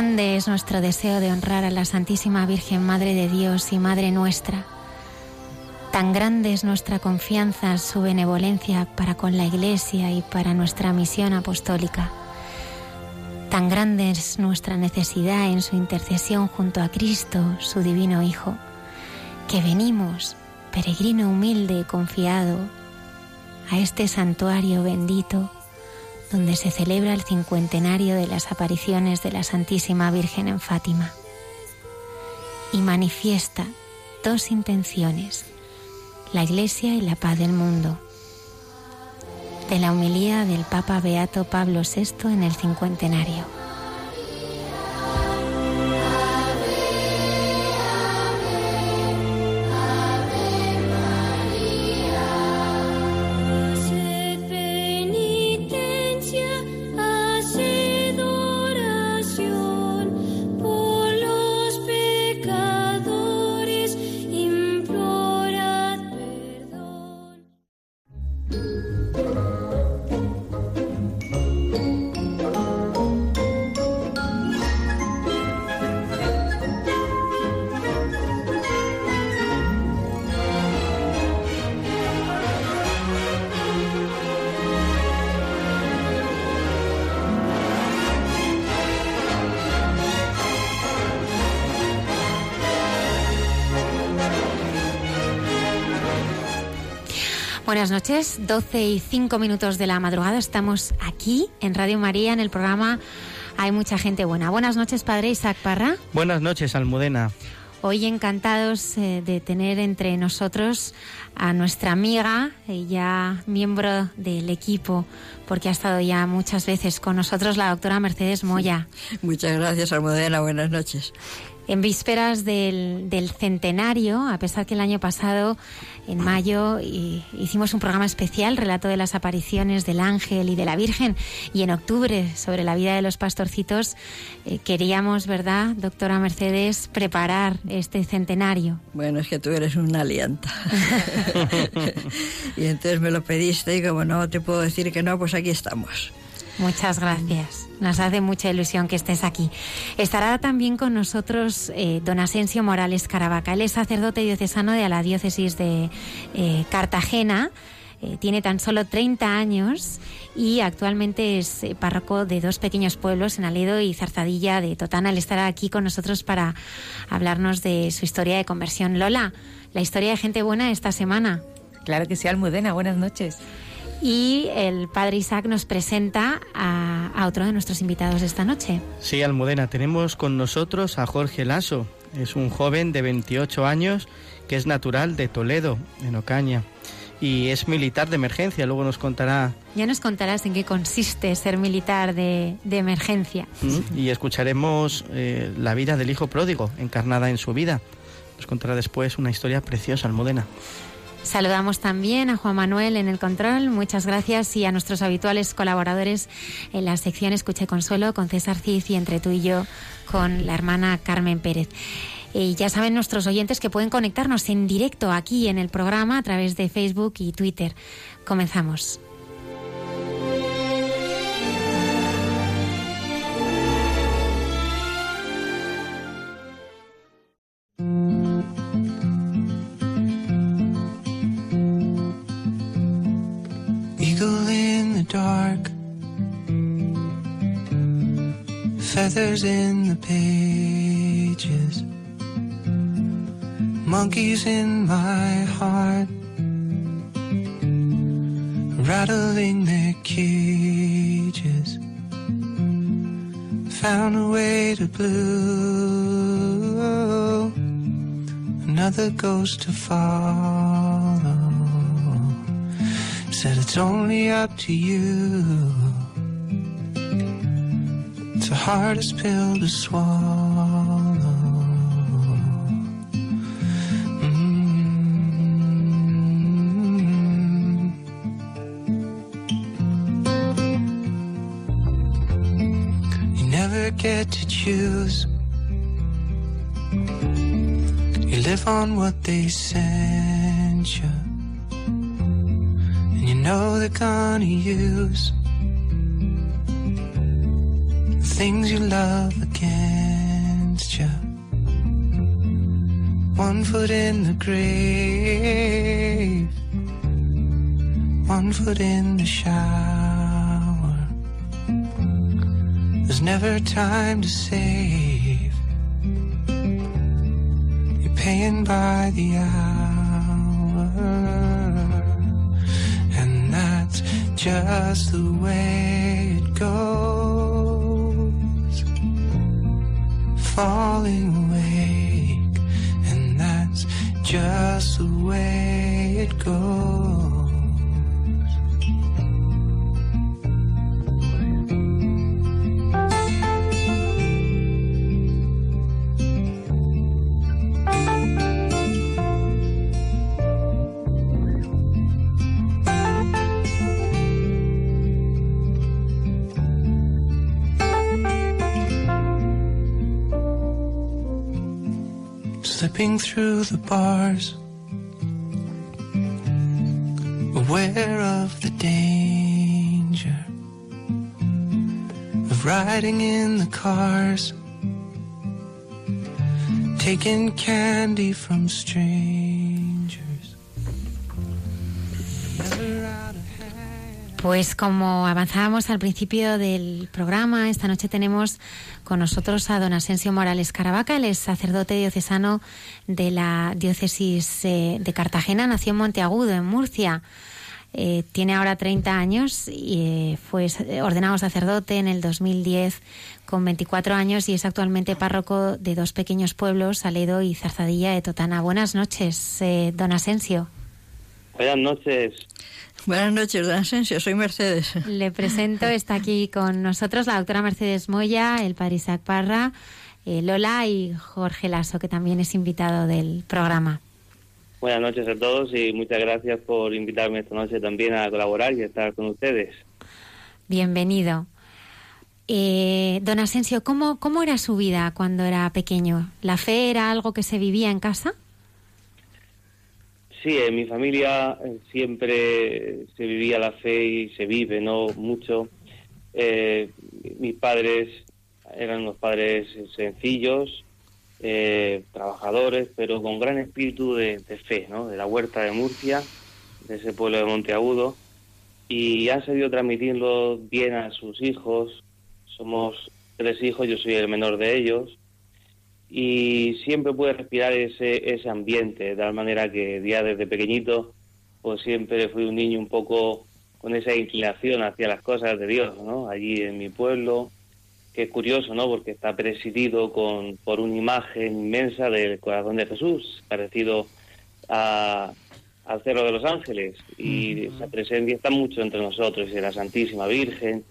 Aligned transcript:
Grande 0.00 0.36
es 0.36 0.48
nuestro 0.48 0.80
deseo 0.80 1.20
de 1.20 1.30
honrar 1.30 1.62
a 1.62 1.70
la 1.70 1.84
Santísima 1.84 2.46
Virgen 2.46 2.82
Madre 2.82 3.12
de 3.12 3.28
Dios 3.28 3.70
y 3.70 3.78
Madre 3.78 4.10
nuestra. 4.10 4.64
Tan 5.92 6.14
grande 6.14 6.54
es 6.54 6.64
nuestra 6.64 6.98
confianza, 6.98 7.76
su 7.76 8.00
benevolencia 8.00 8.86
para 8.96 9.14
con 9.14 9.36
la 9.36 9.44
Iglesia 9.44 10.10
y 10.10 10.22
para 10.22 10.54
nuestra 10.54 10.94
misión 10.94 11.34
apostólica. 11.34 12.10
Tan 13.50 13.68
grande 13.68 14.10
es 14.10 14.38
nuestra 14.38 14.78
necesidad 14.78 15.50
en 15.50 15.60
su 15.60 15.76
intercesión 15.76 16.48
junto 16.48 16.80
a 16.80 16.88
Cristo, 16.88 17.44
su 17.58 17.80
divino 17.80 18.22
Hijo, 18.22 18.56
que 19.48 19.60
venimos, 19.60 20.34
peregrino 20.72 21.28
humilde 21.28 21.80
y 21.80 21.84
confiado, 21.84 22.56
a 23.70 23.78
este 23.78 24.08
santuario 24.08 24.82
bendito 24.82 25.50
donde 26.30 26.56
se 26.56 26.70
celebra 26.70 27.12
el 27.12 27.22
cincuentenario 27.22 28.14
de 28.14 28.26
las 28.26 28.52
apariciones 28.52 29.22
de 29.22 29.32
la 29.32 29.42
Santísima 29.42 30.10
Virgen 30.10 30.48
en 30.48 30.60
Fátima. 30.60 31.12
Y 32.72 32.78
manifiesta 32.78 33.66
dos 34.22 34.50
intenciones, 34.50 35.44
la 36.32 36.44
Iglesia 36.44 36.94
y 36.94 37.00
la 37.00 37.16
paz 37.16 37.38
del 37.38 37.52
mundo. 37.52 37.98
De 39.68 39.78
la 39.78 39.92
humilía 39.92 40.44
del 40.44 40.64
Papa 40.64 41.00
Beato 41.00 41.44
Pablo 41.44 41.82
VI 41.82 42.28
en 42.32 42.42
el 42.42 42.54
cincuentenario. 42.54 43.59
Buenas 97.70 97.92
noches, 97.92 98.40
12 98.48 98.82
y 98.82 98.98
5 98.98 99.38
minutos 99.38 99.78
de 99.78 99.86
la 99.86 100.00
madrugada. 100.00 100.38
Estamos 100.38 100.92
aquí 100.98 101.46
en 101.60 101.72
Radio 101.72 102.00
María 102.00 102.32
en 102.32 102.40
el 102.40 102.50
programa 102.50 102.98
Hay 103.58 103.70
mucha 103.70 103.96
gente 103.96 104.24
buena. 104.24 104.50
Buenas 104.50 104.76
noches, 104.76 105.04
padre 105.04 105.30
Isaac 105.30 105.56
Parra. 105.62 105.94
Buenas 106.12 106.42
noches, 106.42 106.74
Almudena. 106.74 107.30
Hoy 107.80 108.06
encantados 108.06 108.98
eh, 108.98 109.22
de 109.24 109.38
tener 109.38 109.78
entre 109.78 110.16
nosotros 110.16 110.94
a 111.36 111.52
nuestra 111.52 111.92
amiga, 111.92 112.50
y 112.66 112.88
ya 112.88 113.44
miembro 113.46 114.08
del 114.16 114.50
equipo, 114.50 115.06
porque 115.46 115.68
ha 115.68 115.72
estado 115.72 116.00
ya 116.00 116.26
muchas 116.26 116.66
veces 116.66 116.98
con 116.98 117.14
nosotros, 117.14 117.56
la 117.56 117.70
doctora 117.70 118.00
Mercedes 118.00 118.42
Moya. 118.42 118.88
Muchas 119.22 119.56
gracias, 119.56 119.92
Almudena. 119.92 120.40
Buenas 120.40 120.70
noches 120.70 121.12
en 121.70 121.82
vísperas 121.82 122.44
del, 122.44 123.08
del, 123.10 123.30
centenario, 123.30 124.28
a 124.28 124.40
pesar 124.40 124.66
que 124.66 124.74
el 124.74 124.80
año 124.80 124.98
pasado, 124.98 125.56
en 126.08 126.18
mayo, 126.18 126.80
hicimos 126.80 127.74
un 127.74 127.78
programa 127.78 128.06
especial, 128.06 128.56
relato 128.56 128.88
de 128.88 128.96
las 128.96 129.14
apariciones 129.14 129.86
del 129.86 130.00
ángel 130.00 130.48
y 130.48 130.56
de 130.56 130.64
la 130.64 130.74
Virgen, 130.74 131.14
y 131.54 131.62
en 131.62 131.70
octubre, 131.70 132.28
sobre 132.34 132.64
la 132.64 132.74
vida 132.74 132.96
de 132.96 133.02
los 133.02 133.18
pastorcitos, 133.18 133.94
eh, 134.46 134.58
queríamos, 134.58 135.28
¿verdad, 135.28 135.76
doctora 135.76 136.18
Mercedes, 136.18 136.88
preparar 136.92 137.58
este 137.68 138.02
centenario? 138.02 138.80
Bueno, 138.92 139.20
es 139.20 139.28
que 139.28 139.38
tú 139.38 139.50
eres 139.50 139.76
una 139.76 140.00
alianta. 140.00 140.52
y 142.56 142.64
entonces 142.66 143.00
me 143.00 143.12
lo 143.12 143.22
pediste 143.22 143.76
y 143.76 143.82
como 143.82 144.04
no 144.04 144.28
te 144.28 144.40
puedo 144.40 144.60
decir 144.60 144.90
que 144.90 145.04
no, 145.04 145.16
pues 145.20 145.34
aquí 145.34 145.50
estamos. 145.50 146.12
Muchas 146.60 147.00
gracias. 147.00 147.68
Nos 147.80 147.98
hace 148.00 148.20
mucha 148.20 148.50
ilusión 148.50 148.86
que 148.86 148.94
estés 148.94 149.24
aquí. 149.24 149.50
Estará 149.96 150.36
también 150.38 150.76
con 150.76 150.92
nosotros 150.92 151.72
eh, 151.74 152.02
don 152.04 152.20
Asensio 152.20 152.62
Morales 152.62 153.08
Caravaca. 153.08 153.54
Él 153.54 153.62
es 153.62 153.72
sacerdote 153.72 154.20
diocesano 154.20 154.72
de 154.72 154.86
la 154.90 155.02
diócesis 155.02 155.56
de 155.56 155.88
eh, 156.34 156.64
Cartagena. 156.70 157.50
Eh, 158.02 158.18
tiene 158.20 158.42
tan 158.42 158.60
solo 158.60 158.84
30 158.84 159.38
años 159.38 160.00
y 160.36 160.60
actualmente 160.60 161.38
es 161.38 161.62
párroco 161.78 162.26
de 162.26 162.42
dos 162.42 162.58
pequeños 162.58 162.98
pueblos, 162.98 163.38
en 163.38 163.46
Aledo 163.46 163.80
y 163.80 163.94
Zarzadilla 163.94 164.60
de 164.60 164.76
Totana. 164.76 165.10
Él 165.10 165.18
estará 165.18 165.46
aquí 165.46 165.70
con 165.70 165.84
nosotros 165.84 166.22
para 166.24 166.54
hablarnos 167.08 167.62
de 167.62 167.90
su 167.90 168.04
historia 168.04 168.36
de 168.36 168.44
conversión. 168.44 168.98
Lola, 168.98 169.32
la 169.72 169.80
historia 169.80 170.10
de 170.10 170.18
gente 170.18 170.42
buena 170.42 170.70
esta 170.70 170.92
semana. 170.92 171.42
Claro 171.86 172.06
que 172.06 172.16
sí, 172.16 172.28
Almudena. 172.28 172.74
Buenas 172.74 172.98
noches. 172.98 173.38
Y 174.02 174.48
el 174.54 174.88
padre 174.88 175.18
Isaac 175.18 175.46
nos 175.46 175.66
presenta 175.66 176.40
a, 176.54 177.26
otro 177.26 177.44
de 177.44 177.52
nuestros 177.52 177.82
invitados 177.82 178.22
esta 178.22 178.44
noche. 178.44 178.80
Sí, 179.00 179.22
Almudena, 179.22 179.68
tenemos 179.68 180.16
con 180.16 180.38
nosotros 180.38 180.98
a 180.98 181.06
Jorge 181.06 181.44
Lasso. 181.44 181.86
Es 182.16 182.34
un 182.34 182.48
joven 182.48 182.92
de 182.92 183.02
28 183.02 183.66
años 183.66 184.08
que 184.48 184.56
es 184.56 184.66
natural 184.66 185.16
de 185.16 185.28
Toledo, 185.28 185.78
en 186.02 186.16
Ocaña. 186.16 186.64
Y 187.20 187.48
es 187.48 187.68
militar 187.68 188.08
de 188.08 188.16
emergencia, 188.16 188.64
luego 188.64 188.82
nos 188.82 188.96
contará. 188.96 189.52
Ya 189.74 189.84
nos 189.84 190.00
contarás 190.00 190.46
en 190.46 190.54
qué 190.54 190.64
consiste 190.64 191.34
ser 191.36 191.58
militar 191.58 192.14
de, 192.14 192.56
emergencia. 192.70 193.46
Mm, 193.60 193.98
y 193.98 194.08
escucharemos 194.08 195.04
eh, 195.10 195.52
la 195.58 195.74
vida 195.74 195.98
del 195.98 196.08
hijo 196.08 196.28
pródigo, 196.28 196.70
encarnada 196.78 197.28
en 197.28 197.36
su 197.36 197.52
vida. 197.52 197.82
Nos 198.38 198.46
contará 198.46 198.74
después 198.74 199.18
una 199.18 199.30
historia 199.30 199.60
preciosa, 199.60 200.08
Almudena. 200.08 200.46
Saludamos 201.22 201.80
también 201.80 202.30
a 202.30 202.36
Juan 202.36 202.56
Manuel 202.56 202.96
en 202.96 203.06
el 203.06 203.18
control, 203.18 203.70
muchas 203.70 204.06
gracias 204.06 204.56
y 204.56 204.64
a 204.64 204.72
nuestros 204.72 205.02
habituales 205.02 205.54
colaboradores 205.54 206.28
en 206.72 206.86
la 206.86 206.96
sección 206.96 207.32
Escuche 207.32 207.66
Consuelo 207.66 208.14
con 208.14 208.28
César 208.28 208.56
Cid 208.56 208.84
y 208.88 208.94
entre 208.94 209.20
tú 209.20 209.30
y 209.30 209.42
yo 209.42 209.66
con 210.10 210.46
la 210.46 210.54
hermana 210.54 210.98
Carmen 211.02 211.38
Pérez. 211.38 211.68
Y 212.32 212.54
ya 212.54 212.68
saben 212.68 212.94
nuestros 212.94 213.26
oyentes 213.26 213.60
que 213.60 213.70
pueden 213.70 213.90
conectarnos 213.90 214.48
en 214.48 214.66
directo 214.66 215.12
aquí 215.12 215.48
en 215.48 215.58
el 215.58 215.68
programa 215.68 216.18
a 216.18 216.22
través 216.22 216.56
de 216.56 216.68
Facebook 216.68 217.14
y 217.18 217.32
Twitter. 217.32 217.74
Comenzamos. 218.24 219.00
Feathers 239.00 239.42
in 239.44 239.88
the 239.88 239.96
pages, 239.96 241.82
monkeys 243.94 244.44
in 244.44 244.86
my 244.86 245.30
heart, 245.56 246.08
rattling 248.86 249.64
their 249.64 249.94
cages. 250.04 251.78
Found 253.80 254.16
a 254.18 254.28
way 254.28 254.74
to 254.74 254.86
blue, 254.86 255.16
another 258.68 259.08
ghost 259.12 259.62
to 259.62 259.72
follow. 259.72 261.40
Said 263.30 263.56
it's 263.56 263.78
only 263.78 264.28
up 264.28 264.54
to 264.58 264.74
you 264.74 265.89
the 268.50 268.56
hardest 268.56 269.16
pill 269.16 269.54
to 269.60 269.68
swallow. 269.68 270.08
Mm. 274.26 274.66
You 283.38 283.46
never 283.46 283.92
get 283.92 284.32
to 284.32 284.48
choose. 284.48 285.28
You 288.30 288.42
live 288.42 288.66
on 288.66 288.96
what 288.96 289.22
they 289.22 289.46
send 289.46 290.88
you. 290.98 291.12
And 291.70 293.28
you 293.28 293.36
know 293.36 293.78
they're 293.78 293.88
gonna 293.90 294.44
use 294.44 295.30
things 298.40 298.72
you 298.72 298.78
love 298.78 299.34
against 299.42 300.98
you. 300.98 301.10
One 303.46 303.62
foot 303.64 303.90
in 303.90 304.24
the 304.28 304.32
grave, 304.44 306.48
one 308.26 308.50
foot 308.50 308.80
in 308.80 309.18
the 309.18 309.26
shower. 309.26 310.96
There's 313.04 313.20
never 313.20 313.60
time 313.60 314.22
to 314.22 314.28
save. 314.28 315.52
You're 318.00 318.16
paying 318.16 318.64
by 318.64 319.12
the 319.18 319.36
hour, 319.36 320.90
and 323.20 323.52
that's 323.52 324.00
just 324.34 325.12
the 325.12 325.30
way 325.44 326.40
it 326.40 326.54
goes 326.54 327.59
falling 330.60 331.28
awake, 331.42 332.60
and 333.10 333.40
that's 333.40 333.86
just 334.22 334.98
the 334.98 335.08
way 335.26 336.26
it 336.28 336.38
goes. 336.44 336.99
Through 363.18 363.64
the 363.64 363.78
bars, 363.78 364.54
aware 367.56 368.20
of 368.20 368.60
the 368.60 368.70
danger 368.78 370.44
of 372.50 372.64
riding 372.64 373.20
in 373.20 373.58
the 373.58 373.66
cars, 373.66 374.52
taking 376.98 377.52
candy 377.52 378.32
from 378.32 378.68
strangers. 378.68 379.39
Pues 384.42 384.74
como 384.74 385.26
avanzábamos 385.26 385.90
al 385.90 385.98
principio 385.98 386.56
del 386.56 387.08
programa, 387.12 387.68
esta 387.68 387.88
noche 387.88 388.08
tenemos 388.08 388.58
con 389.04 389.18
nosotros 389.18 389.68
a 389.68 389.78
don 389.78 389.92
Asensio 389.92 390.32
Morales 390.32 390.72
Caravaca, 390.72 391.16
él 391.16 391.26
es 391.26 391.38
sacerdote 391.38 391.94
diocesano 391.94 392.62
de 393.06 393.30
la 393.30 393.74
diócesis 393.76 394.64
eh, 394.64 394.96
de 394.98 395.12
Cartagena, 395.12 395.66
nació 395.66 395.90
en 395.90 395.98
Monteagudo, 395.98 396.52
en 396.52 396.64
Murcia. 396.64 397.22
Eh, 397.92 398.22
tiene 398.32 398.54
ahora 398.54 398.76
30 398.76 399.18
años 399.18 399.68
y 399.68 400.32
eh, 400.32 400.38
fue 400.38 400.68
ordenado 401.02 401.36
sacerdote 401.36 401.98
en 401.98 402.08
el 402.08 402.22
2010 402.22 403.02
con 403.44 403.64
24 403.64 404.14
años 404.14 404.48
y 404.48 404.54
es 404.54 404.64
actualmente 404.64 405.16
párroco 405.16 405.76
de 405.76 405.94
dos 405.94 406.12
pequeños 406.14 406.54
pueblos, 406.54 406.98
Saledo 406.98 407.42
y 407.42 407.54
Zarzadilla 407.54 408.12
de 408.12 408.22
Totana. 408.22 408.62
Buenas 408.62 408.94
noches, 408.94 409.60
eh, 409.60 409.92
don 409.94 410.12
Asensio. 410.12 410.68
Buenas 411.54 411.76
noches. 411.76 412.46
Buenas 413.06 413.32
noches, 413.32 413.66
don 413.66 413.76
Asensio. 413.76 414.20
Soy 414.20 414.34
Mercedes. 414.34 414.94
Le 415.06 415.30
presento, 415.30 415.86
está 415.86 416.14
aquí 416.14 416.48
con 416.48 416.82
nosotros 416.82 417.26
la 417.26 417.38
doctora 417.38 417.62
Mercedes 417.62 418.08
Moya, 418.08 418.56
el 418.64 418.74
padre 418.74 418.96
Isaac 418.96 419.22
Parra, 419.22 419.72
eh, 420.26 420.42
Lola 420.42 420.86
y 420.86 421.14
Jorge 421.14 421.68
Lasso, 421.68 421.98
que 421.98 422.08
también 422.08 422.40
es 422.40 422.54
invitado 422.54 423.06
del 423.06 423.42
programa. 423.46 424.00
Buenas 424.80 425.00
noches 425.00 425.28
a 425.28 425.34
todos 425.34 425.74
y 425.74 425.92
muchas 425.92 426.18
gracias 426.20 426.60
por 426.60 426.94
invitarme 426.94 427.40
esta 427.40 427.54
noche 427.54 427.80
también 427.80 428.14
a 428.14 428.30
colaborar 428.30 428.74
y 428.74 428.82
a 428.82 428.86
estar 428.86 429.14
con 429.14 429.26
ustedes. 429.26 429.74
Bienvenido. 430.68 431.46
Eh, 432.48 433.20
don 433.22 433.38
Asensio, 433.38 433.82
¿cómo, 433.82 434.18
¿cómo 434.18 434.42
era 434.42 434.58
su 434.58 434.76
vida 434.76 435.12
cuando 435.14 435.44
era 435.44 435.70
pequeño? 435.72 436.30
¿La 436.42 436.56
fe 436.56 436.90
era 436.90 437.10
algo 437.10 437.32
que 437.32 437.42
se 437.42 437.58
vivía 437.58 437.90
en 437.90 438.00
casa? 438.00 438.34
Sí, 440.42 440.56
en 440.56 440.74
mi 440.74 440.86
familia 440.86 441.58
eh, 441.62 441.80
siempre 441.92 443.06
se 443.14 443.26
vivía 443.26 443.58
la 443.58 443.72
fe 443.72 444.04
y 444.04 444.28
se 444.30 444.46
vive, 444.46 444.80
¿no? 444.80 445.08
Mucho. 445.08 445.68
Eh, 446.32 446.92
mis 447.38 447.56
padres 447.56 448.08
eran 448.72 449.02
unos 449.02 449.18
padres 449.18 449.68
sencillos, 449.96 450.84
eh, 451.40 452.04
trabajadores, 452.12 452.88
pero 452.96 453.22
con 453.22 453.38
gran 453.38 453.58
espíritu 453.58 454.14
de, 454.14 454.42
fe, 454.66 454.86
¿no? 454.88 455.08
De 455.08 455.18
la 455.18 455.26
huerta 455.26 455.62
de 455.62 455.72
Murcia, 455.72 456.24
de 456.80 456.96
ese 456.96 457.12
pueblo 457.12 457.36
de 457.36 457.44
Monteagudo, 457.44 458.16
y 458.88 459.28
han 459.28 459.44
sabido 459.44 459.70
transmitirlo 459.70 460.56
bien 460.56 460.94
a 460.94 461.10
sus 461.10 461.42
hijos. 461.42 462.00
Somos 462.56 462.96
tres 463.36 463.62
hijos, 463.62 463.86
yo 463.86 463.98
soy 463.98 464.14
el 464.14 464.28
menor 464.28 464.56
de 464.56 464.76
ellos, 464.76 465.18
y 466.10 466.74
siempre 466.84 467.12
pude 467.12 467.34
respirar 467.34 467.72
ese, 467.72 468.34
ese 468.34 468.48
ambiente, 468.48 469.04
de 469.04 469.16
tal 469.16 469.32
manera 469.32 469.70
que 469.70 470.02
ya 470.04 470.24
desde 470.24 470.46
pequeñito, 470.46 471.14
pues 471.62 471.82
siempre 471.82 472.28
fui 472.28 472.44
un 472.44 472.56
niño 472.56 472.80
un 472.80 472.88
poco 472.88 473.46
con 473.78 473.94
esa 473.94 474.14
inclinación 474.14 474.82
hacia 474.82 475.08
las 475.08 475.22
cosas 475.22 475.58
de 475.58 475.66
Dios, 475.68 475.96
¿no? 476.02 476.28
Allí 476.28 476.62
en 476.62 476.78
mi 476.78 476.88
pueblo, 476.88 477.50
que 478.12 478.24
es 478.24 478.30
curioso, 478.30 478.74
¿no? 478.74 478.86
Porque 478.86 479.12
está 479.12 479.36
presidido 479.36 480.12
con, 480.12 480.56
por 480.64 480.80
una 480.80 480.96
imagen 480.96 481.60
inmensa 481.60 482.10
del 482.10 482.40
corazón 482.40 482.76
de 482.76 482.86
Jesús, 482.86 483.44
parecido 483.46 484.06
a, 484.68 485.32
al 485.84 486.02
Cerro 486.02 486.24
de 486.24 486.32
los 486.32 486.44
Ángeles, 486.44 486.96
y 487.16 487.66
esa 487.66 487.86
presencia 487.86 488.34
está 488.34 488.50
mucho 488.50 488.82
entre 488.82 489.00
nosotros, 489.00 489.48
y 489.48 489.52
de 489.52 489.62
la 489.62 489.72
Santísima 489.72 490.26
Virgen, 490.26 490.82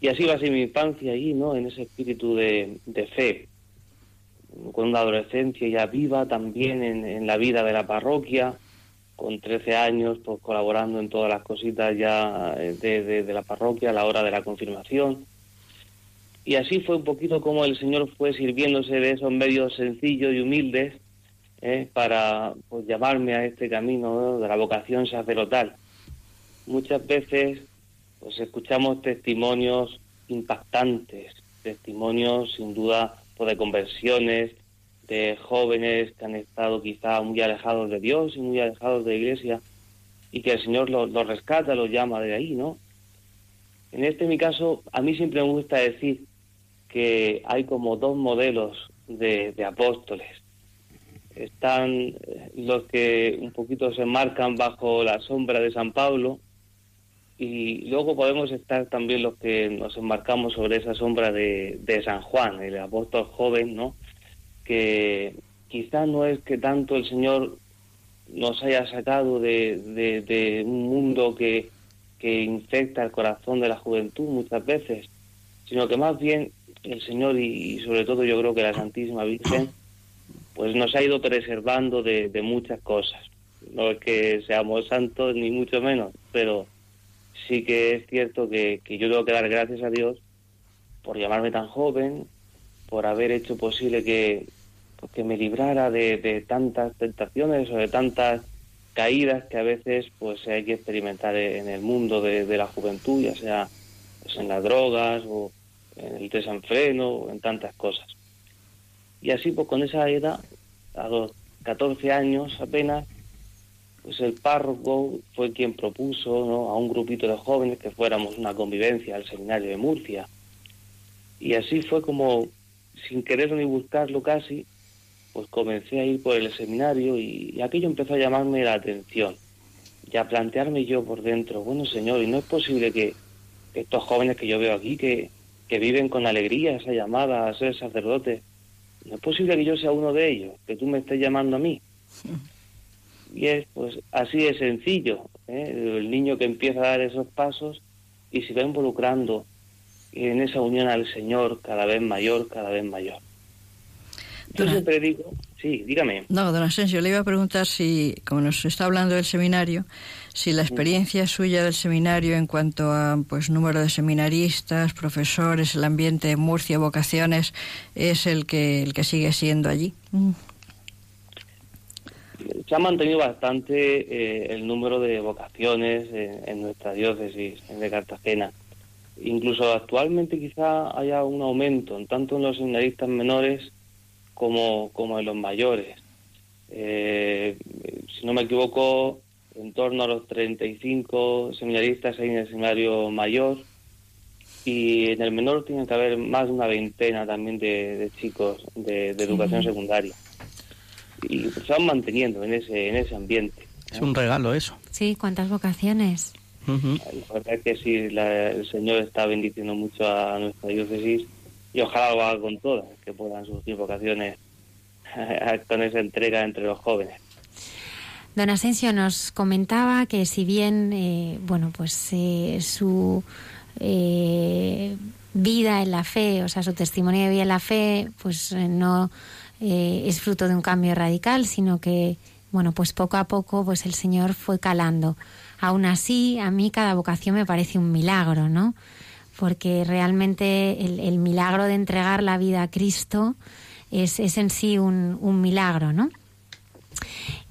y 0.00 0.08
así 0.08 0.24
va 0.24 0.34
a 0.34 0.38
ser 0.40 0.50
mi 0.50 0.62
infancia 0.62 1.12
allí, 1.12 1.32
¿no? 1.32 1.54
En 1.54 1.66
ese 1.66 1.82
espíritu 1.82 2.34
de, 2.34 2.76
de 2.86 3.06
fe 3.06 3.48
con 4.72 4.88
una 4.88 5.00
adolescencia 5.00 5.68
ya 5.68 5.86
viva 5.86 6.26
también 6.26 6.82
en, 6.82 7.26
la 7.26 7.36
vida 7.36 7.62
de 7.62 7.72
la 7.72 7.86
parroquia, 7.86 8.54
con 9.16 9.40
13 9.40 9.76
años, 9.76 10.18
pues 10.24 10.40
colaborando 10.40 10.98
en 10.98 11.08
todas 11.08 11.30
las 11.30 11.42
cositas 11.42 11.96
ya 11.96 12.54
de, 12.56 13.22
de, 13.22 13.32
la 13.32 13.42
parroquia 13.42 13.90
a 13.90 13.92
la 13.92 14.04
hora 14.04 14.22
de 14.22 14.30
la 14.30 14.42
confirmación. 14.42 15.26
Y 16.44 16.56
así 16.56 16.80
fue 16.80 16.96
un 16.96 17.04
poquito 17.04 17.40
como 17.40 17.64
el 17.64 17.78
Señor 17.78 18.10
fue 18.16 18.32
sirviéndose 18.32 18.96
de 18.96 19.12
esos 19.12 19.30
medios 19.30 19.76
sencillos 19.76 20.34
y 20.34 20.40
humildes 20.40 20.94
¿eh? 21.60 21.88
para 21.92 22.54
pues, 22.68 22.86
llamarme 22.86 23.34
a 23.34 23.44
este 23.44 23.68
camino 23.68 24.20
¿no? 24.20 24.38
de 24.40 24.48
la 24.48 24.56
vocación 24.56 25.06
sacerdotal. 25.06 25.76
Muchas 26.66 27.06
veces 27.06 27.60
pues 28.20 28.38
escuchamos 28.38 29.02
testimonios 29.02 30.00
impactantes, 30.28 31.34
testimonios 31.62 32.52
sin 32.54 32.74
duda 32.74 33.21
de 33.44 33.56
conversiones, 33.56 34.52
de 35.06 35.36
jóvenes 35.36 36.12
que 36.12 36.24
han 36.24 36.36
estado 36.36 36.82
quizá 36.82 37.20
muy 37.22 37.40
alejados 37.40 37.90
de 37.90 38.00
Dios 38.00 38.36
y 38.36 38.40
muy 38.40 38.60
alejados 38.60 39.04
de 39.04 39.12
la 39.12 39.16
iglesia 39.16 39.60
y 40.30 40.42
que 40.42 40.52
el 40.52 40.62
Señor 40.62 40.88
los, 40.88 41.10
los 41.10 41.26
rescata, 41.26 41.74
los 41.74 41.90
llama 41.90 42.20
de 42.20 42.34
ahí, 42.34 42.54
¿no? 42.54 42.78
En 43.90 44.04
este 44.04 44.26
mi 44.26 44.38
caso, 44.38 44.82
a 44.90 45.02
mí 45.02 45.14
siempre 45.14 45.42
me 45.42 45.50
gusta 45.50 45.76
decir 45.76 46.24
que 46.88 47.42
hay 47.44 47.64
como 47.64 47.96
dos 47.96 48.16
modelos 48.16 48.90
de, 49.06 49.52
de 49.52 49.64
apóstoles. 49.64 50.28
Están 51.34 52.14
los 52.54 52.84
que 52.84 53.38
un 53.40 53.52
poquito 53.52 53.92
se 53.92 54.04
marcan 54.04 54.56
bajo 54.56 55.04
la 55.04 55.20
sombra 55.20 55.60
de 55.60 55.72
San 55.72 55.92
Pablo 55.92 56.40
y 57.42 57.88
luego 57.88 58.14
podemos 58.14 58.52
estar 58.52 58.86
también 58.86 59.24
los 59.24 59.36
que 59.36 59.68
nos 59.68 59.96
enmarcamos 59.96 60.52
sobre 60.52 60.76
esa 60.76 60.94
sombra 60.94 61.32
de, 61.32 62.02
San 62.04 62.22
Juan, 62.22 62.62
el 62.62 62.78
apóstol 62.78 63.24
joven, 63.24 63.74
¿no? 63.74 63.96
Que 64.64 65.34
quizá 65.66 66.06
no 66.06 66.24
es 66.24 66.38
que 66.42 66.56
tanto 66.56 66.94
el 66.94 67.04
Señor 67.04 67.58
nos 68.28 68.62
haya 68.62 68.86
sacado 68.86 69.40
de, 69.40 70.62
un 70.64 70.84
mundo 70.84 71.34
que, 71.34 71.68
que 72.20 72.44
infecta 72.44 73.02
el 73.02 73.10
corazón 73.10 73.58
de 73.58 73.70
la 73.70 73.76
juventud 73.76 74.28
muchas 74.28 74.64
veces, 74.64 75.08
sino 75.64 75.88
que 75.88 75.96
más 75.96 76.16
bien 76.20 76.52
el 76.84 77.02
Señor 77.02 77.36
y, 77.40 77.72
y 77.74 77.78
sobre 77.80 78.04
todo 78.04 78.22
yo 78.22 78.38
creo 78.38 78.54
que 78.54 78.62
la 78.62 78.72
Santísima 78.72 79.24
Virgen 79.24 79.68
pues 80.54 80.76
nos 80.76 80.94
ha 80.94 81.02
ido 81.02 81.20
preservando 81.20 82.04
de, 82.04 82.28
de 82.28 82.42
muchas 82.42 82.80
cosas. 82.82 83.20
No 83.72 83.90
es 83.90 83.98
que 83.98 84.42
seamos 84.46 84.86
santos 84.86 85.34
ni 85.34 85.50
mucho 85.50 85.80
menos, 85.80 86.12
pero 86.30 86.68
sí 87.48 87.64
que 87.64 87.94
es 87.94 88.06
cierto 88.06 88.48
que, 88.48 88.80
que 88.84 88.98
yo 88.98 89.08
tengo 89.08 89.24
que 89.24 89.32
dar 89.32 89.48
gracias 89.48 89.82
a 89.82 89.90
Dios 89.90 90.18
por 91.02 91.18
llamarme 91.18 91.50
tan 91.50 91.68
joven, 91.68 92.26
por 92.88 93.06
haber 93.06 93.32
hecho 93.32 93.56
posible 93.56 94.04
que, 94.04 94.46
que 95.14 95.24
me 95.24 95.36
librara 95.36 95.90
de, 95.90 96.18
de 96.18 96.40
tantas 96.42 96.96
tentaciones 96.96 97.70
o 97.70 97.76
de 97.76 97.88
tantas 97.88 98.42
caídas 98.94 99.44
que 99.46 99.58
a 99.58 99.62
veces 99.62 100.06
pues 100.18 100.46
hay 100.46 100.64
que 100.64 100.74
experimentar 100.74 101.34
en 101.36 101.68
el 101.68 101.80
mundo 101.80 102.20
de, 102.20 102.44
de 102.44 102.56
la 102.58 102.66
juventud, 102.66 103.22
ya 103.22 103.34
sea 103.34 103.68
pues, 104.22 104.36
en 104.36 104.48
las 104.48 104.62
drogas 104.62 105.22
o 105.26 105.50
en 105.96 106.16
el 106.16 106.28
desenfreno 106.28 107.08
o 107.08 107.30
en 107.30 107.40
tantas 107.40 107.74
cosas. 107.74 108.06
Y 109.20 109.30
así 109.30 109.52
pues 109.52 109.68
con 109.68 109.82
esa 109.82 110.08
edad, 110.08 110.40
a 110.94 111.08
los 111.08 111.32
14 111.62 112.12
años 112.12 112.60
apenas, 112.60 113.06
pues 114.02 114.18
el 114.20 114.34
párroco 114.34 115.20
fue 115.34 115.52
quien 115.52 115.74
propuso 115.74 116.30
a 116.70 116.76
un 116.76 116.88
grupito 116.88 117.28
de 117.28 117.36
jóvenes 117.36 117.78
que 117.78 117.90
fuéramos 117.90 118.36
una 118.36 118.54
convivencia 118.54 119.16
al 119.16 119.24
seminario 119.26 119.70
de 119.70 119.76
Murcia. 119.76 120.28
Y 121.38 121.54
así 121.54 121.82
fue 121.82 122.02
como, 122.02 122.48
sin 123.08 123.22
querer 123.22 123.52
ni 123.52 123.64
buscarlo 123.64 124.22
casi, 124.22 124.66
pues 125.32 125.46
comencé 125.48 126.00
a 126.00 126.04
ir 126.04 126.22
por 126.22 126.36
el 126.36 126.52
seminario 126.52 127.16
y, 127.16 127.60
aquello 127.62 127.86
empezó 127.86 128.14
a 128.14 128.18
llamarme 128.18 128.64
la 128.64 128.74
atención 128.74 129.36
y 130.10 130.16
a 130.16 130.28
plantearme 130.28 130.84
yo 130.84 131.04
por 131.04 131.22
dentro, 131.22 131.62
bueno 131.62 131.86
señor, 131.86 132.22
y 132.22 132.26
no 132.26 132.38
es 132.38 132.44
posible 132.44 132.92
que, 132.92 133.14
que 133.72 133.80
estos 133.80 134.02
jóvenes 134.02 134.36
que 134.36 134.46
yo 134.46 134.58
veo 134.58 134.74
aquí, 134.74 134.96
que, 134.96 135.30
que 135.68 135.78
viven 135.78 136.08
con 136.08 136.26
alegría 136.26 136.76
esa 136.76 136.92
llamada 136.92 137.48
a 137.48 137.54
ser 137.54 137.74
sacerdote, 137.76 138.42
no 139.04 139.14
es 139.14 139.20
posible 139.20 139.56
que 139.56 139.64
yo 139.64 139.76
sea 139.76 139.92
uno 139.92 140.12
de 140.12 140.30
ellos, 140.30 140.52
que 140.66 140.76
tú 140.76 140.86
me 140.86 140.98
estés 140.98 141.20
llamando 141.20 141.56
a 141.56 141.60
mí. 141.60 141.80
Y 143.34 143.46
es 143.46 143.66
pues 143.72 143.98
así 144.12 144.38
de 144.38 144.58
sencillo, 144.58 145.28
¿eh? 145.48 145.96
el 145.98 146.10
niño 146.10 146.36
que 146.38 146.44
empieza 146.44 146.80
a 146.80 146.88
dar 146.88 147.00
esos 147.00 147.26
pasos 147.28 147.80
y 148.30 148.42
se 148.42 148.54
va 148.54 148.62
involucrando 148.62 149.46
en 150.12 150.42
esa 150.42 150.60
unión 150.60 150.88
al 150.88 151.10
Señor 151.12 151.60
cada 151.62 151.86
vez 151.86 152.02
mayor, 152.02 152.48
cada 152.48 152.70
vez 152.70 152.84
mayor. 152.84 153.16
Yo 154.54 154.64
Don- 154.64 154.72
siempre 154.74 155.00
digo, 155.00 155.32
sí, 155.62 155.82
dígame. 155.86 156.24
No, 156.28 156.52
don 156.52 156.62
Asensio, 156.62 157.00
le 157.00 157.08
iba 157.08 157.20
a 157.20 157.24
preguntar 157.24 157.66
si, 157.66 158.14
como 158.26 158.42
nos 158.42 158.62
está 158.66 158.84
hablando 158.84 159.14
del 159.14 159.24
seminario, 159.24 159.86
si 160.34 160.52
la 160.52 160.60
experiencia 160.60 161.26
suya 161.26 161.64
del 161.64 161.72
seminario 161.72 162.36
en 162.36 162.46
cuanto 162.46 162.92
a 162.92 163.18
pues 163.26 163.48
número 163.48 163.80
de 163.80 163.88
seminaristas, 163.88 164.92
profesores, 164.92 165.74
el 165.74 165.84
ambiente 165.84 166.28
de 166.28 166.36
Murcia, 166.36 166.76
vocaciones, 166.78 167.54
es 167.94 168.26
el 168.26 168.44
que 168.44 168.82
el 168.82 168.92
que 168.92 169.04
sigue 169.04 169.32
siendo 169.32 169.70
allí. 169.70 169.94
Mm. 170.10 170.32
Se 172.68 172.74
ha 172.74 172.78
mantenido 172.78 173.18
bastante 173.18 173.74
eh, 173.74 174.54
el 174.54 174.66
número 174.66 175.00
de 175.00 175.20
vocaciones 175.20 176.12
en, 176.12 176.48
en 176.48 176.62
nuestra 176.62 176.92
diócesis 176.92 177.60
de 177.68 177.90
Cartagena. 177.90 178.52
Incluso 179.20 179.72
actualmente 179.72 180.38
quizá 180.38 180.98
haya 180.98 181.22
un 181.22 181.42
aumento, 181.42 181.98
en 181.98 182.06
tanto 182.06 182.36
en 182.36 182.42
los 182.42 182.56
seminaristas 182.56 183.08
menores 183.08 183.72
como, 184.34 184.90
como 184.92 185.18
en 185.18 185.26
los 185.26 185.36
mayores. 185.36 185.96
Eh, 186.70 187.56
si 188.18 188.26
no 188.26 188.32
me 188.32 188.42
equivoco, 188.42 189.20
en 189.54 189.72
torno 189.72 190.04
a 190.04 190.08
los 190.08 190.26
35 190.26 191.52
seminaristas 191.54 192.18
hay 192.18 192.30
en 192.30 192.38
el 192.38 192.48
seminario 192.48 193.10
mayor 193.10 193.58
y 194.64 195.10
en 195.10 195.20
el 195.20 195.32
menor 195.32 195.64
tiene 195.64 195.86
que 195.86 195.94
haber 195.94 196.16
más 196.16 196.46
de 196.46 196.52
una 196.52 196.66
veintena 196.66 197.26
también 197.26 197.58
de, 197.58 197.98
de 197.98 198.10
chicos 198.10 198.64
de, 198.74 199.14
de 199.14 199.24
educación 199.24 199.62
secundaria. 199.62 200.14
Y 201.28 201.48
se 201.50 201.72
van 201.72 201.86
manteniendo 201.86 202.42
en 202.44 202.54
ese, 202.54 202.88
en 202.88 202.96
ese 202.96 203.14
ambiente. 203.14 203.66
Es 203.90 204.00
un 204.00 204.14
regalo 204.14 204.54
eso. 204.54 204.76
Sí, 204.90 205.16
cuántas 205.18 205.48
vocaciones. 205.48 206.32
La 206.66 207.34
verdad 207.34 207.54
es 207.54 207.62
que 207.62 207.76
sí, 207.76 208.08
la- 208.10 208.50
el 208.52 208.66
Señor 208.70 209.02
está 209.02 209.26
bendiciendo 209.26 209.74
mucho 209.74 210.06
a 210.06 210.38
nuestra 210.38 210.68
diócesis 210.68 211.22
y 211.74 211.80
ojalá 211.80 212.14
lo 212.14 212.22
haga 212.22 212.40
con 212.40 212.58
todas, 212.58 212.84
que 213.04 213.12
puedan 213.12 213.44
surgir 213.44 213.74
vocaciones 213.76 214.36
con 215.68 215.82
esa 215.82 215.98
entrega 216.00 216.42
entre 216.42 216.64
los 216.64 216.78
jóvenes. 216.78 217.14
Don 218.34 218.48
Asensio 218.48 218.92
nos 218.92 219.30
comentaba 219.32 220.06
que 220.06 220.24
si 220.24 220.44
bien, 220.44 220.92
eh, 220.92 221.38
bueno, 221.42 221.70
pues 221.76 222.08
eh, 222.12 222.58
su 222.62 223.22
eh, 223.80 224.96
vida 225.34 225.82
en 225.82 225.90
la 225.90 226.04
fe, 226.04 226.42
o 226.44 226.48
sea, 226.48 226.62
su 226.62 226.72
testimonio 226.72 227.24
de 227.24 227.30
vida 227.30 227.42
en 227.42 227.48
la 227.48 227.58
fe, 227.60 228.08
pues 228.22 228.52
eh, 228.52 228.68
no 228.68 229.10
eh, 229.64 230.08
es 230.08 230.20
fruto 230.20 230.48
de 230.48 230.56
un 230.56 230.60
cambio 230.60 230.92
radical, 230.92 231.46
sino 231.46 231.78
que, 231.78 232.18
bueno, 232.50 232.72
pues 232.72 232.92
poco 232.92 233.16
a 233.16 233.24
poco, 233.24 233.64
pues 233.64 233.86
el 233.86 233.94
Señor 233.94 234.34
fue 234.34 234.58
calando. 234.58 235.16
Aún 235.60 235.84
así, 235.84 236.40
a 236.40 236.50
mí 236.50 236.72
cada 236.72 236.94
vocación 236.94 237.36
me 237.36 237.46
parece 237.46 237.78
un 237.78 237.92
milagro, 237.92 238.48
¿no? 238.48 238.74
Porque 239.38 239.84
realmente 239.84 240.84
el, 240.84 241.18
milagro 241.18 241.64
de 241.64 241.74
entregar 241.74 242.24
la 242.24 242.38
vida 242.38 242.62
a 242.62 242.70
Cristo 242.70 243.36
es, 243.92 244.18
es 244.18 244.36
en 244.36 244.50
sí 244.50 244.78
un, 244.78 245.16
un 245.20 245.40
milagro, 245.40 245.92
¿no? 245.92 246.10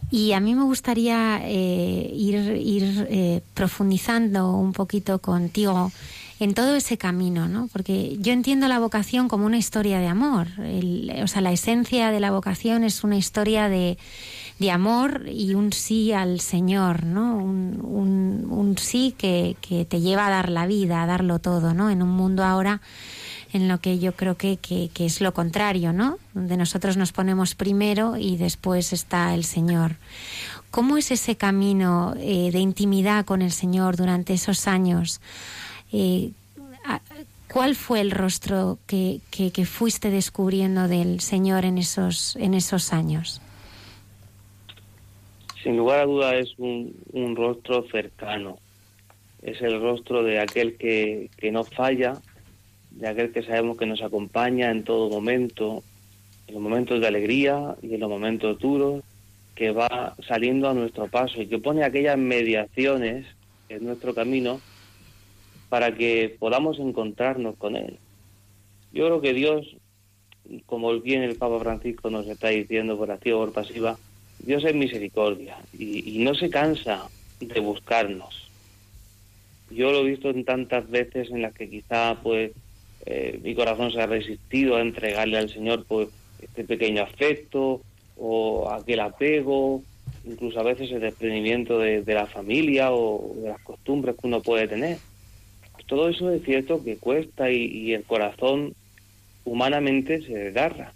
Y 0.09 0.33
a 0.33 0.41
mí 0.41 0.53
me 0.53 0.63
gustaría 0.63 1.39
eh, 1.45 2.11
ir, 2.13 2.57
ir 2.57 3.07
eh, 3.09 3.41
profundizando 3.53 4.51
un 4.51 4.73
poquito 4.73 5.19
contigo 5.19 5.93
en 6.43 6.53
todo 6.53 6.75
ese 6.75 6.97
camino, 6.97 7.47
¿no? 7.47 7.67
Porque 7.71 8.17
yo 8.19 8.33
entiendo 8.33 8.67
la 8.67 8.79
vocación 8.79 9.27
como 9.27 9.45
una 9.45 9.57
historia 9.57 9.99
de 9.99 10.07
amor. 10.07 10.47
O 11.23 11.27
sea, 11.27 11.41
la 11.41 11.51
esencia 11.51 12.11
de 12.11 12.19
la 12.19 12.31
vocación 12.31 12.83
es 12.83 13.03
una 13.03 13.15
historia 13.17 13.69
de, 13.69 13.97
de 14.59 14.71
amor 14.71 15.25
y 15.31 15.53
un 15.53 15.71
sí 15.71 16.13
al 16.13 16.39
Señor, 16.39 17.05
¿no? 17.05 17.35
Un, 17.37 17.79
un- 17.83 18.47
un 18.49 18.77
sí 18.77 19.13
que, 19.17 19.55
que 19.61 19.85
te 19.85 20.01
lleva 20.01 20.27
a 20.27 20.29
dar 20.31 20.49
la 20.49 20.65
vida, 20.65 21.03
a 21.03 21.05
darlo 21.05 21.39
todo, 21.39 21.73
¿no? 21.73 21.89
En 21.89 22.01
un 22.01 22.09
mundo 22.09 22.43
ahora 22.43 22.81
en 23.53 23.67
lo 23.67 23.79
que 23.81 23.99
yo 23.99 24.13
creo 24.15 24.35
que, 24.37 24.57
que, 24.57 24.89
que 24.93 25.05
es 25.05 25.19
lo 25.21 25.33
contrario, 25.33 25.91
¿no? 25.93 26.17
Donde 26.33 26.55
nosotros 26.57 26.95
nos 26.97 27.11
ponemos 27.11 27.53
primero 27.53 28.15
y 28.17 28.37
después 28.37 28.93
está 28.93 29.33
el 29.35 29.43
Señor. 29.43 29.97
¿Cómo 30.71 30.95
es 30.97 31.11
ese 31.11 31.35
camino 31.35 32.13
eh, 32.17 32.49
de 32.51 32.59
intimidad 32.59 33.25
con 33.25 33.41
el 33.41 33.51
Señor 33.51 33.97
durante 33.97 34.33
esos 34.33 34.67
años? 34.67 35.19
Eh, 35.91 36.31
¿Cuál 37.51 37.75
fue 37.75 37.99
el 37.99 38.11
rostro 38.11 38.79
que, 38.87 39.19
que, 39.29 39.51
que 39.51 39.65
fuiste 39.65 40.09
descubriendo 40.09 40.87
del 40.87 41.19
Señor 41.19 41.65
en 41.65 41.77
esos, 41.77 42.37
en 42.37 42.53
esos 42.53 42.93
años? 42.93 43.41
Sin 45.61 45.75
lugar 45.75 45.99
a 45.99 46.05
duda 46.05 46.35
es 46.35 46.53
un, 46.57 46.95
un 47.11 47.35
rostro 47.35 47.85
cercano. 47.91 48.57
Es 49.41 49.61
el 49.61 49.81
rostro 49.81 50.23
de 50.23 50.39
aquel 50.39 50.77
que, 50.77 51.29
que 51.35 51.51
no 51.51 51.65
falla, 51.65 52.21
de 52.91 53.07
aquel 53.07 53.33
que 53.33 53.43
sabemos 53.43 53.77
que 53.77 53.85
nos 53.85 54.01
acompaña 54.01 54.71
en 54.71 54.85
todo 54.85 55.09
momento, 55.09 55.83
en 56.47 56.53
los 56.53 56.63
momentos 56.63 57.01
de 57.01 57.07
alegría 57.07 57.75
y 57.81 57.95
en 57.95 57.99
los 57.99 58.09
momentos 58.09 58.59
duros, 58.59 59.03
que 59.55 59.71
va 59.71 60.15
saliendo 60.25 60.69
a 60.69 60.73
nuestro 60.73 61.07
paso 61.07 61.41
y 61.41 61.47
que 61.47 61.59
pone 61.59 61.83
aquellas 61.83 62.17
mediaciones 62.17 63.25
en 63.67 63.83
nuestro 63.83 64.13
camino 64.13 64.61
para 65.71 65.95
que 65.95 66.35
podamos 66.37 66.79
encontrarnos 66.79 67.55
con 67.55 67.77
Él. 67.77 67.97
Yo 68.91 69.05
creo 69.05 69.21
que 69.21 69.33
Dios, 69.33 69.77
como 70.65 70.99
bien 70.99 71.23
el 71.23 71.37
Papa 71.37 71.61
Francisco 71.61 72.09
nos 72.09 72.27
está 72.27 72.49
diciendo 72.49 72.97
por 72.97 73.09
activa 73.09 73.37
o 73.37 73.45
por 73.45 73.53
pasiva, 73.53 73.97
Dios 74.39 74.65
es 74.65 74.75
misericordia 74.75 75.55
y, 75.79 76.19
no 76.19 76.35
se 76.35 76.49
cansa 76.49 77.07
de 77.39 77.57
buscarnos. 77.61 78.51
Yo 79.69 79.93
lo 79.93 80.01
he 80.01 80.09
visto 80.09 80.29
en 80.29 80.43
tantas 80.43 80.89
veces 80.89 81.31
en 81.31 81.41
las 81.41 81.53
que 81.53 81.69
quizá 81.69 82.17
pues 82.21 82.51
eh, 83.05 83.39
mi 83.41 83.55
corazón 83.55 83.93
se 83.93 84.01
ha 84.01 84.07
resistido 84.07 84.75
a 84.75 84.81
entregarle 84.81 85.37
al 85.37 85.49
Señor 85.49 85.85
pues 85.87 86.09
este 86.41 86.65
pequeño 86.65 87.03
afecto 87.03 87.79
o 88.17 88.69
aquel 88.69 88.99
apego, 88.99 89.81
incluso 90.25 90.59
a 90.59 90.63
veces 90.63 90.91
el 90.91 90.99
desprendimiento 90.99 91.79
de, 91.79 92.01
de 92.01 92.13
la 92.13 92.25
familia 92.25 92.91
o 92.91 93.35
de 93.37 93.47
las 93.47 93.61
costumbres 93.61 94.17
que 94.19 94.27
uno 94.27 94.41
puede 94.41 94.67
tener. 94.67 94.97
Todo 95.91 96.07
eso 96.07 96.31
es 96.31 96.41
cierto 96.45 96.81
que 96.85 96.95
cuesta 96.95 97.51
y, 97.51 97.65
y 97.65 97.93
el 97.93 98.05
corazón 98.05 98.73
humanamente 99.43 100.21
se 100.21 100.33
desgarra. 100.33 100.93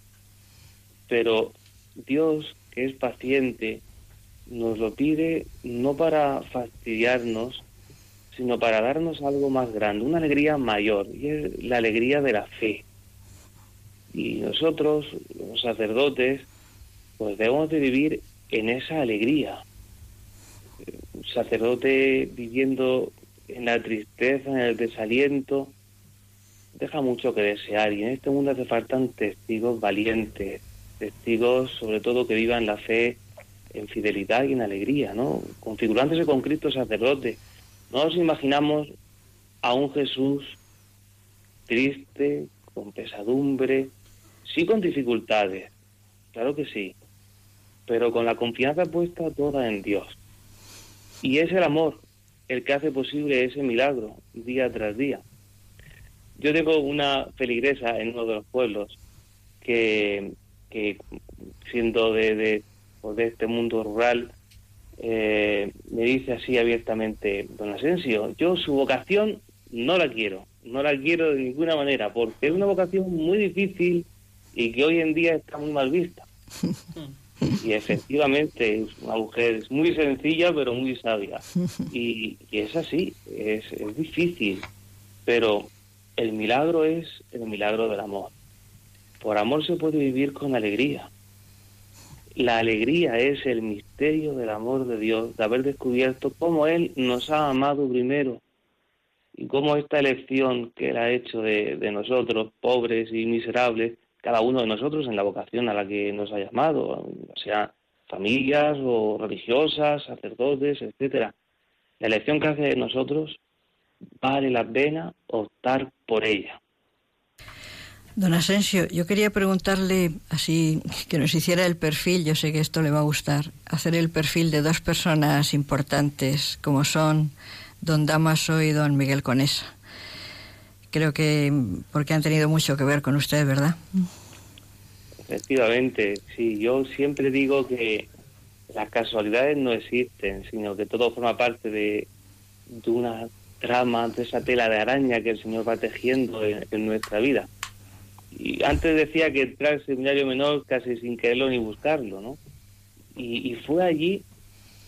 Pero 1.09 1.51
Dios, 2.07 2.55
que 2.71 2.85
es 2.85 2.93
paciente, 2.93 3.81
nos 4.47 4.77
lo 4.77 4.93
pide 4.93 5.47
no 5.65 5.97
para 5.97 6.43
fastidiarnos, 6.43 7.61
sino 8.37 8.57
para 8.57 8.79
darnos 8.79 9.21
algo 9.21 9.49
más 9.49 9.73
grande, 9.73 10.05
una 10.05 10.19
alegría 10.19 10.57
mayor, 10.57 11.07
y 11.13 11.27
es 11.27 11.61
la 11.61 11.79
alegría 11.79 12.21
de 12.21 12.31
la 12.31 12.45
fe. 12.45 12.85
Y 14.13 14.35
nosotros, 14.35 15.07
los 15.37 15.59
sacerdotes, 15.59 16.39
pues 17.17 17.37
debemos 17.37 17.69
de 17.69 17.81
vivir 17.81 18.21
en 18.49 18.69
esa 18.69 19.01
alegría. 19.01 19.61
Un 21.11 21.25
sacerdote 21.25 22.29
viviendo 22.31 23.11
en 23.47 23.65
la 23.65 23.81
tristeza, 23.81 24.49
en 24.49 24.59
el 24.59 24.77
desaliento, 24.77 25.69
deja 26.73 27.01
mucho 27.01 27.33
que 27.33 27.41
desear 27.41 27.93
y 27.93 28.03
en 28.03 28.09
este 28.09 28.29
mundo 28.29 28.51
hace 28.51 28.65
faltan 28.65 29.09
testigos 29.09 29.79
valientes, 29.79 30.61
testigos 30.99 31.71
sobre 31.71 31.99
todo 31.99 32.27
que 32.27 32.35
vivan 32.35 32.65
la 32.65 32.77
fe 32.77 33.17
en 33.73 33.87
fidelidad 33.87 34.43
y 34.45 34.53
en 34.53 34.61
alegría, 34.61 35.13
¿no? 35.13 35.41
Configurándose 35.59 36.25
con 36.25 36.41
Cristo 36.41 36.71
sacerdote. 36.71 37.37
No 37.91 38.05
nos 38.05 38.15
imaginamos 38.15 38.87
a 39.61 39.73
un 39.73 39.93
Jesús 39.93 40.43
triste, 41.65 42.47
con 42.73 42.91
pesadumbre, 42.91 43.89
sí 44.53 44.65
con 44.65 44.81
dificultades, 44.81 45.71
claro 46.33 46.55
que 46.55 46.65
sí, 46.65 46.95
pero 47.87 48.11
con 48.11 48.25
la 48.25 48.35
confianza 48.35 48.85
puesta 48.85 49.29
toda 49.31 49.67
en 49.67 49.81
Dios. 49.81 50.07
Y 51.21 51.39
es 51.39 51.51
el 51.51 51.63
amor 51.63 51.99
el 52.47 52.63
que 52.63 52.73
hace 52.73 52.91
posible 52.91 53.43
ese 53.43 53.63
milagro 53.63 54.17
día 54.33 54.71
tras 54.71 54.97
día. 54.97 55.21
Yo 56.37 56.53
tengo 56.53 56.79
una 56.79 57.27
feligresa 57.35 57.99
en 57.99 58.09
uno 58.09 58.25
de 58.25 58.35
los 58.35 58.45
pueblos 58.45 58.97
que, 59.61 60.31
siendo 61.71 62.13
de, 62.13 62.35
de, 62.35 62.63
de 63.15 63.23
este 63.25 63.47
mundo 63.47 63.83
rural, 63.83 64.31
eh, 64.97 65.71
me 65.91 66.03
dice 66.03 66.33
así 66.33 66.57
abiertamente, 66.57 67.47
don 67.57 67.71
Asensio, 67.71 68.33
yo 68.37 68.55
su 68.55 68.73
vocación 68.73 69.39
no 69.71 69.97
la 69.97 70.09
quiero, 70.09 70.45
no 70.63 70.83
la 70.83 70.97
quiero 70.97 71.33
de 71.33 71.41
ninguna 71.41 71.75
manera, 71.75 72.13
porque 72.13 72.47
es 72.47 72.51
una 72.51 72.65
vocación 72.65 73.13
muy 73.13 73.37
difícil 73.37 74.05
y 74.53 74.71
que 74.71 74.85
hoy 74.85 74.99
en 74.99 75.13
día 75.13 75.35
está 75.35 75.57
muy 75.57 75.71
mal 75.71 75.89
vista. 75.89 76.23
Y 77.41 77.73
efectivamente 77.73 78.81
es 78.81 78.89
una 79.01 79.15
mujer 79.17 79.63
muy 79.69 79.93
sencilla 79.93 80.53
pero 80.53 80.73
muy 80.73 80.95
sabia. 80.95 81.39
Y, 81.91 82.37
es 82.51 82.75
así, 82.75 83.13
es, 83.29 83.71
es 83.73 83.97
difícil, 83.97 84.61
pero 85.25 85.67
el 86.15 86.31
milagro 86.33 86.85
es 86.85 87.07
el 87.31 87.41
milagro 87.41 87.89
del 87.89 87.99
amor. 87.99 88.31
Por 89.21 89.37
amor 89.37 89.65
se 89.65 89.75
puede 89.75 89.97
vivir 89.97 90.33
con 90.33 90.55
alegría. 90.55 91.09
La 92.35 92.59
alegría 92.59 93.17
es 93.17 93.45
el 93.45 93.61
misterio 93.61 94.33
del 94.33 94.49
amor 94.49 94.87
de 94.87 94.97
Dios, 94.97 95.35
de 95.35 95.43
haber 95.43 95.63
descubierto 95.63 96.33
cómo 96.37 96.67
Él 96.67 96.91
nos 96.95 97.29
ha 97.29 97.49
amado 97.49 97.87
primero 97.87 98.41
y 99.35 99.47
cómo 99.47 99.75
esta 99.75 99.99
elección 99.99 100.71
que 100.75 100.89
Él 100.89 100.97
ha 100.97 101.11
hecho 101.11 101.41
de 101.41 101.91
nosotros, 101.91 102.51
pobres 102.61 103.11
y 103.11 103.25
miserables, 103.25 103.97
cada 104.25 104.41
uno 104.41 104.61
de 104.61 104.65
nosotros 104.65 105.05
en 105.05 105.15
la 105.15 105.21
vocación 105.21 105.69
a 105.69 105.73
la 105.75 105.87
que 105.87 106.11
nos 106.11 106.31
ha 106.31 106.39
llamado, 106.39 107.07
sea 107.35 107.71
familias 108.07 108.75
o 108.81 109.19
religiosas, 109.19 110.03
sacerdotes, 110.03 110.81
etcétera. 110.81 111.35
La 111.99 112.07
elección 112.07 112.39
que 112.39 112.47
hace 112.47 112.61
de 112.63 112.75
nosotros 112.75 113.39
vale 114.19 114.49
la 114.49 114.67
pena 114.67 115.13
optar 115.27 115.91
por 116.07 116.25
ella. 116.25 116.59
Don 118.15 118.33
Asensio, 118.33 118.87
yo 118.87 119.05
quería 119.05 119.29
preguntarle 119.29 120.13
así 120.31 120.81
que 121.07 121.19
nos 121.19 121.35
hiciera 121.35 121.67
el 121.67 121.77
perfil, 121.77 122.25
yo 122.25 122.33
sé 122.33 122.51
que 122.51 122.61
esto 122.61 122.81
le 122.81 122.89
va 122.89 122.99
a 122.99 123.09
gustar, 123.11 123.51
hacer 123.67 123.93
el 123.93 124.09
perfil 124.09 124.49
de 124.49 124.63
dos 124.63 124.81
personas 124.81 125.53
importantes 125.53 126.57
como 126.63 126.83
son 126.83 127.29
don 127.81 128.07
Damaso 128.07 128.59
y 128.63 128.71
don 128.71 128.97
Miguel 128.97 129.21
Conesa. 129.21 129.75
Creo 130.95 131.13
que 131.13 131.51
porque 131.91 132.13
han 132.13 132.21
tenido 132.21 132.47
mucho 132.47 132.77
que 132.77 132.85
ver 132.85 133.01
con 133.01 133.17
usted, 133.17 133.45
¿verdad? 133.45 133.75
Efectivamente, 135.19 136.13
sí, 136.37 136.57
yo 136.57 136.85
siempre 136.85 137.31
digo 137.31 137.67
que 137.67 138.07
las 138.73 138.87
casualidades 138.89 139.57
no 139.57 139.73
existen, 139.73 140.45
sino 140.49 140.77
que 140.77 140.85
todo 140.85 141.13
forma 141.13 141.35
parte 141.35 141.69
de, 141.69 142.07
de 142.69 142.89
una 142.89 143.27
trama, 143.59 144.07
de 144.07 144.23
esa 144.23 144.39
tela 144.39 144.69
de 144.69 144.77
araña 144.77 145.19
que 145.19 145.31
el 145.31 145.41
Señor 145.41 145.67
va 145.67 145.75
tejiendo 145.75 146.41
en, 146.45 146.85
nuestra 146.85 147.19
vida. 147.19 147.49
Y 148.31 148.63
antes 148.63 148.95
decía 148.95 149.33
que 149.33 149.41
entrar 149.41 149.73
al 149.73 149.85
seminario 149.85 150.25
menor 150.25 150.65
casi 150.65 150.95
sin 150.95 151.17
quererlo 151.17 151.49
ni 151.49 151.57
buscarlo, 151.57 152.21
¿no? 152.21 152.37
Y, 153.17 153.51
y 153.51 153.55
fue 153.55 153.83
allí 153.83 154.23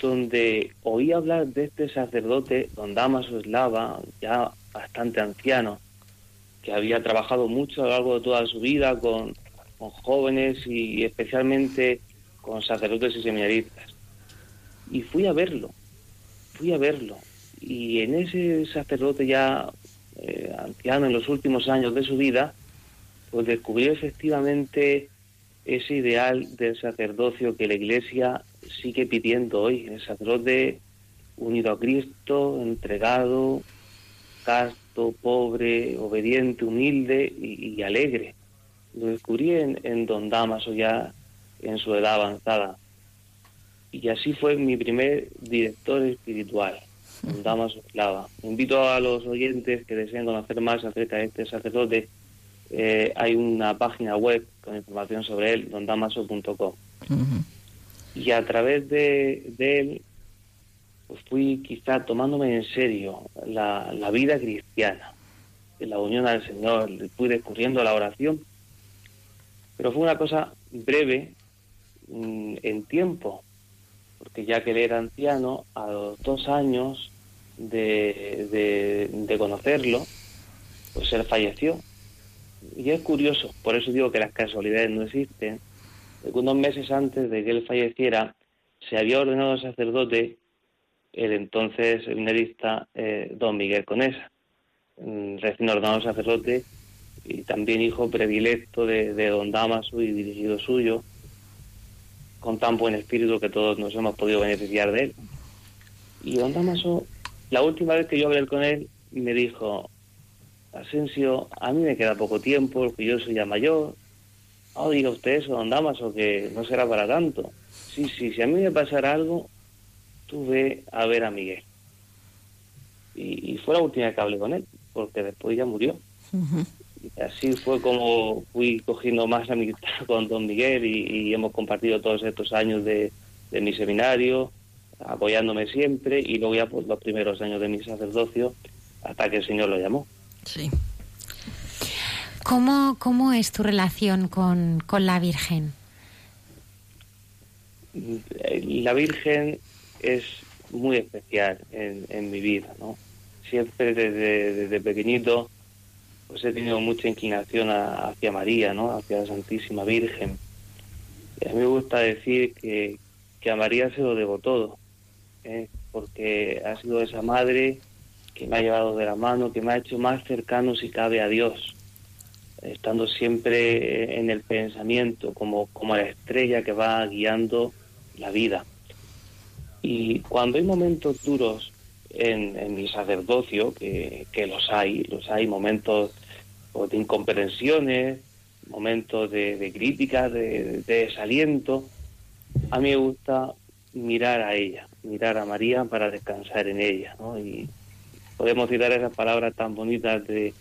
donde 0.01 0.71
oí 0.83 1.11
hablar 1.11 1.47
de 1.47 1.65
este 1.65 1.89
sacerdote, 1.89 2.69
don 2.77 2.95
Damaso 2.95 3.41
Eslava, 3.41 3.99
ya 4.21 4.51
bastante 4.71 5.19
anciano, 5.19 5.81
que 6.67 6.73
había 6.73 7.01
trabajado 7.01 7.47
mucho 7.47 7.81
a 7.81 7.85
lo 7.85 7.91
largo 7.91 8.15
de 8.15 8.25
toda 8.25 8.45
su 8.45 8.59
vida 8.59 8.99
con, 8.99 9.33
con 9.77 9.89
jóvenes 9.89 10.67
y 10.67 11.05
especialmente 11.05 12.01
con 12.41 12.61
sacerdotes 12.61 13.15
y 13.15 13.23
seminaristas. 13.23 13.95
Y 14.91 15.01
fui 15.01 15.27
a 15.27 15.31
verlo, 15.31 15.69
fui 16.51 16.73
a 16.73 16.77
verlo. 16.77 17.19
Y 17.61 18.01
en 18.01 18.15
ese 18.15 18.65
sacerdote 18.65 19.25
ya 19.25 19.69
eh, 20.17 20.53
anciano 20.59 21.05
en 21.05 21.13
los 21.13 21.29
últimos 21.29 21.69
años 21.69 21.95
de 21.95 22.03
su 22.03 22.17
vida, 22.17 22.53
pues 23.31 23.47
descubrió 23.47 23.93
efectivamente 23.93 25.07
ese 25.63 25.93
ideal 25.93 26.53
del 26.57 26.77
sacerdocio 26.77 27.55
que 27.55 27.69
la 27.69 27.75
Iglesia 27.75 28.41
sigue 28.81 29.05
pidiendo 29.05 29.61
hoy, 29.61 29.87
el 29.87 30.01
sacerdote 30.01 30.81
unido 31.37 31.71
a 31.71 31.79
Cristo, 31.79 32.59
entregado, 32.61 33.61
casto, 34.43 34.86
pobre, 35.21 35.97
obediente, 35.97 36.65
humilde 36.65 37.31
y, 37.39 37.75
y 37.75 37.83
alegre. 37.83 38.35
Lo 38.93 39.07
descubrí 39.07 39.51
en, 39.51 39.79
en, 39.83 40.05
Don 40.05 40.29
Damaso 40.29 40.73
ya 40.73 41.13
en 41.61 41.77
su 41.77 41.93
edad 41.95 42.15
avanzada. 42.15 42.77
Y 43.91 44.09
así 44.09 44.33
fue 44.33 44.55
mi 44.55 44.75
primer 44.77 45.29
director 45.39 46.01
espiritual, 46.03 46.79
Don 47.21 47.43
Damaso 47.43 47.81
Clava. 47.91 48.27
Invito 48.43 48.83
a 48.87 48.99
los 48.99 49.25
oyentes 49.25 49.85
que 49.85 49.95
deseen 49.95 50.25
conocer 50.25 50.59
más 50.61 50.83
acerca 50.83 51.17
de 51.17 51.25
este 51.25 51.45
sacerdote 51.45 52.09
eh, 52.69 53.13
hay 53.15 53.35
una 53.35 53.77
página 53.77 54.17
web 54.17 54.45
con 54.61 54.75
información 54.75 55.23
sobre 55.23 55.53
él, 55.53 55.69
dondamaso.com. 55.69 56.43
Uh 56.49 57.13
-huh. 57.13 57.43
Y 58.15 58.31
a 58.31 58.45
través 58.45 58.89
de, 58.89 59.43
de 59.57 59.79
él, 59.79 60.01
pues 61.07 61.21
fui 61.29 61.63
quizá 61.63 62.05
tomándome 62.05 62.55
en 62.55 62.63
serio 62.65 63.29
la, 63.45 63.91
la 63.93 64.11
vida 64.11 64.37
cristiana, 64.37 65.13
la 65.79 65.99
unión 65.99 66.27
al 66.27 66.45
Señor, 66.45 66.89
fui 67.15 67.29
descubriendo 67.29 67.83
la 67.83 67.93
oración, 67.93 68.41
pero 69.77 69.91
fue 69.91 70.01
una 70.01 70.17
cosa 70.17 70.53
breve 70.71 71.33
mmm, 72.07 72.55
en 72.61 72.83
tiempo, 72.83 73.43
porque 74.17 74.45
ya 74.45 74.63
que 74.63 74.71
él 74.71 74.77
era 74.77 74.97
anciano, 74.97 75.65
a 75.75 75.87
los 75.87 76.19
dos 76.21 76.47
años 76.47 77.11
de, 77.57 79.07
de, 79.27 79.37
conocerlo, 79.37 80.05
pues 80.93 81.13
él 81.13 81.23
falleció. 81.23 81.79
Y 82.75 82.89
es 82.89 83.01
curioso, 83.01 83.53
por 83.63 83.75
eso 83.75 83.91
digo 83.91 84.11
que 84.11 84.19
las 84.19 84.31
casualidades 84.31 84.89
no 84.89 85.03
existen, 85.03 85.59
unos 86.23 86.55
meses 86.55 86.91
antes 86.91 87.29
de 87.29 87.43
que 87.43 87.51
él 87.51 87.65
falleciera, 87.65 88.35
se 88.89 88.97
había 88.97 89.19
ordenado 89.19 89.57
sacerdote 89.59 90.37
el 91.13 91.31
entonces 91.33 92.05
seminarista 92.05 92.87
eh, 92.93 93.31
don 93.35 93.57
Miguel 93.57 93.85
Conesa, 93.85 94.31
mm, 94.97 95.37
recién 95.37 95.69
ordenado 95.69 96.01
sacerdote 96.01 96.63
y 97.23 97.43
también 97.43 97.81
hijo 97.81 98.09
predilecto 98.09 98.85
de, 98.85 99.13
don 99.29 99.51
Damaso 99.51 100.01
y 100.01 100.11
dirigido 100.11 100.59
suyo, 100.59 101.03
con 102.39 102.59
tan 102.59 102.77
buen 102.77 102.95
espíritu 102.95 103.39
que 103.39 103.49
todos 103.49 103.77
nos 103.77 103.93
hemos 103.95 104.15
podido 104.15 104.41
beneficiar 104.41 104.91
de 104.91 105.03
él. 105.05 105.15
Y 106.23 106.37
don 106.37 106.53
Damaso, 106.53 107.05
la 107.49 107.61
última 107.61 107.95
vez 107.95 108.07
que 108.07 108.19
yo 108.19 108.27
hablé 108.27 108.45
con 108.47 108.63
él, 108.63 108.87
me 109.11 109.33
dijo, 109.33 109.89
Asensio, 110.71 111.49
a 111.59 111.73
mí 111.73 111.81
me 111.81 111.97
queda 111.97 112.15
poco 112.15 112.39
tiempo, 112.39 112.85
porque 112.85 113.05
yo 113.05 113.19
soy 113.19 113.33
ya 113.33 113.45
mayor. 113.45 113.95
Oh, 114.73 114.91
diga 114.91 115.09
usted 115.09 115.41
eso, 115.41 115.53
don 115.53 115.69
Damaso, 115.69 116.13
que 116.13 116.51
no 116.53 116.63
será 116.63 116.87
para 116.87 117.07
tanto. 117.07 117.51
Sí, 117.71 118.07
sí, 118.07 118.31
si 118.31 118.41
a 118.41 118.47
mí 118.47 118.61
me 118.61 118.71
pasara 118.71 119.13
algo, 119.13 119.49
tú 120.27 120.47
ve 120.47 120.83
a 120.91 121.05
ver 121.05 121.23
a 121.23 121.31
Miguel. 121.31 121.63
Y, 123.15 123.53
y 123.53 123.57
fue 123.57 123.75
la 123.75 123.81
última 123.81 124.13
que 124.13 124.21
hablé 124.21 124.37
con 124.37 124.53
él, 124.53 124.65
porque 124.93 125.23
después 125.23 125.57
ya 125.57 125.65
murió. 125.65 125.97
Y 127.01 127.21
así 127.21 127.53
fue 127.53 127.81
como 127.81 128.43
fui 128.53 128.79
cogiendo 128.79 129.27
más 129.27 129.49
amistad 129.49 129.89
con 130.07 130.27
don 130.27 130.45
Miguel 130.45 130.85
y, 130.85 131.29
y 131.29 131.33
hemos 131.33 131.51
compartido 131.51 132.01
todos 132.01 132.23
estos 132.23 132.53
años 132.53 132.85
de, 132.85 133.11
de 133.51 133.61
mi 133.61 133.73
seminario, 133.73 134.51
apoyándome 134.99 135.67
siempre, 135.67 136.19
y 136.19 136.37
luego 136.37 136.55
ya 136.55 136.65
pues, 136.67 136.87
los 136.87 136.99
primeros 136.99 137.41
años 137.41 137.61
de 137.61 137.67
mi 137.67 137.83
sacerdocio, 137.83 138.53
hasta 139.03 139.29
que 139.29 139.37
el 139.37 139.45
Señor 139.45 139.69
lo 139.69 139.77
llamó. 139.77 140.07
Sí. 140.45 140.69
¿Cómo, 142.43 142.95
cómo 142.97 143.33
es 143.33 143.51
tu 143.51 143.63
relación 143.63 144.27
con, 144.27 144.81
con 144.85 145.05
la 145.05 145.19
Virgen? 145.19 145.73
La 147.93 148.93
Virgen 148.93 149.59
es 150.01 150.23
muy 150.71 150.97
especial 150.97 151.59
en, 151.71 152.05
en 152.09 152.31
mi 152.31 152.41
vida, 152.41 152.73
¿no? 152.79 152.97
Siempre 153.49 153.93
desde, 153.93 154.53
desde 154.53 154.81
pequeñito 154.81 155.49
pues 156.27 156.43
he 156.43 156.51
tenido 156.51 156.79
mucha 156.81 157.07
inclinación 157.07 157.69
hacia 157.69 158.31
María, 158.31 158.73
¿no? 158.73 158.91
Hacia 158.91 159.19
la 159.19 159.25
Santísima 159.25 159.83
Virgen. 159.83 160.37
Y 161.39 161.47
a 161.47 161.53
mí 161.53 161.59
me 161.59 161.65
gusta 161.65 161.99
decir 161.99 162.53
que, 162.53 162.97
que 163.39 163.51
a 163.51 163.55
María 163.55 163.89
se 163.95 164.01
lo 164.01 164.15
debo 164.15 164.39
todo, 164.39 164.77
¿eh? 165.43 165.67
porque 165.91 166.61
ha 166.65 166.79
sido 166.81 167.01
esa 167.01 167.21
madre 167.21 167.79
que 168.33 168.45
me 168.45 168.57
ha 168.57 168.61
llevado 168.61 168.95
de 168.97 169.05
la 169.05 169.15
mano, 169.15 169.51
que 169.51 169.61
me 169.61 169.73
ha 169.73 169.77
hecho 169.77 169.97
más 169.97 170.23
cercano 170.25 170.75
si 170.75 170.89
cabe 170.89 171.21
a 171.21 171.27
Dios, 171.27 171.75
estando 172.61 173.07
siempre 173.07 174.19
en 174.19 174.29
el 174.29 174.41
pensamiento, 174.41 175.33
como, 175.33 175.67
como 175.67 175.95
la 175.95 176.03
estrella 176.03 176.61
que 176.61 176.73
va 176.73 177.05
guiando 177.07 177.73
la 178.17 178.31
vida. 178.31 178.65
Y 179.81 180.19
cuando 180.21 180.57
hay 180.57 180.63
momentos 180.63 181.23
duros 181.23 181.71
en, 182.09 182.57
en 182.57 182.75
mi 182.75 182.87
sacerdocio, 182.87 183.73
que, 183.73 184.25
que 184.31 184.47
los 184.47 184.69
hay, 184.71 185.03
los 185.03 185.29
hay 185.29 185.47
momentos 185.47 186.11
pues, 186.73 186.89
de 186.89 186.97
incomprensiones, 186.97 188.19
momentos 188.69 189.31
de, 189.31 189.55
de 189.57 189.71
críticas, 189.71 190.31
de, 190.31 190.81
de 190.81 191.05
desaliento, 191.05 191.87
a 192.71 192.79
mí 192.79 192.89
me 192.89 192.95
gusta 192.97 193.53
mirar 193.93 194.41
a 194.41 194.55
ella, 194.55 194.87
mirar 195.03 195.37
a 195.37 195.45
María 195.45 195.83
para 195.85 196.09
descansar 196.11 196.67
en 196.67 196.81
ella, 196.81 197.15
¿no? 197.19 197.39
Y 197.39 197.69
podemos 198.35 198.69
citar 198.69 198.91
esas 198.91 199.13
palabras 199.13 199.53
tan 199.55 199.73
bonitas 199.73 200.25
de, 200.27 200.53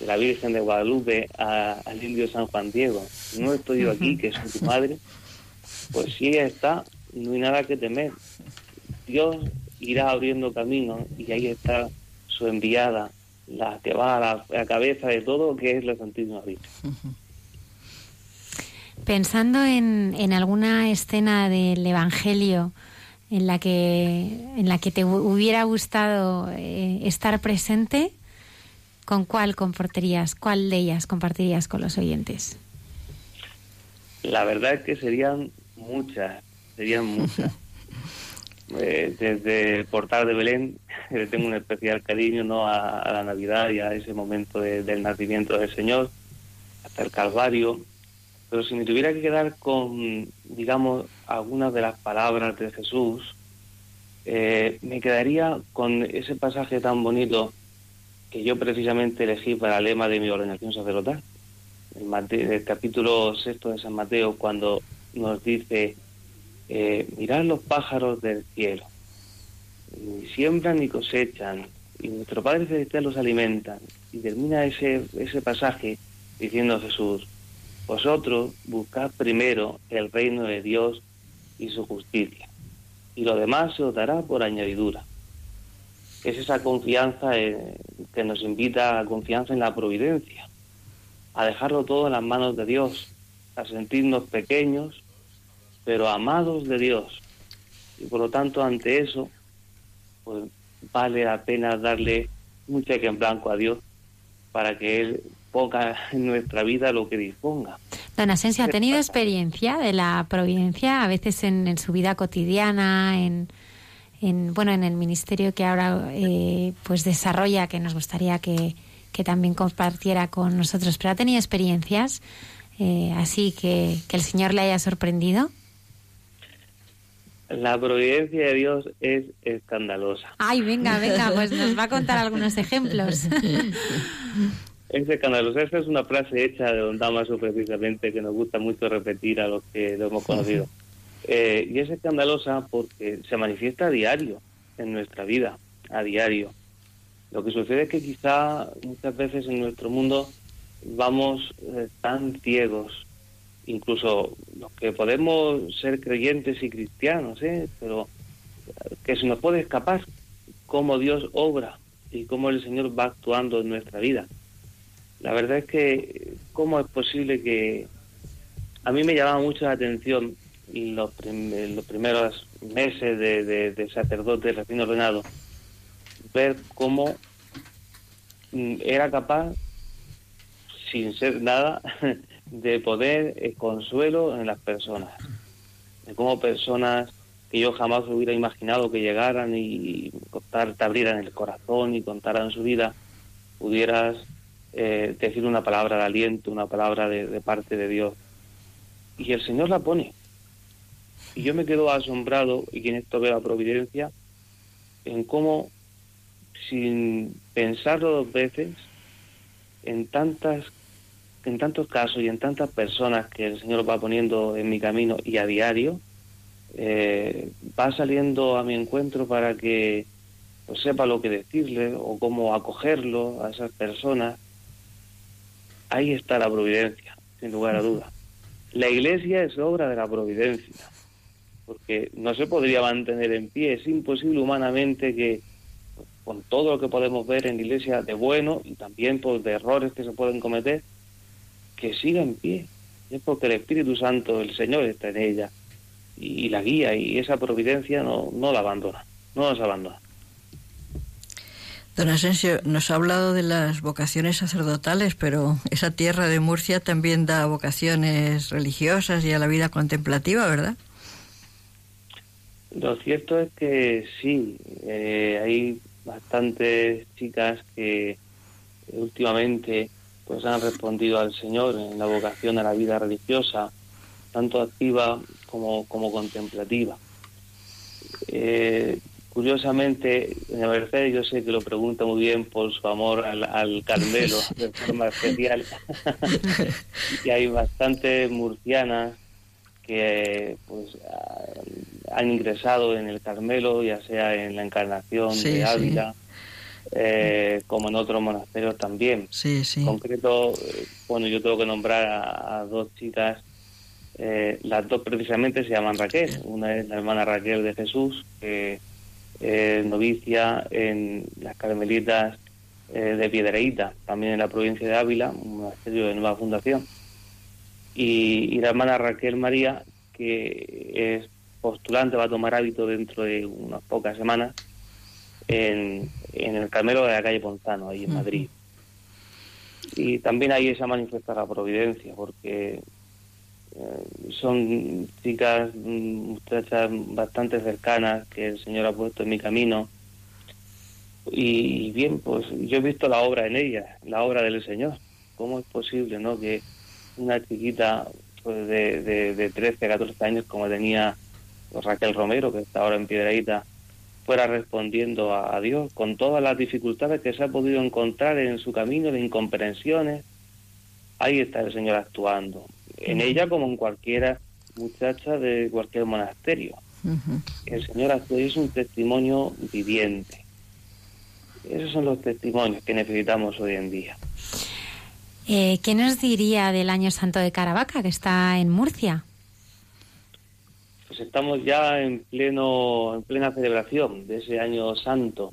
de 0.00 0.06
la 0.06 0.16
Virgen 0.16 0.52
de 0.52 0.60
Guadalupe 0.60 1.28
a- 1.38 1.80
al 1.84 2.02
indio 2.02 2.26
San 2.28 2.46
Juan 2.46 2.70
Diego. 2.72 3.04
No 3.38 3.54
estoy 3.54 3.82
yo 3.82 3.90
aquí, 3.92 4.16
que 4.16 4.32
soy 4.32 4.50
tu 4.50 4.64
madre, 4.66 4.98
pues 5.92 6.12
si 6.14 6.28
ella 6.28 6.46
está, 6.46 6.84
no 7.12 7.32
hay 7.32 7.38
nada 7.40 7.62
que 7.64 7.76
temer. 7.76 8.10
Dios 9.12 9.36
irá 9.78 10.10
abriendo 10.10 10.52
camino 10.52 11.06
y 11.18 11.30
ahí 11.32 11.46
está 11.46 11.88
su 12.26 12.46
enviada, 12.48 13.10
la 13.46 13.78
que 13.84 13.92
va 13.94 14.16
a 14.16 14.20
la, 14.20 14.60
a 14.60 14.66
cabeza 14.66 15.08
de 15.08 15.20
todo, 15.20 15.54
que 15.54 15.76
es 15.78 15.84
la 15.84 15.94
Santísima 15.96 16.40
Virgen. 16.40 16.70
Pensando 19.04 19.64
en, 19.64 20.14
en 20.18 20.32
alguna 20.32 20.90
escena 20.90 21.48
del 21.48 21.84
Evangelio 21.86 22.72
en 23.30 23.46
la 23.46 23.58
que, 23.58 24.28
en 24.56 24.68
la 24.68 24.78
que 24.78 24.90
te 24.90 25.04
hu- 25.04 25.22
hubiera 25.32 25.64
gustado 25.64 26.50
eh, 26.52 27.00
estar 27.04 27.40
presente, 27.40 28.12
¿con 29.04 29.24
cuál 29.24 29.56
compartirías, 29.56 30.34
cuál 30.34 30.70
de 30.70 30.76
ellas 30.76 31.06
compartirías 31.06 31.66
con 31.66 31.80
los 31.80 31.98
oyentes? 31.98 32.58
La 34.22 34.44
verdad 34.44 34.74
es 34.74 34.82
que 34.82 34.94
serían 34.96 35.50
muchas, 35.76 36.42
serían 36.76 37.06
muchas. 37.06 37.52
Eh, 38.80 39.14
desde 39.18 39.76
el 39.80 39.86
portal 39.88 40.26
de 40.26 40.34
Belén, 40.34 40.76
le 41.10 41.26
tengo 41.28 41.46
un 41.46 41.54
especial 41.54 42.02
cariño 42.02 42.44
¿no? 42.44 42.66
a, 42.68 43.02
la 43.12 43.24
Navidad 43.24 43.70
y 43.70 43.80
a 43.80 43.92
ese 43.94 44.14
momento 44.14 44.60
de- 44.60 44.82
del 44.82 45.02
nacimiento 45.02 45.58
del 45.58 45.74
Señor, 45.74 46.12
hasta 46.84 47.02
el 47.04 47.10
Calvario. 47.10 47.86
Pero 48.50 48.62
si 48.64 48.74
me 48.74 48.84
tuviera 48.84 49.12
que 49.12 49.22
quedar 49.22 49.58
con, 49.58 50.30
digamos, 50.44 51.06
algunas 51.26 51.72
de 51.74 51.82
las 51.82 52.00
palabras 52.00 52.56
de 52.58 52.72
Jesús, 52.72 53.22
eh, 54.24 54.78
me 54.82 55.00
quedaría 55.00 55.62
con 55.72 56.04
ese 56.04 56.36
pasaje 56.36 56.80
tan 56.80 57.02
bonito 57.02 57.54
que 58.30 58.44
yo 58.44 58.58
precisamente 58.58 59.24
elegí 59.24 59.56
para 59.56 59.78
el 59.78 59.84
lema 59.84 60.08
de 60.08 60.20
mi 60.20 60.30
ordenación 60.30 60.72
sacerdotal 60.72 61.24
el, 61.94 62.04
Mate- 62.06 62.54
el 62.56 62.64
capítulo 62.64 63.34
sexto 63.36 63.70
de 63.70 63.78
San 63.78 63.94
Mateo, 63.94 64.38
cuando 64.38 64.82
nos 65.14 65.42
dice, 65.42 65.98
eh, 66.74 67.06
mirad 67.18 67.44
los 67.44 67.60
pájaros 67.60 68.22
del 68.22 68.44
cielo, 68.54 68.84
ni 70.00 70.26
siembran 70.28 70.76
ni 70.78 70.88
cosechan, 70.88 71.66
y 72.00 72.08
nuestro 72.08 72.42
Padre 72.42 72.66
Celestial 72.66 73.04
los 73.04 73.16
alimenta. 73.18 73.78
Y 74.10 74.18
termina 74.18 74.64
ese, 74.64 75.04
ese 75.18 75.42
pasaje 75.42 75.98
diciendo 76.38 76.80
Jesús, 76.80 77.26
vosotros 77.86 78.52
buscad 78.64 79.10
primero 79.16 79.80
el 79.90 80.10
reino 80.10 80.44
de 80.44 80.62
Dios 80.62 81.02
y 81.58 81.68
su 81.68 81.86
justicia, 81.86 82.48
y 83.14 83.24
lo 83.24 83.36
demás 83.36 83.76
se 83.76 83.82
os 83.82 83.94
dará 83.94 84.22
por 84.22 84.42
añadidura. 84.42 85.04
Es 86.24 86.38
esa 86.38 86.62
confianza 86.62 87.38
eh, 87.38 87.76
que 88.14 88.24
nos 88.24 88.40
invita 88.40 88.98
a 88.98 89.04
confianza 89.04 89.52
en 89.52 89.58
la 89.58 89.74
providencia 89.74 90.48
a 91.34 91.44
dejarlo 91.44 91.84
todo 91.84 92.06
en 92.06 92.12
las 92.12 92.22
manos 92.22 92.56
de 92.56 92.66
Dios, 92.66 93.08
a 93.56 93.64
sentirnos 93.64 94.24
pequeños, 94.24 95.01
pero 95.84 96.08
amados 96.08 96.68
de 96.68 96.78
Dios. 96.78 97.20
Y 97.98 98.06
por 98.06 98.20
lo 98.20 98.30
tanto, 98.30 98.62
ante 98.62 99.00
eso, 99.00 99.28
pues 100.24 100.44
vale 100.92 101.24
la 101.24 101.42
pena 101.42 101.76
darle 101.76 102.28
un 102.68 102.84
cheque 102.84 103.06
en 103.06 103.18
blanco 103.18 103.50
a 103.50 103.56
Dios 103.56 103.78
para 104.50 104.78
que 104.78 105.00
Él 105.00 105.22
ponga 105.50 105.96
en 106.12 106.26
nuestra 106.26 106.62
vida 106.62 106.92
lo 106.92 107.08
que 107.08 107.16
disponga. 107.16 107.78
Don 108.16 108.30
Asensio, 108.30 108.64
¿ha 108.64 108.68
tenido 108.68 108.96
experiencia 108.96 109.78
de 109.78 109.92
la 109.92 110.26
providencia 110.28 111.02
a 111.02 111.08
veces 111.08 111.44
en, 111.44 111.68
en 111.68 111.78
su 111.78 111.92
vida 111.92 112.14
cotidiana, 112.14 113.22
en, 113.22 113.48
en, 114.20 114.54
bueno, 114.54 114.72
en 114.72 114.84
el 114.84 114.94
ministerio 114.94 115.54
que 115.54 115.64
ahora 115.64 116.10
eh, 116.12 116.72
pues 116.82 117.04
desarrolla, 117.04 117.66
que 117.66 117.80
nos 117.80 117.94
gustaría 117.94 118.38
que, 118.38 118.74
que 119.12 119.24
también 119.24 119.54
compartiera 119.54 120.28
con 120.28 120.56
nosotros? 120.56 120.98
¿Pero 120.98 121.10
ha 121.10 121.14
tenido 121.14 121.38
experiencias 121.38 122.22
eh, 122.78 123.12
así 123.16 123.52
que, 123.52 123.98
que 124.08 124.16
el 124.16 124.22
Señor 124.22 124.54
le 124.54 124.62
haya 124.62 124.78
sorprendido? 124.78 125.50
La 127.58 127.78
providencia 127.78 128.46
de 128.46 128.54
Dios 128.54 128.88
es 129.00 129.24
escandalosa. 129.42 130.28
Ay, 130.38 130.62
venga, 130.62 130.98
venga, 130.98 131.32
pues 131.34 131.52
nos 131.52 131.78
va 131.78 131.84
a 131.84 131.88
contar 131.88 132.18
algunos 132.18 132.56
ejemplos. 132.56 133.28
Es 134.88 135.08
escandalosa. 135.08 135.62
Esa 135.62 135.78
es 135.78 135.86
una 135.86 136.04
frase 136.04 136.44
hecha 136.44 136.70
de 136.70 136.80
Don 136.80 136.98
Damaso 136.98 137.38
precisamente 137.38 138.12
que 138.12 138.20
nos 138.20 138.34
gusta 138.34 138.58
mucho 138.58 138.90
repetir 138.90 139.40
a 139.40 139.48
los 139.48 139.62
que 139.72 139.96
lo 139.96 140.08
hemos 140.08 140.22
conocido. 140.22 140.66
Eh, 141.24 141.66
y 141.70 141.78
es 141.78 141.88
escandalosa 141.88 142.66
porque 142.70 143.20
se 143.26 143.36
manifiesta 143.38 143.86
a 143.86 143.90
diario 143.90 144.42
en 144.76 144.92
nuestra 144.92 145.24
vida, 145.24 145.56
a 145.88 146.02
diario. 146.02 146.50
Lo 147.30 147.42
que 147.42 147.52
sucede 147.52 147.82
es 147.82 147.88
que 147.88 148.02
quizá 148.02 148.68
muchas 148.84 149.16
veces 149.16 149.46
en 149.46 149.60
nuestro 149.60 149.88
mundo 149.88 150.28
vamos 150.84 151.54
eh, 151.62 151.88
tan 152.02 152.38
ciegos, 152.40 153.06
incluso 153.66 154.36
los 154.58 154.72
que 154.72 154.92
podemos 154.92 155.74
ser 155.80 156.00
creyentes 156.00 156.62
y 156.62 156.70
cristianos, 156.70 157.42
¿eh? 157.42 157.68
pero 157.78 158.08
que 159.04 159.16
se 159.16 159.26
nos 159.26 159.38
puede 159.40 159.60
escapar 159.60 160.04
cómo 160.66 160.98
Dios 160.98 161.28
obra 161.32 161.78
y 162.10 162.24
cómo 162.26 162.50
el 162.50 162.62
Señor 162.62 162.98
va 162.98 163.04
actuando 163.04 163.60
en 163.60 163.68
nuestra 163.68 164.00
vida. 164.00 164.28
La 165.20 165.32
verdad 165.32 165.58
es 165.58 165.66
que, 165.66 166.36
¿cómo 166.52 166.80
es 166.80 166.86
posible 166.88 167.42
que 167.42 167.88
a 168.84 168.92
mí 168.92 169.04
me 169.04 169.14
llamaba 169.14 169.40
mucho 169.40 169.64
la 169.64 169.72
atención 169.72 170.36
los, 170.72 171.12
prim- 171.14 171.74
los 171.76 171.84
primeros 171.84 172.48
meses 172.60 173.18
de, 173.18 173.44
de, 173.44 173.72
de 173.72 173.90
sacerdote 173.90 174.52
recién 174.52 174.80
ordenado, 174.80 175.22
ver 176.34 176.56
cómo 176.74 177.16
mm, 178.52 178.76
era 178.84 179.10
capaz, 179.10 179.54
sin 180.90 181.14
ser 181.14 181.40
nada, 181.40 181.80
de 182.52 182.80
poner 182.80 183.32
eh, 183.36 183.54
consuelo 183.56 184.38
en 184.38 184.46
las 184.46 184.58
personas. 184.58 185.10
De 186.06 186.14
cómo 186.14 186.38
personas 186.38 187.10
que 187.50 187.58
yo 187.58 187.72
jamás 187.72 188.04
hubiera 188.06 188.34
imaginado 188.34 188.90
que 188.90 189.00
llegaran 189.00 189.56
y 189.56 190.12
contar, 190.30 190.74
te 190.74 190.84
abrieran 190.84 191.18
el 191.18 191.32
corazón 191.32 191.94
y 191.94 192.02
contaran 192.02 192.50
su 192.50 192.62
vida, 192.62 192.94
pudieras 193.58 194.16
eh, 194.74 195.16
decir 195.18 195.46
una 195.46 195.64
palabra 195.64 195.96
de 195.96 196.02
aliento, 196.04 196.50
una 196.50 196.66
palabra 196.66 197.08
de, 197.08 197.26
de 197.26 197.40
parte 197.40 197.76
de 197.76 197.88
Dios. 197.88 198.14
Y 199.16 199.32
el 199.32 199.42
Señor 199.42 199.70
la 199.70 199.78
pone. 199.78 200.12
Y 201.34 201.42
yo 201.42 201.54
me 201.54 201.64
quedo 201.64 201.90
asombrado, 201.90 202.64
y 202.70 202.86
en 202.86 202.96
esto 202.96 203.18
veo 203.18 203.32
la 203.32 203.40
providencia, 203.40 204.10
en 205.06 205.24
cómo, 205.24 205.70
sin 206.68 207.34
pensarlo 207.54 208.10
dos 208.10 208.32
veces, 208.32 208.74
en 209.84 210.06
tantas 210.06 210.66
en 211.44 211.58
tantos 211.58 211.88
casos 211.88 212.22
y 212.22 212.28
en 212.28 212.38
tantas 212.38 212.70
personas 212.70 213.26
que 213.26 213.46
el 213.46 213.60
Señor 213.60 213.88
va 213.88 214.00
poniendo 214.00 214.56
en 214.56 214.70
mi 214.70 214.80
camino 214.80 215.16
y 215.24 215.38
a 215.38 215.46
diario, 215.46 216.00
eh, 216.74 217.50
va 217.78 217.92
saliendo 217.92 218.56
a 218.56 218.64
mi 218.64 218.74
encuentro 218.74 219.26
para 219.26 219.54
que 219.56 220.06
pues, 220.66 220.80
sepa 220.80 221.06
lo 221.06 221.20
que 221.20 221.28
decirle 221.28 221.94
o 221.94 222.18
cómo 222.18 222.54
acogerlo 222.54 223.44
a 223.44 223.50
esas 223.50 223.70
personas. 223.72 224.38
Ahí 225.90 226.12
está 226.12 226.38
la 226.38 226.50
providencia, 226.50 227.16
sin 227.40 227.52
lugar 227.52 227.76
a 227.76 227.82
dudas. 227.82 228.12
La 228.72 228.88
iglesia 228.88 229.44
es 229.44 229.58
obra 229.58 229.88
de 229.88 229.96
la 229.96 230.06
providencia, 230.08 230.88
porque 231.66 232.10
no 232.14 232.34
se 232.34 232.46
podría 232.46 232.80
mantener 232.80 233.32
en 233.32 233.48
pie, 233.48 233.74
es 233.74 233.86
imposible 233.86 234.40
humanamente 234.40 235.14
que 235.14 235.40
con 236.24 236.42
todo 236.42 236.70
lo 236.70 236.80
que 236.80 236.88
podemos 236.88 237.26
ver 237.26 237.46
en 237.46 237.56
la 237.56 237.62
iglesia 237.62 238.02
de 238.02 238.14
bueno 238.14 238.62
y 238.64 238.74
también 238.76 239.20
pues, 239.20 239.42
de 239.42 239.52
errores 239.52 239.92
que 239.92 240.04
se 240.04 240.12
pueden 240.12 240.40
cometer, 240.40 240.82
que 241.82 241.92
siga 241.94 242.22
en 242.22 242.34
pie. 242.36 242.66
Es 243.10 243.20
porque 243.22 243.46
el 243.46 243.52
Espíritu 243.52 243.96
Santo, 243.96 244.40
el 244.40 244.54
Señor 244.56 244.84
está 244.84 245.08
en 245.08 245.16
ella 245.18 245.50
y 246.16 246.48
la 246.48 246.62
guía 246.62 246.94
y 246.94 247.18
esa 247.18 247.36
providencia 247.36 248.02
no, 248.02 248.30
no 248.32 248.52
la 248.52 248.60
abandona, 248.60 249.04
no 249.34 249.50
nos 249.50 249.60
abandona. 249.60 249.98
Don 251.96 252.08
Asensio, 252.08 252.60
nos 252.64 252.90
ha 252.90 252.94
hablado 252.94 253.34
de 253.34 253.42
las 253.42 253.82
vocaciones 253.82 254.38
sacerdotales, 254.38 255.14
pero 255.14 255.58
esa 255.70 255.90
tierra 255.90 256.26
de 256.28 256.40
Murcia 256.40 256.80
también 256.80 257.26
da 257.26 257.44
vocaciones 257.44 258.48
religiosas 258.48 259.24
y 259.24 259.32
a 259.32 259.38
la 259.38 259.46
vida 259.46 259.68
contemplativa, 259.68 260.46
¿verdad? 260.46 260.76
Lo 262.70 262.96
cierto 262.96 263.38
es 263.38 263.50
que 263.52 264.06
sí, 264.22 264.56
eh, 264.84 265.40
hay 265.44 265.80
bastantes 266.06 267.06
chicas 267.16 267.60
que 267.74 268.16
últimamente 268.92 269.90
pues 270.26 270.44
han 270.44 270.60
respondido 270.60 271.18
al 271.18 271.34
Señor 271.34 271.74
en 271.78 271.98
la 271.98 272.06
vocación 272.06 272.58
a 272.58 272.62
la 272.62 272.72
vida 272.72 272.98
religiosa, 272.98 273.72
tanto 274.32 274.60
activa 274.60 275.20
como, 275.46 275.86
como 275.86 276.10
contemplativa. 276.10 276.96
Eh, 278.28 278.98
curiosamente, 279.30 280.36
la 280.50 280.68
Mercedes 280.68 281.14
yo 281.14 281.24
sé 281.24 281.44
que 281.44 281.52
lo 281.52 281.60
pregunta 281.60 282.04
muy 282.04 282.20
bien 282.20 282.44
por 282.44 282.72
su 282.72 282.86
amor 282.86 283.24
al, 283.24 283.44
al 283.44 283.82
Carmelo 283.84 284.38
de 284.56 284.70
forma 284.70 285.08
especial. 285.08 285.64
y 287.24 287.30
hay 287.30 287.46
bastantes 287.48 288.30
murcianas 288.30 289.14
que 289.82 290.56
pues 290.66 290.96
han 292.12 292.30
ingresado 292.30 292.96
en 292.96 293.08
el 293.08 293.20
Carmelo, 293.20 293.82
ya 293.82 294.00
sea 294.02 294.34
en 294.34 294.56
la 294.56 294.62
Encarnación 294.62 295.34
Sí, 295.34 295.50
de. 295.50 295.64
Ávila, 295.64 296.14
eh, 296.92 297.62
como 297.66 297.88
en 297.88 297.96
otros 297.96 298.20
monasterios 298.20 298.76
también. 298.76 299.28
Sí, 299.30 299.64
sí. 299.64 299.80
En 299.80 299.86
concreto, 299.86 300.52
eh, 300.52 300.86
bueno, 301.08 301.26
yo 301.26 301.42
tengo 301.42 301.58
que 301.58 301.66
nombrar 301.66 302.06
a, 302.06 302.60
a 302.60 302.64
dos 302.66 302.94
chicas, 302.94 303.42
eh, 304.18 304.58
las 304.62 304.86
dos 304.88 305.02
precisamente 305.02 305.64
se 305.64 305.70
llaman 305.70 305.96
Raquel. 305.96 306.40
Una 306.44 306.76
es 306.76 306.88
la 306.88 306.96
hermana 306.96 307.24
Raquel 307.24 307.62
de 307.62 307.74
Jesús, 307.74 308.24
que 308.40 308.78
es 309.40 309.84
novicia 309.86 310.66
en 310.70 311.24
las 311.40 311.56
Carmelitas 311.56 312.38
eh, 312.94 313.16
de 313.18 313.30
Piedreíta, 313.30 313.94
también 314.06 314.34
en 314.34 314.38
la 314.38 314.48
provincia 314.48 314.86
de 314.86 314.94
Ávila, 314.94 315.30
un 315.30 315.58
monasterio 315.58 316.06
de 316.06 316.14
nueva 316.14 316.36
fundación. 316.36 316.86
Y, 317.94 318.54
y 318.54 318.60
la 318.60 318.68
hermana 318.68 318.98
Raquel 318.98 319.36
María, 319.36 319.82
que 320.12 320.92
es 320.94 321.28
postulante, 321.60 322.16
va 322.16 322.24
a 322.24 322.28
tomar 322.28 322.54
hábito 322.54 322.86
dentro 322.86 323.24
de 323.24 323.46
unas 323.46 323.82
pocas 323.82 324.16
semanas 324.16 324.54
en, 325.48 326.10
en 326.32 326.56
el 326.56 326.68
Carmelo 326.68 327.04
de 327.04 327.12
la 327.12 327.22
calle 327.22 327.40
Ponzano, 327.40 327.88
ahí 327.88 328.04
en 328.04 328.14
Madrid. 328.14 328.48
Y 329.96 330.18
también 330.18 330.52
ahí 330.52 330.74
se 330.74 330.86
manifiesta 330.86 331.34
la 331.34 331.46
providencia, 331.46 332.14
porque 332.14 332.80
eh, 333.74 334.30
son 334.30 335.08
chicas, 335.22 335.70
mm, 335.74 336.32
muchachas 336.32 336.90
bastante 336.90 337.60
cercanas 337.60 338.26
que 338.28 338.48
el 338.48 338.58
Señor 338.62 338.86
ha 338.86 338.92
puesto 338.92 339.22
en 339.22 339.28
mi 339.28 339.38
camino. 339.38 339.88
Y, 341.30 341.92
bien, 341.92 342.18
pues 342.18 342.46
yo 342.50 342.78
he 342.78 342.80
visto 342.80 343.08
la 343.08 343.20
obra 343.20 343.46
en 343.46 343.56
ellas, 343.56 343.86
la 344.04 344.22
obra 344.22 344.42
del 344.42 344.64
Señor. 344.64 344.94
¿Cómo 345.36 345.58
es 345.58 345.64
posible, 345.66 346.18
no? 346.18 346.38
Que 346.38 346.62
una 347.16 347.44
chiquita 347.44 348.08
pues, 348.42 348.66
de, 348.66 349.02
de, 349.02 349.34
de 349.34 349.50
13, 349.50 349.88
14 349.88 350.24
años, 350.24 350.44
como 350.46 350.68
tenía 350.68 351.16
Raquel 351.82 352.14
Romero, 352.14 352.52
que 352.52 352.60
está 352.60 352.80
ahora 352.80 352.96
en 352.96 353.06
Piedradita, 353.06 353.64
fuera 354.24 354.46
respondiendo 354.46 355.34
a, 355.34 355.56
a 355.56 355.60
Dios 355.60 355.92
con 355.92 356.16
todas 356.16 356.42
las 356.42 356.56
dificultades 356.56 357.20
que 357.20 357.32
se 357.32 357.44
ha 357.44 357.48
podido 357.48 357.82
encontrar 357.82 358.38
en 358.38 358.58
su 358.58 358.72
camino 358.72 359.10
de 359.10 359.20
incomprensiones. 359.20 360.24
Ahí 361.18 361.40
está 361.40 361.60
el 361.60 361.72
Señor 361.72 361.96
actuando, 361.96 362.66
en 362.96 363.20
ella 363.20 363.48
como 363.48 363.66
en 363.66 363.76
cualquiera 363.76 364.40
muchacha 364.76 365.38
de 365.38 365.68
cualquier 365.70 366.04
monasterio. 366.04 366.76
El 367.66 367.86
Señor 367.86 368.12
actúa 368.12 368.40
y 368.40 368.44
es 368.44 368.56
un 368.56 368.68
testimonio 368.68 369.52
viviente. 369.72 370.44
Esos 371.68 371.92
son 371.92 372.04
los 372.04 372.20
testimonios 372.20 372.82
que 372.84 372.94
necesitamos 372.94 373.58
hoy 373.60 373.74
en 373.74 373.90
día. 373.90 374.16
Eh, 375.48 375.78
¿Qué 375.82 375.94
nos 375.94 376.20
diría 376.20 376.70
del 376.72 376.90
Año 376.90 377.10
Santo 377.10 377.38
de 377.38 377.50
Caravaca, 377.50 378.02
que 378.02 378.08
está 378.08 378.58
en 378.58 378.68
Murcia? 378.68 379.24
Pues 381.12 381.26
estamos 381.26 381.62
ya 381.62 382.00
en 382.00 382.20
pleno 382.20 383.14
en 383.14 383.22
plena 383.22 383.52
celebración 383.52 384.26
de 384.26 384.38
ese 384.38 384.58
año 384.58 384.96
santo. 384.96 385.50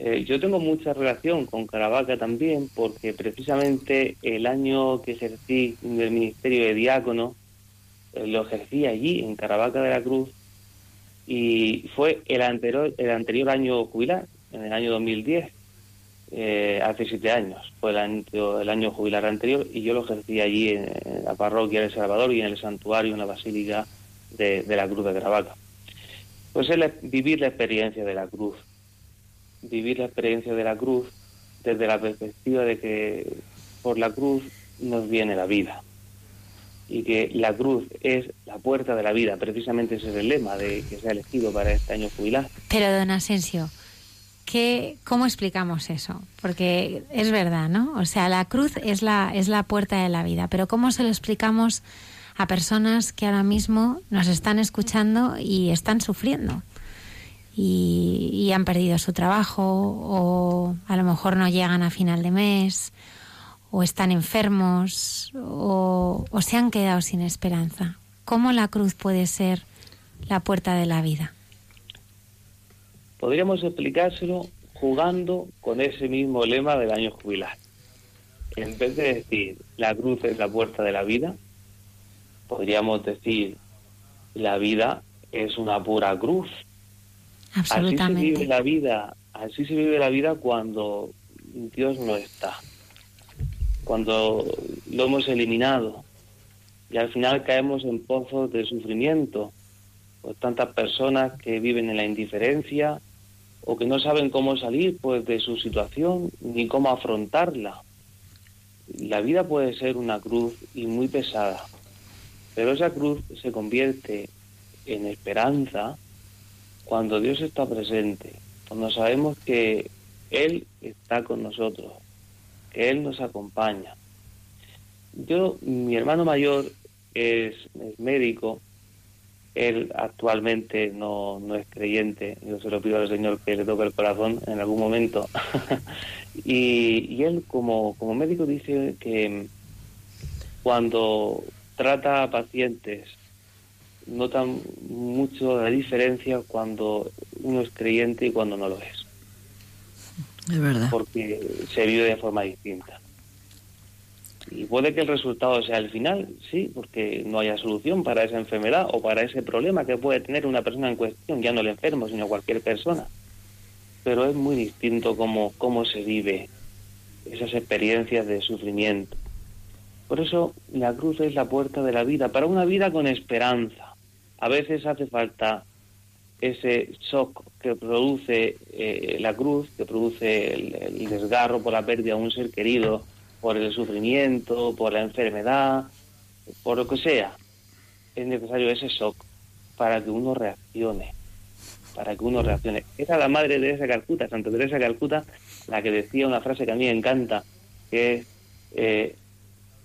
Eh, 0.00 0.24
yo 0.26 0.40
tengo 0.40 0.58
mucha 0.58 0.92
relación 0.92 1.46
con 1.46 1.68
Caravaca 1.68 2.16
también 2.16 2.68
porque 2.74 3.12
precisamente 3.12 4.16
el 4.20 4.48
año 4.48 5.00
que 5.00 5.12
ejercí 5.12 5.76
del 5.80 6.10
ministerio 6.10 6.64
de 6.64 6.74
diácono 6.74 7.36
eh, 8.14 8.26
lo 8.26 8.42
ejercí 8.42 8.84
allí 8.84 9.20
en 9.20 9.36
Caravaca 9.36 9.80
de 9.80 9.90
la 9.90 10.02
Cruz 10.02 10.28
y 11.24 11.88
fue 11.94 12.22
el 12.26 12.42
anterior 12.42 12.92
el 12.98 13.10
anterior 13.10 13.48
año 13.50 13.84
jubilar 13.84 14.26
en 14.50 14.64
el 14.64 14.72
año 14.72 14.90
2010 14.90 15.52
eh, 16.32 16.80
hace 16.82 17.06
siete 17.06 17.30
años 17.30 17.72
fue 17.78 17.92
el 17.92 17.98
año, 17.98 18.60
el 18.60 18.68
año 18.68 18.90
jubilar 18.90 19.24
anterior 19.24 19.64
y 19.72 19.82
yo 19.82 19.94
lo 19.94 20.02
ejercí 20.02 20.40
allí 20.40 20.70
en, 20.70 20.90
en 21.04 21.24
la 21.24 21.36
parroquia 21.36 21.78
de 21.78 21.86
El 21.86 21.94
Salvador 21.94 22.32
y 22.32 22.40
en 22.40 22.46
el 22.46 22.58
santuario 22.58 23.12
en 23.12 23.20
la 23.20 23.26
basílica 23.26 23.86
de, 24.36 24.64
la 24.68 24.88
Cruz 24.88 25.04
de 25.04 25.12
Caravaca. 25.12 25.54
Pues 26.52 26.68
es 26.70 26.78
vivir 27.02 27.40
la 27.40 27.48
experiencia 27.48 28.04
de 28.04 28.14
la 28.14 28.26
cruz, 28.26 28.56
vivir 29.62 29.98
la 29.98 30.06
experiencia 30.06 30.52
de 30.54 30.64
la 30.64 30.76
cruz 30.76 31.06
desde 31.62 31.86
la 31.86 32.00
perspectiva 32.00 32.64
de 32.64 32.78
que 32.78 33.32
por 33.82 33.98
la 33.98 34.10
cruz 34.10 34.42
nos 34.80 35.08
viene 35.08 35.36
la 35.36 35.46
vida 35.46 35.82
y 36.88 37.04
que 37.04 37.30
la 37.34 37.54
cruz 37.54 37.84
es 38.00 38.26
la 38.46 38.58
puerta 38.58 38.96
de 38.96 39.02
la 39.04 39.12
vida, 39.12 39.36
precisamente 39.36 39.94
ese 39.94 40.10
es 40.10 40.16
el 40.16 40.28
lema 40.28 40.56
de 40.56 40.82
que 40.88 40.98
se 40.98 41.08
ha 41.08 41.12
elegido 41.12 41.52
para 41.52 41.70
este 41.70 41.92
año 41.92 42.08
jubilar. 42.16 42.48
Pero, 42.68 42.92
don 42.92 43.12
Asensio, 43.12 43.70
¿qué, 44.44 44.96
¿cómo 45.04 45.24
explicamos 45.24 45.88
eso? 45.88 46.20
Porque 46.42 47.04
es 47.12 47.30
verdad, 47.30 47.68
¿no? 47.68 47.92
O 47.96 48.06
sea, 48.06 48.28
la 48.28 48.44
cruz 48.46 48.72
es 48.82 49.02
la, 49.02 49.30
es 49.32 49.46
la 49.46 49.62
puerta 49.62 50.02
de 50.02 50.08
la 50.08 50.24
vida, 50.24 50.48
pero 50.48 50.66
¿cómo 50.66 50.90
se 50.90 51.04
lo 51.04 51.08
explicamos 51.08 51.84
a 52.40 52.46
personas 52.46 53.12
que 53.12 53.26
ahora 53.26 53.42
mismo 53.42 54.00
nos 54.08 54.26
están 54.26 54.58
escuchando 54.58 55.36
y 55.38 55.68
están 55.68 56.00
sufriendo? 56.00 56.62
Y, 57.54 58.50
han 58.54 58.64
perdido 58.64 58.98
su 58.98 59.12
trabajo 59.12 59.62
o 59.62 60.74
a 60.88 60.96
lo 60.96 61.04
mejor 61.04 61.36
no 61.36 61.48
llegan 61.48 61.82
a 61.82 61.90
final 61.90 62.22
de 62.22 62.30
mes 62.30 62.92
o 63.70 63.82
están 63.82 64.10
enfermos 64.10 65.32
o 65.36 66.24
se 66.40 66.56
han 66.56 66.70
quedado 66.70 67.02
sin 67.02 67.20
esperanza. 67.20 67.98
¿Cómo 68.24 68.52
la 68.52 68.68
cruz 68.68 68.94
puede 68.94 69.26
ser 69.26 69.62
la 70.26 70.40
puerta 70.40 70.74
de 70.74 70.86
la 70.86 71.02
vida? 71.02 71.34
Podríamos 73.18 73.62
explicárselo 73.62 74.46
jugando 74.74 75.46
con 75.60 75.80
ese 75.82 76.08
mismo 76.08 76.46
lema 76.46 76.76
del 76.76 76.90
año 76.90 77.10
jubilar. 77.10 77.56
En 78.56 78.78
vez 78.78 78.96
de 78.96 79.14
decir 79.14 79.58
la 79.76 79.94
cruz 79.94 80.24
es 80.24 80.38
la 80.38 80.48
puerta 80.48 80.82
de 80.82 80.92
la 80.92 81.02
vida, 81.02 81.36
podríamos 82.50 83.04
decir 83.04 83.56
la 84.34 84.58
vida 84.58 85.02
es 85.30 85.56
una 85.56 85.82
pura 85.82 86.18
cruz. 86.18 86.50
Así 87.54 87.68
se 87.68 87.80
vive 87.80 87.90
Absolutamente. 87.92 88.46
la 88.46 88.60
vida, 88.60 89.16
así 89.32 89.64
se 89.64 89.74
vive 89.76 90.00
la 90.00 90.08
vida 90.08 90.34
cuando 90.34 91.10
Dios 91.76 91.98
no 92.00 92.16
está, 92.16 92.54
cuando 93.84 94.44
lo 94.90 95.04
hemos 95.04 95.28
eliminado 95.28 96.04
y 96.90 96.98
al 96.98 97.12
final 97.12 97.44
caemos 97.44 97.84
en 97.84 98.04
pozos 98.04 98.52
de 98.52 98.64
sufrimiento, 98.64 99.52
por 100.20 100.34
tantas 100.34 100.74
personas 100.74 101.40
que 101.40 101.60
viven 101.60 101.88
en 101.88 101.96
la 101.96 102.04
indiferencia 102.04 103.00
o 103.62 103.76
que 103.76 103.86
no 103.86 104.00
saben 104.00 104.30
cómo 104.30 104.56
salir 104.56 104.98
pues 105.00 105.24
de 105.24 105.38
su 105.38 105.56
situación 105.56 106.30
ni 106.40 106.66
cómo 106.66 106.90
afrontarla. 106.90 107.82
La 108.98 109.20
vida 109.20 109.44
puede 109.44 109.72
ser 109.74 109.96
una 109.96 110.18
cruz 110.18 110.54
y 110.74 110.86
muy 110.86 111.06
pesada, 111.06 111.64
pero 112.54 112.72
esa 112.72 112.90
cruz 112.90 113.20
se 113.40 113.52
convierte 113.52 114.28
en 114.86 115.06
esperanza 115.06 115.96
cuando 116.84 117.20
Dios 117.20 117.40
está 117.40 117.66
presente, 117.66 118.32
cuando 118.68 118.90
sabemos 118.90 119.38
que 119.38 119.90
Él 120.30 120.66
está 120.80 121.24
con 121.24 121.42
nosotros, 121.42 121.92
que 122.72 122.90
Él 122.90 123.02
nos 123.02 123.20
acompaña. 123.20 123.94
Yo, 125.12 125.56
mi 125.60 125.96
hermano 125.96 126.24
mayor 126.24 126.66
es, 127.14 127.54
es 127.80 127.98
médico, 127.98 128.60
él 129.54 129.92
actualmente 129.96 130.90
no, 130.90 131.40
no 131.40 131.56
es 131.56 131.66
creyente, 131.68 132.38
yo 132.46 132.60
se 132.60 132.70
lo 132.70 132.80
pido 132.80 132.98
al 132.98 133.08
Señor 133.08 133.40
que 133.40 133.56
le 133.56 133.64
toque 133.64 133.82
el 133.82 133.92
corazón 133.92 134.40
en 134.46 134.60
algún 134.60 134.78
momento. 134.78 135.28
y, 136.44 137.14
y 137.14 137.24
él 137.24 137.42
como, 137.46 137.94
como 137.98 138.14
médico 138.14 138.46
dice 138.46 138.94
que 139.00 139.48
cuando 140.62 141.42
trata 141.80 142.22
a 142.22 142.30
pacientes 142.30 143.08
notan 144.06 144.60
mucho 144.86 145.62
la 145.62 145.70
diferencia 145.70 146.42
cuando 146.46 147.10
uno 147.42 147.62
es 147.62 147.70
creyente 147.70 148.26
y 148.26 148.32
cuando 148.32 148.58
no 148.58 148.68
lo 148.68 148.78
es. 148.78 149.06
Es 150.50 150.60
verdad. 150.60 150.88
Porque 150.90 151.40
se 151.72 151.86
vive 151.86 152.04
de 152.04 152.16
forma 152.16 152.42
distinta. 152.42 153.00
Y 154.50 154.64
puede 154.64 154.92
que 154.92 155.00
el 155.00 155.06
resultado 155.06 155.62
sea 155.62 155.78
el 155.78 155.88
final, 155.88 156.28
sí, 156.50 156.70
porque 156.74 157.22
no 157.24 157.38
haya 157.38 157.56
solución 157.56 158.02
para 158.02 158.24
esa 158.24 158.38
enfermedad 158.38 158.86
o 158.92 159.00
para 159.00 159.22
ese 159.22 159.40
problema 159.40 159.86
que 159.86 159.96
puede 159.96 160.20
tener 160.20 160.46
una 160.46 160.60
persona 160.60 160.90
en 160.90 160.96
cuestión, 160.96 161.40
ya 161.40 161.52
no 161.52 161.62
el 161.62 161.68
enfermo, 161.68 162.06
sino 162.08 162.28
cualquier 162.28 162.60
persona. 162.60 163.06
Pero 164.04 164.26
es 164.26 164.34
muy 164.34 164.56
distinto 164.56 165.16
cómo, 165.16 165.54
cómo 165.56 165.86
se 165.86 166.02
vive 166.02 166.50
esas 167.24 167.54
experiencias 167.54 168.26
de 168.26 168.42
sufrimiento. 168.42 169.16
Por 170.10 170.18
eso 170.18 170.54
la 170.72 170.92
cruz 170.92 171.20
es 171.20 171.34
la 171.36 171.44
puerta 171.44 171.84
de 171.84 171.92
la 171.92 172.02
vida, 172.02 172.30
para 172.30 172.46
una 172.46 172.64
vida 172.64 172.90
con 172.90 173.06
esperanza. 173.06 173.94
A 174.40 174.48
veces 174.48 174.84
hace 174.84 175.06
falta 175.06 175.62
ese 176.40 176.90
shock 176.98 177.44
que 177.60 177.76
produce 177.76 178.56
eh, 178.72 179.18
la 179.20 179.34
cruz, 179.34 179.68
que 179.76 179.84
produce 179.84 180.52
el, 180.52 181.08
desgarro 181.08 181.62
por 181.62 181.72
la 181.72 181.86
pérdida 181.86 182.16
de 182.16 182.22
un 182.22 182.32
ser 182.32 182.50
querido, 182.50 183.04
por 183.40 183.56
el 183.56 183.72
sufrimiento, 183.72 184.74
por 184.76 184.92
la 184.92 185.02
enfermedad, 185.02 185.84
por 186.64 186.76
lo 186.76 186.88
que 186.88 186.96
sea. 186.96 187.36
Es 188.16 188.26
necesario 188.26 188.68
ese 188.68 188.88
shock 188.88 189.14
para 189.76 190.02
que 190.02 190.10
uno 190.10 190.34
reaccione, 190.34 191.14
para 191.94 192.16
que 192.16 192.24
uno 192.24 192.42
reaccione. 192.42 192.82
Era 192.98 193.16
la 193.16 193.28
madre 193.28 193.60
de 193.60 193.60
Teresa 193.60 193.86
Calcuta, 193.86 194.28
Santa 194.28 194.50
Teresa 194.50 194.80
Calcuta, 194.80 195.22
la 195.68 195.80
que 195.80 195.92
decía 195.92 196.26
una 196.26 196.40
frase 196.40 196.66
que 196.66 196.72
a 196.72 196.74
mí 196.74 196.86
me 196.86 196.98
encanta, 196.98 197.44
que 197.92 198.14
es, 198.14 198.26
eh, 198.72 199.14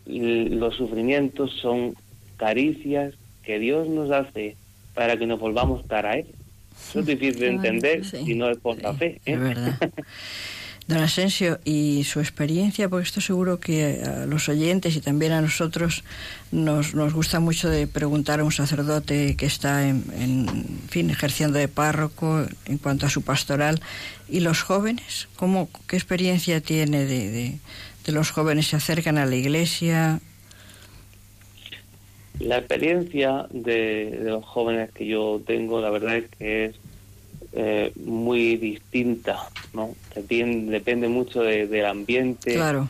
los 0.06 0.76
sufrimientos 0.76 1.52
son 1.62 1.96
caricias 2.38 3.14
que 3.44 3.60
Dios 3.60 3.88
nos 3.88 4.12
hace 4.12 4.56
para 4.94 5.18
que 5.18 5.26
nos 5.26 5.40
volvamos 5.40 5.84
para 5.84 6.18
Él. 6.18 6.28
Eso 6.90 7.00
es 7.00 7.06
difícil 7.06 7.40
de 7.40 7.48
entender 7.48 8.06
Sí, 8.06 8.18
si 8.26 8.36
no 8.36 8.50
es 8.50 8.58
por 8.58 8.82
la 8.82 8.94
fe. 8.94 9.22
¿eh? 9.26 9.34
Es 9.34 9.40
verdad. 9.40 9.78
Don 10.88 11.00
Asensio, 11.00 11.60
y 11.66 12.04
su 12.04 12.20
experiencia, 12.20 12.90
porque 12.90 13.08
estoy 13.08 13.24
seguro 13.24 13.60
que 13.60 14.04
a 14.04 14.28
los 14.28 14.48
oyentes 14.50 14.96
y 14.96 15.02
también 15.02 15.32
a 15.32 15.42
nosotros 15.42 16.04
nos, 16.52 16.94
nos 16.94 17.12
gusta 17.12 17.40
mucho 17.40 17.70
de 17.70 17.88
preguntar 17.88 18.40
a 18.40 18.44
un 18.44 18.52
sacerdote 18.52 19.36
que 19.36 19.48
está 19.48 19.88
en, 19.88 20.04
en 20.16 20.80
fin 20.88 21.10
ejerciendo 21.10 21.58
de 21.58 21.68
párroco 21.68 22.46
en 22.66 22.78
cuanto 22.78 23.08
a 23.08 23.10
su 23.10 23.24
pastoral 23.24 23.82
y 24.30 24.42
los 24.42 24.62
jóvenes, 24.62 25.28
¿cómo, 25.38 25.70
qué 25.88 25.96
experiencia 25.96 26.62
tiene 26.62 27.06
de, 27.06 27.32
de, 27.32 27.58
de 28.06 28.12
los 28.12 28.32
jóvenes 28.32 28.68
se 28.68 28.76
acercan 28.76 29.18
a 29.18 29.26
la 29.26 29.36
iglesia? 29.36 30.20
La 32.40 32.58
experiencia 32.58 33.48
de, 33.52 34.12
de 34.12 34.30
los 34.30 34.46
jóvenes 34.46 34.92
que 34.92 35.06
yo 35.08 35.42
tengo, 35.46 35.82
la 35.82 35.90
verdad 35.90 36.18
es 36.18 36.26
que 36.38 36.66
es 36.66 36.76
eh, 37.54 37.92
muy 37.96 38.58
distinta, 38.58 39.50
¿no? 39.74 39.96
Depende, 40.14 40.72
depende 40.72 41.08
mucho 41.08 41.42
de- 41.42 41.68
del 41.68 41.86
ambiente. 41.86 42.54
Claro, 42.54 42.90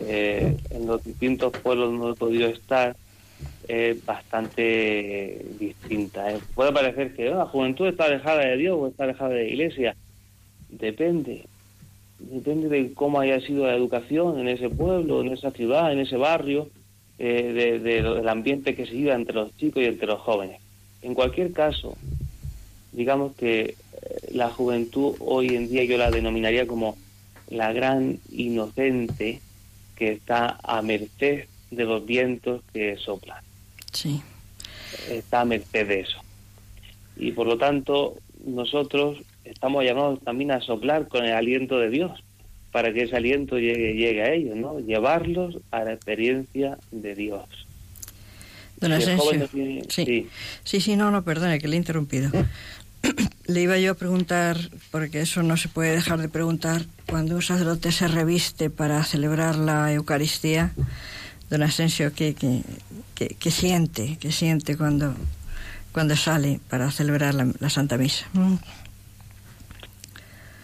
Eh, 0.00 0.56
en 0.70 0.86
los 0.86 1.02
distintos 1.02 1.54
pueblos 1.60 1.90
donde 1.90 2.12
he 2.12 2.14
podido 2.14 2.48
estar 2.48 2.94
es 3.66 4.04
bastante 4.04 5.44
distinta. 5.58 6.30
¿eh? 6.30 6.40
Puede 6.54 6.72
parecer 6.72 7.14
que 7.16 7.28
"Ah, 7.30 7.38
la 7.38 7.46
juventud 7.46 7.88
está 7.88 8.04
alejada 8.04 8.46
de 8.46 8.56
Dios 8.56 8.76
o 8.78 8.86
está 8.86 9.04
alejada 9.04 9.30
de 9.30 9.42
la 9.42 9.48
iglesia. 9.50 9.96
Depende. 10.68 11.46
Depende 12.18 12.68
de 12.68 12.92
cómo 12.94 13.20
haya 13.20 13.40
sido 13.40 13.66
la 13.66 13.74
educación 13.76 14.38
en 14.40 14.48
ese 14.48 14.68
pueblo, 14.70 15.20
en 15.22 15.32
esa 15.32 15.50
ciudad, 15.52 15.92
en 15.92 16.00
ese 16.00 16.16
barrio, 16.16 16.68
eh, 17.18 17.52
de- 17.52 17.78
de 17.78 18.02
del 18.02 18.28
ambiente 18.28 18.74
que 18.74 18.86
se 18.86 18.92
vive 18.92 19.12
entre 19.12 19.34
los 19.34 19.56
chicos 19.56 19.82
y 19.82 19.86
entre 19.86 20.06
los 20.08 20.20
jóvenes. 20.20 20.60
En 21.02 21.14
cualquier 21.14 21.52
caso, 21.52 21.96
digamos 22.92 23.34
que 23.36 23.60
eh, 23.60 23.74
la 24.32 24.50
juventud 24.50 25.14
hoy 25.20 25.48
en 25.54 25.68
día 25.68 25.84
yo 25.84 25.96
la 25.98 26.10
denominaría 26.10 26.66
como 26.66 26.96
la 27.50 27.72
gran 27.72 28.18
inocente 28.32 29.40
que 29.96 30.12
está 30.12 30.58
a 30.62 30.82
merced 30.82 31.46
de 31.70 31.84
los 31.84 32.04
vientos 32.06 32.62
que 32.72 32.96
soplan, 32.96 33.42
sí. 33.92 34.20
está 35.10 35.40
a 35.42 35.44
merced 35.44 35.86
de 35.88 36.00
eso. 36.00 36.18
Y 37.16 37.32
por 37.32 37.46
lo 37.46 37.58
tanto, 37.58 38.16
nosotros 38.44 39.18
estamos 39.50 39.84
llamados 39.84 40.20
también 40.24 40.50
a 40.52 40.60
soplar 40.60 41.08
con 41.08 41.24
el 41.24 41.32
aliento 41.32 41.78
de 41.78 41.90
Dios, 41.90 42.12
para 42.72 42.92
que 42.92 43.02
ese 43.04 43.16
aliento 43.16 43.58
llegue, 43.58 43.94
llegue 43.94 44.22
a 44.22 44.32
ellos, 44.32 44.56
¿no? 44.56 44.78
Llevarlos 44.80 45.56
a 45.70 45.84
la 45.84 45.92
experiencia 45.92 46.78
de 46.90 47.14
Dios. 47.14 47.44
Don 48.80 48.92
Asensio. 48.92 49.48
sí. 49.52 49.80
sí. 49.88 50.28
Sí, 50.64 50.80
sí, 50.80 50.96
no, 50.96 51.10
no, 51.10 51.24
perdone, 51.24 51.58
que 51.58 51.66
le 51.68 51.74
he 51.74 51.78
interrumpido. 51.78 52.30
Le 53.46 53.62
iba 53.62 53.78
yo 53.78 53.92
a 53.92 53.94
preguntar, 53.94 54.58
porque 54.90 55.20
eso 55.20 55.42
no 55.42 55.56
se 55.56 55.68
puede 55.68 55.92
dejar 55.92 56.18
de 56.20 56.28
preguntar, 56.28 56.82
cuando 57.06 57.36
un 57.36 57.42
sacerdote 57.42 57.92
se 57.92 58.06
reviste 58.08 58.68
para 58.70 59.02
celebrar 59.04 59.56
la 59.56 59.90
Eucaristía, 59.92 60.72
don 61.48 61.62
Asensio, 61.62 62.12
¿qué, 62.12 62.34
qué, 62.34 62.60
qué- 63.14 63.36
qué 63.38 63.50
siente? 63.50 64.18
¿Qué 64.20 64.32
siente 64.32 64.76
cuando, 64.76 65.14
cuando 65.92 66.14
sale 66.16 66.60
para 66.68 66.90
celebrar 66.90 67.34
la, 67.34 67.50
la 67.58 67.70
Santa 67.70 67.96
Misa? 67.96 68.26
Mm, 68.34 68.56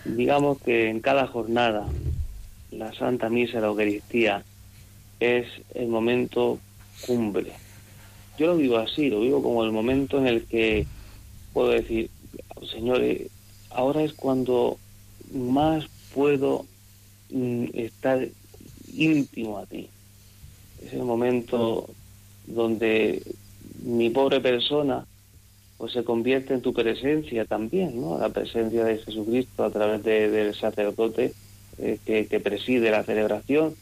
digamos 0.04 0.60
que 0.60 0.88
en 0.90 1.00
cada 1.00 1.26
jornada 1.26 1.86
la 2.70 2.92
Santa 2.94 3.28
Misa, 3.28 3.60
la 3.60 3.68
Eucaristía, 3.68 4.44
es 5.20 5.46
el 5.74 5.88
momento 5.88 6.58
cumbre. 7.06 7.52
Yo 8.38 8.48
lo 8.48 8.56
vivo 8.56 8.78
así, 8.78 9.10
lo 9.10 9.20
vivo 9.20 9.42
como 9.42 9.64
el 9.64 9.72
momento 9.72 10.18
en 10.18 10.26
el 10.26 10.44
que 10.44 10.86
puedo 11.52 11.70
decir, 11.70 12.10
señores, 12.70 13.30
ahora 13.70 14.02
es 14.02 14.12
cuando 14.12 14.78
más 15.32 15.86
puedo 16.14 16.66
mm, 17.30 17.66
estar 17.74 18.26
íntimo 18.92 19.58
a 19.58 19.66
ti. 19.66 19.88
Es 20.84 20.92
el 20.92 21.02
momento 21.02 21.88
donde 22.46 23.22
mi 23.84 24.10
pobre 24.10 24.40
persona 24.40 25.06
pues 25.78 25.92
se 25.92 26.04
convierte 26.04 26.54
en 26.54 26.60
tu 26.62 26.72
presencia 26.72 27.44
también, 27.44 28.00
¿no? 28.00 28.18
La 28.18 28.28
presencia 28.28 28.84
de 28.84 28.98
Jesucristo 28.98 29.64
a 29.64 29.70
través 29.70 30.02
de- 30.04 30.30
del 30.30 30.54
sacerdote 30.54 31.32
eh, 31.78 31.98
que, 32.06 32.26
que 32.26 32.40
preside 32.40 32.90
la 32.90 33.02
celebración 33.02 33.74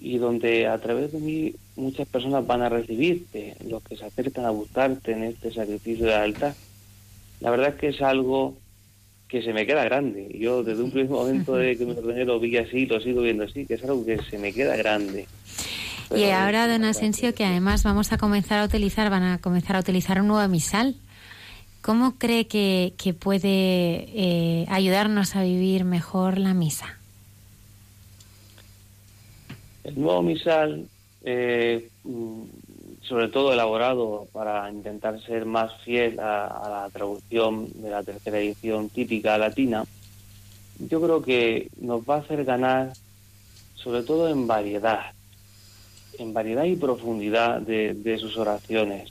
y 0.00 0.18
donde 0.18 0.66
a 0.66 0.78
través 0.78 1.12
de 1.12 1.18
mí 1.20 1.54
muchas 1.76 2.06
personas 2.08 2.46
van 2.46 2.62
a 2.62 2.68
recibirte, 2.68 3.56
los 3.68 3.82
que 3.82 3.96
se 3.96 4.04
acercan 4.04 4.44
a 4.44 4.50
buscarte 4.50 5.12
en 5.12 5.24
este 5.24 5.52
sacrificio 5.52 6.06
del 6.06 6.14
altar. 6.16 6.54
La 7.40 7.50
verdad 7.50 7.68
es 7.70 7.74
que 7.76 7.88
es 7.88 8.02
algo 8.02 8.56
que 9.28 9.42
se 9.42 9.52
me 9.52 9.66
queda 9.66 9.84
grande. 9.84 10.28
Yo 10.38 10.64
desde 10.64 10.82
un 10.82 10.90
primer 10.90 11.10
momento 11.10 11.54
de 11.54 11.76
que 11.76 11.84
me 11.86 11.92
ordené 11.98 12.24
lo 12.24 12.40
vi 12.40 12.56
así, 12.56 12.86
lo 12.86 13.00
sigo 13.00 13.22
viendo 13.22 13.44
así, 13.44 13.64
que 13.66 13.74
es 13.74 13.82
algo 13.84 14.04
que 14.04 14.18
se 14.22 14.38
me 14.38 14.52
queda 14.52 14.76
grande. 14.76 15.26
Y 16.16 16.24
ahora, 16.30 16.66
don 16.66 16.84
Asensio, 16.84 17.34
que 17.34 17.44
además 17.44 17.82
vamos 17.82 18.12
a 18.12 18.18
comenzar 18.18 18.60
a 18.60 18.64
utilizar, 18.64 19.10
van 19.10 19.22
a 19.24 19.38
comenzar 19.38 19.76
a 19.76 19.80
utilizar 19.80 20.20
un 20.20 20.28
nuevo 20.28 20.48
misal. 20.48 20.94
¿Cómo 21.82 22.16
cree 22.18 22.46
que, 22.46 22.94
que 22.98 23.14
puede 23.14 24.08
eh, 24.14 24.66
ayudarnos 24.68 25.36
a 25.36 25.42
vivir 25.42 25.84
mejor 25.84 26.38
la 26.38 26.54
misa? 26.54 26.98
El 29.84 30.00
nuevo 30.00 30.22
misal, 30.22 30.86
eh, 31.24 31.88
mm, 32.04 32.42
sobre 33.02 33.28
todo 33.28 33.52
elaborado 33.52 34.26
para 34.32 34.70
intentar 34.70 35.20
ser 35.22 35.46
más 35.46 35.72
fiel 35.82 36.20
a, 36.20 36.46
a 36.46 36.68
la 36.68 36.90
traducción 36.90 37.68
de 37.80 37.90
la 37.90 38.02
tercera 38.02 38.38
edición 38.38 38.90
típica 38.90 39.38
latina, 39.38 39.84
yo 40.78 41.00
creo 41.00 41.22
que 41.22 41.68
nos 41.80 42.02
va 42.02 42.16
a 42.16 42.18
hacer 42.18 42.44
ganar 42.44 42.92
sobre 43.74 44.02
todo 44.02 44.28
en 44.28 44.46
variedad, 44.46 45.12
en 46.18 46.34
variedad 46.34 46.64
y 46.64 46.76
profundidad 46.76 47.60
de, 47.60 47.94
de 47.94 48.18
sus 48.18 48.36
oraciones. 48.36 49.10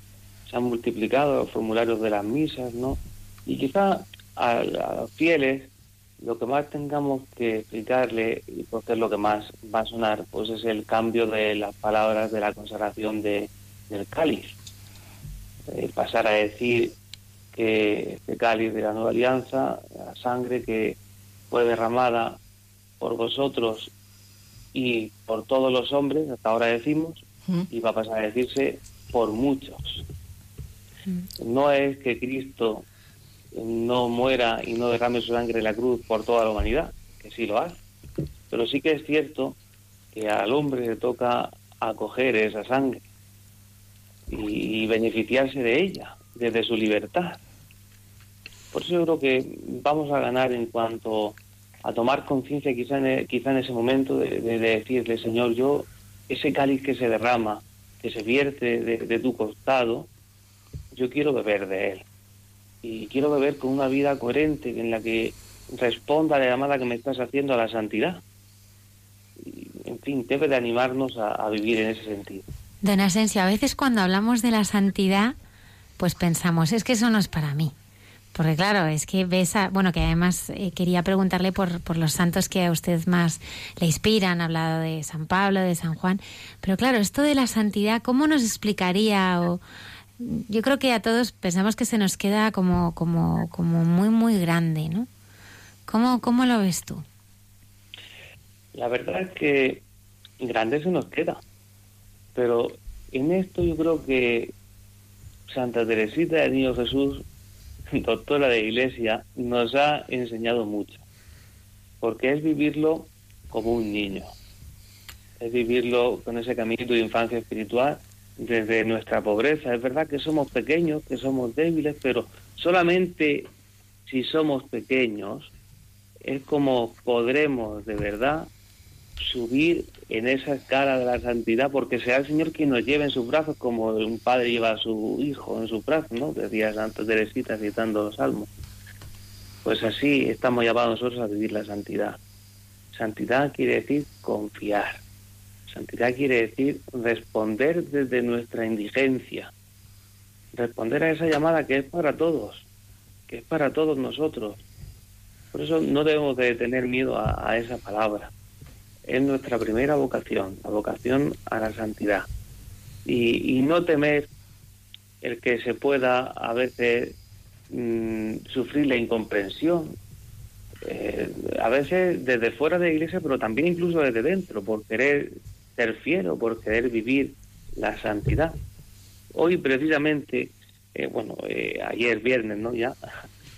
Se 0.50 0.56
han 0.56 0.64
multiplicado 0.64 1.38
los 1.38 1.52
formularios 1.52 2.02
de 2.02 2.10
las 2.10 2.24
misas, 2.24 2.74
¿no? 2.74 2.98
Y 3.45 3.58
quizá 3.58 4.06
a, 4.36 4.52
a 4.60 4.64
los 4.64 5.12
fieles 5.12 5.64
lo 6.24 6.39
que 6.39 6.45
más 6.45 6.70
tengamos 6.70 7.22
que 7.36 7.60
explicarle, 7.60 8.43
y 8.48 8.64
porque 8.64 8.93
es 8.93 9.00
lo 9.00 9.10
que 9.10 9.18
más 9.18 9.45
va 9.74 9.82
a 9.82 9.86
sonar, 9.86 10.26
pues 10.32 10.50
es 10.50 10.64
el 10.66 10.84
cambio 10.84 11.28
de 11.28 11.56
las 11.56 11.76
palabras 11.76 12.32
de 12.32 12.39
la 12.39 12.54
consagración 12.54 13.22
de, 13.22 13.50
del 13.89 14.08
cáliz. 14.08 14.48
Eh, 15.74 15.91
pasar 15.93 16.28
a 16.28 16.32
decir 16.32 16.93
que 17.54 18.14
este 18.16 18.38
cáliz 18.38 18.74
de 18.74 18.82
la 18.82 18.93
nueva 18.93 19.12
alianza, 19.12 19.80
la 19.95 20.16
sangre 20.16 20.64
que 20.64 20.98
fue 21.50 21.66
derramada 21.66 22.38
por 23.00 23.16
vosotros 23.16 23.91
y 24.74 25.12
por 25.26 25.45
todos 25.45 25.72
los 25.72 25.91
hombres, 25.91 26.30
hasta 26.30 26.50
ahora 26.50 26.68
decimos, 26.68 27.24
y 27.70 27.80
va 27.80 27.91
a 27.91 27.93
pasar 27.93 28.20
a 28.20 28.22
decirse 28.28 28.80
por 29.12 29.32
muchos. 29.32 30.04
No 31.43 31.72
es 31.72 31.97
que 31.99 32.20
Cristo 32.20 32.84
no 33.55 34.10
muera 34.10 34.60
y 34.66 34.74
no 34.74 34.89
derrame 34.89 35.22
su 35.22 35.34
sangre 35.34 35.60
en 35.60 35.64
la 35.64 35.74
cruz 35.74 36.01
por 36.08 36.24
toda 36.26 36.43
la 36.43 36.51
humanidad, 36.51 36.91
que 37.20 37.32
sí 37.32 37.45
lo 37.45 37.58
hace, 37.60 37.76
pero 38.49 38.68
sí 38.68 38.82
que 38.82 38.91
es 38.91 39.05
cierto 39.05 39.55
que 40.14 40.28
al 40.28 40.53
hombre 40.53 40.86
le 40.86 40.95
toca 40.95 41.49
acoger 41.80 42.36
esa 42.36 42.64
sangre 42.66 43.01
y, 44.30 44.86
beneficiarse 44.88 45.60
de 45.60 45.82
ella, 45.82 46.18
desde 46.36 46.64
su 46.64 46.76
libertad. 46.76 47.38
Por 48.74 48.82
eso 48.82 48.93
yo 48.93 49.03
creo 49.03 49.20
que 49.20 49.58
vamos 49.84 50.12
a 50.12 50.20
ganar 50.20 50.51
en 50.51 50.66
cuanto 50.66 51.34
a 51.84 51.93
tomar 51.93 52.26
conciencia 52.26 52.76
quizá 52.76 52.97
en, 52.97 53.05
e- 53.05 53.26
quizá 53.26 53.51
en 53.51 53.58
ese 53.60 53.72
momento 53.72 54.18
de, 54.18 54.41
de- 54.41 54.60
de 54.60 54.70
decirle, 54.80 55.18
Señor, 55.18 55.53
yo, 55.53 55.86
ese 56.28 56.51
cáliz 56.51 56.82
que 56.84 56.95
se 56.95 57.08
derrama, 57.08 57.62
que 58.01 58.12
se 58.12 58.24
vierte 58.24 58.80
de 58.82 59.20
tu 59.20 59.36
costado, 59.38 60.08
yo 60.98 61.10
quiero 61.10 61.32
beber 61.32 61.68
de 61.68 61.91
él. 61.91 62.02
Y 62.82 63.08
quiero 63.08 63.32
beber 63.32 63.58
con 63.58 63.72
una 63.72 63.88
vida 63.88 64.18
coherente 64.20 64.70
en 64.70 64.91
la 64.91 65.00
que 65.00 65.34
responda 65.78 66.36
a 66.36 66.39
la 66.39 66.48
llamada 66.48 66.78
que 66.78 66.86
me 66.86 66.95
estás 66.95 67.20
haciendo 67.20 67.54
a 67.54 67.58
la 67.58 67.70
santidad. 67.70 68.22
Y, 69.45 69.70
en 69.86 70.00
fin, 70.00 70.26
debe 70.28 70.48
de 70.48 70.56
animarnos 70.56 71.18
a, 71.18 71.48
vivir 71.50 71.80
en 71.80 71.89
ese 71.91 72.04
sentido. 72.04 72.43
Don 72.82 73.00
Asensio, 73.00 73.41
a 73.41 73.45
veces 73.45 73.76
cuando 73.76 74.02
hablamos 74.02 74.41
de 74.41 74.52
la 74.52 74.64
santidad, 74.64 75.36
pues 75.98 76.16
pensamos, 76.16 76.72
es 76.72 76.84
que 76.84 76.93
eso 76.93 77.10
no 77.10 77.20
es 77.20 77.28
para 77.28 77.54
mí. 77.54 77.72
Porque 78.34 78.56
claro, 78.56 78.86
es 78.86 79.08
que 79.08 79.26
ves 79.26 79.56
a, 79.56 79.70
bueno, 79.70 79.91
que 79.91 80.02
además 80.02 80.52
eh, 80.52 80.72
quería 80.72 81.02
preguntarle 81.02 81.52
por, 81.52 81.82
por 81.82 81.98
los 81.98 82.14
santos 82.14 82.50
que 82.50 82.66
a 82.66 82.72
usted 82.72 83.08
más 83.08 83.39
le 83.80 83.88
inspiran, 83.88 84.41
ha 84.41 84.45
hablado 84.45 84.82
de 84.82 85.02
San 85.02 85.26
Pablo, 85.26 85.60
de 85.60 85.74
San 85.74 85.95
Juan, 85.95 86.22
pero 86.62 86.78
claro, 86.78 87.00
esto 87.00 87.24
de 87.24 87.34
la 87.34 87.48
santidad, 87.48 88.04
¿cómo 88.04 88.28
nos 88.28 88.43
explicaría? 88.43 89.41
O, 89.41 89.60
yo 90.20 90.61
creo 90.61 90.80
que 90.80 90.93
a 90.93 91.01
todos 91.01 91.32
pensamos 91.32 91.76
que 91.76 91.86
se 91.86 91.97
nos 91.97 92.18
queda 92.18 92.51
como, 92.51 92.93
como, 92.95 93.49
como 93.49 93.86
muy, 93.86 94.09
muy 94.09 94.39
grande, 94.39 94.89
¿no? 94.89 95.07
¿Cómo, 95.86 96.22
cómo 96.22 96.45
lo 96.45 96.59
ves 96.59 96.84
tú? 96.84 97.03
La 98.74 98.88
verdad 98.88 99.22
es 99.22 99.32
que 99.32 99.84
grande 100.39 100.82
se 100.82 100.89
nos 100.89 101.05
queda. 101.05 101.39
Pero 102.34 102.68
en 103.11 103.32
esto 103.32 103.63
yo 103.63 103.76
creo 103.76 104.05
que 104.05 104.53
Santa 105.53 105.86
Teresita 105.86 106.38
del 106.38 106.53
Niño 106.53 106.76
Jesús, 106.76 107.22
doctora 107.91 108.47
de 108.47 108.61
Iglesia, 108.61 109.24
nos 109.36 109.76
ha 109.76 110.03
enseñado 110.07 110.65
mucho. 110.65 110.99
Porque 111.99 112.34
es 112.34 112.43
vivirlo 112.43 113.07
como 113.49 113.74
un 113.74 113.91
niño. 113.91 114.24
Es 115.39 115.51
vivirlo 115.51 116.22
con 116.24 116.38
ese 116.38 116.55
caminito 116.55 116.93
de 116.93 116.99
infancia 116.99 117.38
espiritual 117.38 117.99
desde 118.38 118.85
nuestra 118.85 119.21
pobreza. 119.21 119.73
Es 119.73 119.81
verdad 119.81 120.07
que 120.07 120.19
somos 120.19 120.51
pequeños, 120.51 121.03
que 121.07 121.17
somos 121.17 121.55
débiles, 121.55 121.95
pero 122.01 122.27
solamente 122.55 123.45
si 124.09 124.23
somos 124.23 124.63
pequeños 124.63 125.51
es 126.21 126.41
como 126.43 126.93
podremos 127.03 127.85
de 127.85 127.95
verdad 127.95 128.47
subir 129.31 129.85
en 130.09 130.27
esa 130.27 130.55
escala 130.55 130.99
de 130.99 131.05
la 131.05 131.19
santidad, 131.19 131.71
porque 131.71 131.99
sea 131.99 132.17
el 132.17 132.27
Señor 132.27 132.51
quien 132.51 132.69
nos 132.69 132.85
lleve 132.85 133.05
en 133.05 133.09
sus 133.09 133.27
brazos, 133.27 133.57
como 133.57 133.88
un 133.88 134.19
padre 134.19 134.51
lleva 134.51 134.71
a 134.71 134.77
su 134.77 135.17
hijo 135.19 135.61
en 135.61 135.67
sus 135.67 135.85
brazos, 135.85 136.11
¿no? 136.11 136.33
Decía 136.33 136.73
Santa 136.73 137.05
Teresita 137.05 137.57
citando 137.57 138.03
los 138.03 138.15
salmos. 138.15 138.47
Pues 139.63 139.83
así 139.83 140.29
estamos 140.29 140.63
llamados 140.63 141.01
nosotros 141.01 141.21
a 141.21 141.27
vivir 141.27 141.51
la 141.51 141.65
santidad. 141.65 142.17
Santidad 142.97 143.53
quiere 143.53 143.75
decir 143.81 144.05
confiar. 144.21 145.07
Santidad 145.78 146.15
quiere 146.15 146.47
decir 146.47 146.82
responder 146.91 147.84
desde 147.84 148.23
nuestra 148.23 148.65
indigencia. 148.65 149.53
Responder 150.53 151.03
a 151.03 151.11
esa 151.11 151.28
llamada 151.28 151.67
que 151.67 151.78
es 151.78 151.86
para 151.86 152.17
todos, 152.17 152.65
que 153.28 153.38
es 153.38 153.43
para 153.43 153.71
todos 153.71 153.95
nosotros. 153.95 154.55
Por 155.51 155.61
eso 155.61 155.80
no 155.80 156.03
debemos 156.03 156.36
de 156.36 156.55
tener 156.55 156.88
miedo 156.88 157.15
a, 157.17 157.57
esa 157.57 157.78
palabra 157.78 158.32
es 159.03 159.21
nuestra 159.21 159.57
primera 159.57 159.95
vocación, 159.95 160.57
la 160.63 160.69
vocación 160.69 161.34
a 161.45 161.59
la 161.59 161.71
santidad. 161.71 162.23
Y, 163.05 163.57
y 163.57 163.61
no 163.61 163.86
temer 163.86 164.28
el 165.21 165.39
que 165.39 165.61
se 165.61 165.73
pueda 165.73 166.25
a 166.25 166.53
veces 166.53 167.15
mm, 167.69 168.38
sufrir 168.49 168.88
la 168.88 168.97
incomprensión, 168.97 169.95
eh, 170.88 171.32
a 171.61 171.69
veces 171.69 172.25
desde 172.25 172.51
fuera 172.51 172.78
de 172.78 172.88
la 172.88 172.93
iglesia, 172.93 173.21
pero 173.21 173.39
también 173.39 173.69
incluso 173.69 174.01
desde 174.01 174.21
dentro, 174.21 174.61
por 174.61 174.84
querer 174.84 175.32
ser 175.78 175.93
fiel 175.95 176.28
o 176.28 176.38
por 176.38 176.59
querer 176.59 176.89
vivir 176.89 177.36
la 177.78 177.97
santidad. 178.01 178.53
Hoy 179.34 179.55
precisamente, 179.55 180.49
eh, 180.93 181.07
bueno, 181.07 181.38
eh, 181.47 181.80
ayer 181.88 182.19
viernes, 182.19 182.57
¿no? 182.57 182.73
Ya, 182.73 182.93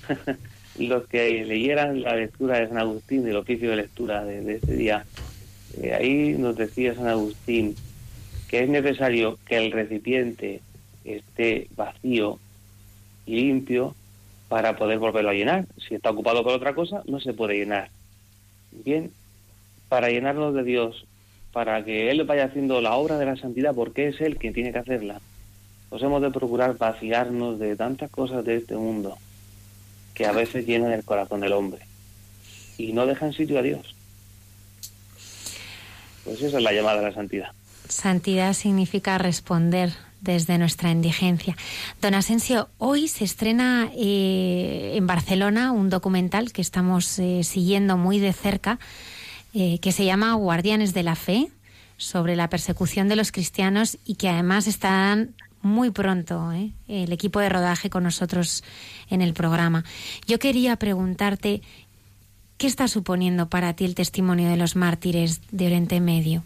los 0.77 1.07
que 1.07 1.43
leyeran 1.45 2.03
la 2.03 2.15
lectura 2.15 2.59
de 2.59 2.67
San 2.67 2.77
Agustín, 2.77 3.27
el 3.27 3.37
oficio 3.37 3.71
de 3.71 3.77
lectura 3.77 4.23
de, 4.23 4.41
de 4.41 4.55
este 4.55 4.75
día, 4.75 5.05
eh, 5.81 5.93
ahí 5.93 6.35
nos 6.37 6.55
decía 6.55 6.93
San 6.93 7.07
Agustín 7.07 7.75
que 8.49 8.63
es 8.63 8.69
necesario 8.69 9.37
que 9.45 9.57
el 9.57 9.71
recipiente 9.71 10.61
esté 11.05 11.67
vacío 11.75 12.39
y 13.25 13.35
limpio 13.35 13.95
para 14.49 14.75
poder 14.75 14.97
volverlo 14.97 15.29
a 15.29 15.33
llenar. 15.33 15.67
Si 15.87 15.93
está 15.93 16.09
ocupado 16.09 16.43
por 16.43 16.53
otra 16.53 16.73
cosa, 16.73 17.03
no 17.05 17.19
se 17.19 17.33
puede 17.33 17.59
llenar. 17.59 17.91
Bien, 18.71 19.11
para 19.87 20.09
llenarnos 20.09 20.55
de 20.55 20.63
Dios, 20.63 21.05
para 21.51 21.83
que 21.83 22.11
Él 22.11 22.23
vaya 22.23 22.45
haciendo 22.45 22.81
la 22.81 22.95
obra 22.95 23.17
de 23.17 23.25
la 23.25 23.35
santidad, 23.35 23.73
porque 23.73 24.09
es 24.09 24.21
Él 24.21 24.37
quien 24.37 24.53
tiene 24.53 24.71
que 24.71 24.79
hacerla, 24.79 25.19
pues 25.89 26.03
hemos 26.03 26.21
de 26.21 26.31
procurar 26.31 26.77
vaciarnos 26.77 27.59
de 27.59 27.75
tantas 27.75 28.09
cosas 28.11 28.45
de 28.45 28.57
este 28.57 28.75
mundo 28.75 29.17
que 30.13 30.25
a 30.25 30.31
veces 30.31 30.65
llenan 30.65 30.91
el 30.91 31.03
corazón 31.03 31.41
del 31.41 31.53
hombre 31.53 31.81
y 32.77 32.93
no 32.93 33.05
dejan 33.05 33.33
sitio 33.33 33.59
a 33.59 33.61
Dios. 33.61 33.95
Pues 36.23 36.41
esa 36.41 36.57
es 36.57 36.63
la 36.63 36.73
llamada 36.73 36.99
a 36.99 37.03
la 37.03 37.13
santidad. 37.13 37.51
Santidad 37.87 38.53
significa 38.53 39.17
responder 39.17 39.93
desde 40.21 40.57
nuestra 40.57 40.91
indigencia. 40.91 41.55
Don 42.01 42.13
Asensio, 42.13 42.69
hoy 42.77 43.07
se 43.07 43.23
estrena 43.23 43.89
eh, 43.95 44.93
en 44.95 45.07
Barcelona 45.07 45.71
un 45.71 45.89
documental 45.89 46.51
que 46.51 46.61
estamos 46.61 47.17
eh, 47.19 47.43
siguiendo 47.43 47.97
muy 47.97 48.19
de 48.19 48.33
cerca, 48.33 48.79
eh, 49.53 49.79
que 49.79 49.91
se 49.91 50.05
llama 50.05 50.33
Guardianes 50.33 50.93
de 50.93 51.03
la 51.03 51.15
Fe, 51.15 51.51
sobre 51.99 52.37
la 52.37 52.49
persecución 52.49 53.09
de 53.09 53.17
los 53.17 53.31
cristianos 53.31 53.97
y 54.05 54.15
que 54.15 54.29
además 54.29 54.67
estarán 54.67 55.35
muy 55.61 55.91
pronto 55.91 56.51
¿eh? 56.53 56.71
el 56.87 57.11
equipo 57.11 57.41
de 57.41 57.49
rodaje 57.49 57.89
con 57.89 58.03
nosotros 58.03 58.63
en 59.09 59.21
el 59.21 59.33
programa. 59.33 59.83
Yo 60.25 60.39
quería 60.39 60.77
preguntarte, 60.77 61.61
¿qué 62.57 62.67
está 62.67 62.87
suponiendo 62.87 63.49
para 63.49 63.73
ti 63.73 63.83
el 63.83 63.95
testimonio 63.95 64.49
de 64.49 64.55
los 64.55 64.77
mártires 64.77 65.41
de 65.51 65.65
Oriente 65.65 65.99
Medio? 65.99 66.43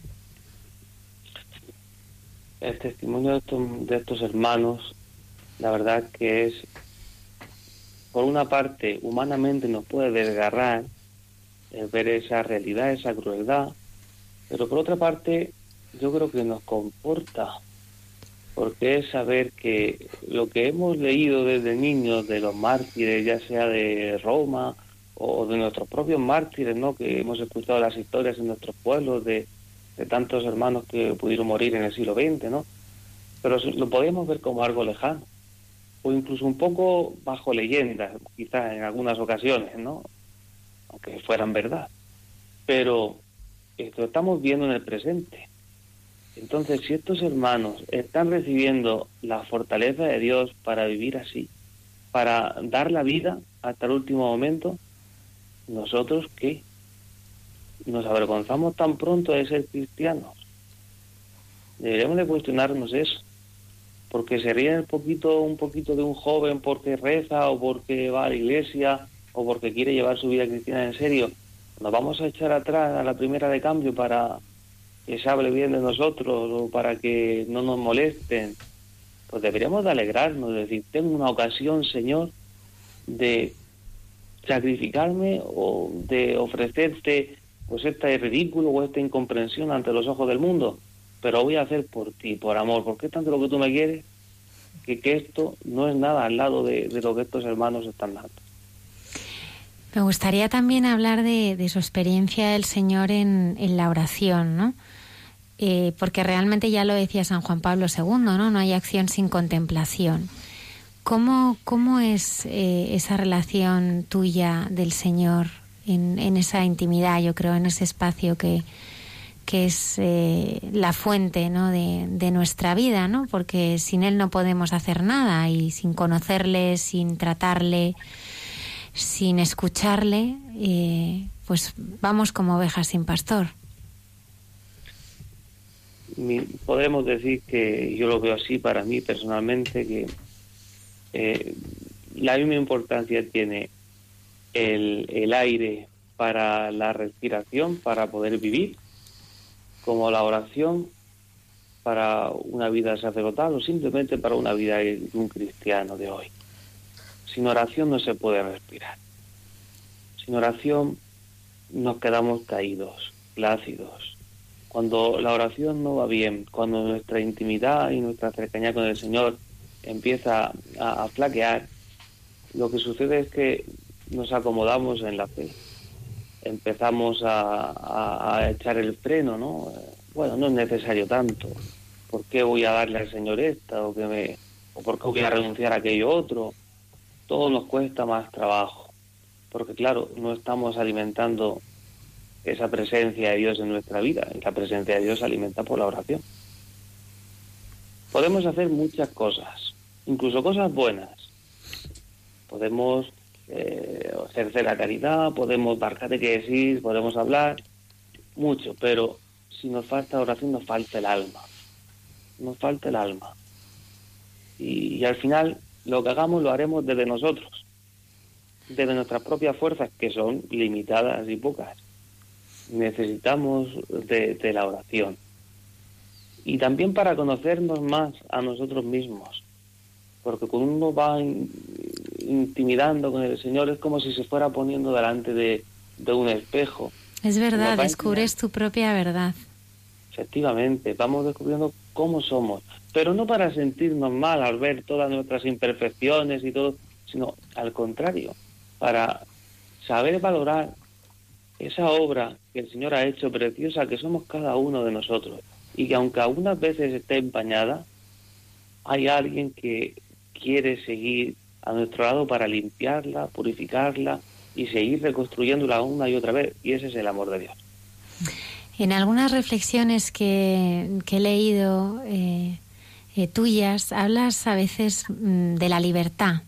El 2.59 2.79
testimonio 2.79 3.33
de 3.33 3.37
estos, 3.37 3.87
de 3.87 3.95
estos 3.97 4.21
hermanos, 4.21 4.95
la 5.59 5.69
verdad 5.69 6.03
que 6.17 6.45
es, 6.45 6.53
por 8.11 8.23
una 8.23 8.45
parte, 8.45 8.99
humanamente 9.03 9.67
nos 9.67 9.85
puede 9.85 10.11
desgarrar 10.11 10.85
ver 11.91 12.07
esa 12.07 12.43
realidad, 12.43 12.91
esa 12.91 13.13
crueldad, 13.13 13.69
pero 14.49 14.67
por 14.67 14.79
otra 14.79 14.95
parte, 14.95 15.51
yo 15.99 16.13
creo 16.13 16.29
que 16.29 16.43
nos 16.43 16.61
comporta, 16.61 17.59
porque 18.53 18.97
es 18.97 19.09
saber 19.09 19.51
que 19.51 20.07
lo 20.27 20.47
que 20.49 20.67
hemos 20.67 20.97
leído 20.97 21.43
desde 21.43 21.75
niños 21.75 22.27
de 22.27 22.39
los 22.39 22.55
mártires, 22.55 23.25
ya 23.25 23.39
sea 23.39 23.67
de 23.67 24.19
Roma 24.19 24.75
o 25.15 25.45
de 25.47 25.57
nuestros 25.57 25.87
propios 25.87 26.19
mártires, 26.19 26.75
¿no? 26.75 26.95
que 26.95 27.21
hemos 27.21 27.39
escuchado 27.39 27.79
las 27.79 27.97
historias 27.97 28.37
en 28.37 28.47
nuestros 28.47 28.75
pueblos 28.83 29.23
de, 29.25 29.47
de 29.97 30.05
tantos 30.05 30.45
hermanos 30.45 30.83
que 30.85 31.13
pudieron 31.13 31.47
morir 31.47 31.75
en 31.75 31.83
el 31.83 31.93
siglo 31.93 32.13
XX, 32.13 32.49
¿no? 32.49 32.65
Pero 33.41 33.57
lo 33.57 33.89
podemos 33.89 34.27
ver 34.27 34.39
como 34.39 34.63
algo 34.63 34.83
lejano, 34.83 35.21
o 36.01 36.11
incluso 36.11 36.45
un 36.45 36.57
poco 36.57 37.15
bajo 37.23 37.53
leyendas, 37.53 38.11
quizás 38.35 38.73
en 38.73 38.83
algunas 38.83 39.19
ocasiones, 39.19 39.77
¿no? 39.77 40.03
Aunque 40.93 41.19
fueran 41.19 41.51
verdad. 41.51 41.89
Pero 42.65 43.17
esto 43.77 44.01
lo 44.01 44.07
estamos 44.07 44.41
viendo 44.41 44.65
en 44.65 44.71
el 44.71 44.83
presente. 44.83 45.49
Entonces, 46.35 46.81
si 46.81 46.93
estos 46.93 47.21
hermanos 47.21 47.83
están 47.91 48.31
recibiendo 48.31 49.07
la 49.21 49.43
fortaleza 49.43 50.03
de 50.03 50.19
Dios 50.19 50.51
para 50.63 50.85
vivir 50.85 51.17
así, 51.17 51.49
para 52.11 52.55
dar 52.61 52.91
la 52.91 53.03
vida 53.03 53.39
hasta 53.61 53.87
el 53.87 53.91
último 53.91 54.27
momento, 54.27 54.77
¿nosotros 55.67 56.27
qué? 56.35 56.63
¿Nos 57.85 58.05
avergonzamos 58.05 58.75
tan 58.75 58.97
pronto 58.97 59.33
de 59.33 59.47
ser 59.47 59.65
cristianos? 59.65 60.33
Deberíamos 61.79 62.17
de 62.17 62.27
cuestionarnos 62.27 62.93
eso. 62.93 63.19
Porque 64.09 64.39
se 64.39 64.53
ríen 64.53 64.79
un 64.79 64.85
poquito, 64.85 65.41
un 65.41 65.57
poquito 65.57 65.95
de 65.95 66.03
un 66.03 66.13
joven 66.13 66.61
porque 66.61 66.95
reza 66.95 67.49
o 67.49 67.59
porque 67.59 68.11
va 68.11 68.25
a 68.25 68.29
la 68.29 68.35
iglesia 68.35 69.07
o 69.33 69.45
porque 69.45 69.73
quiere 69.73 69.93
llevar 69.93 70.17
su 70.17 70.29
vida 70.29 70.47
cristiana 70.47 70.85
en 70.85 70.93
serio. 70.93 71.31
Nos 71.81 71.91
vamos 71.91 72.21
a 72.21 72.27
echar 72.27 72.51
atrás 72.51 72.97
a 72.97 73.03
la 73.03 73.15
primera 73.15 73.49
de 73.49 73.59
cambio 73.61 73.93
para 73.93 74.39
que 75.05 75.19
se 75.19 75.29
hable 75.29 75.51
bien 75.51 75.71
de 75.73 75.79
nosotros 75.79 76.49
o 76.51 76.69
para 76.69 76.95
que 76.95 77.45
no 77.49 77.61
nos 77.61 77.77
molesten, 77.77 78.55
pues 79.29 79.41
deberíamos 79.41 79.83
de 79.83 79.91
alegrarnos, 79.91 80.53
de 80.53 80.61
decir, 80.61 80.83
tengo 80.91 81.09
una 81.09 81.29
ocasión, 81.29 81.83
Señor, 81.83 82.29
de 83.07 83.53
sacrificarme 84.47 85.41
o 85.43 85.91
de 86.07 86.37
ofrecerte 86.37 87.37
pues 87.67 87.83
este 87.85 88.17
ridículo 88.17 88.69
o 88.69 88.83
esta 88.83 88.99
incomprensión 88.99 89.71
ante 89.71 89.91
los 89.91 90.07
ojos 90.07 90.27
del 90.27 90.39
mundo, 90.39 90.77
pero 91.21 91.43
voy 91.43 91.55
a 91.55 91.61
hacer 91.61 91.85
por 91.85 92.11
ti, 92.11 92.35
por 92.35 92.57
amor, 92.57 92.83
porque 92.83 93.07
es 93.07 93.11
tanto 93.11 93.31
lo 93.31 93.41
que 93.41 93.49
tú 93.49 93.57
me 93.57 93.71
quieres 93.71 94.05
que, 94.85 95.13
esto 95.13 95.55
no 95.63 95.87
es 95.87 95.95
nada 95.95 96.25
al 96.25 96.37
lado 96.37 96.63
de 96.63 96.89
lo 97.01 97.15
que 97.15 97.21
estos 97.21 97.45
hermanos 97.45 97.85
están 97.85 98.13
dando. 98.13 98.42
Me 99.93 100.01
gustaría 100.01 100.49
también 100.49 100.85
hablar 100.85 101.23
de, 101.23 101.55
de 101.55 101.69
su 101.69 101.79
experiencia 101.79 102.49
del 102.49 102.63
Señor 102.63 103.11
en, 103.11 103.55
en 103.59 103.77
la 103.77 103.89
oración, 103.89 104.57
¿no? 104.57 104.73
Eh, 105.59 105.93
porque 105.99 106.23
realmente 106.23 106.71
ya 106.71 106.83
lo 106.83 106.93
decía 106.93 107.23
San 107.23 107.41
Juan 107.41 107.61
Pablo 107.61 107.85
II, 107.85 108.17
¿no? 108.17 108.49
No 108.49 108.59
hay 108.59 108.73
acción 108.73 109.07
sin 109.07 109.29
contemplación. 109.29 110.29
¿Cómo, 111.03 111.57
cómo 111.63 111.99
es 111.99 112.45
eh, 112.45 112.95
esa 112.95 113.17
relación 113.17 114.05
tuya 114.07 114.67
del 114.71 114.91
Señor 114.91 115.47
en, 115.85 116.17
en, 116.17 116.37
esa 116.37 116.63
intimidad, 116.63 117.21
yo 117.21 117.35
creo, 117.35 117.55
en 117.55 117.65
ese 117.65 117.83
espacio 117.83 118.37
que, 118.37 118.63
que 119.45 119.65
es 119.65 119.95
eh, 119.97 120.59
la 120.71 120.91
fuente 120.93 121.49
¿no? 121.49 121.69
de, 121.69 122.07
de, 122.09 122.31
nuestra 122.31 122.73
vida, 122.73 123.07
¿no? 123.07 123.27
Porque 123.29 123.77
sin 123.79 124.03
Él 124.03 124.17
no 124.17 124.29
podemos 124.29 124.73
hacer 124.73 125.03
nada 125.03 125.49
y 125.49 125.71
sin 125.71 125.93
conocerle, 125.93 126.77
sin 126.77 127.17
tratarle, 127.17 127.95
sin 128.93 129.39
escucharle, 129.39 130.35
pues 131.45 131.73
vamos 131.77 132.31
como 132.31 132.57
ovejas 132.57 132.87
sin 132.87 133.05
pastor. 133.05 133.47
Podemos 136.65 137.05
decir 137.05 137.41
que 137.41 137.95
yo 137.97 138.07
lo 138.07 138.19
veo 138.19 138.35
así 138.35 138.59
para 138.59 138.83
mí 138.83 139.01
personalmente, 139.01 139.87
que 139.87 140.05
eh, 141.13 141.55
la 142.15 142.37
misma 142.37 142.55
importancia 142.55 143.27
tiene 143.27 143.69
el, 144.53 145.07
el 145.09 145.33
aire 145.33 145.87
para 146.15 146.71
la 146.71 146.93
respiración, 146.93 147.77
para 147.77 148.11
poder 148.11 148.37
vivir, 148.37 148.77
como 149.83 150.11
la 150.11 150.23
oración 150.23 150.87
para 151.81 152.29
una 152.29 152.69
vida 152.69 152.95
sacerdotal 152.97 153.55
o 153.55 153.59
simplemente 153.59 154.17
para 154.17 154.35
una 154.35 154.53
vida 154.53 154.77
de 154.77 155.09
un 155.13 155.27
cristiano 155.27 155.97
de 155.97 156.09
hoy. 156.09 156.27
Sin 157.33 157.47
oración 157.47 157.89
no 157.89 157.99
se 157.99 158.13
puede 158.13 158.43
respirar. 158.43 158.97
Sin 160.23 160.35
oración 160.35 160.97
nos 161.71 161.97
quedamos 161.97 162.43
caídos, 162.43 163.11
plácidos. 163.33 164.15
Cuando 164.67 165.19
la 165.19 165.33
oración 165.33 165.83
no 165.83 165.95
va 165.95 166.05
bien, 166.05 166.45
cuando 166.49 166.83
nuestra 166.83 167.19
intimidad 167.19 167.91
y 167.91 168.01
nuestra 168.01 168.31
cercanía 168.31 168.73
con 168.73 168.85
el 168.85 168.97
Señor 168.97 169.37
empieza 169.81 170.51
a, 170.79 171.07
flaquear, 171.07 171.67
lo 172.53 172.69
que 172.69 172.77
sucede 172.77 173.19
es 173.19 173.29
que 173.29 173.65
nos 174.11 174.31
acomodamos 174.31 175.01
en 175.01 175.17
la 175.17 175.27
fe. 175.27 175.49
Empezamos 176.43 177.21
a, 177.23 178.47
echar 178.49 178.77
el 178.77 178.95
freno, 178.95 179.37
¿no? 179.37 179.71
Bueno, 180.13 180.37
no 180.37 180.47
es 180.47 180.53
necesario 180.53 181.07
tanto. 181.07 181.49
¿Por 182.09 182.23
qué 182.25 182.43
voy 182.43 182.65
a 182.65 182.71
darle 182.71 182.99
al 182.99 183.11
Señor 183.11 183.39
esta? 183.39 183.83
¿O, 183.85 183.93
que 183.93 184.05
me, 184.05 184.37
o 184.75 184.83
por 184.83 184.99
qué 184.99 185.07
voy 185.07 185.19
a 185.21 185.29
renunciar 185.31 185.73
a 185.73 185.77
aquello 185.77 186.09
otro? 186.09 186.53
Todo 187.33 187.49
nos 187.49 187.63
cuesta 187.63 188.05
más 188.05 188.31
trabajo. 188.31 188.93
Porque 189.49 189.73
claro, 189.73 190.07
no 190.17 190.33
estamos 190.33 190.77
alimentando 190.77 191.63
esa 192.43 192.67
presencia 192.67 193.31
de 193.31 193.37
Dios 193.37 193.59
en 193.59 193.69
nuestra 193.69 194.01
vida. 194.01 194.27
Y 194.35 194.39
la 194.39 194.51
presencia 194.51 194.93
de 194.93 195.03
Dios 195.03 195.17
se 195.17 195.25
alimenta 195.25 195.63
por 195.63 195.79
la 195.79 195.87
oración. 195.87 196.21
Podemos 198.11 198.45
hacer 198.45 198.69
muchas 198.69 199.09
cosas, 199.09 199.73
incluso 200.05 200.43
cosas 200.43 200.71
buenas. 200.71 201.09
Podemos 202.49 203.11
eh, 203.47 204.13
la 204.53 204.77
caridad, 204.77 205.33
podemos 205.33 205.79
dar 205.79 205.97
catequesis, 205.97 206.81
podemos 206.81 207.17
hablar 207.17 207.55
mucho, 208.35 208.75
pero 208.79 209.17
si 209.49 209.69
nos 209.69 209.87
falta 209.87 210.21
oración 210.21 210.51
nos 210.51 210.65
falta 210.65 210.99
el 210.99 211.07
alma, 211.07 211.41
nos 212.37 212.59
falta 212.59 212.89
el 212.89 212.95
alma. 212.95 213.35
Y 214.59 215.03
al 215.03 215.15
final 215.15 215.57
lo 215.85 216.03
que 216.03 216.09
hagamos 216.09 216.43
lo 216.43 216.51
haremos 216.51 216.85
desde 216.85 217.05
nosotros, 217.05 217.65
desde 218.69 218.93
nuestras 218.93 219.21
propias 219.23 219.57
fuerzas, 219.57 219.89
que 219.97 220.11
son 220.11 220.43
limitadas 220.49 221.27
y 221.27 221.35
pocas. 221.35 221.77
Necesitamos 222.71 223.69
de, 223.89 224.35
de 224.35 224.53
la 224.53 224.67
oración. 224.67 225.17
Y 226.45 226.57
también 226.57 226.93
para 226.93 227.15
conocernos 227.15 227.81
más 227.81 228.13
a 228.29 228.41
nosotros 228.41 228.83
mismos, 228.83 229.43
porque 230.23 230.47
cuando 230.47 230.71
uno 230.73 230.93
va 230.93 231.19
intimidando 232.19 233.11
con 233.11 233.23
el 233.23 233.37
Señor 233.41 233.69
es 233.69 233.79
como 233.79 233.99
si 233.99 234.13
se 234.13 234.23
fuera 234.23 234.49
poniendo 234.49 234.93
delante 234.93 235.33
de, 235.33 235.63
de 235.97 236.13
un 236.13 236.29
espejo. 236.29 236.91
Es 237.23 237.37
verdad, 237.39 237.77
descubres 237.77 238.35
tu 238.35 238.49
propia 238.49 238.93
verdad. 238.93 239.35
Efectivamente, 240.11 240.93
vamos 240.93 241.25
descubriendo 241.25 241.73
cómo 241.93 242.21
somos, 242.21 242.63
pero 242.93 243.13
no 243.13 243.25
para 243.25 243.53
sentirnos 243.53 244.11
mal 244.11 244.43
al 244.43 244.59
ver 244.59 244.83
todas 244.83 245.09
nuestras 245.09 245.45
imperfecciones 245.45 246.43
y 246.43 246.51
todo, 246.51 246.75
sino 247.05 247.35
al 247.55 247.71
contrario, 247.73 248.35
para 248.79 249.21
saber 249.87 250.19
valorar 250.19 250.73
esa 251.59 251.89
obra 251.89 252.37
que 252.51 252.59
el 252.59 252.71
Señor 252.71 252.93
ha 252.93 253.05
hecho 253.05 253.31
preciosa, 253.31 253.87
que 253.87 253.97
somos 253.97 254.23
cada 254.23 254.55
uno 254.55 254.83
de 254.83 254.91
nosotros, 254.91 255.39
y 255.75 255.87
que 255.87 255.95
aunque 255.95 256.19
algunas 256.19 256.59
veces 256.59 256.93
esté 256.93 257.17
empañada, 257.17 257.85
hay 258.83 259.07
alguien 259.07 259.51
que 259.51 259.95
quiere 260.33 260.83
seguir 260.85 261.35
a 261.61 261.71
nuestro 261.71 262.03
lado 262.03 262.27
para 262.27 262.47
limpiarla, 262.47 263.27
purificarla 263.27 264.19
y 264.55 264.67
seguir 264.67 265.01
reconstruyéndola 265.01 265.81
una 265.81 266.09
y 266.09 266.15
otra 266.15 266.31
vez. 266.31 266.53
Y 266.63 266.73
ese 266.73 266.87
es 266.87 266.95
el 266.95 267.07
amor 267.07 267.29
de 267.29 267.39
Dios. 267.39 267.53
En 268.79 268.91
algunas 268.91 269.31
reflexiones 269.31 270.11
que, 270.11 270.99
he 271.09 271.19
leído 271.19 272.01
eh, 272.05 272.57
eh, 273.15 273.27
tuyas, 273.27 273.91
hablas 273.91 274.47
a 274.47 274.55
veces 274.55 275.05
mm, 275.09 275.55
de 275.55 275.69
la 275.69 275.79
libertad. 275.79 276.41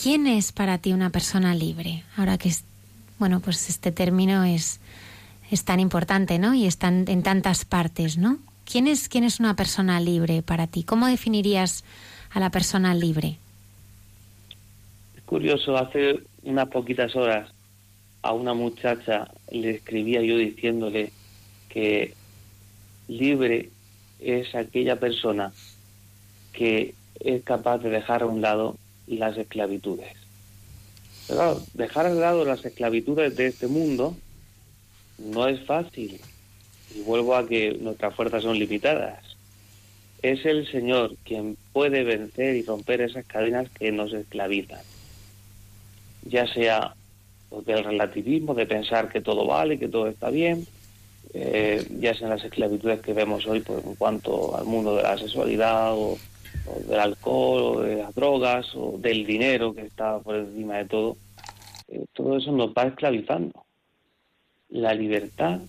¿Quién 0.00 0.26
es 0.26 0.52
para 0.52 0.78
ti 0.78 0.92
una 0.92 1.10
persona 1.10 1.54
libre? 1.54 2.04
Ahora 2.16 2.38
que, 2.38 2.48
es, 2.48 2.64
bueno, 3.18 3.40
pues 3.40 3.68
este 3.68 3.92
término 3.92 4.44
es, 4.44 4.80
es 5.50 5.64
tan 5.64 5.78
importante, 5.78 6.38
¿no? 6.38 6.54
Y 6.54 6.66
está 6.66 6.88
en 6.88 7.22
tantas 7.22 7.64
partes, 7.66 8.16
¿no? 8.16 8.38
¿Quién 8.64 8.86
es, 8.86 9.08
¿Quién 9.08 9.24
es 9.24 9.40
una 9.40 9.56
persona 9.56 10.00
libre 10.00 10.42
para 10.42 10.66
ti? 10.66 10.84
¿Cómo 10.84 11.06
definirías 11.06 11.84
a 12.30 12.40
la 12.40 12.50
persona 12.50 12.94
libre? 12.94 13.36
curioso, 15.30 15.76
hace 15.76 16.24
unas 16.42 16.68
poquitas 16.68 17.14
horas 17.14 17.48
a 18.22 18.32
una 18.32 18.54
muchacha 18.54 19.28
le 19.50 19.70
escribía 19.70 20.22
yo 20.22 20.36
diciéndole 20.36 21.12
que 21.68 22.14
libre 23.08 23.70
es 24.18 24.54
aquella 24.54 25.00
persona 25.00 25.52
que 26.52 26.94
es 27.20 27.42
capaz 27.42 27.78
de 27.78 27.90
dejar 27.90 28.22
a 28.22 28.26
un 28.26 28.40
lado 28.40 28.76
las 29.06 29.36
esclavitudes. 29.36 30.14
Pero 31.26 31.38
claro, 31.38 31.62
dejar 31.74 32.06
a 32.06 32.10
un 32.10 32.20
lado 32.20 32.44
las 32.44 32.64
esclavitudes 32.64 33.36
de 33.36 33.46
este 33.46 33.66
mundo 33.66 34.16
no 35.18 35.48
es 35.48 35.64
fácil. 35.64 36.20
Y 36.94 37.02
vuelvo 37.02 37.36
a 37.36 37.46
que 37.46 37.78
nuestras 37.80 38.14
fuerzas 38.14 38.42
son 38.42 38.58
limitadas. 38.58 39.24
Es 40.22 40.44
el 40.44 40.70
Señor 40.70 41.14
quien 41.24 41.56
puede 41.72 42.04
vencer 42.04 42.56
y 42.56 42.62
romper 42.62 43.00
esas 43.00 43.24
cadenas 43.24 43.68
que 43.70 43.92
nos 43.92 44.12
esclavizan 44.12 44.80
ya 46.22 46.46
sea 46.52 46.94
del 47.50 47.84
relativismo, 47.84 48.54
de 48.54 48.66
pensar 48.66 49.08
que 49.08 49.20
todo 49.20 49.46
vale, 49.46 49.78
que 49.78 49.88
todo 49.88 50.06
está 50.06 50.30
bien, 50.30 50.66
eh, 51.34 51.86
ya 51.98 52.14
sean 52.14 52.30
las 52.30 52.44
esclavitudes 52.44 53.00
que 53.00 53.12
vemos 53.12 53.46
hoy 53.46 53.60
pues, 53.60 53.84
en 53.84 53.94
cuanto 53.94 54.56
al 54.56 54.64
mundo 54.64 54.96
de 54.96 55.02
la 55.02 55.18
sexualidad 55.18 55.94
o, 55.94 56.18
del 56.88 57.00
alcohol 57.00 57.62
o 57.62 57.80
de 57.82 57.96
las 57.96 58.14
drogas 58.14 58.74
o 58.74 58.96
del 58.98 59.26
dinero 59.26 59.74
que 59.74 59.82
está 59.82 60.18
por 60.20 60.36
encima 60.36 60.78
de 60.78 60.84
todo, 60.86 61.16
eh, 61.88 62.04
todo 62.12 62.36
eso 62.36 62.52
nos 62.52 62.70
va 62.70 62.84
esclavizando. 62.84 63.64
La 64.68 64.94
libertad 64.94 65.60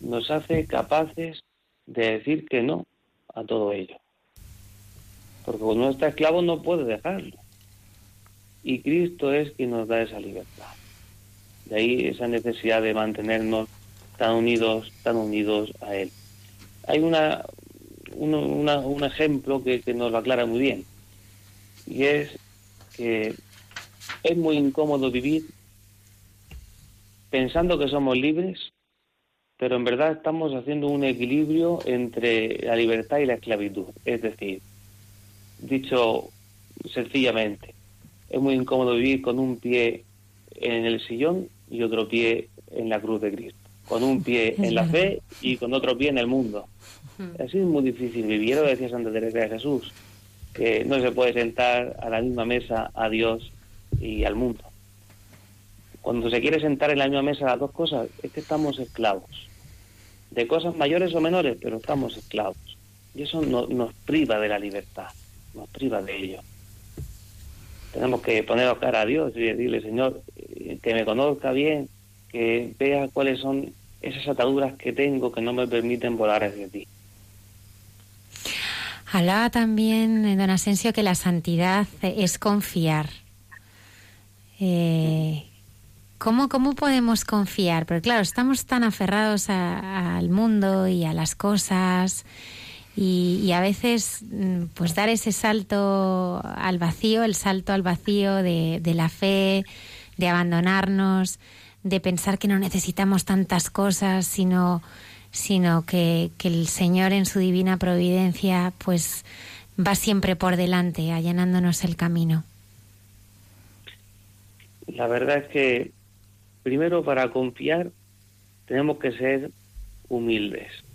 nos 0.00 0.30
hace 0.30 0.66
capaces 0.66 1.42
de 1.86 2.18
decir 2.18 2.48
que 2.48 2.62
no 2.62 2.84
a 3.32 3.44
todo 3.44 3.72
ello. 3.72 3.96
Porque 5.44 5.60
cuando 5.60 5.84
uno 5.84 5.92
está 5.92 6.08
esclavo 6.08 6.42
no 6.42 6.62
puede 6.62 6.84
dejarlo 6.84 7.45
y 8.66 8.80
Cristo 8.80 9.32
es 9.32 9.52
quien 9.52 9.70
nos 9.70 9.86
da 9.86 10.02
esa 10.02 10.18
libertad. 10.18 10.66
De 11.66 11.76
ahí 11.76 12.06
esa 12.08 12.26
necesidad 12.26 12.82
de 12.82 12.94
mantenernos 12.94 13.68
tan 14.18 14.34
unidos, 14.34 14.92
tan 15.04 15.16
unidos 15.16 15.72
a 15.80 15.94
Él. 15.94 16.10
Hay 16.88 16.98
una, 16.98 17.44
un 18.16 19.04
ejemplo 19.04 19.62
que 19.62 19.80
nos 19.94 20.10
lo 20.10 20.18
aclara 20.18 20.46
muy 20.46 20.58
bien, 20.58 20.84
y 21.86 22.02
es 22.04 22.30
que 22.96 23.34
es 24.24 24.36
muy 24.36 24.56
incómodo 24.56 25.12
vivir 25.12 25.44
pensando 27.30 27.78
que 27.78 27.88
somos 27.88 28.16
libres 28.16 28.72
pero 29.58 29.76
en 29.76 29.84
verdad 29.84 30.12
estamos 30.12 30.52
haciendo 30.52 30.88
un 30.88 31.02
equilibrio 31.04 31.78
entre 31.86 32.58
la 32.58 32.76
libertad 32.76 33.20
y 33.20 33.24
la 33.24 33.34
esclavitud. 33.34 33.86
Es 34.04 34.20
decir, 34.20 34.60
dicho 35.60 36.28
sencillamente, 36.92 37.75
es 38.30 38.40
muy 38.40 38.54
incómodo 38.54 38.94
vivir 38.94 39.22
con 39.22 39.38
un 39.38 39.56
pie 39.58 40.04
en 40.56 40.84
el 40.86 41.00
sillón 41.06 41.48
y 41.70 41.82
otro 41.82 42.08
pie 42.08 42.48
en 42.70 42.88
la 42.88 43.00
cruz 43.00 43.20
de 43.20 43.32
Cristo, 43.32 43.58
con 43.88 44.02
un 44.02 44.22
pie 44.22 44.54
en 44.58 44.74
la 44.74 44.84
fe 44.84 45.20
y 45.40 45.56
con 45.56 45.72
otro 45.74 45.96
pie 45.96 46.08
en 46.08 46.18
el 46.18 46.26
mundo. 46.26 46.66
Así 47.38 47.58
es 47.58 47.64
muy 47.64 47.82
difícil 47.82 48.26
vivir, 48.26 48.56
lo 48.56 48.62
decía 48.62 48.88
Santa 48.90 49.12
Teresa 49.12 49.38
de 49.38 49.48
Jesús, 49.48 49.92
que 50.54 50.84
no 50.84 51.00
se 51.00 51.12
puede 51.12 51.32
sentar 51.32 51.96
a 52.02 52.10
la 52.10 52.20
misma 52.20 52.44
mesa 52.44 52.90
a 52.94 53.08
Dios 53.08 53.50
y 54.00 54.24
al 54.24 54.34
mundo. 54.34 54.62
Cuando 56.02 56.30
se 56.30 56.40
quiere 56.40 56.60
sentar 56.60 56.90
en 56.90 56.98
la 56.98 57.06
misma 57.08 57.22
mesa 57.22 57.46
las 57.46 57.58
dos 57.58 57.72
cosas, 57.72 58.08
es 58.22 58.30
que 58.30 58.40
estamos 58.40 58.78
esclavos. 58.78 59.28
De 60.30 60.46
cosas 60.46 60.76
mayores 60.76 61.14
o 61.14 61.20
menores, 61.20 61.56
pero 61.60 61.78
estamos 61.78 62.16
esclavos. 62.16 62.56
Y 63.14 63.22
eso 63.22 63.40
no- 63.42 63.66
nos 63.66 63.92
priva 64.04 64.38
de 64.38 64.48
la 64.48 64.58
libertad, 64.58 65.08
nos 65.54 65.68
priva 65.70 66.02
de 66.02 66.16
ello. 66.16 66.40
Tenemos 67.96 68.20
que 68.20 68.42
poner 68.42 68.76
cara 68.76 69.00
a 69.00 69.06
Dios 69.06 69.32
y 69.34 69.40
decirle, 69.40 69.80
Señor, 69.80 70.22
eh, 70.36 70.78
que 70.82 70.92
me 70.92 71.06
conozca 71.06 71.50
bien, 71.52 71.88
que 72.28 72.74
vea 72.78 73.08
cuáles 73.10 73.40
son 73.40 73.72
esas 74.02 74.28
ataduras 74.28 74.74
que 74.74 74.92
tengo 74.92 75.32
que 75.32 75.40
no 75.40 75.54
me 75.54 75.66
permiten 75.66 76.18
volar 76.18 76.44
hacia 76.44 76.68
ti. 76.68 76.86
Hablaba 79.10 79.48
también 79.48 80.26
eh, 80.26 80.36
don 80.36 80.50
Asensio 80.50 80.92
que 80.92 81.02
la 81.02 81.14
santidad 81.14 81.86
es 82.02 82.38
confiar. 82.38 83.08
Eh, 84.60 85.46
¿cómo, 86.18 86.50
¿Cómo 86.50 86.74
podemos 86.74 87.24
confiar? 87.24 87.86
Porque 87.86 88.02
claro, 88.02 88.20
estamos 88.20 88.66
tan 88.66 88.84
aferrados 88.84 89.48
al 89.48 90.28
mundo 90.28 90.86
y 90.86 91.06
a 91.06 91.14
las 91.14 91.34
cosas 91.34 92.26
y, 92.96 93.40
y 93.44 93.52
a 93.52 93.60
veces 93.60 94.24
mm, 94.30 94.64
pues 94.74 94.94
dar 94.94 95.10
ese 95.10 95.30
salto 95.30 96.40
al 96.42 96.78
vacío, 96.78 97.22
el 97.24 97.34
salto 97.34 97.72
al 97.72 97.82
vacío 97.82 98.36
de, 98.36 98.80
la 98.94 99.10
fe, 99.10 99.64
de 100.16 100.28
abandonarnos, 100.28 101.38
de 101.82 102.00
pensar 102.00 102.38
que 102.38 102.48
no 102.48 102.58
necesitamos 102.58 103.24
tantas 103.24 103.70
cosas, 103.70 104.26
sino 104.26 104.82
sino 105.30 105.84
que, 105.84 106.30
que 106.38 106.48
el 106.48 106.66
Señor 106.66 107.12
en 107.12 107.26
su 107.26 107.38
divina 107.38 107.76
providencia 107.76 108.72
pues 108.82 109.26
va 109.78 109.94
siempre 109.94 110.34
por 110.34 110.56
delante, 110.56 111.12
allanándonos 111.12 111.84
el 111.84 111.96
camino. 111.96 112.44
La 114.86 115.06
verdad 115.06 115.38
es 115.38 115.48
que 115.48 115.90
primero 116.62 117.04
para 117.04 117.30
confiar 117.30 117.90
tenemos 118.64 118.98
que 118.98 119.12
ser 119.12 119.50
humildes. 120.08 120.85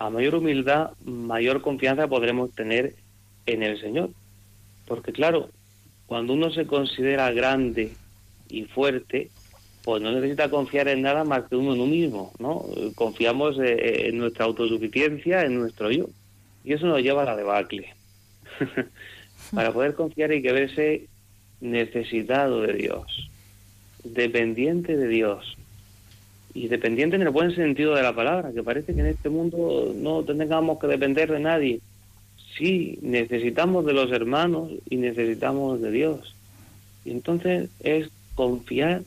A 0.00 0.08
mayor 0.08 0.34
humildad, 0.36 0.92
mayor 1.04 1.60
confianza 1.60 2.08
podremos 2.08 2.50
tener 2.52 2.94
en 3.44 3.62
el 3.62 3.78
Señor. 3.78 4.08
Porque 4.86 5.12
claro, 5.12 5.50
cuando 6.06 6.32
uno 6.32 6.50
se 6.50 6.66
considera 6.66 7.30
grande 7.32 7.92
y 8.48 8.64
fuerte, 8.64 9.28
pues 9.84 10.00
no 10.00 10.10
necesita 10.10 10.48
confiar 10.48 10.88
en 10.88 11.02
nada 11.02 11.22
más 11.24 11.44
que 11.50 11.56
uno 11.56 11.74
en 11.74 11.80
uno 11.80 11.90
mismo, 11.90 12.32
¿no? 12.38 12.64
Confiamos 12.94 13.58
eh, 13.58 14.08
en 14.08 14.16
nuestra 14.16 14.46
autosuficiencia, 14.46 15.44
en 15.44 15.60
nuestro 15.60 15.90
yo. 15.90 16.06
Y 16.64 16.72
eso 16.72 16.86
nos 16.86 17.02
lleva 17.02 17.20
a 17.20 17.26
la 17.26 17.36
debacle. 17.36 17.92
Para 19.54 19.70
poder 19.70 19.92
confiar 19.92 20.30
hay 20.30 20.40
que 20.40 20.52
verse 20.52 21.08
necesitado 21.60 22.62
de 22.62 22.72
Dios, 22.72 23.30
dependiente 24.02 24.96
de 24.96 25.08
Dios. 25.08 25.58
Y 26.52 26.68
dependiente 26.68 27.16
en 27.16 27.22
el 27.22 27.30
buen 27.30 27.54
sentido 27.54 27.94
de 27.94 28.02
la 28.02 28.14
palabra, 28.14 28.52
que 28.52 28.62
parece 28.62 28.94
que 28.94 29.00
en 29.00 29.06
este 29.06 29.28
mundo 29.28 29.92
no 29.96 30.24
tengamos 30.24 30.78
que 30.78 30.88
depender 30.88 31.30
de 31.30 31.40
nadie. 31.40 31.80
Sí, 32.58 32.98
necesitamos 33.02 33.86
de 33.86 33.92
los 33.92 34.10
hermanos 34.10 34.72
y 34.88 34.96
necesitamos 34.96 35.80
de 35.80 35.90
Dios. 35.92 36.36
Y 37.04 37.12
entonces 37.12 37.70
es 37.78 38.08
confiar 38.34 39.02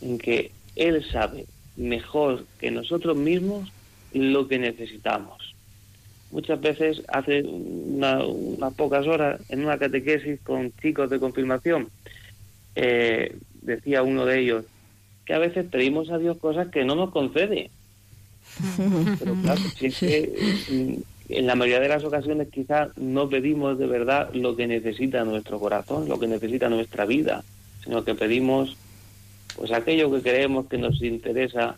en 0.00 0.18
que 0.18 0.52
Él 0.74 1.04
sabe 1.12 1.46
mejor 1.76 2.46
que 2.58 2.70
nosotros 2.70 3.16
mismos 3.16 3.70
lo 4.12 4.48
que 4.48 4.58
necesitamos. 4.58 5.54
Muchas 6.30 6.60
veces, 6.60 7.02
hace 7.08 7.42
una- 7.42 8.24
unas 8.24 8.74
pocas 8.74 9.06
horas, 9.06 9.40
en 9.48 9.64
una 9.64 9.78
catequesis 9.78 10.40
con 10.42 10.72
chicos 10.82 11.10
de 11.10 11.20
confirmación, 11.20 11.88
eh, 12.74 13.36
decía 13.62 14.02
uno 14.02 14.24
de 14.24 14.40
ellos 14.40 14.64
que 15.26 15.34
a 15.34 15.38
veces 15.38 15.66
pedimos 15.70 16.10
a 16.10 16.18
Dios 16.18 16.38
cosas 16.38 16.68
que 16.68 16.84
no 16.84 16.94
nos 16.94 17.10
concede. 17.10 17.70
Pero 19.18 19.34
claro, 19.42 19.60
si 19.76 19.86
es 19.86 19.98
que 19.98 20.32
mm, 20.70 21.34
en 21.34 21.46
la 21.46 21.56
mayoría 21.56 21.80
de 21.80 21.88
las 21.88 22.04
ocasiones 22.04 22.48
quizás 22.48 22.96
no 22.96 23.28
pedimos 23.28 23.78
de 23.78 23.86
verdad 23.86 24.30
lo 24.32 24.56
que 24.56 24.66
necesita 24.66 25.24
nuestro 25.24 25.58
corazón, 25.58 26.08
lo 26.08 26.18
que 26.18 26.28
necesita 26.28 26.68
nuestra 26.68 27.04
vida, 27.04 27.44
sino 27.84 28.04
que 28.04 28.14
pedimos 28.14 28.76
pues 29.56 29.72
aquello 29.72 30.10
que 30.12 30.22
creemos 30.22 30.66
que 30.66 30.78
nos 30.78 31.02
interesa 31.02 31.76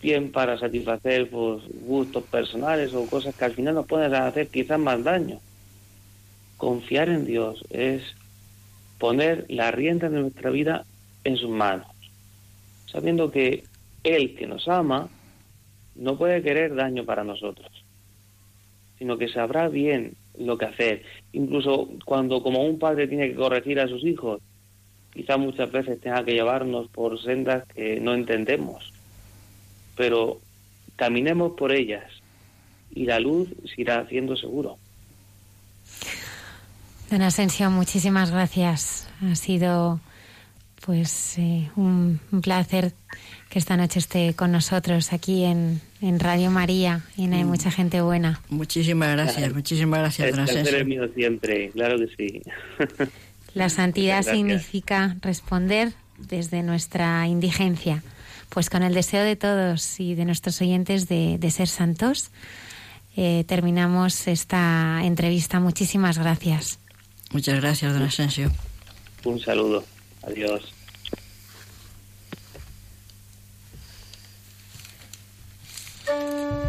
bien 0.00 0.30
para 0.30 0.58
satisfacer 0.58 1.28
pues, 1.28 1.62
gustos 1.86 2.22
personales 2.24 2.94
o 2.94 3.06
cosas 3.06 3.34
que 3.34 3.44
al 3.44 3.52
final 3.52 3.74
nos 3.74 3.86
pueden 3.86 4.14
hacer 4.14 4.48
quizás 4.48 4.78
más 4.78 5.02
daño. 5.02 5.40
Confiar 6.56 7.08
en 7.08 7.26
Dios 7.26 7.64
es 7.70 8.02
poner 8.98 9.46
la 9.48 9.70
rienda 9.70 10.08
de 10.08 10.20
nuestra 10.20 10.50
vida 10.50 10.84
en 11.24 11.36
sus 11.36 11.50
manos, 11.50 11.86
sabiendo 12.94 13.32
que 13.32 13.64
Él 14.04 14.36
que 14.36 14.46
nos 14.46 14.68
ama 14.68 15.08
no 15.96 16.16
puede 16.16 16.42
querer 16.42 16.74
daño 16.74 17.04
para 17.04 17.24
nosotros, 17.24 17.68
sino 18.98 19.18
que 19.18 19.28
sabrá 19.28 19.68
bien 19.68 20.14
lo 20.38 20.56
que 20.56 20.66
hacer. 20.66 21.02
Incluso 21.32 21.88
cuando 22.04 22.42
como 22.42 22.64
un 22.64 22.78
padre 22.78 23.08
tiene 23.08 23.28
que 23.28 23.34
corregir 23.34 23.80
a 23.80 23.88
sus 23.88 24.04
hijos, 24.04 24.40
quizá 25.12 25.36
muchas 25.36 25.70
veces 25.72 26.00
tenga 26.00 26.24
que 26.24 26.34
llevarnos 26.34 26.88
por 26.88 27.20
sendas 27.20 27.66
que 27.74 28.00
no 28.00 28.14
entendemos, 28.14 28.92
pero 29.96 30.40
caminemos 30.94 31.52
por 31.52 31.72
ellas 31.72 32.04
y 32.94 33.06
la 33.06 33.18
luz 33.18 33.48
se 33.64 33.80
irá 33.82 33.98
haciendo 33.98 34.36
seguro. 34.36 34.78
Don 37.10 37.22
Asensio, 37.22 37.70
muchísimas 37.70 38.30
gracias. 38.30 39.08
Ha 39.20 39.34
sido 39.34 40.00
pues 40.84 41.38
eh, 41.38 41.70
un, 41.76 42.20
un 42.30 42.40
placer 42.42 42.92
que 43.48 43.58
esta 43.58 43.76
noche 43.76 43.98
esté 43.98 44.34
con 44.34 44.52
nosotros 44.52 45.12
aquí 45.12 45.44
en, 45.44 45.80
en 46.02 46.20
Radio 46.20 46.50
María 46.50 47.02
y 47.16 47.26
no 47.26 47.36
hay 47.36 47.44
mucha 47.44 47.70
gente 47.70 48.02
buena. 48.02 48.40
Muchísimas 48.50 49.10
gracias, 49.12 49.54
muchísimas 49.54 50.00
gracias, 50.00 50.28
El 50.28 50.36
don 50.36 50.44
placer 50.44 50.74
es 50.74 50.86
mío 50.86 51.08
siempre, 51.14 51.70
claro 51.70 51.96
que 51.98 52.08
sí. 52.16 52.42
La 53.54 53.68
santidad 53.68 54.16
gracias. 54.16 54.36
significa 54.36 55.16
responder 55.22 55.92
desde 56.18 56.62
nuestra 56.62 57.26
indigencia. 57.28 58.02
Pues 58.48 58.68
con 58.68 58.82
el 58.82 58.94
deseo 58.94 59.22
de 59.24 59.36
todos 59.36 60.00
y 60.00 60.14
de 60.14 60.24
nuestros 60.24 60.60
oyentes 60.60 61.08
de, 61.08 61.38
de 61.38 61.50
ser 61.50 61.68
santos, 61.68 62.30
eh, 63.16 63.44
terminamos 63.46 64.26
esta 64.26 65.00
entrevista. 65.04 65.60
Muchísimas 65.60 66.18
gracias. 66.18 66.78
Muchas 67.32 67.60
gracias, 67.60 67.92
don 67.92 68.02
Asensio. 68.02 68.50
Un 69.24 69.40
saludo. 69.40 69.84
Adiós. 70.22 70.73
Música 76.06 76.63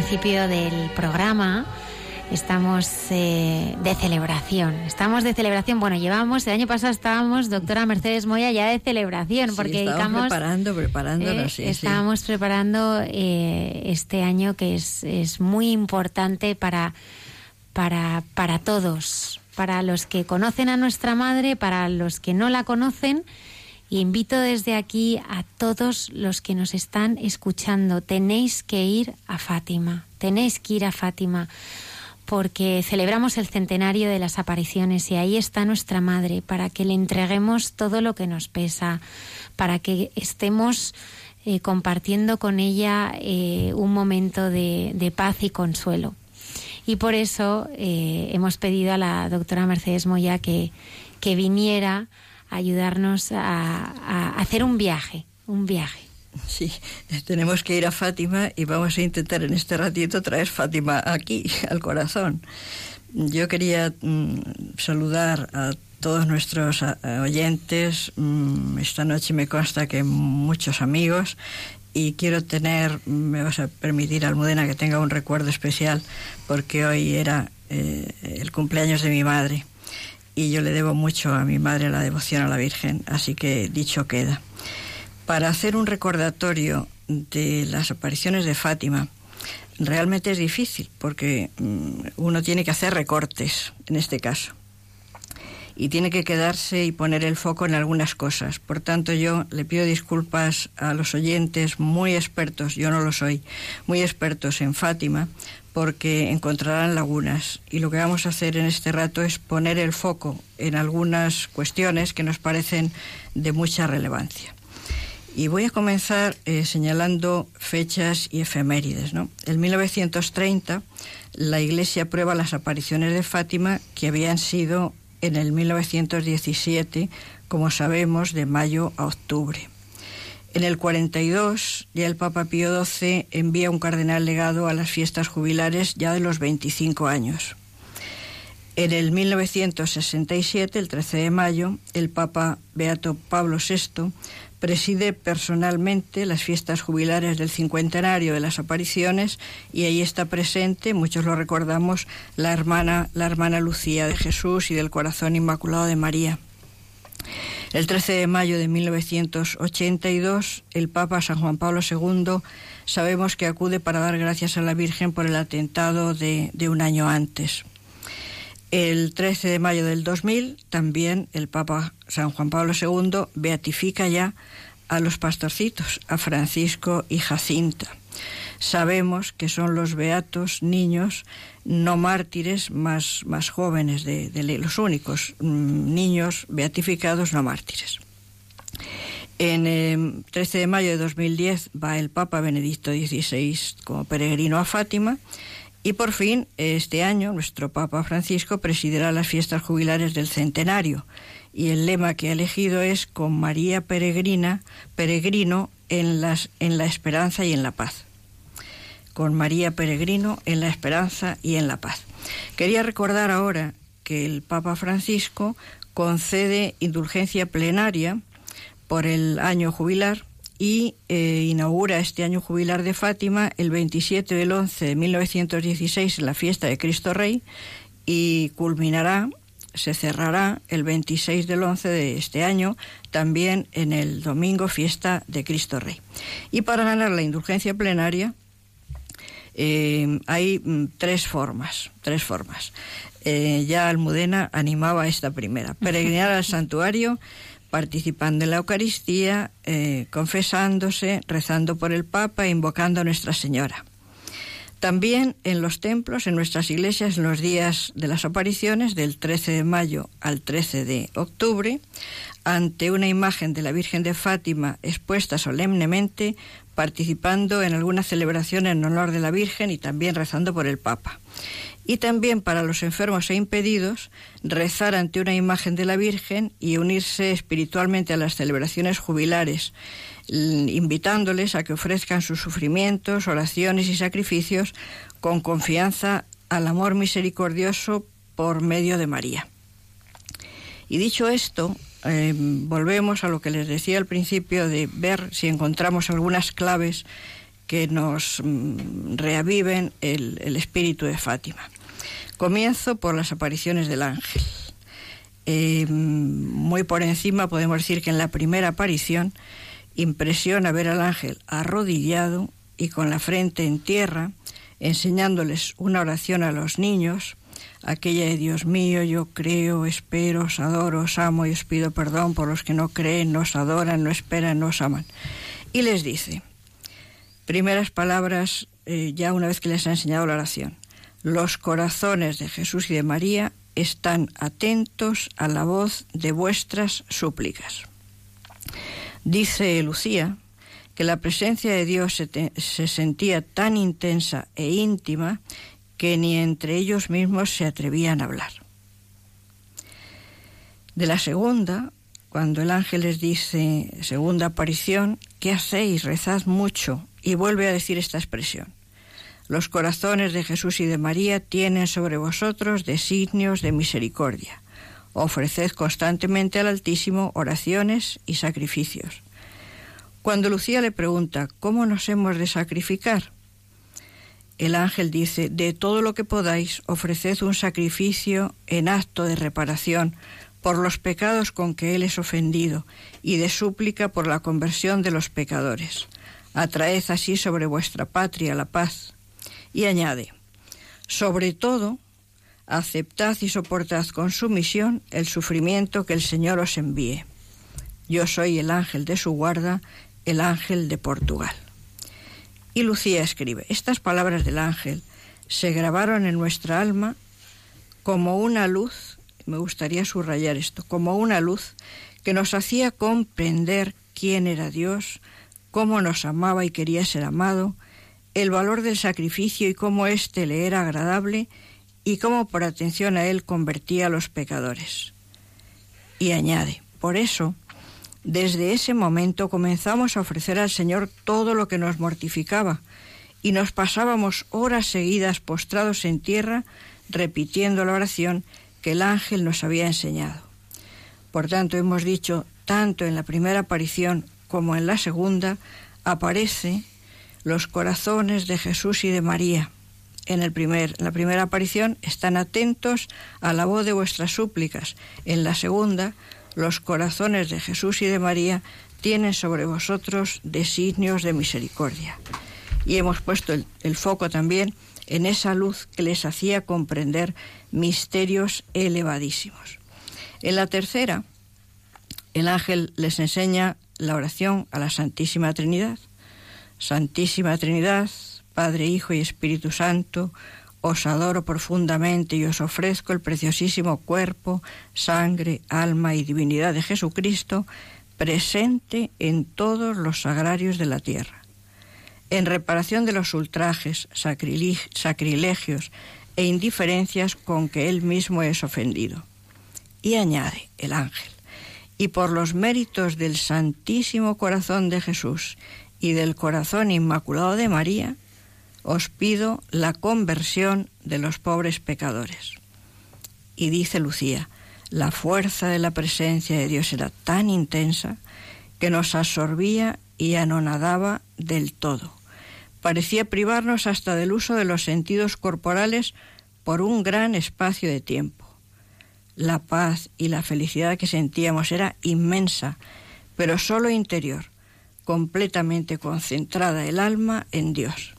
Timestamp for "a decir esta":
357.68-358.16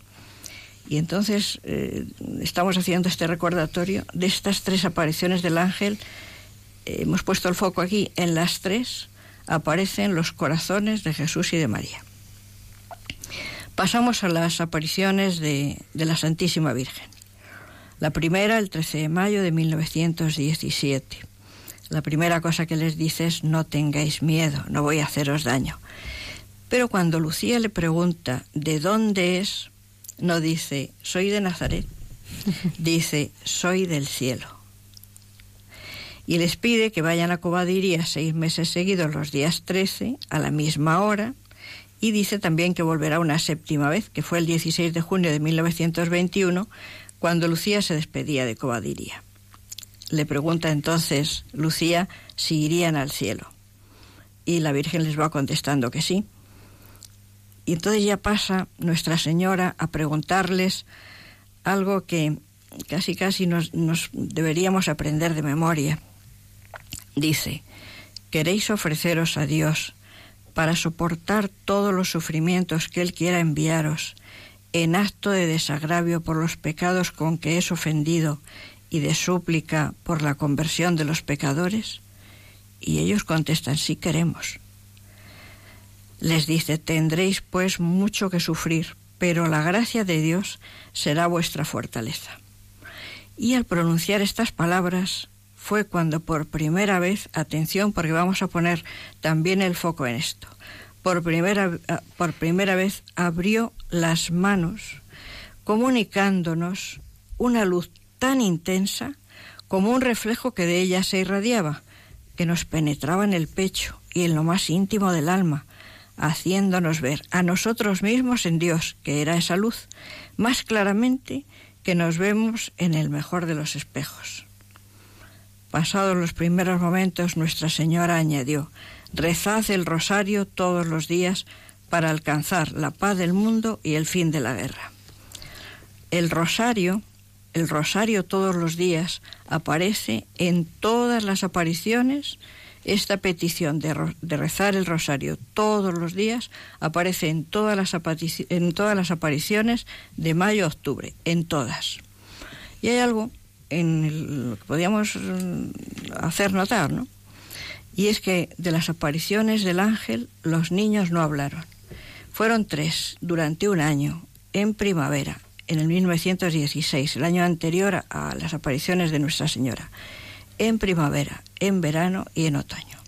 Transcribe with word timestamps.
Y 0.92 0.98
entonces 0.98 1.62
eh, 1.64 2.06
estamos 2.42 2.78
haciendo 2.78 3.08
este 3.08 3.26
recordatorio 3.26 4.04
de 4.12 4.26
estas 4.26 4.64
tres 4.64 4.84
apariciones 4.84 5.42
del 5.42 5.58
ángel. 5.58 5.98
Eh, 6.86 7.04
hemos 7.04 7.24
puesto 7.24 7.48
el 7.48 7.56
foco 7.56 7.80
aquí. 7.80 8.12
En 8.18 8.36
las 8.36 8.60
tres 8.60 9.08
aparecen 9.48 10.16
los 10.16 10.34
corazones 10.34 11.06
de 11.06 11.14
Jesús 11.14 11.54
y 11.54 11.58
de 11.58 11.70
María. 11.70 12.04
Pasamos 13.74 14.26
a 14.26 14.28
las 14.28 14.60
apariciones 14.60 15.40
de, 15.40 15.78
de 15.94 16.04
la 16.04 16.18
Santísima 16.18 16.74
Virgen. 16.74 17.08
La 18.02 18.10
primera, 18.10 18.58
el 18.58 18.70
13 18.70 18.98
de 18.98 19.08
mayo 19.08 19.44
de 19.44 19.54
1917. 19.54 21.20
La 21.88 22.02
primera 22.02 22.42
cosa 22.42 22.66
que 22.66 22.76
les 22.76 22.98
dice 22.98 23.28
es 23.28 23.46
no 23.46 23.66
tengáis 23.66 24.22
miedo, 24.22 24.66
no 24.68 24.84
voy 24.84 25.00
a 25.00 25.06
haceros 25.06 25.46
daño. 25.46 25.80
Pero 26.68 26.90
cuando 26.90 27.22
Lucía 27.22 27.60
le 27.60 27.70
pregunta 27.70 28.44
de 28.54 28.82
dónde 28.82 29.40
es, 29.40 29.71
no 30.22 30.40
dice 30.40 30.92
soy 31.02 31.30
de 31.30 31.42
Nazaret, 31.42 31.86
dice 32.78 33.32
soy 33.44 33.86
del 33.86 34.08
cielo. 34.08 34.48
Y 36.28 36.38
les 36.38 36.56
pide 36.56 36.92
que 36.92 37.02
vayan 37.02 37.32
a 37.32 37.40
Cobadiría 37.40 38.06
seis 38.06 38.34
meses 38.34 38.70
seguidos 38.70 39.14
los 39.14 39.32
días 39.32 39.64
13 39.66 40.18
a 40.30 40.40
la 40.40 40.52
misma 40.52 41.02
hora 41.02 41.34
y 42.00 42.12
dice 42.12 42.40
también 42.40 42.74
que 42.74 42.82
volverá 42.84 43.20
una 43.20 43.38
séptima 43.38 43.88
vez, 43.88 44.10
que 44.10 44.24
fue 44.24 44.40
el 44.40 44.48
16 44.48 44.92
de 44.92 45.02
junio 45.02 45.32
de 45.32 45.40
1921, 45.40 46.68
cuando 47.20 47.48
Lucía 47.48 47.84
se 47.84 47.94
despedía 47.94 48.46
de 48.46 48.56
Cobadiría. 48.56 49.24
Le 50.10 50.26
pregunta 50.26 50.72
entonces 50.72 51.46
Lucía 51.54 52.10
si 52.36 52.64
irían 52.64 52.96
al 52.96 53.12
cielo. 53.12 53.52
Y 54.46 54.60
la 54.60 54.72
Virgen 54.72 55.04
les 55.04 55.18
va 55.18 55.30
contestando 55.30 55.92
que 55.92 56.02
sí. 56.02 56.26
Y 57.66 57.74
entonces 57.74 58.04
ya 58.04 58.18
pasa 58.18 58.68
Nuestra 58.78 59.18
Señora 59.18 59.76
a 59.78 59.88
preguntarles 59.88 60.86
algo 61.64 62.06
que 62.06 62.38
casi 62.88 63.16
casi 63.16 63.48
nos, 63.48 63.74
nos 63.74 64.10
deberíamos 64.14 64.88
aprender 64.88 65.34
de 65.36 65.44
memoria. 65.44 66.00
Dice, 67.16 67.64
¿queréis 68.30 68.70
ofreceros 68.70 69.38
a 69.38 69.46
Dios 69.46 69.94
para 70.54 70.76
soportar 70.76 71.50
todos 71.50 71.94
los 71.94 72.10
sufrimientos 72.10 72.88
que 72.88 73.02
Él 73.02 73.14
quiera 73.14 73.40
enviaros 73.40 74.16
en 74.74 74.96
acto 74.96 75.30
de 75.30 75.48
desagravio 75.48 76.22
por 76.22 76.38
los 76.38 76.56
pecados 76.56 77.12
con 77.12 77.38
que 77.38 77.58
es 77.58 77.72
ofendido 77.72 78.40
y 78.90 79.00
de 79.00 79.14
súplica 79.16 79.94
por 80.04 80.22
la 80.22 80.36
conversión 80.36 80.96
de 80.96 81.06
los 81.06 81.22
pecadores? 81.22 82.02
Y 82.80 83.00
ellos 83.00 83.24
contestan, 83.24 83.78
sí 83.78 83.96
queremos. 83.96 84.61
Les 86.22 86.46
dice, 86.48 86.78
tendréis 86.78 87.42
pues 87.42 87.80
mucho 87.80 88.30
que 88.30 88.40
sufrir, 88.40 88.96
pero 89.18 89.48
la 89.48 89.64
gracia 89.64 90.06
de 90.06 90.22
Dios 90.22 90.60
será 90.94 91.28
vuestra 91.28 91.66
fortaleza. 91.66 92.40
Y 93.36 93.56
al 93.56 93.66
pronunciar 93.66 94.22
estas 94.22 94.52
palabras 94.52 95.30
fue 95.56 95.86
cuando 95.86 96.20
por 96.20 96.48
primera 96.48 97.00
vez, 97.00 97.28
atención 97.34 97.92
porque 97.92 98.12
vamos 98.12 98.42
a 98.42 98.48
poner 98.48 98.86
también 99.20 99.62
el 99.62 99.76
foco 99.76 100.08
en 100.08 100.16
esto, 100.16 100.48
por 101.02 101.24
primera, 101.24 101.78
por 102.18 102.34
primera 102.34 102.76
vez 102.76 103.04
abrió 103.16 103.74
las 103.90 104.32
manos 104.32 105.02
comunicándonos 105.64 107.02
una 107.38 107.66
luz 107.66 107.92
tan 108.20 108.42
intensa 108.42 109.14
como 109.68 109.92
un 109.92 110.02
reflejo 110.02 110.54
que 110.54 110.66
de 110.66 110.82
ella 110.82 111.04
se 111.04 111.20
irradiaba, 111.20 111.82
que 112.36 112.46
nos 112.46 112.66
penetraba 112.66 113.24
en 113.24 113.34
el 113.34 113.48
pecho 113.48 114.00
y 114.14 114.24
en 114.24 114.36
lo 114.36 114.44
más 114.44 114.70
íntimo 114.70 115.12
del 115.12 115.30
alma, 115.30 115.66
haciéndonos 116.22 117.02
ver 117.02 117.24
a 117.32 117.44
nosotros 117.44 118.02
mismos 118.02 118.46
en 118.46 118.60
Dios, 118.60 118.96
que 119.04 119.22
era 119.22 119.36
esa 119.36 119.58
luz, 119.58 119.90
más 120.38 120.64
claramente 120.64 121.46
que 121.84 121.96
nos 121.96 122.18
vemos 122.18 122.72
en 122.78 122.94
el 122.94 123.10
mejor 123.10 123.46
de 123.46 123.56
los 123.56 123.76
espejos. 123.76 124.46
Pasados 125.70 126.16
los 126.16 126.34
primeros 126.34 126.80
momentos, 126.80 127.36
Nuestra 127.36 127.70
Señora 127.70 128.18
añadió, 128.18 128.72
rezad 129.14 129.70
el 129.70 129.86
rosario 129.86 130.46
todos 130.46 130.88
los 130.88 131.08
días 131.08 131.46
para 131.90 132.10
alcanzar 132.10 132.72
la 132.72 132.92
paz 132.92 133.18
del 133.18 133.34
mundo 133.34 133.80
y 133.84 133.96
el 133.96 134.06
fin 134.06 134.32
de 134.32 134.40
la 134.40 134.54
guerra. 134.54 134.92
El 136.12 136.30
rosario 136.30 137.02
el 137.54 137.68
rosario 137.68 138.24
todos 138.24 138.56
los 138.56 138.78
días 138.78 139.22
aparece 139.48 140.26
en 140.38 140.66
todas 140.66 141.24
las 141.24 141.44
apariciones. 141.44 142.40
Esta 142.84 143.18
petición 143.18 143.80
de, 143.80 143.94
rezar 144.38 144.76
el 144.76 144.86
rosario 144.86 145.38
todos 145.54 145.94
los 145.94 146.14
días 146.14 146.50
aparece 146.80 147.30
en 147.30 147.46
todas 147.46 147.78
las, 147.78 147.96
en 148.50 148.72
todas 148.74 148.96
las 148.96 149.12
apariciones 149.12 149.86
de 150.18 150.34
mayo 150.34 150.66
a 150.66 150.68
octubre, 150.68 151.14
en 151.26 151.46
todas. 151.46 152.00
Y 152.82 152.90
hay 152.90 152.98
algo 152.98 153.30
en 153.70 154.50
lo 154.50 154.56
que 154.58 154.66
podíamos 154.66 155.16
mm, 155.16 155.70
hacer 156.20 156.54
notar, 156.54 156.92
¿no? 156.92 157.08
Y 157.96 158.08
es 158.08 158.20
que 158.20 158.50
de 158.58 158.72
las 158.72 158.90
apariciones 158.90 159.64
del 159.64 159.80
ángel 159.80 160.30
los 160.44 160.72
niños 160.72 161.12
no 161.12 161.22
hablaron. 161.22 161.66
Fueron 162.32 162.66
tres 162.66 163.18
durante 163.22 163.70
un 163.70 163.80
año, 163.80 164.26
en 164.54 164.74
primavera, 164.74 165.40
en 165.68 165.80
el 165.80 165.88
1916, 165.88 167.18
el 167.18 167.24
año 167.24 167.44
anterior 167.44 168.04
a 168.10 168.36
las 168.36 168.54
apariciones 168.54 169.12
de 169.12 169.20
Nuestra 169.20 169.48
Señora, 169.48 169.92
en 170.62 170.78
primavera, 170.78 171.44
en 171.60 171.82
verano 171.82 172.26
y 172.36 172.46
en 172.46 172.56
otoño. 172.56 173.00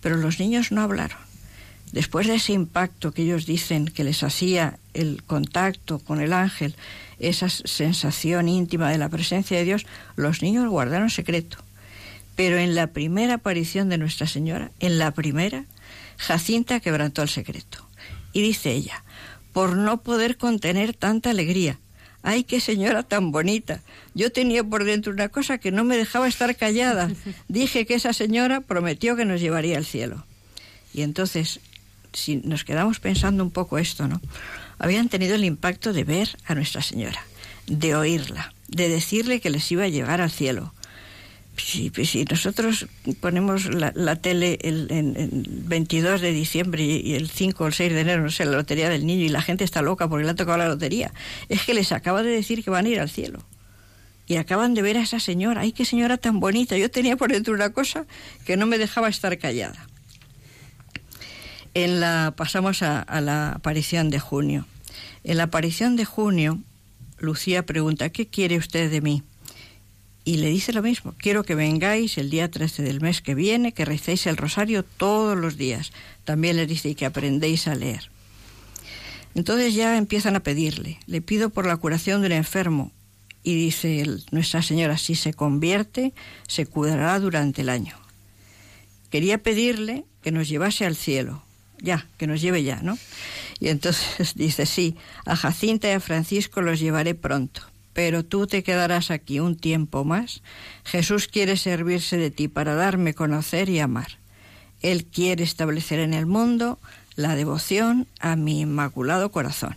Pero 0.00 0.16
los 0.16 0.38
niños 0.38 0.70
no 0.70 0.82
hablaron. 0.82 1.18
Después 1.90 2.28
de 2.28 2.36
ese 2.36 2.52
impacto 2.52 3.10
que 3.10 3.22
ellos 3.22 3.44
dicen 3.44 3.86
que 3.86 4.04
les 4.04 4.22
hacía 4.22 4.78
el 4.94 5.24
contacto 5.24 5.98
con 5.98 6.20
el 6.20 6.32
ángel, 6.32 6.76
esa 7.18 7.48
sensación 7.48 8.48
íntima 8.48 8.88
de 8.88 8.98
la 8.98 9.08
presencia 9.08 9.58
de 9.58 9.64
Dios, 9.64 9.84
los 10.14 10.42
niños 10.42 10.68
guardaron 10.68 11.10
secreto. 11.10 11.58
Pero 12.36 12.56
en 12.58 12.76
la 12.76 12.86
primera 12.86 13.34
aparición 13.34 13.88
de 13.88 13.98
Nuestra 13.98 14.28
Señora, 14.28 14.70
en 14.78 15.00
la 15.00 15.10
primera, 15.10 15.64
Jacinta 16.18 16.78
quebrantó 16.78 17.22
el 17.22 17.28
secreto. 17.28 17.84
Y 18.32 18.42
dice 18.42 18.70
ella, 18.70 19.02
por 19.52 19.76
no 19.76 20.02
poder 20.02 20.36
contener 20.36 20.94
tanta 20.94 21.30
alegría, 21.30 21.80
ay, 22.22 22.44
qué 22.44 22.60
señora 22.60 23.02
tan 23.02 23.32
bonita. 23.32 23.80
Yo 24.14 24.30
tenía 24.32 24.64
por 24.64 24.84
dentro 24.84 25.12
una 25.12 25.28
cosa 25.28 25.58
que 25.58 25.72
no 25.72 25.84
me 25.84 25.96
dejaba 25.96 26.28
estar 26.28 26.56
callada. 26.56 27.10
Dije 27.48 27.86
que 27.86 27.94
esa 27.94 28.12
señora 28.12 28.60
prometió 28.60 29.16
que 29.16 29.24
nos 29.24 29.40
llevaría 29.40 29.78
al 29.78 29.84
cielo. 29.84 30.24
Y 30.94 31.02
entonces, 31.02 31.60
si 32.12 32.36
nos 32.36 32.64
quedamos 32.64 33.00
pensando 33.00 33.42
un 33.42 33.50
poco 33.50 33.78
esto, 33.78 34.08
¿no? 34.08 34.20
Habían 34.78 35.08
tenido 35.08 35.34
el 35.34 35.44
impacto 35.44 35.92
de 35.92 36.04
ver 36.04 36.36
a 36.44 36.54
Nuestra 36.54 36.82
Señora, 36.82 37.24
de 37.66 37.94
oírla, 37.94 38.52
de 38.68 38.88
decirle 38.88 39.40
que 39.40 39.50
les 39.50 39.70
iba 39.70 39.84
a 39.84 39.88
llevar 39.88 40.20
al 40.20 40.30
cielo, 40.30 40.74
Sí, 41.56 41.90
pues 41.90 42.10
si 42.10 42.24
nosotros 42.24 42.86
ponemos 43.20 43.66
la, 43.66 44.16
tele 44.16 44.58
el, 44.62 45.28
22 45.66 46.20
de 46.20 46.32
diciembre 46.32 46.82
y 46.82 47.14
el 47.14 47.28
5 47.28 47.62
o 47.62 47.66
el 47.66 47.74
6 47.74 47.92
de 47.92 48.00
enero, 48.00 48.22
no 48.22 48.30
sé, 48.30 48.46
la 48.46 48.52
lotería 48.52 48.88
del 48.88 49.06
niño 49.06 49.24
y 49.24 49.28
la 49.28 49.42
gente 49.42 49.62
está 49.64 49.82
loca 49.82 50.08
porque 50.08 50.24
le 50.24 50.30
ha 50.30 50.34
tocado 50.34 50.58
la 50.58 50.68
lotería, 50.68 51.12
es 51.48 51.62
que 51.62 51.74
les 51.74 51.92
acaba 51.92 52.22
de 52.22 52.30
decir 52.30 52.64
que 52.64 52.70
van 52.70 52.86
a 52.86 52.88
ir 52.88 53.00
al 53.00 53.10
cielo. 53.10 53.44
Y 54.26 54.36
acaban 54.36 54.72
de 54.72 54.82
ver 54.82 54.96
a 54.96 55.02
esa 55.02 55.20
señora. 55.20 55.62
¡Ay, 55.62 55.72
qué 55.72 55.84
señora 55.84 56.16
tan 56.16 56.40
bonita! 56.40 56.78
Yo 56.78 56.90
tenía 56.90 57.16
por 57.16 57.32
dentro 57.32 57.52
una 57.52 57.70
cosa 57.70 58.06
que 58.46 58.56
no 58.56 58.66
me 58.66 58.78
dejaba 58.78 59.08
estar 59.08 59.36
callada. 59.36 59.88
En 61.74 62.00
la, 62.00 62.32
pasamos 62.36 62.82
a, 62.82 63.00
a 63.00 63.20
la 63.20 63.52
aparición 63.52 64.10
de 64.10 64.20
junio. 64.20 64.66
En 65.24 65.36
la 65.36 65.44
aparición 65.44 65.96
de 65.96 66.04
junio, 66.04 66.60
Lucía 67.18 67.66
pregunta, 67.66 68.10
¿qué 68.10 68.28
quiere 68.28 68.56
usted 68.56 68.90
de 68.90 69.00
mí? 69.00 69.22
Y 70.24 70.36
le 70.36 70.48
dice 70.48 70.72
lo 70.72 70.82
mismo, 70.82 71.14
quiero 71.18 71.42
que 71.42 71.54
vengáis 71.54 72.16
el 72.16 72.30
día 72.30 72.50
13 72.50 72.82
del 72.82 73.00
mes 73.00 73.22
que 73.22 73.34
viene, 73.34 73.72
que 73.72 73.84
recéis 73.84 74.26
el 74.26 74.36
rosario 74.36 74.84
todos 74.84 75.36
los 75.36 75.56
días. 75.56 75.92
También 76.24 76.56
le 76.56 76.66
dice 76.66 76.94
que 76.94 77.06
aprendéis 77.06 77.66
a 77.66 77.74
leer. 77.74 78.10
Entonces 79.34 79.74
ya 79.74 79.96
empiezan 79.96 80.36
a 80.36 80.40
pedirle, 80.40 80.98
le 81.06 81.22
pido 81.22 81.50
por 81.50 81.66
la 81.66 81.76
curación 81.76 82.20
de 82.20 82.26
un 82.28 82.32
enfermo 82.32 82.92
y 83.42 83.56
dice 83.56 84.04
Nuestra 84.30 84.62
Señora, 84.62 84.98
si 84.98 85.16
se 85.16 85.32
convierte, 85.34 86.12
se 86.46 86.66
curará 86.66 87.18
durante 87.18 87.62
el 87.62 87.70
año. 87.70 87.98
Quería 89.10 89.38
pedirle 89.38 90.04
que 90.22 90.30
nos 90.30 90.48
llevase 90.48 90.86
al 90.86 90.96
cielo, 90.96 91.42
ya, 91.78 92.06
que 92.18 92.26
nos 92.26 92.40
lleve 92.40 92.62
ya, 92.62 92.80
¿no? 92.82 92.96
Y 93.58 93.68
entonces 93.68 94.34
dice, 94.36 94.66
sí, 94.66 94.96
a 95.24 95.34
Jacinta 95.34 95.88
y 95.88 95.92
a 95.92 96.00
Francisco 96.00 96.60
los 96.60 96.78
llevaré 96.78 97.14
pronto 97.14 97.71
pero 97.92 98.24
tú 98.24 98.46
te 98.46 98.62
quedarás 98.62 99.10
aquí 99.10 99.40
un 99.40 99.56
tiempo 99.56 100.04
más. 100.04 100.42
Jesús 100.84 101.28
quiere 101.28 101.56
servirse 101.56 102.16
de 102.16 102.30
ti 102.30 102.48
para 102.48 102.74
darme 102.74 103.14
conocer 103.14 103.68
y 103.68 103.80
amar. 103.80 104.18
Él 104.80 105.04
quiere 105.04 105.44
establecer 105.44 106.00
en 106.00 106.14
el 106.14 106.26
mundo 106.26 106.78
la 107.14 107.36
devoción 107.36 108.06
a 108.18 108.36
mi 108.36 108.60
inmaculado 108.60 109.30
corazón. 109.30 109.74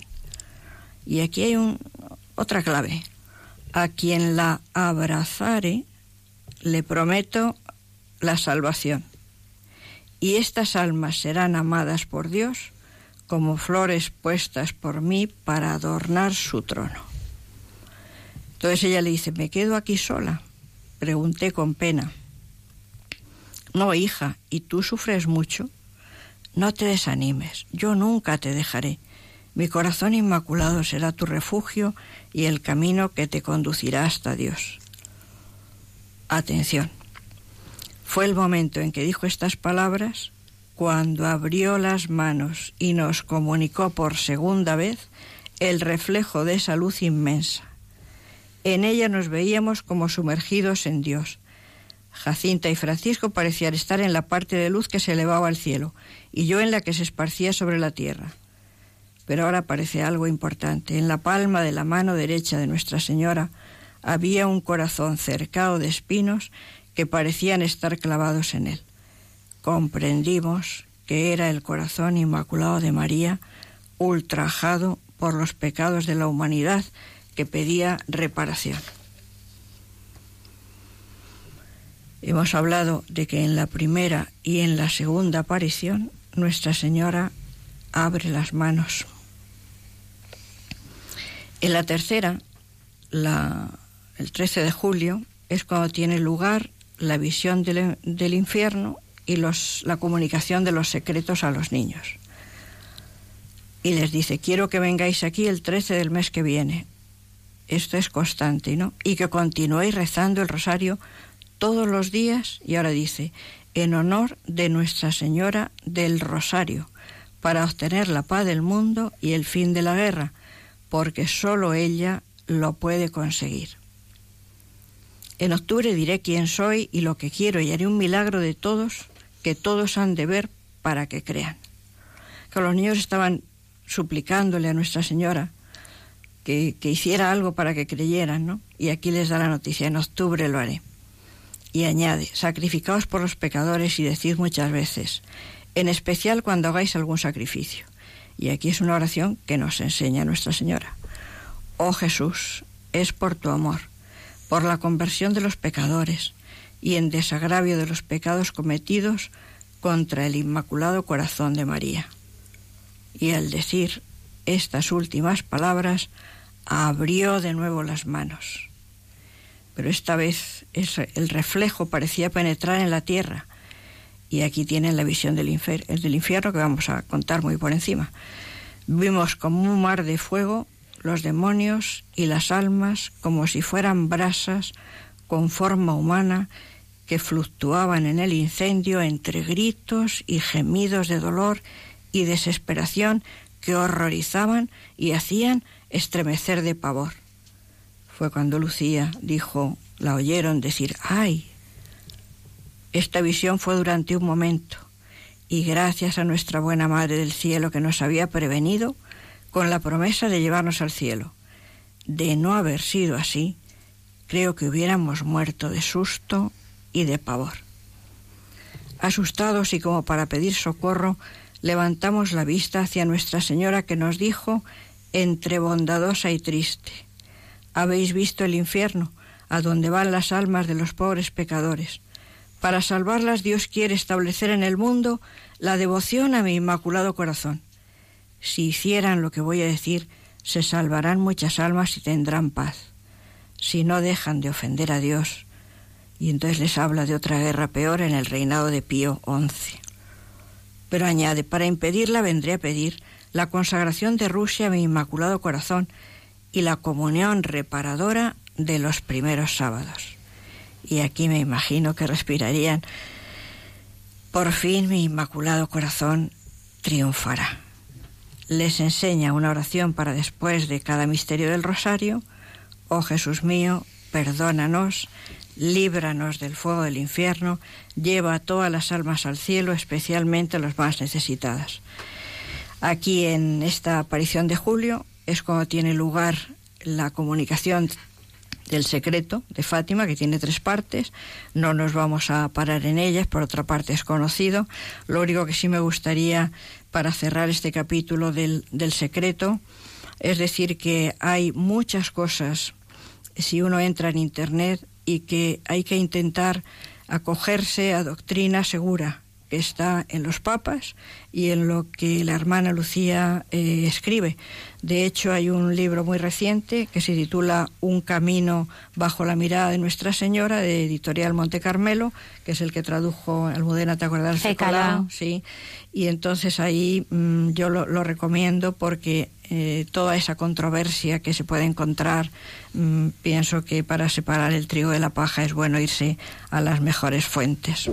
Y 1.06 1.20
aquí 1.20 1.44
hay 1.44 1.78
otra 2.36 2.64
clave. 2.64 3.04
A 3.74 3.90
quien 3.90 4.36
la 4.36 4.62
abrazare, 4.74 5.84
le 6.62 6.82
prometo 6.82 7.56
la 8.22 8.38
salvación. 8.38 9.04
Y 10.20 10.36
estas 10.36 10.76
almas 10.76 11.18
serán 11.18 11.56
amadas 11.56 12.06
por 12.06 12.30
Dios 12.30 12.72
como 13.28 13.58
flores 13.58 14.10
puestas 14.10 14.72
por 14.72 15.02
mí 15.02 15.28
para 15.28 15.74
adornar 15.74 16.34
su 16.34 16.62
trono. 16.62 17.15
Entonces 18.66 18.90
ella 18.90 19.04
le 19.04 19.12
dice, 19.12 19.32
¿me 19.32 19.52
quedo 19.52 19.76
aquí 19.76 19.96
sola? 19.96 20.42
Pregunté 20.98 21.52
con 21.52 21.76
pena. 21.76 22.12
No, 23.76 23.94
hija, 23.94 24.40
¿y 24.50 24.62
tú 24.62 24.82
sufres 24.82 25.28
mucho? 25.28 25.70
No 26.56 26.74
te 26.74 26.86
desanimes, 26.86 27.68
yo 27.72 27.94
nunca 27.94 28.40
te 28.40 28.56
dejaré. 28.56 28.98
Mi 29.54 29.68
corazón 29.68 30.16
inmaculado 30.16 30.84
será 30.84 31.12
tu 31.12 31.28
refugio 31.28 31.94
y 32.34 32.46
el 32.46 32.60
camino 32.60 33.10
que 33.10 33.28
te 33.28 33.44
conducirá 33.44 34.04
hasta 34.04 34.36
Dios. 34.36 34.80
Atención. 36.28 36.90
Fue 38.04 38.26
el 38.26 38.34
momento 38.34 38.80
en 38.80 38.92
que 38.92 39.04
dijo 39.04 39.28
estas 39.28 39.58
palabras 39.58 40.32
cuando 40.74 41.28
abrió 41.28 41.78
las 41.78 42.10
manos 42.10 42.74
y 42.80 42.94
nos 42.94 43.22
comunicó 43.22 43.92
por 43.92 44.18
segunda 44.18 44.76
vez 44.76 45.10
el 45.60 45.82
reflejo 45.82 46.46
de 46.46 46.56
esa 46.56 46.76
luz 46.76 47.04
inmensa 47.04 47.65
en 48.66 48.84
ella 48.84 49.10
nos 49.10 49.30
veíamos 49.30 49.84
como 49.84 50.10
sumergidos 50.10 50.88
en 50.88 51.02
Dios. 51.02 51.40
Jacinta 52.10 52.68
y 52.70 52.76
Francisco 52.76 53.30
parecían 53.30 53.76
estar 53.76 54.02
en 54.02 54.12
la 54.12 54.24
parte 54.24 54.56
de 54.56 54.72
luz 54.72 54.88
que 54.88 55.00
se 55.00 55.14
elevaba 55.14 55.48
al 55.48 55.56
cielo 55.56 55.94
y 56.32 56.48
yo 56.48 56.60
en 56.60 56.72
la 56.72 56.82
que 56.82 56.92
se 56.92 57.04
esparcía 57.04 57.54
sobre 57.54 57.78
la 57.78 57.92
tierra. 57.92 58.34
Pero 59.26 59.46
ahora 59.46 59.60
aparece 59.60 60.02
algo 60.02 60.26
importante. 60.26 60.98
En 60.98 61.08
la 61.08 61.18
palma 61.20 61.62
de 61.62 61.74
la 61.74 61.84
mano 61.84 62.16
derecha 62.16 62.58
de 62.58 62.66
Nuestra 62.66 63.00
Señora 63.00 63.52
había 64.02 64.48
un 64.48 64.62
corazón 64.62 65.18
cercado 65.18 65.78
de 65.78 65.88
espinos 65.88 66.52
que 66.96 67.06
parecían 67.06 67.62
estar 67.62 68.00
clavados 68.00 68.56
en 68.56 68.66
él. 68.66 68.82
Comprendimos 69.62 70.86
que 71.06 71.34
era 71.34 71.52
el 71.52 71.62
corazón 71.62 72.18
inmaculado 72.18 72.80
de 72.80 72.92
María 72.92 73.40
ultrajado 74.00 74.98
por 75.18 75.36
los 75.36 75.54
pecados 75.54 76.08
de 76.08 76.16
la 76.16 76.28
humanidad 76.28 76.84
que 77.36 77.46
pedía 77.46 77.98
reparación. 78.08 78.80
Hemos 82.22 82.56
hablado 82.56 83.04
de 83.08 83.28
que 83.28 83.44
en 83.44 83.56
la 83.56 83.68
primera 83.68 84.32
y 84.42 84.62
en 84.62 84.78
la 84.78 84.90
segunda 84.90 85.40
aparición 85.40 86.12
Nuestra 86.36 86.74
Señora 86.74 87.32
abre 87.92 88.30
las 88.30 88.52
manos. 88.52 89.06
En 91.62 91.74
la 91.74 91.84
tercera, 91.84 92.40
el 93.12 94.32
13 94.32 94.64
de 94.64 94.72
julio, 94.72 95.22
es 95.50 95.64
cuando 95.64 95.90
tiene 95.90 96.20
lugar 96.20 96.70
la 96.98 97.18
visión 97.18 97.64
del, 97.64 98.34
infierno 98.34 98.98
y 99.26 99.38
la 99.38 99.98
comunicación 99.98 100.64
de 100.64 100.72
los 100.72 100.90
secretos 100.90 101.44
a 101.44 101.52
los 101.52 101.72
niños. 101.72 102.18
Y 103.84 103.94
les 103.94 104.12
dice, 104.12 104.40
quiero 104.40 104.68
que 104.68 104.80
vengáis 104.80 105.24
aquí 105.24 105.48
el 105.48 105.62
13 105.62 105.94
del 105.94 106.10
mes 106.10 106.32
que 106.32 106.44
viene. 106.44 106.86
Esto 107.68 107.98
es 107.98 108.10
constante, 108.10 108.76
¿no? 108.76 108.94
Y 109.04 109.16
que 109.16 109.30
continuéis 109.30 109.96
rezando 109.96 110.42
el 110.42 110.48
rosario 110.48 111.00
todos 111.58 111.88
los 111.88 112.12
días, 112.12 112.60
y 112.66 112.76
ahora 112.76 112.90
dice, 112.90 113.32
en 113.74 113.94
honor 113.94 114.38
de 114.46 114.70
Nuestra 114.70 115.12
Señora 115.12 115.72
del 115.86 116.20
Rosario, 116.20 116.90
para 117.42 117.64
obtener 117.64 118.08
la 118.08 118.24
paz 118.24 118.46
del 118.46 118.62
mundo 118.62 119.14
y 119.22 119.34
el 119.34 119.46
fin 119.46 119.74
de 119.74 119.82
la 119.82 119.96
guerra, 119.96 120.34
porque 120.90 121.28
sólo 121.28 121.74
ella 121.74 122.24
lo 122.48 122.74
puede 122.74 123.10
conseguir. 123.10 123.70
En 125.38 125.52
octubre 125.52 125.94
diré 125.94 126.22
quién 126.22 126.48
soy 126.48 126.90
y 126.92 127.02
lo 127.02 127.18
que 127.18 127.30
quiero 127.30 127.60
y 127.60 127.72
haré 127.72 127.88
un 127.88 127.98
milagro 127.98 128.40
de 128.40 128.54
todos 128.54 129.08
que 129.44 129.56
todos 129.56 129.98
han 129.98 130.16
de 130.16 130.26
ver 130.26 130.50
para 130.82 131.08
que 131.08 131.24
crean. 131.24 131.58
Que 132.52 132.62
los 132.62 132.74
niños 132.74 132.98
estaban 132.98 133.42
suplicándole 133.86 134.70
a 134.70 134.74
Nuestra 134.74 135.04
Señora 135.04 135.52
que, 136.46 136.78
hiciera 136.84 137.32
algo 137.32 137.54
para 137.54 137.74
que 137.74 137.88
creyeran, 137.88 138.46
¿no? 138.46 138.62
Y 138.78 138.90
aquí 138.90 139.10
les 139.10 139.30
da 139.30 139.40
la 139.40 139.50
noticia, 139.50 139.88
en 139.88 139.98
octubre 139.98 140.48
lo 140.48 140.60
haré. 140.60 140.82
Y 141.74 141.86
añade, 141.86 142.30
sacrificaos 142.34 143.08
por 143.08 143.20
los 143.20 143.36
pecadores 143.36 144.00
y 144.00 144.04
decid 144.04 144.38
muchas 144.38 144.72
veces, 144.72 145.24
en 145.74 145.90
especial 145.90 146.44
cuando 146.44 146.70
hagáis 146.70 146.96
algún 146.96 147.18
sacrificio. 147.18 147.86
Y 148.38 148.50
aquí 148.50 148.70
es 148.70 148.80
una 148.80 148.94
oración 148.94 149.38
que 149.48 149.58
nos 149.58 149.82
enseña 149.82 150.24
Nuestra 150.24 150.54
Señora. 150.54 150.96
Oh 151.78 151.94
Jesús, 151.94 152.64
es 152.94 153.12
por 153.12 153.34
tu 153.34 153.50
amor, 153.50 153.82
por 154.48 154.64
la 154.64 154.78
conversión 154.78 155.34
de 155.34 155.42
los 155.42 155.58
pecadores 155.58 156.34
y 156.80 156.96
en 156.96 157.10
desagravio 157.10 157.78
de 157.78 157.88
los 157.88 158.04
pecados 158.04 158.52
cometidos 158.52 159.32
contra 159.82 160.28
el 160.28 160.36
Inmaculado 160.36 161.04
Corazón 161.04 161.56
de 161.56 161.66
María. 161.66 162.08
Y 163.16 163.32
al 163.32 163.50
decir 163.50 164.04
estas 164.46 164.92
últimas 164.92 165.42
palabras, 165.42 166.10
abrió 166.66 167.42
de 167.42 167.54
nuevo 167.54 167.84
las 167.84 168.06
manos 168.06 168.70
pero 169.76 169.90
esta 169.90 170.16
vez 170.16 170.66
el 170.74 171.30
reflejo 171.30 171.88
parecía 171.88 172.30
penetrar 172.30 172.80
en 172.82 172.90
la 172.90 173.02
tierra. 173.02 173.46
Y 174.30 174.42
aquí 174.42 174.66
tienen 174.66 174.98
la 174.98 175.04
visión 175.04 175.36
del, 175.36 175.48
del 175.48 176.16
infierno 176.16 176.52
que 176.52 176.60
vamos 176.60 176.90
a 176.90 177.04
contar 177.04 177.44
muy 177.44 177.58
por 177.58 177.74
encima. 177.74 178.12
Vimos 178.88 179.36
como 179.36 179.62
un 179.62 179.82
mar 179.82 180.04
de 180.04 180.18
fuego 180.18 180.66
los 181.02 181.22
demonios 181.22 182.04
y 182.16 182.26
las 182.26 182.52
almas 182.52 183.12
como 183.22 183.46
si 183.48 183.62
fueran 183.62 184.10
brasas 184.10 184.74
con 185.28 185.50
forma 185.50 185.94
humana 185.94 186.50
que 187.06 187.20
fluctuaban 187.20 188.08
en 188.08 188.18
el 188.18 188.34
incendio 188.34 189.02
entre 189.02 189.44
gritos 189.44 190.24
y 190.26 190.40
gemidos 190.40 191.08
de 191.08 191.20
dolor 191.20 191.62
y 192.12 192.24
desesperación 192.24 193.24
que 193.62 193.76
horrorizaban 193.76 194.72
y 194.98 195.12
hacían 195.12 195.64
estremecer 195.90 196.62
de 196.62 196.76
pavor 196.76 197.14
fue 198.08 198.32
cuando 198.32 198.60
Lucía 198.60 199.12
dijo, 199.22 199.78
la 199.98 200.16
oyeron 200.16 200.62
decir, 200.62 200.96
ay, 201.02 201.52
esta 202.94 203.20
visión 203.20 203.60
fue 203.60 203.76
durante 203.76 204.16
un 204.16 204.24
momento 204.24 204.78
y 205.50 205.64
gracias 205.64 206.18
a 206.18 206.24
nuestra 206.24 206.60
buena 206.60 206.88
Madre 206.88 207.18
del 207.18 207.34
Cielo 207.34 207.72
que 207.72 207.82
nos 207.82 208.02
había 208.02 208.28
prevenido 208.28 208.96
con 209.52 209.70
la 209.70 209.80
promesa 209.80 210.30
de 210.30 210.42
llevarnos 210.42 210.82
al 210.82 210.92
cielo. 210.92 211.34
De 212.06 212.36
no 212.36 212.56
haber 212.56 212.82
sido 212.82 213.16
así, 213.16 213.58
creo 214.28 214.56
que 214.56 214.70
hubiéramos 214.70 215.24
muerto 215.24 215.70
de 215.70 215.82
susto 215.82 216.52
y 216.94 217.04
de 217.04 217.18
pavor. 217.18 217.54
Asustados 219.00 219.74
y 219.74 219.80
como 219.80 220.04
para 220.04 220.26
pedir 220.26 220.54
socorro, 220.54 221.18
levantamos 221.62 222.32
la 222.32 222.44
vista 222.44 222.80
hacia 222.80 223.06
Nuestra 223.06 223.42
Señora 223.42 223.84
que 223.84 223.96
nos 223.96 224.18
dijo, 224.18 224.64
entre 225.16 225.60
bondadosa 225.60 226.30
y 226.32 226.40
triste, 226.40 226.92
habéis 227.74 228.12
visto 228.12 228.44
el 228.44 228.54
infierno, 228.54 229.14
a 229.48 229.62
donde 229.62 229.90
van 229.90 230.12
las 230.12 230.34
almas 230.34 230.68
de 230.68 230.76
los 230.76 230.94
pobres 230.94 231.32
pecadores. 231.32 232.02
Para 232.60 232.82
salvarlas 232.82 233.42
Dios 233.42 233.70
quiere 233.70 233.96
establecer 233.96 234.50
en 234.50 234.62
el 234.62 234.76
mundo 234.76 235.22
la 235.58 235.78
devoción 235.78 236.36
a 236.36 236.44
mi 236.44 236.56
inmaculado 236.56 237.16
corazón. 237.16 237.62
Si 238.42 238.64
hicieran 238.64 239.22
lo 239.22 239.32
que 239.32 239.40
voy 239.40 239.62
a 239.62 239.66
decir, 239.66 240.10
se 240.44 240.64
salvarán 240.64 241.22
muchas 241.22 241.60
almas 241.60 241.96
y 241.96 242.02
tendrán 242.02 242.52
paz. 242.52 242.92
Si 243.58 243.86
no 243.86 244.02
dejan 244.02 244.42
de 244.42 244.50
ofender 244.50 244.92
a 244.92 245.00
Dios, 245.00 245.46
y 246.20 246.30
entonces 246.30 246.60
les 246.60 246.78
habla 246.78 247.06
de 247.06 247.16
otra 247.16 247.40
guerra 247.40 247.70
peor 247.70 248.02
en 248.02 248.14
el 248.14 248.26
reinado 248.26 248.68
de 248.68 248.82
Pío 248.82 249.22
XI. 249.26 249.80
Pero 250.90 251.06
añade, 251.06 251.46
para 251.46 251.66
impedirla 251.66 252.22
vendré 252.22 252.54
a 252.54 252.58
pedir 252.58 253.02
la 253.36 253.50
consagración 253.50 254.16
de 254.16 254.30
Rusia 254.30 254.68
a 254.68 254.70
mi 254.70 254.84
inmaculado 254.84 255.42
corazón, 255.42 255.90
y 256.54 256.62
la 256.62 256.78
comunión 256.78 257.44
reparadora 257.44 258.38
de 258.56 258.80
los 258.80 259.02
primeros 259.02 259.58
sábados. 259.58 260.16
Y 260.86 261.02
aquí 261.02 261.28
me 261.28 261.40
imagino 261.40 261.96
que 261.96 262.08
respirarían, 262.08 262.82
por 264.32 264.54
fin 264.54 264.88
mi 264.88 265.04
inmaculado 265.04 265.68
corazón 265.68 266.32
triunfará. 266.80 267.60
Les 268.48 268.80
enseña 268.80 269.34
una 269.34 269.50
oración 269.50 269.92
para 269.92 270.14
después 270.14 270.70
de 270.70 270.80
cada 270.80 271.06
misterio 271.06 271.52
del 271.52 271.64
rosario. 271.64 272.24
Oh 272.88 273.02
Jesús 273.02 273.44
mío, 273.44 273.86
perdónanos, 274.14 275.10
líbranos 275.58 276.40
del 276.40 276.56
fuego 276.56 276.84
del 276.84 276.96
infierno, 276.96 277.60
lleva 278.02 278.36
a 278.36 278.40
todas 278.40 278.72
las 278.72 278.94
almas 278.94 279.26
al 279.26 279.36
cielo, 279.36 279.74
especialmente 279.74 280.56
a 280.56 280.62
las 280.62 280.78
más 280.78 281.02
necesitadas. 281.02 281.82
Aquí 282.86 283.26
en 283.26 283.64
esta 283.64 283.98
aparición 283.98 284.48
de 284.48 284.56
Julio 284.56 285.08
es 285.26 285.42
cuando 285.42 285.66
tiene 285.66 285.96
lugar 285.96 286.36
la 286.84 287.10
comunicación 287.10 287.90
del 288.70 288.86
secreto 288.86 289.42
de 289.50 289.64
Fátima, 289.64 290.06
que 290.06 290.16
tiene 290.16 290.38
tres 290.38 290.60
partes. 290.60 291.12
No 291.56 291.74
nos 291.74 291.94
vamos 291.94 292.30
a 292.30 292.48
parar 292.50 292.86
en 292.86 293.00
ellas, 293.00 293.26
por 293.26 293.42
otra 293.42 293.64
parte 293.64 293.94
es 293.94 294.04
conocido. 294.04 294.68
Lo 295.08 295.22
único 295.22 295.48
que 295.48 295.54
sí 295.54 295.68
me 295.68 295.80
gustaría 295.80 296.52
para 296.92 297.12
cerrar 297.12 297.50
este 297.50 297.72
capítulo 297.72 298.32
del, 298.32 298.66
del 298.70 298.94
secreto 298.94 299.60
es 300.20 300.38
decir 300.38 300.78
que 300.78 301.16
hay 301.20 301.52
muchas 301.54 302.12
cosas 302.12 302.76
si 303.36 303.64
uno 303.64 303.80
entra 303.80 304.10
en 304.10 304.20
Internet 304.20 304.88
y 305.06 305.22
que 305.22 305.60
hay 305.66 305.84
que 305.84 305.98
intentar 305.98 306.64
acogerse 307.08 307.96
a 307.96 308.04
doctrina 308.04 308.64
segura 308.64 309.25
que 309.50 309.58
está 309.58 310.06
en 310.10 310.24
los 310.24 310.40
papas 310.40 310.96
y 311.32 311.52
en 311.52 311.68
lo 311.68 311.90
que 311.92 312.24
la 312.24 312.34
hermana 312.34 312.72
Lucía 312.72 313.46
eh, 313.52 313.86
escribe. 313.88 314.38
De 314.82 315.06
hecho, 315.06 315.34
hay 315.34 315.50
un 315.50 315.76
libro 315.76 316.04
muy 316.04 316.18
reciente 316.18 316.88
que 316.92 317.02
se 317.02 317.14
titula 317.14 317.70
Un 317.82 318.02
camino 318.02 318.68
bajo 318.96 319.26
la 319.26 319.36
mirada 319.36 319.72
de 319.72 319.78
Nuestra 319.78 320.14
Señora, 320.14 320.62
de 320.62 320.86
Editorial 320.86 321.34
Monte 321.34 321.60
Carmelo, 321.60 322.14
que 322.46 322.52
es 322.52 322.62
el 322.62 322.72
que 322.72 322.84
tradujo 322.84 323.48
Almudena, 323.48 323.98
¿te 323.98 324.06
acuerdas? 324.06 324.44
de 324.44 324.56
Sí. 325.10 325.44
Y 325.92 326.08
entonces 326.08 326.60
ahí 326.60 327.08
mm, 327.10 327.52
yo 327.52 327.70
lo, 327.70 327.86
lo, 327.86 328.04
recomiendo 328.04 328.74
porque 328.74 329.30
eh, 329.50 329.86
toda 329.92 330.16
esa 330.16 330.36
controversia 330.36 331.20
que 331.20 331.34
se 331.34 331.44
puede 331.44 331.64
encontrar, 331.64 332.30
mm, 332.74 333.10
pienso 333.22 333.64
que 333.64 333.84
para 333.84 334.10
separar 334.10 334.54
el 334.54 334.68
trigo 334.68 334.92
de 334.92 335.00
la 335.00 335.10
paja 335.10 335.44
es 335.44 335.54
bueno 335.54 335.80
irse 335.80 336.18
a 336.50 336.62
las 336.62 336.82
mejores 336.82 337.26
fuentes. 337.26 337.90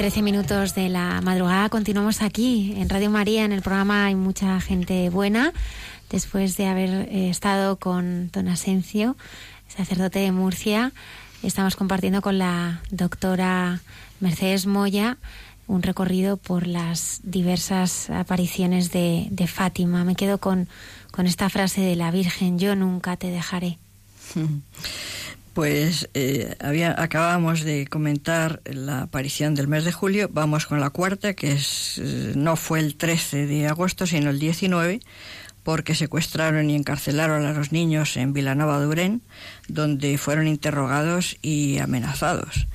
Una 0.00 0.06
y 0.06 0.10
trece 0.12 0.22
minutos 0.22 0.74
de 0.74 0.88
la 0.88 1.20
madrugada. 1.20 1.68
Continuamos 1.68 2.22
aquí 2.22 2.72
en 2.78 2.88
Radio 2.88 3.10
María, 3.10 3.44
en 3.44 3.52
el 3.52 3.60
programa 3.60 4.06
Hay 4.06 4.14
mucha 4.14 4.58
gente 4.62 5.10
buena. 5.10 5.52
Después 6.08 6.56
de 6.56 6.68
haber 6.68 6.88
eh, 7.10 7.28
estado 7.28 7.76
con 7.76 8.30
don 8.30 8.48
Asencio, 8.48 9.14
sacerdote 9.68 10.20
de 10.20 10.32
Murcia, 10.32 10.92
estamos 11.42 11.76
compartiendo 11.76 12.22
con 12.22 12.38
la 12.38 12.80
doctora 12.90 13.82
Mercedes 14.20 14.64
Moya 14.64 15.18
un 15.66 15.82
recorrido 15.82 16.38
por 16.38 16.66
las 16.66 17.20
diversas 17.22 18.08
apariciones 18.08 18.92
de, 18.92 19.28
de 19.30 19.46
Fátima. 19.46 20.02
Me 20.04 20.16
quedo 20.16 20.38
con, 20.38 20.66
con 21.10 21.26
esta 21.26 21.50
frase 21.50 21.82
de 21.82 21.96
la 21.96 22.10
Virgen, 22.10 22.58
yo 22.58 22.74
nunca 22.74 23.18
te 23.18 23.26
dejaré. 23.26 23.76
Pues 25.60 26.08
eh, 26.14 26.56
acabamos 26.96 27.60
de 27.64 27.86
comentar 27.86 28.62
la 28.64 29.02
aparición 29.02 29.54
del 29.54 29.68
mes 29.68 29.84
de 29.84 29.92
julio, 29.92 30.30
vamos 30.32 30.64
con 30.64 30.80
la 30.80 30.88
cuarta, 30.88 31.34
que 31.34 31.52
eh, 31.52 32.32
no 32.34 32.56
fue 32.56 32.78
el 32.78 32.96
13 32.96 33.46
de 33.46 33.66
agosto, 33.66 34.06
sino 34.06 34.30
el 34.30 34.38
19, 34.38 35.00
porque 35.62 35.94
secuestraron 35.94 36.70
y 36.70 36.76
encarcelaron 36.76 37.44
a 37.44 37.52
los 37.52 37.72
niños 37.72 38.16
en 38.16 38.32
Vilanova 38.32 38.80
de 38.80 39.18
donde 39.68 40.16
fueron 40.16 40.48
interrogados 40.48 41.36
y 41.42 41.76
amenazados. 41.76 42.66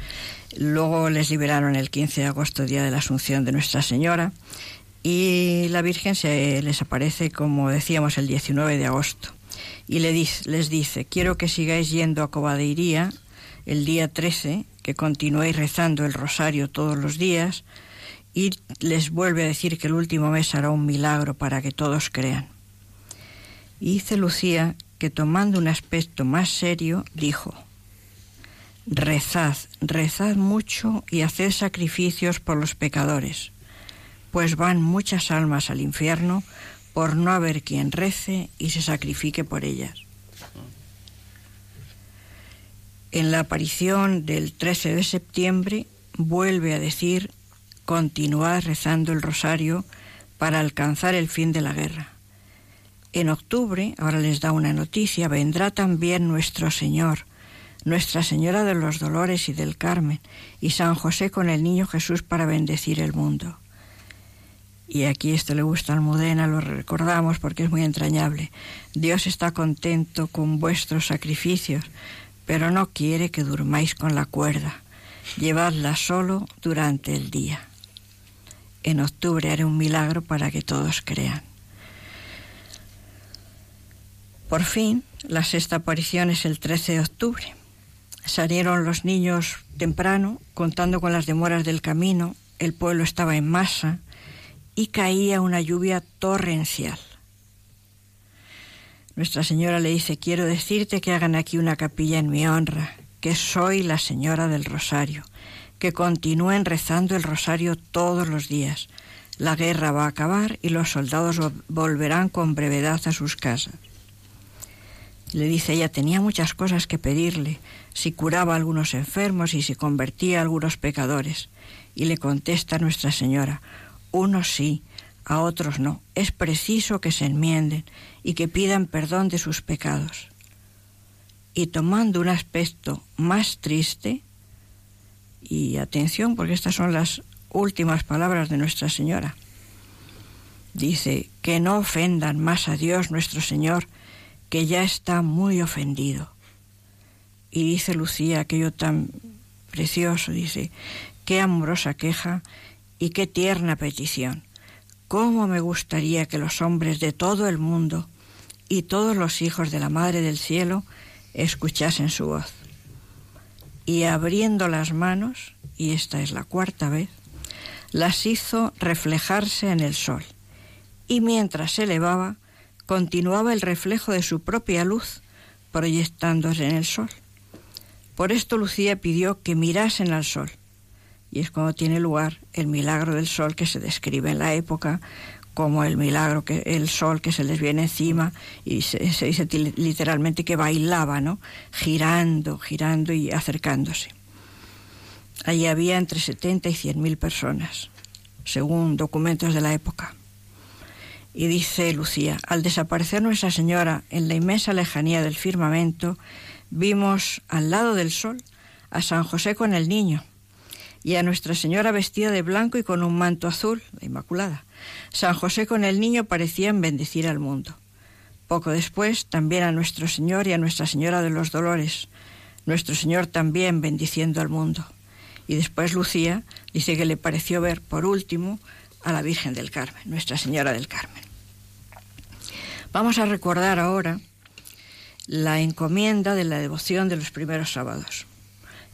Luego 0.55 1.09
les 1.09 1.31
liberaron 1.31 1.75
el 1.75 1.89
15 1.89 2.21
de 2.21 2.27
agosto, 2.27 2.67
día 2.67 2.83
de 2.83 2.91
la 2.91 2.97
Asunción 2.97 3.45
de 3.45 3.51
Nuestra 3.51 3.81
Señora, 3.81 4.31
y 5.01 5.69
la 5.69 5.81
Virgen 5.81 6.13
se 6.13 6.61
les 6.61 6.83
aparece, 6.83 7.31
como 7.31 7.71
decíamos, 7.71 8.19
el 8.19 8.27
19 8.27 8.77
de 8.77 8.85
agosto 8.85 9.34
y 9.87 9.99
les 9.99 10.69
dice, 10.69 11.05
quiero 11.05 11.37
que 11.37 11.47
sigáis 11.47 11.91
yendo 11.91 12.23
a 12.23 12.31
Cobadeiría 12.31 13.13
el 13.65 13.85
día 13.85 14.07
13, 14.07 14.65
que 14.81 14.95
continuéis 14.95 15.55
rezando 15.55 16.05
el 16.05 16.13
rosario 16.13 16.69
todos 16.69 16.97
los 16.97 17.17
días, 17.17 17.63
y 18.33 18.51
les 18.79 19.09
vuelve 19.09 19.43
a 19.43 19.47
decir 19.47 19.77
que 19.77 19.87
el 19.87 19.93
último 19.93 20.29
mes 20.29 20.53
hará 20.55 20.69
un 20.69 20.85
milagro 20.85 21.33
para 21.33 21.61
que 21.61 21.71
todos 21.71 22.09
crean. 22.09 22.47
Y 23.79 23.93
dice 23.93 24.17
Lucía 24.17 24.75
que 24.97 25.09
tomando 25.09 25.57
un 25.57 25.67
aspecto 25.67 26.25
más 26.25 26.49
serio, 26.49 27.05
dijo, 27.13 27.53
Rezad, 28.87 29.57
rezad 29.81 30.35
mucho 30.35 31.03
y 31.09 31.21
haced 31.21 31.51
sacrificios 31.51 32.39
por 32.39 32.57
los 32.57 32.75
pecadores, 32.75 33.51
pues 34.31 34.55
van 34.55 34.81
muchas 34.81 35.31
almas 35.31 35.69
al 35.69 35.81
infierno 35.81 36.43
por 36.95 37.17
no 37.17 37.31
haber 37.31 37.61
quien 37.61 37.91
rece 37.91 38.49
y 38.57 38.69
se 38.69 38.81
sacrifique 38.81 39.43
por 39.43 39.65
ellas. 39.65 39.95
En 43.11 43.31
la 43.31 43.41
aparición 43.41 44.25
del 44.25 44.53
13 44.53 44.95
de 44.95 45.03
septiembre 45.03 45.87
vuelve 46.17 46.73
a 46.73 46.79
decir, 46.79 47.31
continuad 47.83 48.63
rezando 48.63 49.11
el 49.11 49.21
rosario 49.21 49.83
para 50.37 50.61
alcanzar 50.61 51.15
el 51.15 51.27
fin 51.27 51.51
de 51.51 51.59
la 51.59 51.73
guerra. 51.73 52.13
En 53.11 53.27
octubre, 53.27 53.93
ahora 53.97 54.21
les 54.21 54.39
da 54.39 54.53
una 54.53 54.71
noticia, 54.71 55.27
vendrá 55.27 55.71
también 55.71 56.29
nuestro 56.29 56.71
Señor, 56.71 57.25
Nuestra 57.83 58.23
Señora 58.23 58.63
de 58.63 58.73
los 58.73 58.99
Dolores 58.99 59.49
y 59.49 59.53
del 59.53 59.77
Carmen, 59.77 60.21
y 60.61 60.69
San 60.69 60.95
José 60.95 61.29
con 61.29 61.49
el 61.49 61.61
Niño 61.61 61.85
Jesús 61.87 62.23
para 62.23 62.45
bendecir 62.45 63.01
el 63.01 63.11
mundo 63.11 63.59
y 64.87 65.05
aquí 65.05 65.31
esto 65.31 65.55
le 65.55 65.63
gusta 65.63 65.93
a 65.93 65.95
Almudena, 65.95 66.47
lo 66.47 66.61
recordamos 66.61 67.39
porque 67.39 67.63
es 67.63 67.71
muy 67.71 67.83
entrañable. 67.83 68.51
Dios 68.93 69.25
está 69.25 69.51
contento 69.51 70.27
con 70.27 70.59
vuestros 70.59 71.07
sacrificios, 71.07 71.83
pero 72.45 72.69
no 72.69 72.91
quiere 72.91 73.31
que 73.31 73.43
durmáis 73.43 73.95
con 73.95 74.13
la 74.13 74.25
cuerda. 74.25 74.81
Llevadla 75.37 75.95
solo 75.95 76.45
durante 76.61 77.15
el 77.15 77.31
día. 77.31 77.67
En 78.83 78.99
octubre 78.99 79.49
haré 79.49 79.65
un 79.65 79.77
milagro 79.77 80.21
para 80.21 80.51
que 80.51 80.61
todos 80.61 81.01
crean. 81.01 81.41
Por 84.47 84.63
fin, 84.63 85.03
la 85.23 85.43
sexta 85.43 85.77
aparición 85.77 86.29
es 86.29 86.45
el 86.45 86.59
13 86.59 86.93
de 86.93 86.99
octubre. 86.99 87.55
Salieron 88.23 88.85
los 88.85 89.03
niños 89.03 89.57
temprano, 89.77 90.39
contando 90.53 91.01
con 91.01 91.11
las 91.11 91.25
demoras 91.25 91.63
del 91.63 91.81
camino. 91.81 92.35
El 92.59 92.73
pueblo 92.73 93.03
estaba 93.03 93.35
en 93.35 93.49
masa 93.49 93.99
y 94.75 94.87
caía 94.87 95.41
una 95.41 95.61
lluvia 95.61 96.03
torrencial. 96.19 96.99
Nuestra 99.15 99.43
Señora 99.43 99.79
le 99.79 99.89
dice, 99.89 100.17
quiero 100.17 100.45
decirte 100.45 100.99
que 100.99 101.13
hagan 101.13 101.35
aquí 101.35 101.57
una 101.57 101.77
capilla 101.77 102.19
en 102.19 102.29
mi 102.29 102.45
honra, 102.47 102.95
que 103.21 103.33
soy 103.33 103.81
la 103.81 103.97
Señora 103.97 104.49
del 104.49 104.65
Rosario, 104.65 105.23
que 105.79 105.93
continúen 105.93 106.65
rezando 106.65 107.15
el 107.15 107.23
Rosario 107.23 107.77
todos 107.77 108.27
los 108.27 108.49
días. 108.49 108.89
La 109.37 109.55
guerra 109.55 109.91
va 109.91 110.03
a 110.05 110.09
acabar 110.09 110.59
y 110.61 110.69
los 110.69 110.91
soldados 110.91 111.39
volverán 111.69 112.27
con 112.27 112.55
brevedad 112.55 112.99
a 113.05 113.11
sus 113.13 113.37
casas. 113.37 113.75
Le 115.31 115.45
dice 115.45 115.73
ella, 115.73 115.89
tenía 115.89 116.21
muchas 116.21 116.53
cosas 116.53 116.87
que 116.87 116.97
pedirle, 116.97 117.59
si 117.93 118.11
curaba 118.11 118.53
a 118.53 118.57
algunos 118.57 118.93
enfermos 118.93 119.53
y 119.53 119.61
si 119.61 119.75
convertía 119.75 120.39
a 120.39 120.41
algunos 120.41 120.77
pecadores. 120.77 121.49
Y 121.93 122.05
le 122.05 122.17
contesta 122.17 122.79
Nuestra 122.79 123.11
Señora, 123.11 123.61
unos 124.15 124.53
sí, 124.53 124.81
a 125.25 125.39
otros 125.39 125.79
no. 125.79 126.01
Es 126.15 126.31
preciso 126.31 127.01
que 127.01 127.11
se 127.11 127.25
enmienden 127.25 127.83
y 128.23 128.33
que 128.33 128.47
pidan 128.47 128.87
perdón 128.87 129.27
de 129.27 129.37
sus 129.37 129.61
pecados. 129.61 130.29
Y 131.53 131.67
tomando 131.67 132.21
un 132.21 132.29
aspecto 132.29 133.03
más 133.17 133.57
triste, 133.59 134.21
y 135.41 135.77
atención 135.77 136.35
porque 136.35 136.53
estas 136.53 136.75
son 136.75 136.93
las 136.93 137.21
últimas 137.49 138.03
palabras 138.03 138.49
de 138.49 138.57
Nuestra 138.57 138.89
Señora, 138.89 139.35
dice, 140.73 141.29
que 141.41 141.59
no 141.59 141.77
ofendan 141.77 142.39
más 142.39 142.67
a 142.67 142.77
Dios 142.77 143.11
nuestro 143.11 143.41
Señor, 143.41 143.87
que 144.49 144.65
ya 144.65 144.83
está 144.83 145.21
muy 145.21 145.61
ofendido. 145.61 146.31
Y 147.51 147.63
dice 147.63 147.93
Lucía 147.93 148.41
aquello 148.41 148.71
tan 148.71 149.09
precioso, 149.71 150.31
dice, 150.31 150.71
qué 151.25 151.41
amorosa 151.41 151.93
queja 151.93 152.43
y 152.99 153.09
qué 153.09 153.27
tierna 153.27 153.75
petición. 153.75 154.43
Cómo 155.07 155.47
me 155.47 155.59
gustaría 155.59 156.25
que 156.25 156.37
los 156.37 156.61
hombres 156.61 156.99
de 156.99 157.13
todo 157.13 157.47
el 157.47 157.57
mundo 157.57 158.07
y 158.67 158.83
todos 158.83 159.15
los 159.15 159.41
hijos 159.41 159.71
de 159.71 159.79
la 159.79 159.89
Madre 159.89 160.21
del 160.21 160.37
Cielo 160.37 160.83
escuchasen 161.33 162.09
su 162.09 162.25
voz. 162.25 162.51
Y 163.85 164.03
abriendo 164.03 164.67
las 164.67 164.93
manos, 164.93 165.53
y 165.77 165.91
esta 165.91 166.21
es 166.21 166.31
la 166.31 166.43
cuarta 166.43 166.89
vez, 166.89 167.09
las 167.91 168.25
hizo 168.25 168.73
reflejarse 168.79 169.71
en 169.71 169.79
el 169.79 169.93
sol. 169.93 170.23
Y 171.07 171.21
mientras 171.21 171.73
se 171.73 171.83
elevaba, 171.83 172.37
continuaba 172.87 173.53
el 173.53 173.61
reflejo 173.61 174.11
de 174.11 174.23
su 174.23 174.41
propia 174.41 174.83
luz 174.85 175.21
proyectándose 175.71 176.67
en 176.67 176.77
el 176.77 176.85
sol. 176.85 177.09
Por 178.15 178.31
esto 178.31 178.57
Lucía 178.57 178.99
pidió 178.99 179.41
que 179.43 179.55
mirasen 179.55 180.13
al 180.13 180.23
sol 180.23 180.49
y 181.35 181.41
es 181.41 181.51
cuando 181.51 181.73
tiene 181.73 181.99
lugar 181.99 182.39
el 182.53 182.67
milagro 182.67 183.13
del 183.13 183.27
sol 183.27 183.55
que 183.55 183.65
se 183.65 183.81
describe 183.81 184.31
en 184.31 184.39
la 184.39 184.53
época 184.53 185.01
como 185.53 185.83
el 185.83 185.97
milagro 185.97 186.45
que 186.45 186.63
el 186.65 186.87
sol 186.87 187.19
que 187.19 187.33
se 187.33 187.43
les 187.43 187.59
viene 187.59 187.83
encima 187.83 188.31
y 188.63 188.83
se, 188.83 188.99
dice 188.99 189.45
literalmente 189.75 190.45
que 190.45 190.55
bailaba, 190.55 191.19
¿no? 191.19 191.39
Girando, 191.73 192.57
girando 192.57 193.11
y 193.11 193.31
acercándose. 193.31 194.11
Allí 195.43 195.67
había 195.67 195.97
entre 195.97 196.21
70 196.21 196.69
y 196.69 196.73
100 196.73 197.01
mil 197.01 197.17
personas, 197.17 197.89
según 198.45 198.95
documentos 198.95 199.53
de 199.53 199.59
la 199.59 199.73
época. 199.73 200.15
Y 201.33 201.47
dice 201.47 201.91
Lucía, 201.91 202.37
al 202.47 202.63
desaparecer 202.63 203.21
Nuestra 203.21 203.51
Señora 203.51 204.03
en 204.09 204.29
la 204.29 204.35
inmensa 204.35 204.71
lejanía 204.71 205.21
del 205.21 205.35
firmamento, 205.35 206.17
vimos 206.69 207.41
al 207.49 207.71
lado 207.71 207.93
del 207.93 208.11
sol 208.11 208.37
a 208.89 209.01
San 209.01 209.25
José 209.25 209.53
con 209.55 209.73
el 209.73 209.89
niño, 209.89 210.23
y 211.05 211.17
a 211.17 211.23
Nuestra 211.23 211.53
Señora 211.53 211.91
vestida 211.91 212.31
de 212.31 212.41
blanco 212.41 212.79
y 212.79 212.83
con 212.83 213.03
un 213.03 213.15
manto 213.15 213.47
azul, 213.47 213.83
la 214.01 214.07
Inmaculada. 214.07 214.65
San 215.13 215.35
José 215.35 215.67
con 215.67 215.83
el 215.83 215.99
niño 215.99 216.23
parecían 216.23 216.81
bendecir 216.81 217.27
al 217.27 217.37
mundo. 217.37 217.77
Poco 218.47 218.71
después, 218.71 219.27
también 219.27 219.61
a 219.61 219.71
nuestro 219.71 220.07
Señor 220.07 220.47
y 220.47 220.53
a 220.53 220.57
Nuestra 220.57 220.87
Señora 220.87 221.21
de 221.21 221.29
los 221.29 221.51
Dolores, 221.51 222.07
nuestro 222.65 222.95
Señor 222.95 223.27
también 223.27 223.81
bendiciendo 223.81 224.41
al 224.41 224.49
mundo. 224.49 224.83
Y 225.45 225.53
después 225.53 225.93
Lucía 225.93 226.41
dice 226.73 226.97
que 226.97 227.05
le 227.05 227.17
pareció 227.17 227.61
ver, 227.61 227.81
por 227.81 228.07
último, 228.07 228.59
a 229.03 229.13
la 229.13 229.21
Virgen 229.21 229.53
del 229.53 229.69
Carmen, 229.69 230.01
Nuestra 230.05 230.39
Señora 230.39 230.73
del 230.73 230.87
Carmen. 230.87 231.23
Vamos 232.91 233.19
a 233.19 233.27
recordar 233.27 233.77
ahora 233.77 234.19
la 235.27 235.61
encomienda 235.61 236.33
de 236.33 236.45
la 236.45 236.57
devoción 236.57 237.09
de 237.09 237.17
los 237.17 237.29
primeros 237.29 237.71
sábados 237.71 238.25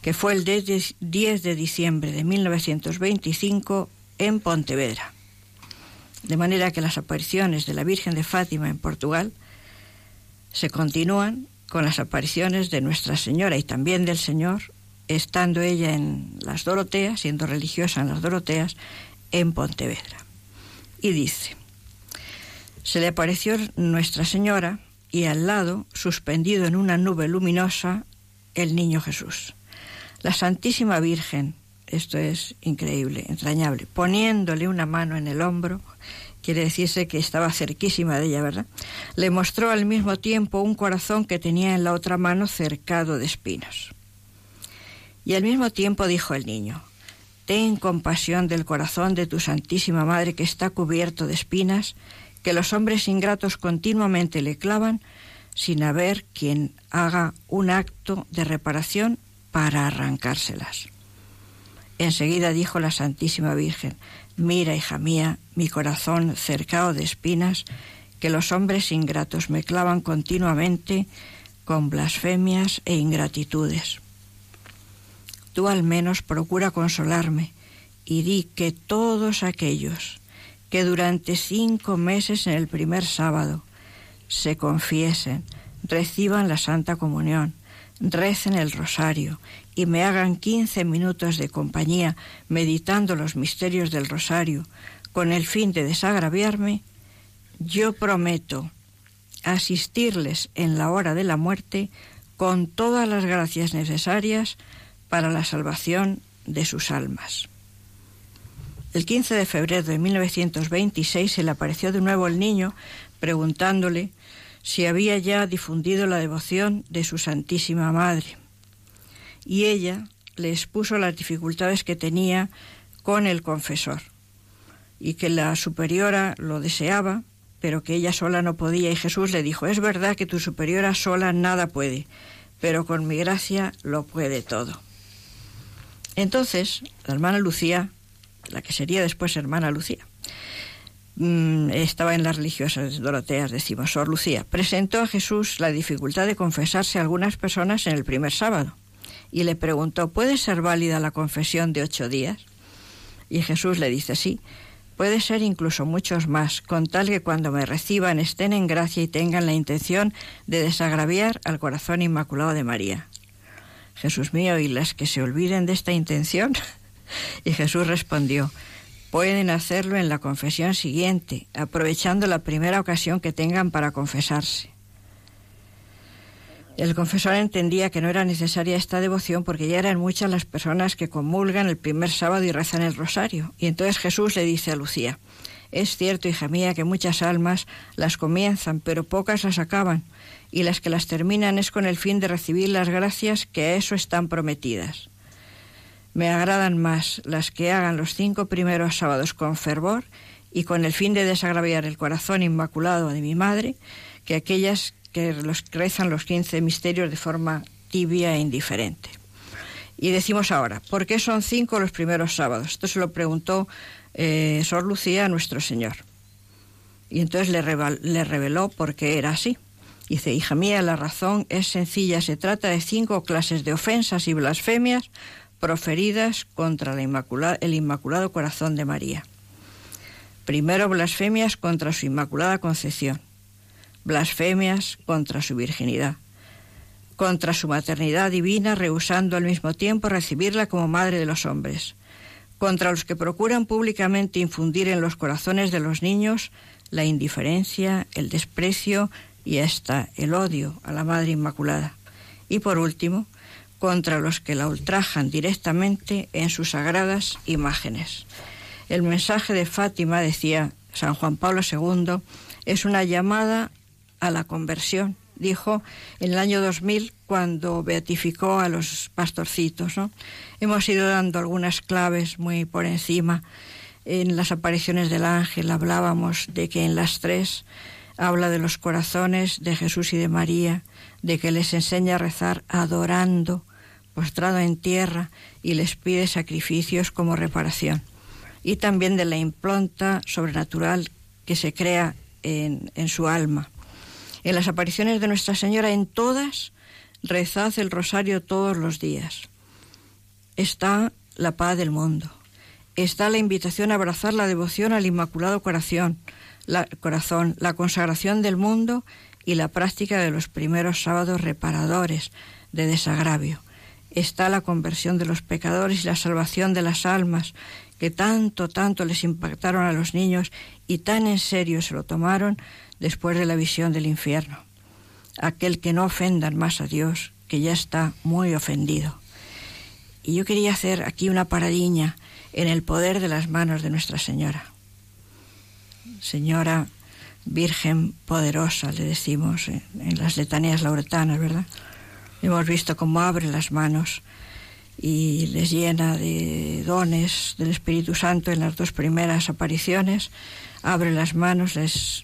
que 0.01 0.13
fue 0.13 0.33
el 0.33 0.43
10 0.43 1.43
de 1.43 1.55
diciembre 1.55 2.11
de 2.11 2.23
1925 2.23 3.89
en 4.17 4.39
Pontevedra. 4.39 5.13
De 6.23 6.37
manera 6.37 6.71
que 6.71 6.81
las 6.81 6.97
apariciones 6.97 7.65
de 7.65 7.73
la 7.73 7.83
Virgen 7.83 8.15
de 8.15 8.23
Fátima 8.23 8.69
en 8.69 8.77
Portugal 8.77 9.31
se 10.51 10.69
continúan 10.69 11.47
con 11.69 11.85
las 11.85 11.99
apariciones 11.99 12.69
de 12.69 12.81
Nuestra 12.81 13.15
Señora 13.15 13.57
y 13.57 13.63
también 13.63 14.05
del 14.05 14.17
Señor 14.17 14.73
estando 15.07 15.61
ella 15.61 15.93
en 15.93 16.37
las 16.41 16.63
Doroteas, 16.63 17.21
siendo 17.21 17.45
religiosa 17.45 18.01
en 18.01 18.09
las 18.09 18.21
Doroteas, 18.21 18.77
en 19.31 19.53
Pontevedra. 19.53 20.17
Y 21.01 21.11
dice, 21.11 21.55
se 22.83 22.99
le 22.99 23.07
apareció 23.07 23.57
Nuestra 23.75 24.25
Señora 24.25 24.79
y 25.11 25.25
al 25.25 25.47
lado, 25.47 25.85
suspendido 25.93 26.65
en 26.65 26.75
una 26.75 26.97
nube 26.97 27.27
luminosa, 27.27 28.05
el 28.53 28.75
niño 28.75 29.01
Jesús. 29.01 29.55
La 30.21 30.33
Santísima 30.33 30.99
Virgen, 30.99 31.55
esto 31.87 32.17
es 32.19 32.55
increíble, 32.61 33.25
entrañable, 33.27 33.87
poniéndole 33.91 34.67
una 34.67 34.85
mano 34.85 35.17
en 35.17 35.27
el 35.27 35.41
hombro, 35.41 35.81
quiere 36.43 36.61
decirse 36.61 37.07
que 37.07 37.17
estaba 37.17 37.51
cerquísima 37.51 38.19
de 38.19 38.27
ella, 38.27 38.43
¿verdad? 38.43 38.65
Le 39.15 39.31
mostró 39.31 39.71
al 39.71 39.85
mismo 39.85 40.17
tiempo 40.17 40.61
un 40.61 40.75
corazón 40.75 41.25
que 41.25 41.39
tenía 41.39 41.73
en 41.73 41.83
la 41.83 41.93
otra 41.93 42.17
mano 42.17 42.47
cercado 42.47 43.17
de 43.17 43.25
espinos. 43.25 43.93
Y 45.25 45.33
al 45.33 45.43
mismo 45.43 45.71
tiempo 45.71 46.07
dijo 46.07 46.35
el 46.35 46.45
niño, 46.45 46.83
Ten 47.45 47.75
compasión 47.75 48.47
del 48.47 48.63
corazón 48.63 49.15
de 49.15 49.27
tu 49.27 49.39
Santísima 49.39 50.05
Madre 50.05 50.35
que 50.35 50.43
está 50.43 50.69
cubierto 50.69 51.25
de 51.25 51.33
espinas, 51.33 51.95
que 52.43 52.53
los 52.53 52.73
hombres 52.73 53.07
ingratos 53.07 53.57
continuamente 53.57 54.41
le 54.41 54.57
clavan, 54.57 55.01
sin 55.55 55.83
haber 55.83 56.23
quien 56.25 56.73
haga 56.91 57.33
un 57.47 57.71
acto 57.71 58.25
de 58.31 58.45
reparación 58.45 59.17
para 59.51 59.87
arrancárselas. 59.87 60.89
Enseguida 61.97 62.51
dijo 62.51 62.79
la 62.79 62.91
Santísima 62.91 63.53
Virgen, 63.53 63.95
Mira, 64.37 64.75
hija 64.75 64.97
mía, 64.97 65.37
mi 65.55 65.69
corazón 65.69 66.35
cercado 66.35 66.93
de 66.93 67.03
espinas, 67.03 67.65
que 68.19 68.29
los 68.29 68.51
hombres 68.51 68.91
ingratos 68.91 69.49
me 69.49 69.63
clavan 69.63 70.01
continuamente 70.01 71.07
con 71.65 71.89
blasfemias 71.89 72.81
e 72.85 72.95
ingratitudes. 72.95 73.99
Tú 75.53 75.67
al 75.67 75.83
menos 75.83 76.21
procura 76.21 76.71
consolarme 76.71 77.53
y 78.05 78.23
di 78.23 78.49
que 78.55 78.71
todos 78.71 79.43
aquellos 79.43 80.21
que 80.69 80.85
durante 80.85 81.35
cinco 81.35 81.97
meses 81.97 82.47
en 82.47 82.53
el 82.53 82.67
primer 82.67 83.05
sábado 83.05 83.63
se 84.27 84.55
confiesen, 84.55 85.43
reciban 85.83 86.47
la 86.47 86.57
Santa 86.57 86.95
Comunión, 86.95 87.53
recen 88.01 88.55
el 88.55 88.71
rosario 88.71 89.39
y 89.75 89.85
me 89.85 90.03
hagan 90.03 90.35
quince 90.35 90.83
minutos 90.83 91.37
de 91.37 91.49
compañía 91.49 92.17
meditando 92.49 93.15
los 93.15 93.35
misterios 93.35 93.91
del 93.91 94.09
rosario 94.09 94.65
con 95.13 95.31
el 95.31 95.45
fin 95.45 95.71
de 95.71 95.83
desagraviarme, 95.83 96.83
yo 97.59 97.93
prometo 97.93 98.71
asistirles 99.43 100.49
en 100.55 100.77
la 100.77 100.91
hora 100.91 101.13
de 101.13 101.23
la 101.23 101.37
muerte 101.37 101.89
con 102.37 102.67
todas 102.67 103.07
las 103.07 103.25
gracias 103.25 103.73
necesarias 103.73 104.57
para 105.09 105.29
la 105.29 105.43
salvación 105.43 106.21
de 106.45 106.65
sus 106.65 106.91
almas. 106.91 107.49
El 108.93 109.05
15 109.05 109.35
de 109.35 109.45
febrero 109.45 109.83
de 109.83 109.99
1926 109.99 111.31
se 111.31 111.43
le 111.43 111.51
apareció 111.51 111.91
de 111.91 112.01
nuevo 112.01 112.27
el 112.27 112.39
niño 112.39 112.73
preguntándole 113.19 114.09
si 114.63 114.85
había 114.85 115.17
ya 115.17 115.47
difundido 115.47 116.07
la 116.07 116.17
devoción 116.17 116.85
de 116.89 117.03
su 117.03 117.17
Santísima 117.17 117.91
Madre. 117.91 118.37
Y 119.45 119.65
ella 119.65 120.05
le 120.35 120.51
expuso 120.51 120.97
las 120.97 121.15
dificultades 121.15 121.83
que 121.83 121.95
tenía 121.95 122.49
con 123.03 123.27
el 123.27 123.41
confesor 123.41 124.01
y 124.99 125.15
que 125.15 125.29
la 125.29 125.55
superiora 125.55 126.35
lo 126.37 126.59
deseaba, 126.59 127.23
pero 127.59 127.83
que 127.83 127.95
ella 127.95 128.13
sola 128.13 128.41
no 128.41 128.55
podía. 128.55 128.91
Y 128.91 128.95
Jesús 128.95 129.31
le 129.31 129.43
dijo, 129.43 129.65
es 129.65 129.79
verdad 129.79 130.15
que 130.15 130.25
tu 130.27 130.39
superiora 130.39 130.93
sola 130.93 131.33
nada 131.33 131.67
puede, 131.67 132.07
pero 132.59 132.85
con 132.85 133.07
mi 133.07 133.17
gracia 133.17 133.71
lo 133.81 134.03
puede 134.05 134.41
todo. 134.41 134.79
Entonces, 136.15 136.83
la 137.05 137.13
hermana 137.13 137.39
Lucía, 137.39 137.89
la 138.49 138.61
que 138.61 138.73
sería 138.73 139.01
después 139.01 139.35
hermana 139.37 139.71
Lucía, 139.71 140.05
estaba 141.71 142.15
en 142.15 142.23
las 142.23 142.37
religiosas 142.37 142.99
Doroteas, 142.99 143.51
Sor 143.85 144.07
Lucía, 144.07 144.45
presentó 144.49 145.01
a 145.01 145.07
Jesús 145.07 145.59
la 145.59 145.71
dificultad 145.71 146.25
de 146.25 146.35
confesarse 146.35 146.97
a 146.97 147.01
algunas 147.01 147.37
personas 147.37 147.85
en 147.87 147.93
el 147.93 148.03
primer 148.03 148.31
sábado 148.31 148.75
y 149.31 149.43
le 149.43 149.55
preguntó, 149.55 150.11
¿puede 150.11 150.37
ser 150.37 150.61
válida 150.61 150.99
la 150.99 151.11
confesión 151.11 151.73
de 151.73 151.83
ocho 151.83 152.09
días? 152.09 152.37
Y 153.29 153.41
Jesús 153.41 153.79
le 153.79 153.89
dice, 153.89 154.15
sí, 154.15 154.39
puede 154.97 155.21
ser 155.21 155.41
incluso 155.41 155.85
muchos 155.85 156.27
más, 156.27 156.61
con 156.61 156.85
tal 156.85 157.07
que 157.07 157.21
cuando 157.21 157.51
me 157.51 157.65
reciban 157.65 158.19
estén 158.19 158.51
en 158.51 158.67
gracia 158.67 159.03
y 159.03 159.07
tengan 159.07 159.45
la 159.45 159.53
intención 159.53 160.13
de 160.47 160.61
desagraviar 160.61 161.39
al 161.45 161.59
corazón 161.59 162.01
inmaculado 162.01 162.53
de 162.53 162.63
María. 162.63 163.07
Jesús 163.95 164.33
mío, 164.33 164.59
¿y 164.59 164.67
las 164.67 164.93
que 164.93 165.05
se 165.05 165.21
olviden 165.21 165.65
de 165.65 165.73
esta 165.73 165.91
intención? 165.91 166.53
y 167.45 167.53
Jesús 167.53 167.87
respondió, 167.87 168.51
pueden 169.11 169.49
hacerlo 169.49 169.97
en 169.97 170.09
la 170.09 170.19
confesión 170.19 170.73
siguiente, 170.73 171.47
aprovechando 171.53 172.25
la 172.27 172.39
primera 172.39 172.79
ocasión 172.79 173.19
que 173.19 173.33
tengan 173.33 173.69
para 173.69 173.91
confesarse. 173.91 174.71
El 176.77 176.95
confesor 176.95 177.35
entendía 177.35 177.89
que 177.89 178.01
no 178.01 178.09
era 178.09 178.23
necesaria 178.23 178.77
esta 178.77 179.01
devoción 179.01 179.43
porque 179.43 179.67
ya 179.67 179.77
eran 179.77 179.99
muchas 179.99 180.31
las 180.31 180.45
personas 180.45 180.95
que 180.95 181.09
comulgan 181.09 181.67
el 181.67 181.77
primer 181.77 182.09
sábado 182.09 182.43
y 182.45 182.53
rezan 182.53 182.81
el 182.81 182.95
rosario. 182.95 183.53
Y 183.57 183.67
entonces 183.67 183.99
Jesús 183.99 184.35
le 184.37 184.45
dice 184.45 184.71
a 184.71 184.77
Lucía, 184.77 185.19
es 185.71 185.95
cierto, 185.97 186.29
hija 186.29 186.47
mía, 186.47 186.73
que 186.73 186.85
muchas 186.85 187.21
almas 187.21 187.67
las 187.97 188.17
comienzan, 188.17 188.79
pero 188.79 189.03
pocas 189.03 189.43
las 189.43 189.59
acaban 189.59 190.05
y 190.51 190.63
las 190.63 190.79
que 190.79 190.89
las 190.89 191.07
terminan 191.07 191.59
es 191.59 191.69
con 191.69 191.85
el 191.85 191.97
fin 191.97 192.21
de 192.21 192.29
recibir 192.29 192.69
las 192.69 192.87
gracias 192.87 193.45
que 193.45 193.63
a 193.63 193.75
eso 193.75 193.93
están 193.93 194.29
prometidas. 194.29 195.10
Me 196.13 196.29
agradan 196.29 196.77
más 196.77 197.21
las 197.25 197.51
que 197.51 197.71
hagan 197.71 197.97
los 197.97 198.15
cinco 198.15 198.47
primeros 198.47 198.97
sábados 198.97 199.33
con 199.33 199.55
fervor 199.55 200.03
y 200.51 200.65
con 200.65 200.83
el 200.83 200.93
fin 200.93 201.13
de 201.13 201.25
desagraviar 201.25 201.85
el 201.85 201.97
corazón 201.97 202.43
inmaculado 202.43 203.09
de 203.09 203.21
mi 203.21 203.35
madre, 203.35 203.75
que 204.25 204.35
aquellas 204.35 204.93
que 205.13 205.33
los 205.33 205.63
rezan 205.71 206.09
los 206.09 206.25
quince 206.25 206.61
misterios 206.61 207.09
de 207.09 207.17
forma 207.17 207.63
tibia 207.89 208.35
e 208.35 208.39
indiferente. 208.39 209.09
Y 209.97 210.09
decimos 210.09 210.51
ahora, 210.51 210.81
¿por 210.89 211.05
qué 211.05 211.19
son 211.19 211.41
cinco 211.41 211.79
los 211.79 211.91
primeros 211.91 212.35
sábados? 212.35 212.71
Esto 212.71 212.87
se 212.87 212.99
lo 212.99 213.13
preguntó 213.13 213.67
eh, 214.13 214.61
Sor 214.65 214.83
Lucía 214.83 215.25
a 215.25 215.29
nuestro 215.29 215.61
Señor. 215.61 215.95
Y 217.09 217.19
entonces 217.19 217.49
le, 217.49 217.61
le 218.01 218.23
reveló 218.23 218.69
por 218.69 218.95
qué 218.95 219.17
era 219.17 219.29
así. 219.29 219.57
Dice, 220.09 220.33
hija 220.33 220.55
mía, 220.55 220.81
la 220.81 220.95
razón 220.95 221.45
es 221.49 221.67
sencilla. 221.67 222.19
Se 222.19 222.35
trata 222.35 222.69
de 222.69 222.81
cinco 222.81 223.23
clases 223.23 223.63
de 223.63 223.73
ofensas 223.73 224.27
y 224.27 224.33
blasfemias 224.33 225.09
proferidas 225.61 226.45
contra 226.55 226.93
el 226.93 227.73
Inmaculado 227.73 228.31
Corazón 228.33 228.75
de 228.75 228.83
María. 228.83 229.23
Primero, 230.43 230.89
blasfemias 230.89 231.55
contra 231.55 231.93
su 231.93 232.07
Inmaculada 232.07 232.57
Concepción. 232.57 233.21
Blasfemias 234.03 234.97
contra 235.05 235.41
su 235.41 235.55
virginidad. 235.55 236.15
Contra 237.15 237.53
su 237.53 237.67
maternidad 237.67 238.31
divina, 238.31 238.73
rehusando 238.73 239.37
al 239.37 239.43
mismo 239.43 239.73
tiempo 239.75 240.09
recibirla 240.09 240.65
como 240.65 240.87
madre 240.87 241.19
de 241.19 241.27
los 241.27 241.45
hombres. 241.45 241.95
Contra 242.57 242.89
los 242.89 243.05
que 243.05 243.15
procuran 243.15 243.67
públicamente 243.67 244.39
infundir 244.39 244.89
en 244.89 244.99
los 244.99 245.15
corazones 245.15 245.71
de 245.71 245.79
los 245.79 246.01
niños 246.01 246.51
la 246.89 247.05
indiferencia, 247.05 248.07
el 248.15 248.29
desprecio, 248.29 249.11
y 249.45 249.59
hasta 249.59 250.09
el 250.15 250.33
odio 250.33 250.79
a 250.83 250.91
la 250.91 251.03
Madre 251.03 251.31
Inmaculada. 251.31 251.95
Y 252.49 252.59
por 252.59 252.77
último, 252.77 253.27
contra 253.81 254.19
los 254.19 254.39
que 254.39 254.53
la 254.53 254.67
ultrajan 254.67 255.31
directamente 255.31 256.29
en 256.33 256.51
sus 256.51 256.69
sagradas 256.69 257.39
imágenes. 257.47 258.27
El 258.89 259.01
mensaje 259.01 259.53
de 259.53 259.65
Fátima, 259.65 260.21
decía 260.21 260.71
San 260.93 261.15
Juan 261.15 261.35
Pablo 261.35 261.61
II, 261.63 262.21
es 262.65 262.85
una 262.85 263.03
llamada 263.03 263.71
a 264.19 264.29
la 264.29 264.43
conversión, 264.43 265.15
dijo 265.35 265.81
en 266.19 266.33
el 266.33 266.37
año 266.37 266.61
2000 266.61 267.11
cuando 267.25 267.81
beatificó 267.81 268.59
a 268.59 268.69
los 268.69 269.09
pastorcitos. 269.15 269.95
Hemos 270.59 270.87
ido 270.87 271.09
dando 271.09 271.39
algunas 271.39 271.81
claves 271.81 272.37
muy 272.37 272.65
por 272.65 272.85
encima. 272.85 273.41
En 274.05 274.35
las 274.35 274.51
apariciones 274.51 275.09
del 275.09 275.25
ángel 275.25 275.71
hablábamos 275.71 276.49
de 276.53 276.69
que 276.69 276.85
en 276.85 276.93
las 276.93 277.19
tres 277.19 277.65
habla 278.15 278.51
de 278.51 278.59
los 278.59 278.77
corazones 278.77 279.61
de 279.61 279.75
Jesús 279.75 280.13
y 280.13 280.17
de 280.17 280.27
María, 280.27 280.83
de 281.23 281.39
que 281.39 281.49
les 281.49 281.73
enseña 281.73 282.15
a 282.15 282.19
rezar 282.19 282.63
adorando, 282.67 283.65
postrado 284.13 284.59
en 284.59 284.77
tierra, 284.77 285.31
y 285.61 285.73
les 285.73 285.95
pide 285.95 286.27
sacrificios 286.27 287.11
como 287.11 287.35
reparación. 287.35 288.03
Y 288.63 288.75
también 288.75 289.17
de 289.17 289.25
la 289.25 289.37
impronta 289.37 290.21
sobrenatural 290.25 291.09
que 291.45 291.55
se 291.55 291.73
crea 291.73 292.15
en, 292.43 292.91
en 292.95 293.07
su 293.07 293.27
alma. 293.27 293.69
En 294.43 294.55
las 294.55 294.67
apariciones 294.67 295.21
de 295.21 295.27
Nuestra 295.27 295.55
Señora, 295.55 295.91
en 295.91 296.05
todas, 296.05 296.73
rezad 297.23 297.73
el 297.77 297.91
rosario 297.91 298.41
todos 298.41 298.77
los 298.77 298.99
días. 298.99 299.49
Está 300.55 301.13
la 301.35 301.55
paz 301.55 301.77
del 301.77 301.91
mundo. 301.91 302.31
Está 302.95 303.29
la 303.29 303.37
invitación 303.37 303.91
a 303.91 303.95
abrazar 303.95 304.33
la 304.33 304.47
devoción 304.47 304.91
al 304.91 305.05
Inmaculado 305.05 305.61
Corazón, 305.61 306.19
corazón, 306.99 307.55
la 307.57 307.73
consagración 307.73 308.41
del 308.41 308.57
mundo 308.57 309.05
y 309.45 309.55
la 309.55 309.69
práctica 309.69 310.19
de 310.19 310.31
los 310.31 310.49
primeros 310.49 311.01
sábados 311.01 311.41
reparadores 311.41 312.31
de 312.71 312.87
desagravio. 312.87 313.59
Está 314.11 314.49
la 314.49 314.61
conversión 314.61 315.17
de 315.17 315.25
los 315.25 315.41
pecadores 315.41 316.03
y 316.03 316.07
la 316.07 316.15
salvación 316.15 316.73
de 316.73 316.81
las 316.81 317.05
almas, 317.05 317.53
que 317.97 318.11
tanto, 318.11 318.67
tanto 318.67 319.05
les 319.05 319.23
impactaron 319.23 319.85
a 319.85 319.93
los 319.93 320.13
niños 320.13 320.51
y 320.87 320.99
tan 320.99 321.27
en 321.27 321.39
serio 321.39 321.81
se 321.81 321.93
lo 321.93 322.03
tomaron 322.03 322.57
después 322.99 323.37
de 323.37 323.45
la 323.45 323.55
visión 323.55 323.93
del 323.93 324.05
infierno. 324.05 324.59
Aquel 325.39 325.79
que 325.79 325.93
no 325.93 326.05
ofendan 326.05 326.57
más 326.57 326.81
a 326.81 326.87
Dios, 326.87 327.31
que 327.47 327.61
ya 327.61 327.71
está 327.71 328.13
muy 328.23 328.53
ofendido. 328.53 329.19
Y 330.23 330.35
yo 330.35 330.45
quería 330.45 330.73
hacer 330.73 331.03
aquí 331.03 331.29
una 331.29 331.45
paradiña 331.45 332.15
en 332.53 332.67
el 332.67 332.83
poder 332.83 333.19
de 333.19 333.27
las 333.27 333.49
manos 333.49 333.81
de 333.81 333.89
Nuestra 333.89 334.17
Señora. 334.17 334.65
Señora 336.21 336.87
Virgen 337.45 338.13
poderosa, 338.25 338.91
le 338.91 339.03
decimos 339.03 339.67
en, 339.67 339.81
las 340.17 340.37
letanías 340.37 340.83
lauretanas, 340.83 341.39
¿verdad? 341.39 341.65
Hemos 342.41 342.65
visto 342.65 342.95
cómo 342.95 343.21
abre 343.21 343.47
las 343.47 343.71
manos 343.71 344.23
y 344.97 345.47
les 345.47 345.69
llena 345.69 346.17
de 346.17 346.83
dones 346.85 347.55
del 347.57 347.69
Espíritu 347.69 348.15
Santo 348.15 348.51
en 348.51 348.59
las 348.59 348.75
dos 348.75 348.91
primeras 348.91 349.49
apariciones. 349.49 350.31
Abre 350.81 351.11
las 351.11 351.35
manos, 351.35 351.75
les 351.75 352.23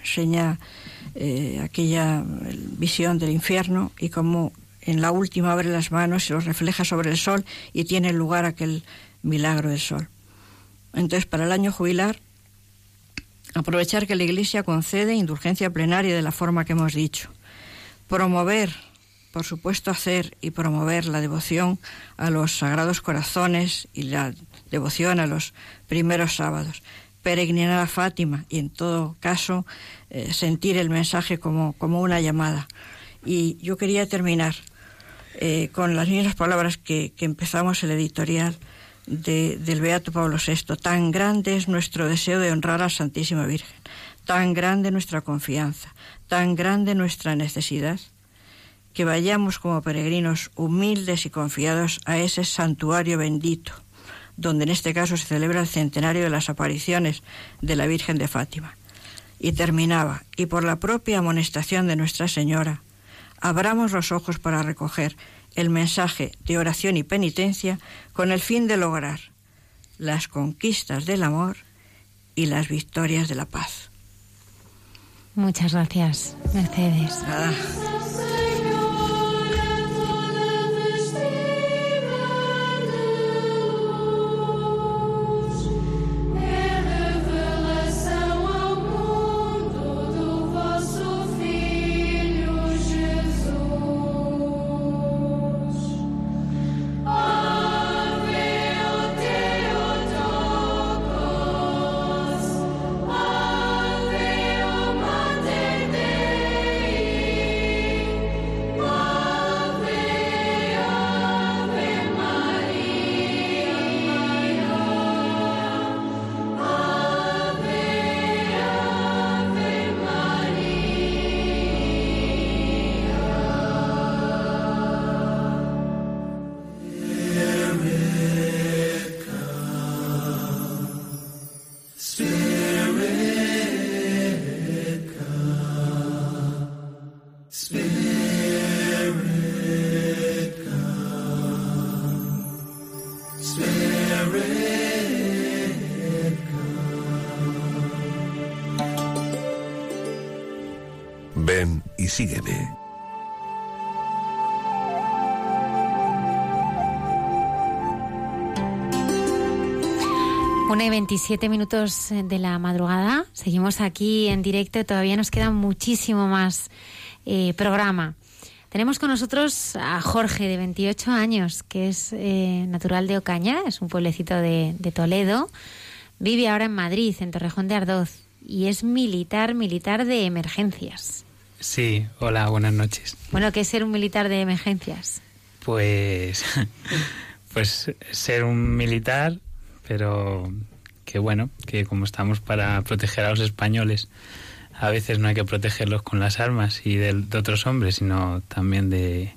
enseña 0.00 0.58
eh, 1.14 1.60
aquella 1.62 2.24
visión 2.78 3.18
del 3.18 3.30
infierno 3.30 3.92
y 3.98 4.08
como 4.08 4.52
en 4.80 5.00
la 5.00 5.10
última 5.10 5.52
abre 5.52 5.68
las 5.68 5.92
manos 5.92 6.28
y 6.28 6.32
los 6.32 6.44
refleja 6.44 6.84
sobre 6.84 7.10
el 7.10 7.16
sol 7.16 7.44
y 7.72 7.84
tiene 7.84 8.12
lugar 8.12 8.44
aquel 8.44 8.82
milagro 9.22 9.70
del 9.70 9.80
sol. 9.80 10.08
Entonces, 10.94 11.26
para 11.26 11.44
el 11.44 11.52
año 11.52 11.72
jubilar, 11.72 12.18
aprovechar 13.54 14.06
que 14.06 14.16
la 14.16 14.24
Iglesia 14.24 14.62
concede 14.62 15.14
indulgencia 15.14 15.70
plenaria 15.70 16.14
de 16.14 16.22
la 16.22 16.32
forma 16.32 16.64
que 16.64 16.72
hemos 16.72 16.94
dicho. 16.94 17.30
Promover, 18.08 18.74
por 19.32 19.44
supuesto, 19.44 19.90
hacer 19.90 20.36
y 20.40 20.50
promover 20.50 21.06
la 21.06 21.20
devoción 21.20 21.78
a 22.16 22.30
los 22.30 22.58
sagrados 22.58 23.00
corazones 23.00 23.88
y 23.92 24.04
la 24.04 24.34
devoción 24.70 25.20
a 25.20 25.26
los 25.26 25.54
primeros 25.88 26.36
sábados. 26.36 26.82
Peregrinar 27.22 27.80
a 27.80 27.86
Fátima 27.86 28.44
y, 28.48 28.58
en 28.58 28.68
todo 28.68 29.16
caso, 29.20 29.64
eh, 30.10 30.32
sentir 30.32 30.76
el 30.76 30.90
mensaje 30.90 31.38
como, 31.38 31.72
como 31.74 32.00
una 32.00 32.20
llamada. 32.20 32.68
Y 33.24 33.56
yo 33.58 33.76
quería 33.76 34.08
terminar 34.08 34.54
eh, 35.34 35.70
con 35.72 35.96
las 35.96 36.08
mismas 36.08 36.34
palabras 36.34 36.76
que, 36.76 37.12
empezamos 37.18 37.82
el 37.82 37.92
editorial 37.92 38.56
del 39.06 39.80
Beato 39.80 40.12
Pablo 40.12 40.36
VI. 40.44 40.76
Tan 40.76 41.10
grande 41.10 41.56
es 41.56 41.68
nuestro 41.68 42.06
deseo 42.06 42.38
de 42.38 42.52
honrar 42.52 42.80
a 42.80 42.84
la 42.84 42.90
Santísima 42.90 43.46
Virgen, 43.46 43.76
tan 44.24 44.52
grande 44.52 44.90
nuestra 44.90 45.22
confianza, 45.22 45.94
tan 46.28 46.54
grande 46.54 46.94
nuestra 46.94 47.34
necesidad, 47.34 47.98
que 48.92 49.04
vayamos 49.04 49.58
como 49.58 49.82
peregrinos 49.82 50.50
humildes 50.54 51.26
y 51.26 51.30
confiados 51.30 52.00
a 52.04 52.18
ese 52.18 52.44
santuario 52.44 53.18
bendito, 53.18 53.72
donde 54.36 54.64
en 54.64 54.70
este 54.70 54.94
caso 54.94 55.16
se 55.16 55.26
celebra 55.26 55.60
el 55.60 55.66
centenario 55.66 56.22
de 56.22 56.30
las 56.30 56.48
apariciones 56.48 57.22
de 57.60 57.76
la 57.76 57.86
Virgen 57.86 58.18
de 58.18 58.28
Fátima. 58.28 58.76
Y 59.38 59.52
terminaba, 59.52 60.22
y 60.36 60.46
por 60.46 60.64
la 60.64 60.76
propia 60.76 61.18
amonestación 61.18 61.86
de 61.86 61.96
Nuestra 61.96 62.28
Señora, 62.28 62.82
abramos 63.40 63.92
los 63.92 64.12
ojos 64.12 64.38
para 64.38 64.62
recoger 64.62 65.16
el 65.54 65.68
mensaje 65.68 66.32
de 66.44 66.58
oración 66.58 66.96
y 66.96 67.02
penitencia 67.02 67.78
con 68.12 68.32
el 68.32 68.40
fin 68.40 68.68
de 68.68 68.76
lograr 68.76 69.20
las 69.98 70.28
conquistas 70.28 71.04
del 71.06 71.22
amor 71.22 71.56
y 72.34 72.46
las 72.46 72.68
victorias 72.68 73.28
de 73.28 73.34
la 73.34 73.46
paz. 73.46 73.90
Muchas 75.34 75.72
gracias, 75.72 76.36
Mercedes. 76.52 77.24
Sígueme. 152.12 152.68
Una 160.70 160.84
y 160.84 160.90
27 160.90 161.48
minutos 161.48 162.10
de 162.10 162.38
la 162.38 162.58
madrugada. 162.58 163.24
Seguimos 163.32 163.80
aquí 163.80 164.28
en 164.28 164.42
directo. 164.42 164.84
Todavía 164.84 165.16
nos 165.16 165.30
queda 165.30 165.50
muchísimo 165.50 166.28
más 166.28 166.70
eh, 167.24 167.54
programa. 167.54 168.14
Tenemos 168.68 168.98
con 168.98 169.08
nosotros 169.08 169.74
a 169.76 170.00
Jorge, 170.02 170.48
de 170.48 170.58
28 170.58 171.10
años, 171.10 171.62
que 171.62 171.88
es 171.88 172.12
eh, 172.12 172.66
natural 172.68 173.06
de 173.06 173.18
Ocaña, 173.18 173.60
es 173.66 173.80
un 173.80 173.88
pueblecito 173.88 174.34
de 174.34 174.92
Toledo. 174.94 175.50
Vive 176.18 176.48
ahora 176.48 176.66
en 176.66 176.74
Madrid, 176.74 177.16
en 177.20 177.30
Torrejón 177.30 177.68
de 177.68 177.74
Ardoz, 177.74 178.20
y 178.44 178.66
es 178.66 178.84
militar, 178.84 179.54
militar 179.54 180.04
de 180.04 180.24
emergencias. 180.24 181.24
Sí, 181.62 182.04
hola, 182.18 182.48
buenas 182.48 182.72
noches. 182.72 183.16
Bueno, 183.30 183.52
¿qué 183.52 183.60
es 183.60 183.68
ser 183.68 183.84
un 183.84 183.92
militar 183.92 184.28
de 184.28 184.40
emergencias? 184.40 185.22
Pues, 185.64 186.44
pues 187.54 187.92
ser 188.10 188.42
un 188.42 188.76
militar, 188.76 189.38
pero 189.86 190.52
que 191.04 191.20
bueno, 191.20 191.50
que 191.64 191.84
como 191.84 192.04
estamos 192.04 192.40
para 192.40 192.82
proteger 192.82 193.26
a 193.26 193.30
los 193.30 193.38
españoles, 193.38 194.08
a 194.74 194.90
veces 194.90 195.20
no 195.20 195.28
hay 195.28 195.36
que 195.36 195.44
protegerlos 195.44 196.02
con 196.02 196.18
las 196.18 196.40
armas 196.40 196.84
y 196.84 196.96
de, 196.96 197.12
otros 197.38 197.64
hombres, 197.68 197.96
sino 197.96 198.42
también 198.48 198.90
de, 198.90 199.32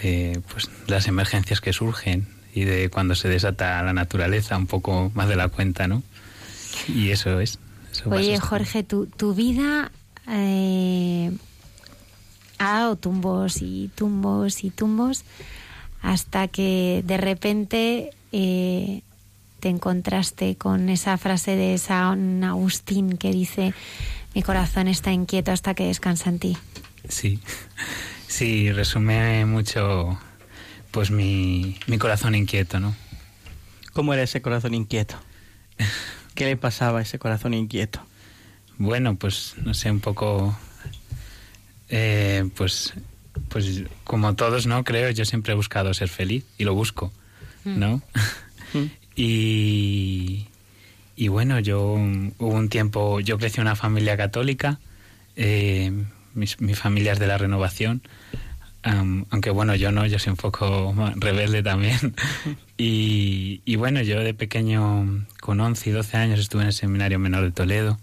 de 0.00 0.40
pues, 0.52 0.70
las 0.86 1.08
emergencias 1.08 1.60
que 1.60 1.72
surgen 1.72 2.28
y 2.54 2.62
de 2.62 2.88
cuando 2.88 3.16
se 3.16 3.28
desata 3.28 3.82
la 3.82 3.92
naturaleza 3.92 4.56
un 4.56 4.68
poco 4.68 5.10
más 5.14 5.28
de 5.28 5.34
la 5.34 5.48
cuenta, 5.48 5.88
¿no? 5.88 6.04
Y 6.86 7.10
eso 7.10 7.40
es. 7.40 7.58
Oye, 8.06 8.38
Jorge, 8.38 8.84
tu, 8.84 9.06
tu 9.06 9.34
vida 9.34 9.90
eh, 10.28 11.30
ha 12.58 12.72
dado 12.78 12.96
tumbos 12.96 13.60
y 13.60 13.90
tumbos 13.94 14.64
y 14.64 14.70
tumbos 14.70 15.24
hasta 16.00 16.48
que 16.48 17.02
de 17.04 17.16
repente 17.16 18.10
eh, 18.32 19.02
te 19.60 19.68
encontraste 19.68 20.56
con 20.56 20.88
esa 20.88 21.16
frase 21.18 21.56
de 21.56 21.78
San 21.78 22.42
Agustín 22.44 23.16
que 23.16 23.32
dice 23.32 23.74
mi 24.34 24.42
corazón 24.42 24.88
está 24.88 25.12
inquieto 25.12 25.52
hasta 25.52 25.74
que 25.74 25.86
descansa 25.86 26.30
en 26.30 26.38
ti. 26.38 26.56
Sí, 27.08 27.40
sí, 28.26 28.72
resume 28.72 29.44
mucho 29.44 30.18
pues 30.90 31.10
mi, 31.10 31.78
mi 31.86 31.98
corazón 31.98 32.34
inquieto, 32.34 32.80
¿no? 32.80 32.94
¿Cómo 33.92 34.14
era 34.14 34.22
ese 34.22 34.40
corazón 34.40 34.74
inquieto? 34.74 35.16
¿Qué 36.34 36.46
le 36.46 36.56
pasaba 36.56 37.00
a 37.00 37.02
ese 37.02 37.18
corazón 37.18 37.54
inquieto? 37.54 38.00
Bueno, 38.82 39.14
pues 39.14 39.54
no 39.64 39.74
sé, 39.74 39.92
un 39.92 40.00
poco, 40.00 40.58
eh, 41.88 42.48
pues, 42.56 42.94
pues 43.48 43.84
como 44.02 44.34
todos, 44.34 44.66
¿no? 44.66 44.82
Creo, 44.82 45.10
yo 45.10 45.24
siempre 45.24 45.52
he 45.52 45.56
buscado 45.56 45.94
ser 45.94 46.08
feliz 46.08 46.44
y 46.58 46.64
lo 46.64 46.74
busco, 46.74 47.12
mm. 47.64 47.78
¿no? 47.78 48.02
Mm. 48.74 48.86
y, 49.16 50.46
y 51.14 51.28
bueno, 51.28 51.60
yo 51.60 51.82
hubo 51.82 52.54
un 52.54 52.70
tiempo, 52.70 53.20
yo 53.20 53.36
crecí 53.36 53.60
en 53.60 53.66
una 53.66 53.76
familia 53.76 54.16
católica, 54.16 54.80
eh, 55.36 55.92
mi 56.32 56.74
familia 56.74 57.12
es 57.12 57.18
de 57.18 57.26
la 57.26 57.36
renovación, 57.36 58.00
Am, 58.84 59.26
aunque 59.30 59.50
bueno, 59.50 59.76
yo 59.76 59.92
no, 59.92 60.06
yo 60.06 60.18
soy 60.18 60.30
un 60.30 60.36
poco 60.36 60.94
rebelde 61.16 61.62
también. 61.62 62.14
y, 62.78 63.62
y 63.64 63.76
bueno, 63.76 64.02
yo 64.02 64.20
de 64.20 64.34
pequeño, 64.34 65.26
con 65.40 65.60
11 65.60 65.90
y 65.90 65.92
12 65.92 66.16
años, 66.16 66.40
estuve 66.40 66.62
en 66.62 66.68
el 66.68 66.72
Seminario 66.72 67.18
Menor 67.18 67.44
de 67.44 67.52
Toledo. 67.52 67.98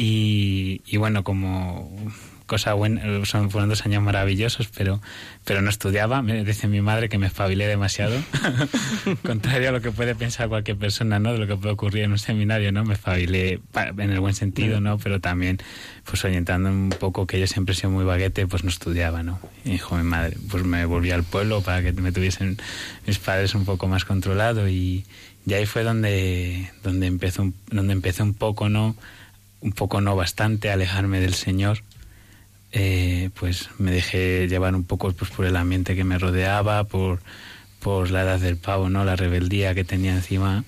Y, 0.00 0.80
y 0.86 0.96
bueno, 0.96 1.24
como 1.24 1.90
cosa 2.46 2.72
buena, 2.72 3.02
son, 3.26 3.50
fueron 3.50 3.68
dos 3.68 3.84
años 3.84 4.00
maravillosos, 4.02 4.68
pero, 4.68 5.02
pero 5.44 5.60
no 5.60 5.68
estudiaba. 5.70 6.22
Me 6.22 6.44
dice 6.44 6.68
mi 6.68 6.80
madre 6.80 7.08
que 7.08 7.18
me 7.18 7.26
espabilé 7.26 7.66
demasiado. 7.66 8.16
Contrario 9.26 9.70
a 9.70 9.72
lo 9.72 9.80
que 9.80 9.90
puede 9.90 10.14
pensar 10.14 10.48
cualquier 10.48 10.76
persona, 10.76 11.18
¿no? 11.18 11.32
De 11.32 11.38
lo 11.40 11.46
que 11.48 11.56
puede 11.56 11.72
ocurrir 11.74 12.04
en 12.04 12.12
un 12.12 12.18
seminario, 12.18 12.70
¿no? 12.70 12.84
Me 12.84 12.94
espabilé 12.94 13.58
pa- 13.72 13.88
en 13.88 14.10
el 14.12 14.20
buen 14.20 14.34
sentido, 14.34 14.80
¿no? 14.80 14.98
Pero 14.98 15.20
también, 15.20 15.58
pues 16.04 16.24
orientando 16.24 16.70
un 16.70 16.90
poco 16.90 17.26
que 17.26 17.40
yo 17.40 17.46
siempre 17.48 17.72
he 17.74 17.76
sido 17.76 17.90
muy 17.90 18.04
baguete, 18.04 18.46
pues 18.46 18.62
no 18.62 18.70
estudiaba, 18.70 19.22
¿no? 19.24 19.40
Y 19.64 19.70
dijo 19.70 19.96
mi 19.96 20.04
madre, 20.04 20.36
pues 20.48 20.64
me 20.64 20.84
volví 20.86 21.10
al 21.10 21.24
pueblo 21.24 21.60
para 21.60 21.82
que 21.82 21.92
me 21.92 22.12
tuviesen 22.12 22.56
mis 23.06 23.18
padres 23.18 23.54
un 23.56 23.64
poco 23.64 23.88
más 23.88 24.04
controlado 24.04 24.68
y, 24.68 25.04
y 25.44 25.54
ahí 25.54 25.66
fue 25.66 25.82
donde, 25.82 26.70
donde 26.84 27.08
empezó, 27.08 27.52
donde 27.70 27.92
empecé 27.92 28.22
un 28.22 28.34
poco, 28.34 28.68
¿no? 28.68 28.96
Un 29.60 29.72
poco 29.72 30.00
no 30.00 30.14
bastante 30.16 30.70
alejarme 30.70 31.20
del 31.20 31.34
Señor 31.34 31.82
eh, 32.70 33.30
pues 33.34 33.70
me 33.78 33.90
dejé 33.90 34.46
llevar 34.46 34.74
un 34.74 34.84
poco 34.84 35.10
pues, 35.12 35.30
por 35.30 35.46
el 35.46 35.56
ambiente 35.56 35.96
que 35.96 36.04
me 36.04 36.18
rodeaba, 36.18 36.84
por, 36.84 37.20
por 37.80 38.10
la 38.10 38.22
edad 38.22 38.40
del 38.40 38.56
pavo, 38.56 38.90
¿no? 38.90 39.04
La 39.04 39.16
rebeldía 39.16 39.74
que 39.74 39.84
tenía 39.84 40.14
encima. 40.14 40.64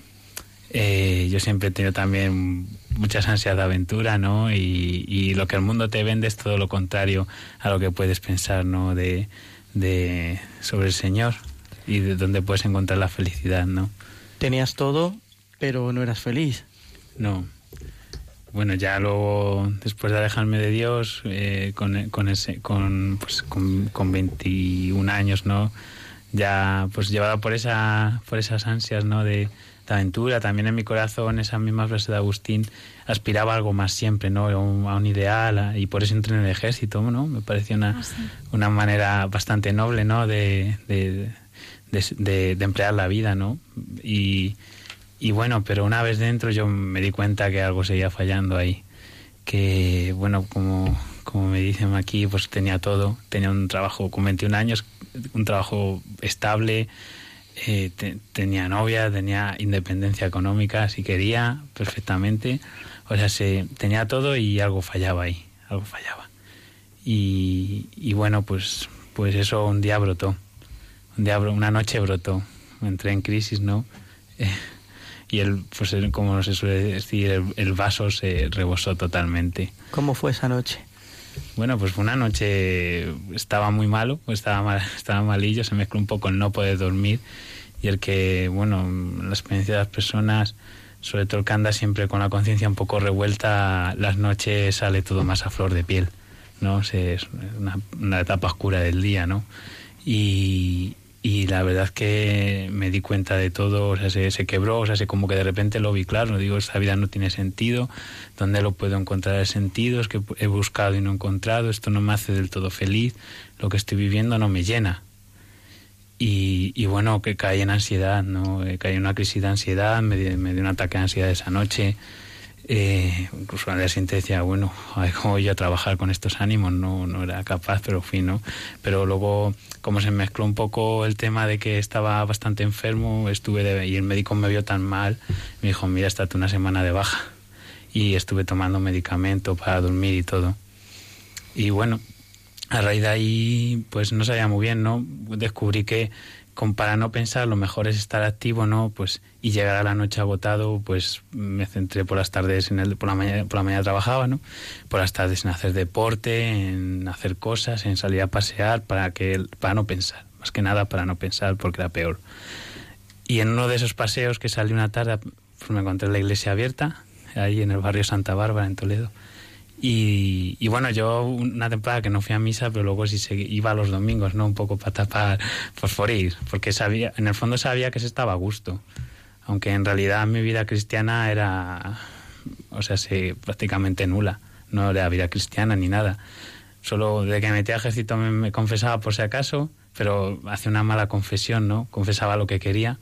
Eh, 0.71 1.27
yo 1.29 1.39
siempre 1.39 1.69
he 1.69 1.71
tenido 1.71 1.91
también 1.91 2.67
muchas 2.91 3.27
ansias 3.27 3.55
de 3.55 3.61
aventura, 3.61 4.17
¿no? 4.17 4.51
Y, 4.51 5.05
y 5.07 5.33
lo 5.35 5.47
que 5.47 5.57
el 5.57 5.61
mundo 5.61 5.89
te 5.89 6.03
vende 6.03 6.27
es 6.27 6.37
todo 6.37 6.57
lo 6.57 6.67
contrario 6.67 7.27
a 7.59 7.69
lo 7.69 7.79
que 7.79 7.91
puedes 7.91 8.19
pensar, 8.19 8.65
¿no? 8.65 8.95
De, 8.95 9.27
de 9.73 10.39
sobre 10.61 10.87
el 10.87 10.93
Señor 10.93 11.35
y 11.85 11.99
de 11.99 12.15
dónde 12.15 12.41
puedes 12.41 12.65
encontrar 12.65 12.97
la 12.97 13.09
felicidad, 13.09 13.67
¿no? 13.67 13.89
Tenías 14.39 14.75
todo, 14.75 15.15
pero 15.59 15.93
no 15.93 16.01
eras 16.01 16.19
feliz. 16.19 16.63
No. 17.17 17.45
Bueno, 18.53 18.73
ya 18.73 18.99
luego, 18.99 19.71
después 19.83 20.11
de 20.11 20.19
alejarme 20.19 20.57
de 20.57 20.69
Dios, 20.71 21.21
eh, 21.25 21.71
con, 21.75 22.09
con, 22.09 22.27
ese, 22.27 22.59
con, 22.61 23.17
pues, 23.19 23.43
con, 23.43 23.85
con 23.93 24.11
21 24.11 25.09
años, 25.09 25.45
¿no? 25.45 25.71
Ya, 26.33 26.87
pues 26.93 27.09
llevado 27.09 27.39
por, 27.39 27.53
esa, 27.53 28.21
por 28.29 28.39
esas 28.39 28.67
ansias, 28.67 29.05
¿no? 29.05 29.23
De, 29.23 29.47
de 29.87 29.93
aventura, 29.93 30.39
también 30.41 30.67
en 30.67 30.75
mi 30.75 30.83
corazón, 30.83 31.39
esa 31.39 31.59
misma 31.59 31.87
frase 31.87 32.11
de 32.11 32.17
Agustín, 32.17 32.65
aspiraba 33.05 33.53
a 33.53 33.55
algo 33.55 33.71
más 33.73 33.93
siempre, 33.93 34.29
¿no? 34.29 34.47
A 34.49 34.57
un, 34.57 34.85
a 34.87 34.95
un 34.95 35.05
ideal, 35.05 35.57
a- 35.57 35.77
y 35.77 35.87
por 35.87 36.03
eso 36.03 36.13
entré 36.13 36.35
en 36.35 36.41
el 36.43 36.49
ejército, 36.51 37.01
¿no? 37.09 37.27
Me 37.27 37.41
pareció 37.41 37.75
una, 37.77 38.01
una 38.51 38.69
manera 38.69 39.27
bastante 39.27 39.71
noble, 39.73 40.03
¿no? 40.05 40.27
De, 40.27 40.77
de, 40.89 41.31
de, 41.91 42.05
de- 42.17 42.55
de 42.57 42.65
emplear 42.65 42.93
la 42.93 43.07
vida, 43.07 43.33
¿no? 43.35 43.57
Y, 44.03 44.55
y 45.21 45.31
bueno, 45.31 45.63
pero 45.63 45.85
una 45.85 46.01
vez 46.03 46.17
dentro 46.17 46.49
yo 46.49 46.65
me 46.67 46.99
di 46.99 47.11
cuenta 47.11 47.49
que 47.51 47.61
algo 47.61 47.83
seguía 47.83 48.09
fallando 48.09 48.57
ahí. 48.57 48.83
Que, 49.45 50.13
bueno, 50.15 50.45
como, 50.49 50.99
como 51.23 51.47
me 51.47 51.59
dicen 51.59 51.93
aquí, 51.95 52.27
pues 52.27 52.49
tenía 52.49 52.79
todo. 52.79 53.17
Tenía 53.29 53.51
un 53.51 53.67
trabajo 53.67 54.09
con 54.11 54.25
21 54.25 54.55
años, 54.55 54.83
un 55.33 55.45
trabajo 55.45 56.01
estable, 56.21 56.87
eh, 57.67 57.91
te- 57.95 58.17
tenía 58.33 58.67
novia, 58.67 59.11
tenía 59.11 59.55
independencia 59.59 60.25
económica 60.25 60.89
si 60.89 61.03
quería, 61.03 61.61
perfectamente. 61.75 62.59
O 63.07 63.15
sea, 63.15 63.29
se, 63.29 63.67
tenía 63.77 64.07
todo 64.07 64.35
y 64.35 64.59
algo 64.59 64.81
fallaba 64.81 65.23
ahí, 65.23 65.45
algo 65.69 65.85
fallaba. 65.85 66.29
Y, 67.05 68.13
bueno, 68.13 68.41
pues, 68.43 68.89
pues 69.13 69.35
eso 69.35 69.65
un 69.67 69.81
día 69.81 69.97
brotó. 69.97 70.35
Un 71.17 71.23
día, 71.23 71.39
una 71.39 71.71
noche 71.71 71.99
brotó. 71.99 72.41
Entré 72.81 73.11
en 73.11 73.21
crisis, 73.21 73.59
¿no? 73.59 73.85
Eh, 74.39 74.49
y 75.31 75.39
el, 75.39 75.63
pues 75.77 75.95
como 76.11 76.43
se 76.43 76.53
suele 76.53 76.83
decir, 76.83 77.31
el, 77.31 77.53
el 77.55 77.73
vaso 77.73 78.11
se 78.11 78.49
rebosó 78.51 78.95
totalmente. 78.95 79.71
¿Cómo 79.91 80.13
fue 80.13 80.31
esa 80.31 80.49
noche? 80.49 80.79
Bueno, 81.55 81.77
pues 81.77 81.93
fue 81.93 82.03
una 82.03 82.17
noche, 82.17 83.07
estaba 83.33 83.71
muy 83.71 83.87
malo, 83.87 84.19
estaba, 84.27 84.61
mal, 84.61 84.81
estaba 84.97 85.21
malillo, 85.21 85.63
se 85.63 85.73
mezcló 85.73 85.99
un 85.99 86.05
poco 86.05 86.27
el 86.27 86.37
no 86.37 86.51
poder 86.51 86.77
dormir 86.77 87.21
y 87.81 87.87
el 87.87 87.99
que, 87.99 88.49
bueno, 88.49 88.87
la 89.23 89.29
experiencia 89.29 89.75
de 89.75 89.79
las 89.79 89.87
personas, 89.87 90.55
sobre 90.99 91.25
todo 91.25 91.39
el 91.39 91.45
que 91.45 91.53
anda 91.53 91.71
siempre 91.71 92.09
con 92.09 92.19
la 92.19 92.29
conciencia 92.29 92.67
un 92.67 92.75
poco 92.75 92.99
revuelta, 92.99 93.95
las 93.97 94.17
noches 94.17 94.75
sale 94.75 95.01
todo 95.01 95.23
más 95.23 95.45
a 95.45 95.49
flor 95.49 95.73
de 95.73 95.85
piel, 95.85 96.09
¿no? 96.59 96.81
Es 96.81 97.27
una, 97.57 97.79
una 97.99 98.19
etapa 98.19 98.47
oscura 98.47 98.81
del 98.81 99.01
día, 99.01 99.25
¿no? 99.25 99.43
Y, 100.05 100.95
y 101.23 101.45
la 101.45 101.61
verdad 101.61 101.89
que 101.89 102.69
me 102.71 102.89
di 102.89 103.01
cuenta 103.01 103.37
de 103.37 103.51
todo, 103.51 103.89
o 103.89 103.97
sea, 103.97 104.09
se, 104.09 104.45
quebró, 104.47 104.79
o 104.79 104.85
sea, 104.87 104.95
se 104.95 105.05
como 105.05 105.27
que 105.27 105.35
de 105.35 105.43
repente 105.43 105.79
lo 105.79 105.93
vi 105.93 106.03
claro, 106.03 106.37
digo, 106.37 106.57
esta 106.57 106.79
vida 106.79 106.95
no 106.95 107.07
tiene 107.07 107.29
sentido, 107.29 107.89
¿dónde 108.39 108.61
lo 108.63 108.71
puedo 108.71 108.97
encontrar 108.97 109.35
el 109.35 109.45
sentido? 109.45 110.01
Es 110.01 110.07
que 110.07 110.21
he 110.37 110.47
buscado 110.47 110.95
y 110.95 111.01
no 111.01 111.11
he 111.11 111.13
encontrado, 111.13 111.69
esto 111.69 111.91
no 111.91 112.01
me 112.01 112.13
hace 112.13 112.33
del 112.33 112.49
todo 112.49 112.71
feliz, 112.71 113.13
lo 113.59 113.69
que 113.69 113.77
estoy 113.77 113.97
viviendo 113.97 114.39
no 114.39 114.49
me 114.49 114.63
llena. 114.63 115.03
Y, 116.23 116.85
bueno, 116.85 117.23
que 117.23 117.35
caí 117.35 117.61
en 117.61 117.71
ansiedad, 117.71 118.21
¿no? 118.21 118.63
Eh, 118.63 118.77
Caí 118.77 118.93
en 118.93 118.99
una 118.99 119.15
crisis 119.15 119.41
de 119.41 119.47
ansiedad, 119.47 120.03
me, 120.03 120.37
me 120.37 120.53
dio 120.53 120.61
un 120.61 120.67
ataque 120.67 120.99
de 120.99 121.01
ansiedad 121.01 121.31
esa 121.31 121.49
noche. 121.49 121.95
Eh, 122.73 123.27
incluso 123.37 123.69
al 123.69 123.79
día 123.79 123.89
siguiente 123.89 124.15
decía, 124.15 124.43
bueno, 124.43 124.71
a 124.95 125.01
ver 125.01 125.11
cómo 125.11 125.33
voy 125.33 125.49
a 125.49 125.55
trabajar 125.55 125.97
con 125.97 126.09
estos 126.09 126.39
ánimos, 126.39 126.71
no, 126.71 127.05
no 127.05 127.21
era 127.23 127.43
capaz, 127.43 127.81
pero 127.85 128.01
fui, 128.01 128.21
¿no? 128.21 128.41
Pero 128.81 129.05
luego, 129.05 129.53
como 129.81 129.99
se 129.99 130.09
mezcló 130.09 130.45
un 130.45 130.55
poco 130.55 131.05
el 131.05 131.17
tema 131.17 131.47
de 131.47 131.59
que 131.59 131.79
estaba 131.79 132.23
bastante 132.23 132.63
enfermo, 132.63 133.27
estuve 133.27 133.63
de, 133.65 133.87
y 133.87 133.97
el 133.97 134.03
médico 134.03 134.35
me 134.35 134.47
vio 134.47 134.63
tan 134.63 134.83
mal, 134.83 135.17
me 135.61 135.67
dijo, 135.67 135.85
mira, 135.87 136.07
estate 136.07 136.37
una 136.37 136.47
semana 136.47 136.81
de 136.81 136.93
baja. 136.93 137.21
Y 137.93 138.15
estuve 138.15 138.45
tomando 138.45 138.79
medicamento 138.79 139.55
para 139.55 139.81
dormir 139.81 140.13
y 140.13 140.23
todo. 140.23 140.55
Y 141.53 141.71
bueno, 141.71 141.99
a 142.69 142.79
raíz 142.79 143.01
de 143.01 143.09
ahí, 143.09 143.85
pues 143.89 144.13
no 144.13 144.23
sabía 144.23 144.47
muy 144.47 144.63
bien, 144.63 144.81
¿no? 144.81 145.05
Descubrí 145.27 145.83
que 145.83 146.09
para 146.75 146.95
no 146.95 147.11
pensar 147.11 147.47
lo 147.47 147.55
mejor 147.55 147.87
es 147.87 147.97
estar 147.97 148.23
activo, 148.23 148.67
¿no? 148.67 148.91
Pues 148.91 149.21
y 149.41 149.51
llegar 149.51 149.75
a 149.77 149.83
la 149.83 149.95
noche 149.95 150.21
agotado, 150.21 150.81
pues 150.83 151.23
me 151.31 151.65
centré 151.65 152.05
por 152.05 152.17
las 152.17 152.31
tardes 152.31 152.69
en 152.69 152.79
el 152.79 152.97
por 152.97 153.09
la 153.09 153.15
mañana 153.15 153.45
por 153.45 153.55
la 153.55 153.63
mañana 153.63 153.83
trabajaba, 153.83 154.27
¿no? 154.27 154.39
Por 154.87 154.99
las 154.99 155.11
tardes 155.11 155.43
en 155.43 155.51
hacer 155.51 155.73
deporte, 155.73 156.69
en 156.69 157.07
hacer 157.07 157.37
cosas, 157.37 157.85
en 157.85 157.97
salir 157.97 158.21
a 158.21 158.27
pasear 158.27 158.83
para 158.83 159.11
que 159.11 159.43
para 159.59 159.73
no 159.73 159.87
pensar, 159.87 160.25
más 160.39 160.51
que 160.51 160.61
nada 160.61 160.85
para 160.85 161.05
no 161.05 161.15
pensar 161.15 161.57
porque 161.57 161.81
era 161.81 161.89
peor. 161.89 162.19
Y 163.27 163.39
en 163.39 163.49
uno 163.49 163.67
de 163.67 163.75
esos 163.75 163.93
paseos 163.93 164.39
que 164.39 164.49
salí 164.49 164.73
una 164.73 164.91
tarde, 164.91 165.17
pues 165.17 165.71
me 165.71 165.79
encontré 165.79 166.09
la 166.09 166.19
iglesia 166.19 166.51
abierta 166.51 167.03
ahí 167.35 167.61
en 167.61 167.71
el 167.71 167.77
barrio 167.79 168.03
Santa 168.03 168.35
Bárbara 168.35 168.67
en 168.67 168.75
Toledo. 168.75 169.11
Y, 169.83 170.67
bueno, 170.67 170.91
yo 170.91 171.23
una 171.23 171.69
temporada 171.69 172.03
que 172.03 172.11
no 172.11 172.21
fui 172.21 172.35
a 172.35 172.39
misa, 172.39 172.69
pero 172.69 172.83
luego 172.83 173.07
sí 173.07 173.17
se 173.17 173.33
iba 173.33 173.73
los 173.73 173.89
domingos, 173.89 174.35
¿no? 174.35 174.45
Un 174.45 174.53
poco 174.53 174.77
para 174.77 174.91
tapar, 174.91 175.39
pues 175.79 175.95
por 175.95 176.11
ir, 176.11 176.35
porque 176.51 176.71
sabía, 176.71 177.13
en 177.17 177.27
el 177.27 177.33
fondo 177.33 177.57
sabía 177.57 177.89
que 177.89 177.99
se 177.99 178.05
estaba 178.05 178.33
a 178.33 178.35
gusto. 178.35 178.79
Aunque 179.47 179.71
en 179.71 179.83
realidad 179.83 180.27
mi 180.27 180.41
vida 180.43 180.67
cristiana 180.67 181.31
era, 181.31 181.97
o 182.69 182.83
sea, 182.83 182.95
sí, 182.95 183.33
prácticamente 183.33 184.05
nula. 184.05 184.39
No 184.69 184.91
era 184.91 185.09
vida 185.09 185.27
cristiana 185.29 185.75
ni 185.75 185.89
nada. 185.89 186.19
Solo 186.81 187.23
de 187.23 187.41
que 187.41 187.47
me 187.47 187.53
metí 187.53 187.71
a 187.71 187.77
ejército 187.77 188.17
me, 188.17 188.29
me 188.29 188.51
confesaba 188.51 188.99
por 188.99 189.15
si 189.15 189.23
acaso, 189.23 189.71
pero 189.97 190.39
hacía 190.45 190.69
una 190.69 190.83
mala 190.83 191.07
confesión, 191.07 191.67
¿no? 191.67 191.87
Confesaba 191.89 192.37
lo 192.37 192.45
que 192.45 192.59
quería 192.59 192.99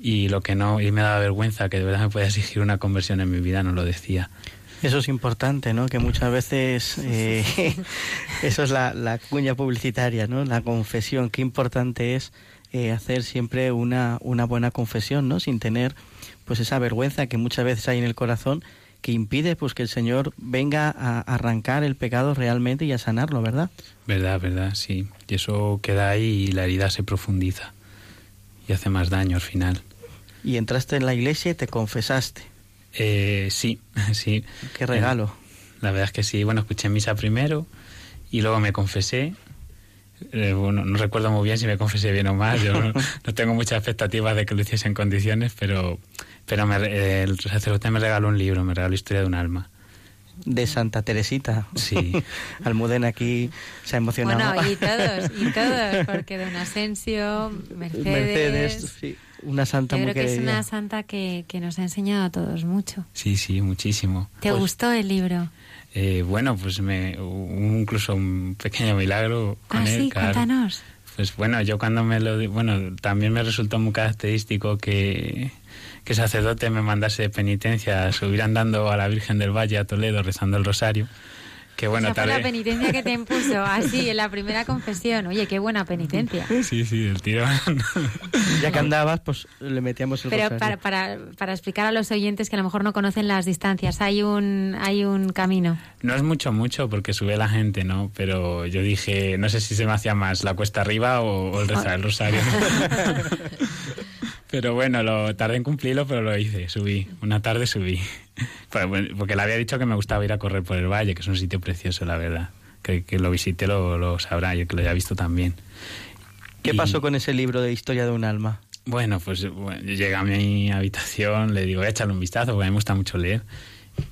y 0.00 0.28
lo 0.28 0.40
que 0.40 0.54
no, 0.54 0.80
y 0.80 0.90
me 0.90 1.02
daba 1.02 1.20
vergüenza 1.20 1.68
que 1.68 1.78
de 1.78 1.84
verdad 1.84 2.00
me 2.00 2.08
podía 2.08 2.26
exigir 2.26 2.62
una 2.62 2.78
conversión 2.78 3.20
en 3.20 3.30
mi 3.30 3.38
vida, 3.38 3.62
no 3.62 3.72
lo 3.72 3.84
decía. 3.84 4.30
Eso 4.82 4.98
es 4.98 5.08
importante, 5.08 5.74
¿no? 5.74 5.86
Que 5.86 5.98
muchas 5.98 6.32
veces 6.32 6.98
eh, 6.98 7.44
eso 8.42 8.62
es 8.62 8.70
la, 8.70 8.94
la 8.94 9.18
cuña 9.18 9.54
publicitaria, 9.54 10.26
¿no? 10.26 10.44
La 10.44 10.62
confesión. 10.62 11.28
Qué 11.28 11.42
importante 11.42 12.14
es 12.14 12.32
eh, 12.72 12.92
hacer 12.92 13.24
siempre 13.24 13.72
una, 13.72 14.18
una 14.20 14.44
buena 14.44 14.70
confesión, 14.70 15.28
¿no? 15.28 15.40
Sin 15.40 15.58
tener 15.58 15.94
pues 16.44 16.60
esa 16.60 16.78
vergüenza 16.78 17.26
que 17.26 17.36
muchas 17.36 17.64
veces 17.64 17.88
hay 17.88 17.98
en 17.98 18.04
el 18.04 18.14
corazón 18.14 18.64
que 19.02 19.12
impide 19.12 19.56
pues 19.56 19.74
que 19.74 19.82
el 19.82 19.88
Señor 19.88 20.32
venga 20.36 20.94
a 20.96 21.20
arrancar 21.20 21.84
el 21.84 21.96
pecado 21.96 22.34
realmente 22.34 22.84
y 22.84 22.92
a 22.92 22.98
sanarlo, 22.98 23.42
¿verdad? 23.42 23.70
Verdad, 24.06 24.40
verdad, 24.40 24.74
sí. 24.74 25.08
Y 25.26 25.34
eso 25.34 25.80
queda 25.82 26.10
ahí 26.10 26.46
y 26.48 26.52
la 26.52 26.64
herida 26.64 26.90
se 26.90 27.02
profundiza 27.02 27.72
y 28.68 28.72
hace 28.72 28.88
más 28.88 29.10
daño 29.10 29.36
al 29.36 29.42
final. 29.42 29.82
Y 30.44 30.56
entraste 30.56 30.96
en 30.96 31.06
la 31.06 31.14
iglesia 31.14 31.52
y 31.52 31.54
te 31.54 31.66
confesaste. 31.66 32.42
Eh, 32.94 33.48
sí, 33.50 33.80
sí. 34.12 34.44
Qué 34.76 34.86
regalo. 34.86 35.34
La 35.80 35.90
verdad 35.90 36.06
es 36.06 36.12
que 36.12 36.22
sí. 36.22 36.44
Bueno, 36.44 36.60
escuché 36.60 36.88
misa 36.88 37.14
primero 37.14 37.66
y 38.30 38.42
luego 38.42 38.60
me 38.60 38.72
confesé. 38.72 39.34
Eh, 40.32 40.52
bueno, 40.52 40.84
no 40.84 40.98
recuerdo 40.98 41.30
muy 41.30 41.44
bien 41.44 41.56
si 41.56 41.66
me 41.66 41.78
confesé 41.78 42.12
bien 42.12 42.26
o 42.26 42.34
mal. 42.34 42.60
Yo 42.62 42.74
no, 42.74 42.92
no 43.26 43.34
tengo 43.34 43.54
muchas 43.54 43.78
expectativas 43.78 44.36
de 44.36 44.44
que 44.44 44.54
lo 44.54 44.60
hiciese 44.60 44.86
en 44.86 44.94
condiciones, 44.94 45.54
pero, 45.58 45.98
pero 46.46 46.66
me, 46.66 46.76
eh, 46.76 47.22
el 47.22 47.40
sacerdote 47.40 47.90
me 47.90 48.00
regaló 48.00 48.28
un 48.28 48.36
libro, 48.38 48.62
me 48.64 48.74
regaló 48.74 48.94
Historia 48.94 49.22
de 49.22 49.26
un 49.26 49.34
alma. 49.34 49.70
de 50.44 50.66
Santa 50.66 51.02
Teresita. 51.02 51.66
Sí. 51.74 52.22
Almudena 52.64 53.08
aquí 53.08 53.50
se 53.84 53.96
ha 53.96 53.98
emocionado. 53.98 54.54
Bueno, 54.54 54.70
y 54.70 54.76
todos, 54.76 55.30
y 55.40 55.50
todos, 55.52 56.06
porque 56.06 56.36
Don 56.36 56.54
Asensio, 56.56 57.50
Mercedes... 57.74 58.04
Mercedes, 58.04 58.94
sí, 59.00 59.16
una 59.42 59.66
santa 59.66 59.96
Yo 59.96 60.02
muy 60.04 60.12
creo 60.12 60.26
que 60.26 60.32
es 60.34 60.38
una 60.38 60.62
santa 60.62 61.02
que, 61.02 61.44
que 61.48 61.60
nos 61.60 61.78
ha 61.78 61.82
enseñado 61.82 62.24
a 62.24 62.30
todos 62.30 62.64
mucho. 62.64 63.04
Sí, 63.12 63.36
sí, 63.36 63.60
muchísimo. 63.60 64.28
¿Te 64.40 64.50
Pues, 64.50 64.60
gustó 64.60 64.92
el 64.92 65.08
libro? 65.08 65.48
eh, 65.94 66.22
bueno, 66.26 66.56
pues 66.56 66.80
me, 66.80 67.18
hubo 67.20 67.78
incluso 67.80 68.14
un 68.14 68.56
pequeño 68.62 68.94
milagro 68.96 69.56
con 69.68 69.80
Ah, 69.82 69.90
él. 69.90 70.02
sí, 70.02 70.08
claro. 70.10 70.34
cuéntanos. 70.34 70.82
Pues 71.16 71.34
bueno, 71.36 71.60
yo 71.62 71.78
cuando 71.78 72.04
me 72.04 72.20
lo... 72.20 72.38
di- 72.38 72.46
Bueno, 72.46 72.94
también 73.00 73.32
me 73.32 73.42
resultó 73.42 73.78
muy 73.78 73.92
característico 73.92 74.78
que, 74.78 75.50
que 76.04 76.12
el 76.12 76.16
sacerdote 76.16 76.70
me 76.70 76.80
mandase 76.82 77.22
de 77.22 77.30
penitencia 77.30 78.06
a 78.06 78.12
subir 78.12 78.40
andando 78.42 78.90
a 78.90 78.96
la 78.96 79.08
Virgen 79.08 79.38
del 79.38 79.50
Valle 79.50 79.78
a 79.78 79.84
Toledo 79.84 80.22
rezando 80.22 80.56
el 80.56 80.64
rosario. 80.64 81.08
Que 81.80 81.88
bueno, 81.88 82.08
Esa 82.08 82.14
fue 82.14 82.26
la 82.26 82.32
tarde... 82.34 82.42
penitencia 82.42 82.92
que 82.92 83.02
te 83.02 83.10
impuso, 83.14 83.62
así, 83.64 84.10
en 84.10 84.18
la 84.18 84.28
primera 84.28 84.66
confesión. 84.66 85.26
Oye, 85.28 85.46
qué 85.46 85.58
buena 85.58 85.86
penitencia. 85.86 86.46
Sí, 86.62 86.84
sí, 86.84 87.04
del 87.04 87.22
tirón. 87.22 87.48
Ya 88.60 88.70
que 88.70 88.78
andabas, 88.78 89.20
pues 89.20 89.48
le 89.60 89.80
metíamos 89.80 90.22
el 90.26 90.30
Pero 90.30 90.50
rosario. 90.50 90.58
para, 90.58 90.76
para, 90.76 91.18
para 91.38 91.52
explicar 91.52 91.86
a 91.86 91.92
los 91.92 92.10
oyentes 92.10 92.50
que 92.50 92.56
a 92.56 92.58
lo 92.58 92.64
mejor 92.64 92.84
no 92.84 92.92
conocen 92.92 93.28
las 93.28 93.46
distancias, 93.46 94.02
hay 94.02 94.22
un, 94.22 94.76
hay 94.78 95.06
un 95.06 95.30
camino. 95.30 95.78
No 96.02 96.14
es 96.14 96.22
mucho, 96.22 96.52
mucho, 96.52 96.90
porque 96.90 97.14
sube 97.14 97.38
la 97.38 97.48
gente, 97.48 97.82
¿no? 97.82 98.12
Pero 98.14 98.66
yo 98.66 98.82
dije, 98.82 99.38
no 99.38 99.48
sé 99.48 99.62
si 99.62 99.74
se 99.74 99.86
me 99.86 99.92
hacía 99.92 100.14
más 100.14 100.44
la 100.44 100.52
cuesta 100.52 100.82
arriba 100.82 101.22
o, 101.22 101.50
o 101.50 101.62
el 101.62 101.68
rezar 101.68 101.94
el 101.94 102.02
rosario. 102.02 102.40
pero 104.50 104.74
bueno, 104.74 105.02
lo 105.02 105.34
tardé 105.36 105.56
en 105.56 105.62
cumplirlo, 105.62 106.06
pero 106.06 106.22
lo 106.22 106.36
hice, 106.36 106.68
subí. 106.68 107.06
Una 107.22 107.40
tarde 107.42 107.66
subí. 107.66 108.00
Bueno, 108.88 109.08
Porque 109.18 109.36
le 109.36 109.42
había 109.42 109.56
dicho 109.56 109.78
que 109.78 109.84
me 109.84 109.94
gustaba 109.96 110.24
ir 110.24 110.32
a 110.32 110.38
correr 110.38 110.62
por 110.62 110.76
el 110.78 110.86
valle, 110.86 111.14
que 111.14 111.20
es 111.20 111.26
un 111.28 111.36
sitio 111.36 111.60
precioso, 111.60 112.04
la 112.06 112.16
verdad. 112.16 112.50
Que, 112.82 113.02
que 113.04 113.18
lo 113.18 113.30
visite 113.30 113.66
lo, 113.66 113.98
lo 113.98 114.18
sabrá, 114.18 114.54
yo 114.54 114.66
que 114.66 114.76
lo 114.76 114.82
haya 114.82 114.92
visto 114.94 115.14
también. 115.14 115.54
¿Qué 116.62 116.70
Y- 116.70 116.74
pasó 116.76 117.00
con 117.02 117.14
ese 117.14 117.34
libro 117.34 117.60
de 117.60 117.72
Historia 117.72 118.04
de 118.06 118.12
un 118.12 118.24
alma? 118.24 118.60
Bueno, 118.86 119.20
pues 119.20 119.46
bueno, 119.50 119.80
yo 119.82 119.92
llegué 119.94 120.14
a 120.14 120.22
mi 120.24 120.70
habitación, 120.72 121.52
le 121.52 121.66
digo, 121.66 121.84
échale 121.84 122.12
un 122.12 122.20
vistazo, 122.20 122.52
porque 122.52 122.64
a 122.64 122.66
mí 122.66 122.70
me 122.70 122.76
gusta 122.76 122.94
mucho 122.94 123.18
leer. 123.18 123.42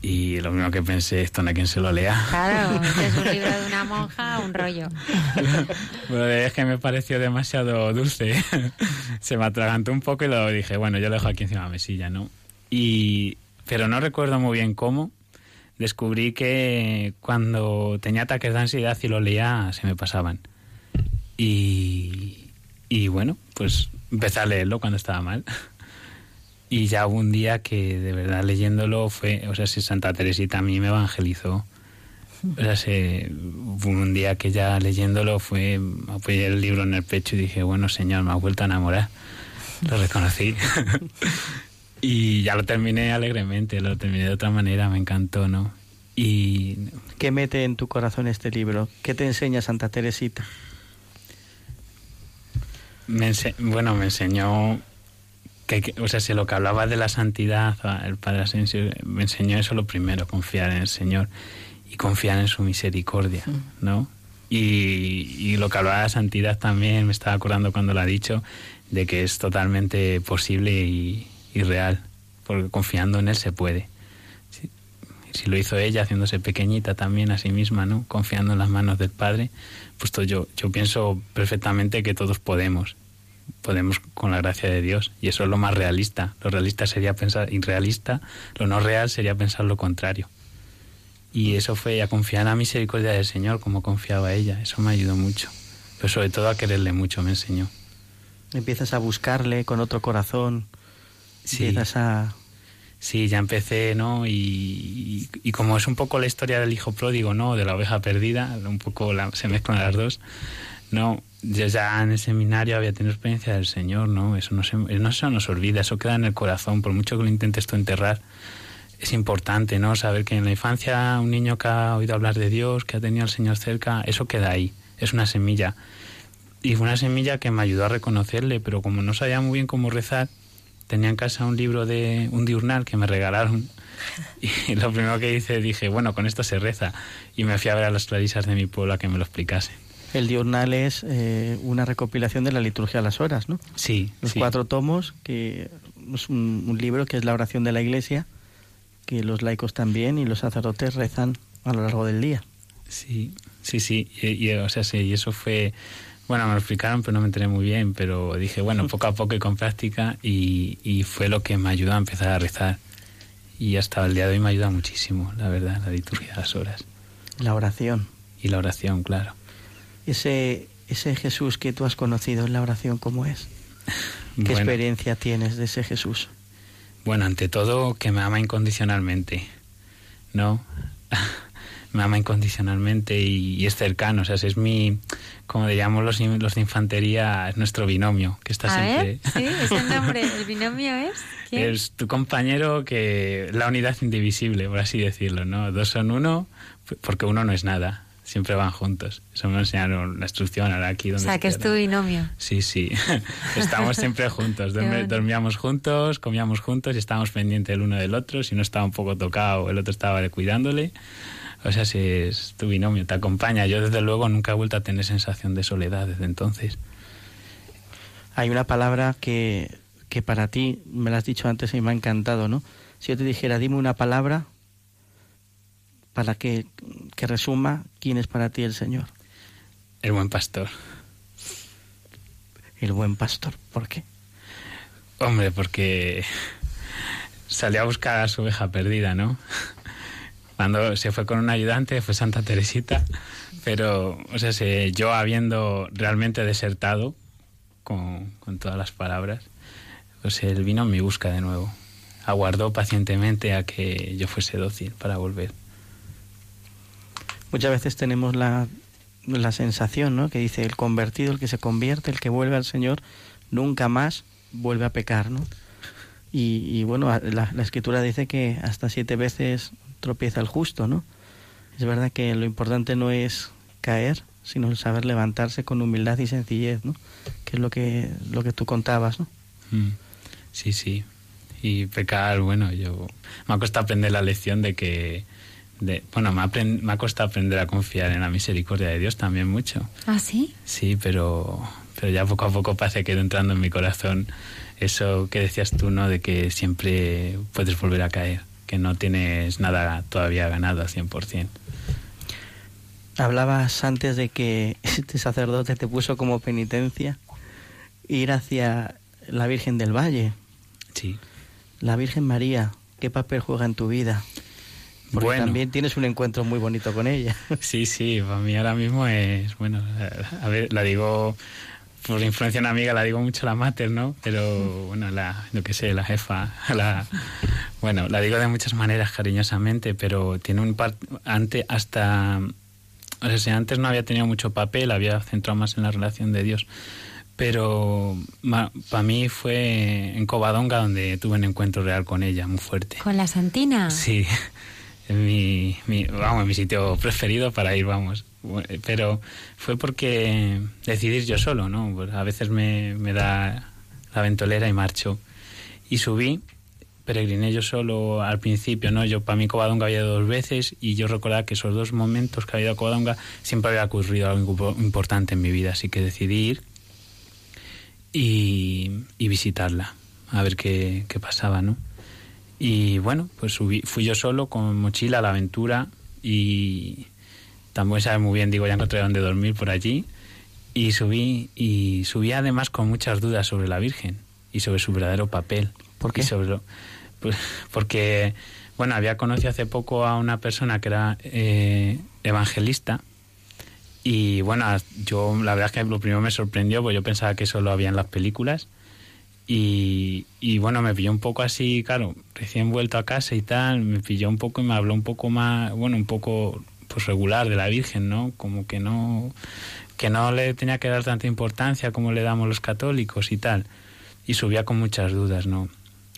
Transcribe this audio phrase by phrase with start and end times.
[0.02, 2.27] Y lo primero que pensé, esto no hay quien se lo lea.
[2.28, 4.89] Claro, este es un libro de una monja, un rollo.
[6.09, 8.43] Bueno, es que me pareció demasiado dulce.
[9.20, 11.66] Se me atragantó un poco y lo dije, bueno, yo lo dejo aquí encima de
[11.66, 12.31] la mesilla, ¿no?
[12.70, 13.36] Y,
[13.66, 15.10] pero no recuerdo muy bien cómo.
[15.78, 20.40] Descubrí que cuando tenía ataques de ansiedad y lo leía, se me pasaban.
[21.36, 22.51] Y,
[22.89, 25.44] y bueno, pues empecé a leerlo cuando estaba mal.
[26.70, 30.58] Y ya hubo un día que de verdad leyéndolo fue, o sea, si Santa Teresita
[30.58, 31.64] a mí me evangelizó.
[32.56, 37.02] O sea, se, hubo un día que ya leyéndolo fue, apoyé el libro en el
[37.02, 39.08] pecho y dije, bueno, señor, me ha vuelto a enamorar.
[39.88, 40.54] Lo reconocí.
[42.00, 45.72] y ya lo terminé alegremente, lo terminé de otra manera, me encantó, ¿no?
[46.14, 48.88] Y ¿Qué mete en tu corazón este libro?
[49.02, 50.44] ¿Qué te enseña Santa Teresita?
[53.06, 54.80] me ense- bueno, me enseñó
[55.68, 58.90] que, que- o sea, si lo que hablaba de la santidad, ah, el Padre Asensio
[59.04, 61.28] me enseñó eso lo primero, confiar en el Señor
[61.88, 63.44] y confiar en su misericordia,
[63.80, 64.08] ¿no?
[64.50, 68.06] Y, y lo que hablaba de la santidad también, me estaba acordando cuando lo ha
[68.06, 68.42] dicho,
[68.90, 72.00] de que es totalmente posible y, y real,
[72.46, 73.88] porque confiando en Él se puede.
[74.50, 74.70] Si,
[75.38, 78.04] si lo hizo ella, haciéndose pequeñita también a sí misma, ¿no?
[78.08, 79.50] Confiando en las manos del Padre,
[79.98, 82.96] pues to- yo, yo pienso perfectamente que todos podemos.
[83.62, 85.12] Podemos con la gracia de Dios.
[85.20, 86.34] Y eso es lo más realista.
[86.42, 88.20] Lo realista sería pensar irrealista,
[88.56, 90.28] lo no real sería pensar lo contrario.
[91.32, 94.60] Y eso fue a confiar en la misericordia del Señor como confiaba ella.
[94.62, 95.50] Eso me ayudó mucho.
[95.98, 97.68] Pero sobre todo a quererle mucho me enseñó.
[98.54, 100.66] Empiezas a buscarle con otro corazón.
[101.44, 101.66] Sí.
[101.66, 102.34] Empiezas a...
[103.00, 104.26] Sí, ya empecé, ¿no?
[104.26, 107.54] Y, y- y como es un poco la historia del hijo pródigo, ¿no?
[107.54, 110.18] De la oveja perdida, un poco la- se mezclan las dos,
[110.90, 111.22] ¿no?
[111.43, 114.36] Yo ya en el seminario había tenido experiencia del Señor, ¿no?
[114.36, 117.23] Eso no se, no se nos olvida, eso queda en el corazón, por mucho que
[117.23, 118.20] lo intentes tú enterrar.
[118.98, 119.94] Es importante, ¿no?
[119.94, 123.01] Saber que en la infancia un niño que ha oído hablar de Dios, que ha
[123.01, 125.77] tenido al Señor cerca, eso queda ahí, es una semilla.
[126.60, 129.69] Y fue una semilla que me ayudó a reconocerle, pero como no sabía muy bien
[129.69, 130.28] cómo rezar,
[130.89, 133.69] tenía en casa un libro de un diurnal que me regalaron
[134.66, 136.93] y lo primero que hice dije, bueno, con esto se reza
[137.36, 139.24] y me fui a ver a las clarisas de mi pueblo a que me lo
[139.24, 139.70] explicase.
[140.14, 143.60] El diurnal es eh, una recopilación de la liturgia a las horas, ¿no?
[143.74, 144.39] Sí, Los sí.
[144.39, 145.70] cuatro tomos, que
[146.14, 148.26] es un, un libro que es la oración de la iglesia,
[149.05, 152.43] que los laicos también y los sacerdotes rezan a lo largo del día.
[152.89, 154.09] Sí, sí, sí.
[154.22, 155.74] Y, y, o sea, sí, y eso fue.
[156.26, 157.94] Bueno, me lo explicaron, pero no me enteré muy bien.
[157.94, 161.68] Pero dije, bueno, poco a poco y con práctica, y, y fue lo que me
[161.70, 162.78] ayudó a empezar a rezar.
[163.59, 166.55] Y hasta el día de hoy me ayuda muchísimo, la verdad, la liturgia de las
[166.55, 166.85] horas.
[167.39, 168.09] La oración.
[168.43, 169.32] Y la oración, claro.
[170.09, 173.48] Ese, ese Jesús que tú has conocido en la oración, ¿cómo es?
[174.36, 174.59] ¿Qué Bueno.
[174.59, 176.28] experiencia tienes de ese Jesús?
[177.05, 179.47] Bueno, ante todo, que me ama incondicionalmente,
[180.32, 180.64] ¿no?
[181.93, 184.98] me ama incondicionalmente y, y es cercano, o sea, es mi,
[185.47, 189.68] como le llamamos los, los de infantería, es nuestro binomio, que está A ver, siempre...
[189.68, 191.18] sí, nombre, el binomio es.
[191.48, 191.70] ¿Quién?
[191.70, 195.72] Es tu compañero que la unidad indivisible, por así decirlo, ¿no?
[195.72, 196.47] Dos son uno,
[197.01, 199.22] porque uno no es nada, siempre van juntos.
[199.32, 202.28] Eso me enseñaron la instrucción ahora aquí o donde sea, que es tu binomio.
[202.36, 202.90] Sí, sí.
[203.56, 204.74] Estamos siempre juntos.
[204.76, 208.42] Dormi- dormíamos juntos, comíamos juntos y estábamos pendientes el uno del otro.
[208.42, 210.92] Si no estaba un poco tocado, el otro estaba cuidándole.
[211.64, 213.64] O sea, si es tu binomio, te acompaña.
[213.66, 216.78] Yo, desde luego, nunca he vuelto a tener sensación de soledad desde entonces.
[218.36, 219.74] Hay una palabra que,
[220.09, 222.62] que para ti, me la has dicho antes y me ha encantado, ¿no?
[222.98, 224.44] Si yo te dijera, dime una palabra
[226.18, 226.66] para que,
[227.14, 229.04] que resuma quién es para ti el Señor.
[230.02, 230.68] El buen pastor.
[232.80, 234.02] El buen pastor, ¿por qué?
[235.18, 236.24] Hombre, porque
[237.46, 239.38] salió a buscar a su oveja perdida, ¿no?
[240.56, 243.04] Cuando se fue con un ayudante fue Santa Teresita,
[243.62, 247.14] pero, o sea, se, yo habiendo realmente desertado
[247.84, 249.44] con, con todas las palabras,
[250.22, 251.72] pues él vino en mi busca de nuevo.
[252.26, 255.52] Aguardó pacientemente a que yo fuese dócil para volver.
[257.52, 258.66] Muchas veces tenemos la,
[259.26, 260.28] la sensación, ¿no?
[260.28, 263.00] Que dice el convertido, el que se convierte, el que vuelve al Señor,
[263.50, 265.44] nunca más vuelve a pecar, ¿no?
[266.32, 271.02] Y, y bueno, la, la, escritura dice que hasta siete veces tropieza el justo, ¿no?
[271.78, 273.50] Es verdad que lo importante no es
[273.80, 276.94] caer, sino el saber levantarse con humildad y sencillez, ¿no?
[277.44, 279.26] Que es lo que, lo que tú contabas, ¿no?
[279.70, 279.92] Mm.
[280.52, 281.04] Sí, sí.
[281.62, 283.06] Y pecar, bueno, yo
[283.46, 285.24] me ha costado aprender la lección de que,
[285.80, 288.98] de, bueno, me ha, aprend, me ha costado aprender a confiar en la misericordia de
[288.98, 289.88] Dios también mucho.
[290.06, 290.55] ¿Ah, sí?
[290.64, 291.62] Sí, pero,
[291.98, 294.28] pero ya poco a poco parece que entrando en mi corazón
[294.80, 296.09] eso que decías tú, ¿no?
[296.09, 301.46] De que siempre puedes volver a caer, que no tienes nada todavía ganado al 100%.
[303.16, 307.18] Hablabas antes de que este sacerdote te puso como penitencia
[308.06, 308.94] ir hacia
[309.26, 310.32] la Virgen del Valle.
[310.94, 311.18] Sí.
[311.80, 314.22] La Virgen María, ¿qué papel juega en tu vida?
[315.12, 315.44] Porque bueno.
[315.44, 317.35] también tienes un encuentro muy bonito con ella.
[317.60, 319.82] Sí, sí, para mí ahora mismo es, bueno,
[320.43, 321.36] a ver, la digo,
[322.06, 324.14] por influencia de una amiga la digo mucho la mater, ¿no?
[324.22, 327.06] Pero, bueno, la, lo que sé, la jefa, la,
[327.80, 330.94] bueno, la digo de muchas maneras cariñosamente, pero tiene un par,
[331.24, 332.40] antes, hasta,
[333.20, 336.32] o sea, si antes no había tenido mucho papel, había centrado más en la relación
[336.32, 336.66] de Dios
[337.39, 338.16] pero
[338.90, 342.97] para mí fue en Covadonga donde tuve un encuentro real con ella, muy fuerte.
[342.97, 343.93] ¿Con la Santina?
[343.93, 344.26] Sí,
[345.14, 345.76] mi,
[346.10, 348.24] vamos, mi sitio preferido para ir, vamos.
[348.86, 349.20] Pero
[349.56, 351.93] fue porque decidir yo solo, ¿no?
[351.94, 353.72] Pues a veces me, da
[354.14, 355.18] la ventolera y marcho.
[355.90, 356.40] Y subí,
[357.05, 359.05] peregriné yo solo al principio, ¿no?
[359.05, 362.47] Yo para mí Covadonga había ido dos veces y yo recordaba que esos dos momentos
[362.47, 366.01] que había ido a Covadonga siempre había ocurrido algo importante en mi vida, así que
[366.01, 366.62] decidí ir
[368.12, 369.94] y, visitarla,
[370.30, 371.76] a ver qué, pasaba, ¿no?
[372.59, 375.89] Y bueno, pues subí, fui yo solo con mochila a la aventura
[376.22, 377.06] y
[377.72, 380.05] también sabe muy bien, digo, ya encontré dónde dormir por allí
[380.74, 384.18] y subí y subí además con muchas dudas sobre la Virgen
[384.52, 385.70] y sobre su verdadero papel.
[385.98, 386.22] ¿Por qué?
[386.22, 386.62] Y sobre lo,
[387.20, 387.36] pues,
[387.70, 388.35] porque,
[388.76, 393.01] bueno, había conocido hace poco a una persona que era eh, evangelista
[394.10, 394.64] y bueno,
[395.05, 397.70] yo la verdad es que lo primero me sorprendió, porque yo pensaba que eso lo
[397.70, 398.66] había en las películas.
[399.50, 403.80] Y, y, bueno, me pilló un poco así, claro, recién vuelto a casa y tal,
[403.80, 407.48] me pilló un poco y me habló un poco más, bueno, un poco pues regular
[407.48, 408.32] de la Virgen, ¿no?
[408.36, 409.32] Como que no,
[409.96, 413.64] que no le tenía que dar tanta importancia como le damos los católicos y tal.
[414.26, 415.68] Y subía con muchas dudas, ¿no?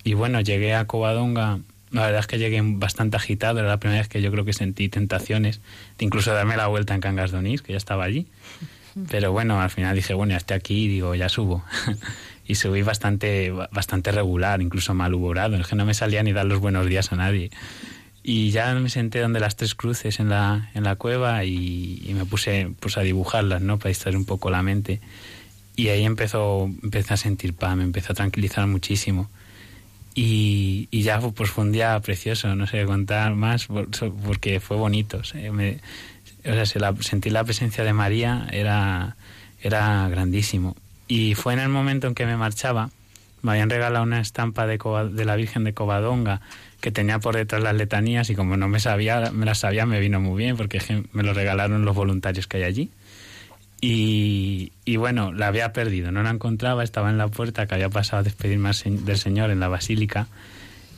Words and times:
Y 0.03 0.15
bueno, 0.15 0.41
llegué 0.41 0.75
a 0.75 0.87
Covadonga 0.87 1.61
la 1.91 2.03
verdad 2.03 2.21
es 2.21 2.27
que 2.27 2.39
llegué 2.39 2.61
bastante 2.63 3.17
agitado, 3.17 3.59
era 3.59 3.69
la 3.69 3.79
primera 3.79 4.01
vez 4.01 4.09
que 4.09 4.23
yo 4.23 4.31
creo 4.31 4.45
que 4.45 4.53
sentí 4.53 4.89
tentaciones 4.89 5.61
de 5.99 6.05
incluso 6.05 6.33
darme 6.33 6.57
la 6.57 6.69
vuelta 6.69 6.95
en 6.95 7.01
Cangas 7.01 7.33
de 7.33 7.39
Onís, 7.39 7.63
que 7.63 7.73
ya 7.73 7.79
estaba 7.79 8.05
allí. 8.05 8.29
Pero 9.11 9.33
bueno, 9.33 9.61
al 9.61 9.71
final 9.71 9.95
dije, 9.95 10.15
bueno, 10.15 10.33
ya 10.33 10.39
estoy 10.39 10.57
aquí 10.57 10.85
y 10.85 10.89
digo, 10.89 11.15
ya 11.15 11.29
subo. 11.29 11.65
y 12.51 12.57
subí 12.57 12.83
bastante, 12.83 13.53
bastante 13.71 14.11
regular, 14.11 14.61
incluso 14.61 14.93
malhumorado, 14.93 15.55
es 15.55 15.69
que 15.69 15.77
no 15.77 15.85
me 15.85 15.95
salía 15.95 16.25
ni 16.25 16.33
dar 16.33 16.47
los 16.47 16.59
buenos 16.59 16.85
días 16.87 17.13
a 17.13 17.17
nadie. 17.17 17.53
Y 18.25 18.51
ya 18.51 18.75
me 18.75 18.91
senté 18.91 19.21
donde 19.21 19.39
las 19.39 19.55
tres 19.55 19.77
cruces 19.77 20.19
en 20.19 20.31
la, 20.31 20.69
en 20.75 20.83
la 20.83 20.97
cueva 20.97 21.45
y, 21.45 22.03
y 22.05 22.13
me 22.13 22.25
puse 22.25 22.73
pues, 22.81 22.99
a 22.99 23.03
dibujarlas, 23.03 23.63
¿no? 23.63 23.79
Para 23.79 23.91
distraer 23.91 24.17
un 24.17 24.25
poco 24.25 24.51
la 24.51 24.65
mente. 24.65 25.01
Y 25.77 25.91
ahí 25.91 26.05
empezó, 26.05 26.65
empecé 26.83 27.15
a 27.15 27.17
sentir 27.17 27.55
paz, 27.55 27.77
me 27.77 27.85
empezó 27.85 28.15
a 28.15 28.17
tranquilizar 28.17 28.67
muchísimo. 28.67 29.31
Y, 30.17 30.89
y, 30.91 31.03
ya 31.03 31.21
pues 31.21 31.51
fue 31.51 31.63
un 31.63 31.71
día 31.71 31.99
precioso, 32.01 32.53
no 32.57 32.67
sé 32.67 32.85
contar 32.85 33.33
más 33.37 33.69
porque 33.69 34.59
fue 34.59 34.77
bonito. 34.77 35.23
Me, 35.53 35.79
o 36.45 36.67
sea 36.67 36.81
la, 36.81 36.97
sentir 37.01 37.33
la 37.33 37.45
presencia 37.45 37.85
de 37.85 37.93
María 37.93 38.49
era, 38.51 39.17
era 39.63 40.09
grandísimo. 40.09 40.75
Y 41.11 41.35
fue 41.35 41.55
en 41.55 41.59
el 41.59 41.69
momento 41.69 42.07
en 42.07 42.15
que 42.15 42.25
me 42.25 42.37
marchaba, 42.37 42.91
me 43.43 43.51
habían 43.51 43.69
regalado 43.69 44.05
una 44.05 44.21
estampa 44.21 44.69
de, 44.69 44.79
la 45.25 45.35
Virgen 45.35 45.65
de 45.65 45.75
Covadonga 45.75 46.41
que 46.81 46.93
tenía 46.93 47.19
por 47.19 47.35
detrás 47.35 47.61
las 47.65 47.75
letanías 47.75 48.31
y 48.31 48.37
como 48.37 48.57
no 48.57 48.69
me 48.69 48.79
sabía, 48.79 49.33
me 49.33 49.45
las 49.45 49.59
sabía, 49.59 49.87
me 49.87 49.99
vino 49.99 50.21
muy 50.21 50.39
bien 50.39 50.57
porque 50.57 50.81
me 51.13 51.25
lo 51.25 51.35
regalaron 51.35 51.85
los 51.85 51.97
voluntarios 51.97 52.47
que 52.47 52.59
hay 52.59 52.63
allí. 52.63 52.91
Y, 53.81 54.71
bueno, 54.99 55.33
la 55.33 55.49
había 55.49 55.73
perdido, 55.73 56.13
no 56.13 56.23
la 56.23 56.31
encontraba, 56.31 56.85
estaba 56.85 57.11
en 57.11 57.19
la 57.19 57.27
puerta 57.27 57.67
que 57.67 57.75
había 57.75 57.89
pasado 57.89 58.21
a 58.21 58.23
despedirme 58.23 58.71
del 58.85 59.19
Señor 59.19 59.51
en 59.51 59.59
la 59.59 59.67
basílica 59.67 60.29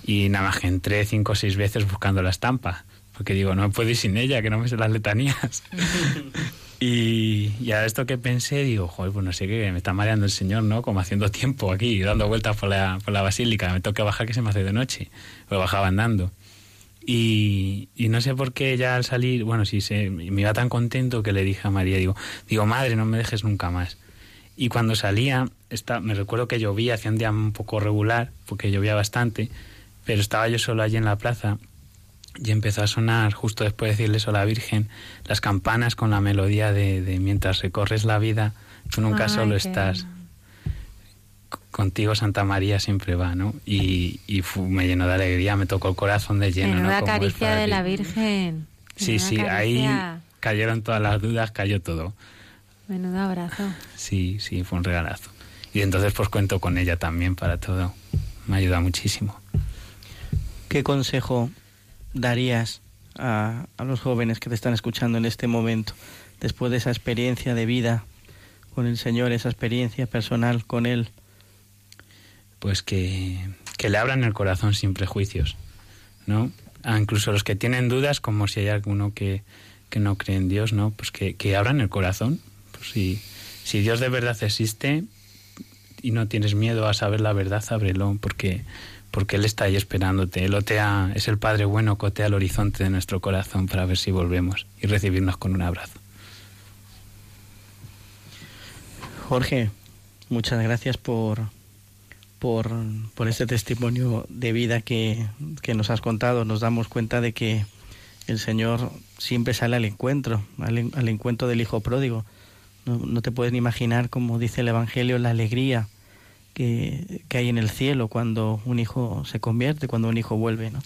y 0.05 0.29
nada 0.29 0.49
más 0.49 0.59
que 0.59 0.67
entré 0.67 1.07
cinco 1.07 1.33
o 1.33 1.37
seis 1.37 1.57
veces 1.57 1.91
buscando 1.91 2.23
la 2.23 2.29
estampa, 2.29 2.85
porque 3.17 3.33
digo, 3.33 3.55
no 3.55 3.71
puedo 3.71 3.89
ir 3.89 3.97
sin 3.97 4.19
ella, 4.19 4.43
que 4.43 4.51
no 4.51 4.59
me 4.59 4.69
sé 4.69 4.77
las 4.77 4.91
letanías. 4.91 5.63
y, 6.85 7.55
y, 7.61 7.71
a 7.71 7.87
esto 7.87 8.07
que 8.07 8.19
pensé, 8.19 8.65
digo, 8.65 8.89
joder, 8.89 9.13
pues 9.13 9.25
no 9.25 9.33
sé 9.33 9.47
qué, 9.47 9.71
me 9.71 9.79
está 9.79 9.93
mareando 9.93 10.25
el 10.25 10.33
Señor, 10.33 10.65
¿no? 10.65 10.83
Como 10.83 10.99
haciendo 10.99 11.31
tiempo 11.31 11.71
aquí, 11.71 12.01
dando 12.01 12.27
vueltas 12.27 12.57
por 12.57 12.71
la, 12.71 12.99
por 13.05 13.15
la 13.15 13.23
basílica, 13.23 13.73
me 13.73 13.81
toca 13.81 14.03
bajar 14.03 14.27
que 14.27 14.35
se 14.35 14.43
me 14.43 14.51
hace 14.51 14.65
de 14.65 14.73
noche, 14.73 15.09
pues 15.49 15.61
bajaba 15.61 15.87
andando. 15.87 16.33
Y, 17.07 17.89
no 17.97 18.21
sé 18.21 18.35
por 18.35 18.53
qué 18.53 18.77
ya 18.77 18.97
al 18.97 19.05
salir, 19.05 19.45
bueno, 19.45 19.65
sí, 19.65 19.81
se, 19.81 20.11
me 20.11 20.41
iba 20.41 20.53
tan 20.55 20.69
contento 20.69 21.23
que 21.23 21.33
le 21.33 21.45
dije 21.45 21.69
a 21.69 21.71
María, 21.71 21.99
digo, 21.99 22.17
digo, 22.49 22.67
madre, 22.67 22.97
no 22.97 23.05
me 23.05 23.17
dejes 23.17 23.45
nunca 23.45 23.71
más. 23.71 23.97
Y 24.57 24.69
cuando 24.69 24.97
salía, 24.97 25.51
está, 25.71 26.01
me 26.01 26.15
recuerdo 26.15 26.49
que 26.49 26.59
llovía, 26.59 26.95
hacía 26.95 27.13
un 27.13 27.19
día 27.19 27.31
un 27.31 27.53
poco 27.53 27.79
regular, 27.79 28.33
porque 28.47 28.73
llovía 28.73 28.97
bastante, 28.97 29.51
pero 30.05 30.21
estaba 30.21 30.49
yo 30.49 30.59
solo 30.59 30.83
allí 30.83 30.97
en 30.97 31.05
la 31.05 31.15
plaza 31.15 31.59
y 32.37 32.51
empezó 32.51 32.83
a 32.83 32.87
sonar, 32.87 33.33
justo 33.33 33.65
después 33.65 33.91
de 33.91 33.97
decirle 33.97 34.17
eso 34.19 34.31
a 34.31 34.35
la 34.35 34.45
Virgen, 34.45 34.89
las 35.25 35.41
campanas 35.41 35.97
con 35.97 36.11
la 36.11 36.21
melodía 36.21 36.73
de, 36.73 37.03
de 37.03 37.19
mientras 37.19 37.61
recorres 37.63 38.05
la 38.05 38.19
vida, 38.19 38.53
tú 38.91 39.01
nunca 39.01 39.25
Ay, 39.25 39.31
solo 39.31 39.51
qué... 39.51 39.57
estás 39.57 40.07
contigo 41.73 42.15
Santa 42.15 42.45
María 42.45 42.79
siempre 42.79 43.17
va, 43.17 43.35
¿no? 43.35 43.55
Y, 43.67 44.21
me 44.57 44.87
llenó 44.87 45.09
de 45.09 45.15
alegría, 45.15 45.57
me 45.57 45.67
tocó 45.67 45.89
el 45.89 45.97
corazón 45.97 46.39
de 46.39 46.53
lleno. 46.53 46.75
Menuda 46.75 47.01
¿no? 47.01 47.07
caricia 47.07 47.57
de 47.57 47.67
la 47.67 47.83
Virgen. 47.83 48.69
Sí, 48.95 49.13
Menuda 49.13 49.29
sí, 49.29 49.41
ahí 49.41 49.89
cayeron 50.39 50.83
todas 50.83 51.01
las 51.01 51.21
dudas, 51.21 51.51
cayó 51.51 51.81
todo. 51.81 52.13
Menudo 52.87 53.21
abrazo. 53.21 53.65
Sí, 53.97 54.39
sí, 54.39 54.63
fue 54.65 54.79
un 54.79 54.85
regalazo. 54.85 55.31
Y 55.73 55.81
entonces 55.81 56.13
pues 56.13 56.29
cuento 56.29 56.61
con 56.61 56.79
ella 56.79 56.97
también 56.97 57.35
para 57.35 57.57
todo. 57.59 57.95
Me 58.47 58.59
ayuda 58.59 58.81
muchísimo. 58.81 59.41
¿Qué 60.69 60.83
consejo 60.83 61.51
darías 62.15 62.81
a, 63.17 63.67
a 63.77 63.85
los 63.85 64.01
jóvenes 64.01 64.41
que 64.41 64.49
te 64.49 64.55
están 64.55 64.75
escuchando 64.75 65.19
en 65.19 65.25
este 65.25 65.47
momento, 65.47 65.95
después 66.41 66.71
de 66.71 66.79
esa 66.79 66.91
experiencia 66.91 67.55
de 67.55 67.67
vida 67.67 68.05
con 68.75 68.87
el 68.87 68.97
Señor, 68.97 69.33
esa 69.33 69.49
experiencia 69.49 70.07
personal 70.07 70.65
con 70.65 70.87
Él? 70.87 71.11
Pues 72.59 72.83
que, 72.83 73.39
que 73.77 73.91
le 73.91 73.99
abran 73.99 74.25
el 74.25 74.33
corazón 74.35 74.75
sin 74.75 74.95
prejuicios, 74.95 75.57
¿no? 76.27 76.51
Ah, 76.85 76.99
incluso 76.99 77.33
los 77.33 77.45
que 77.45 77.55
tienen 77.55 77.89
dudas, 77.89 78.21
como 78.21 78.49
si 78.49 78.61
hay 78.61 78.69
alguno 78.69 79.13
que, 79.15 79.43
que 79.91 80.01
no 80.01 80.17
cree 80.17 80.37
en 80.37 80.49
Dios, 80.49 80.73
¿no? 80.73 80.91
Pues 80.91 81.11
que, 81.11 81.35
que 81.35 81.57
abran 81.57 81.81
el 81.81 81.89
corazón. 81.89 82.41
Pues 82.73 82.91
si, 82.91 83.21
si 83.65 83.81
Dios 83.81 84.01
de 84.01 84.09
verdad 84.09 84.37
existe 84.43 85.05
y 86.01 86.11
no 86.11 86.27
tienes 86.29 86.55
miedo 86.55 86.89
a 86.89 86.95
saber 86.95 87.21
la 87.21 87.33
verdad, 87.33 87.65
ábrelo, 87.71 88.17
porque, 88.21 88.65
porque 89.13 89.37
Él 89.37 89.45
está 89.45 89.65
ahí 89.65 89.77
esperándote. 89.77 90.45
Él 90.45 90.55
otea, 90.55 91.13
es 91.15 91.29
el 91.29 91.39
Padre 91.39 91.65
bueno 91.67 91.97
que 91.99 92.07
otea 92.07 92.27
el 92.27 92.35
horizonte 92.35 92.83
de 92.83 92.91
nuestro 92.91 93.21
corazón 93.21 93.69
para 93.69 93.87
ver 93.87 93.97
si 93.99 94.11
volvemos 94.11 94.67
y 94.81 94.89
recibirnos 94.89 95.37
con 95.37 95.55
un 95.55 95.63
abrazo. 95.63 96.01
Jorge, 99.29 99.71
muchas 100.29 100.63
gracias 100.63 100.97
por, 100.99 101.41
por, 102.39 102.71
por 103.15 103.29
este 103.29 103.47
testimonio 103.47 104.27
de 104.29 104.53
vida 104.53 104.81
que, 104.81 105.27
que 105.63 105.75
nos 105.75 105.91
has 105.91 106.01
contado. 106.01 106.45
Nos 106.45 106.61
damos 106.61 106.89
cuenta 106.89 107.21
de 107.21 107.33
que 107.33 107.65
el 108.27 108.39
Señor 108.39 108.91
siempre 109.19 109.55
sale 109.55 109.77
al 109.77 109.85
encuentro, 109.85 110.43
al, 110.59 110.79
en- 110.79 110.93
al 110.97 111.09
encuentro 111.09 111.49
del 111.49 111.61
Hijo 111.61 111.81
pródigo. 111.81 112.25
No, 112.85 112.99
no 112.99 113.23
te 113.23 113.31
puedes 113.31 113.53
ni 113.53 113.59
imaginar, 113.59 114.11
como 114.11 114.39
dice 114.39 114.61
el 114.63 114.69
Evangelio, 114.69 115.19
la 115.19 115.31
alegría 115.31 115.89
que, 116.55 117.23
que 117.29 117.39
hay 117.39 117.49
en 117.49 117.59
el 117.59 117.71
cielo 117.71 118.09
cuando 118.09 118.61
un 118.65 118.79
hijo 118.79 119.25
se 119.25 119.41
convierte, 119.41 119.89
cuando 119.89 120.09
un 120.09 120.19
hijo 120.19 120.37
vuelve. 120.37 120.71
¿no? 120.71 120.81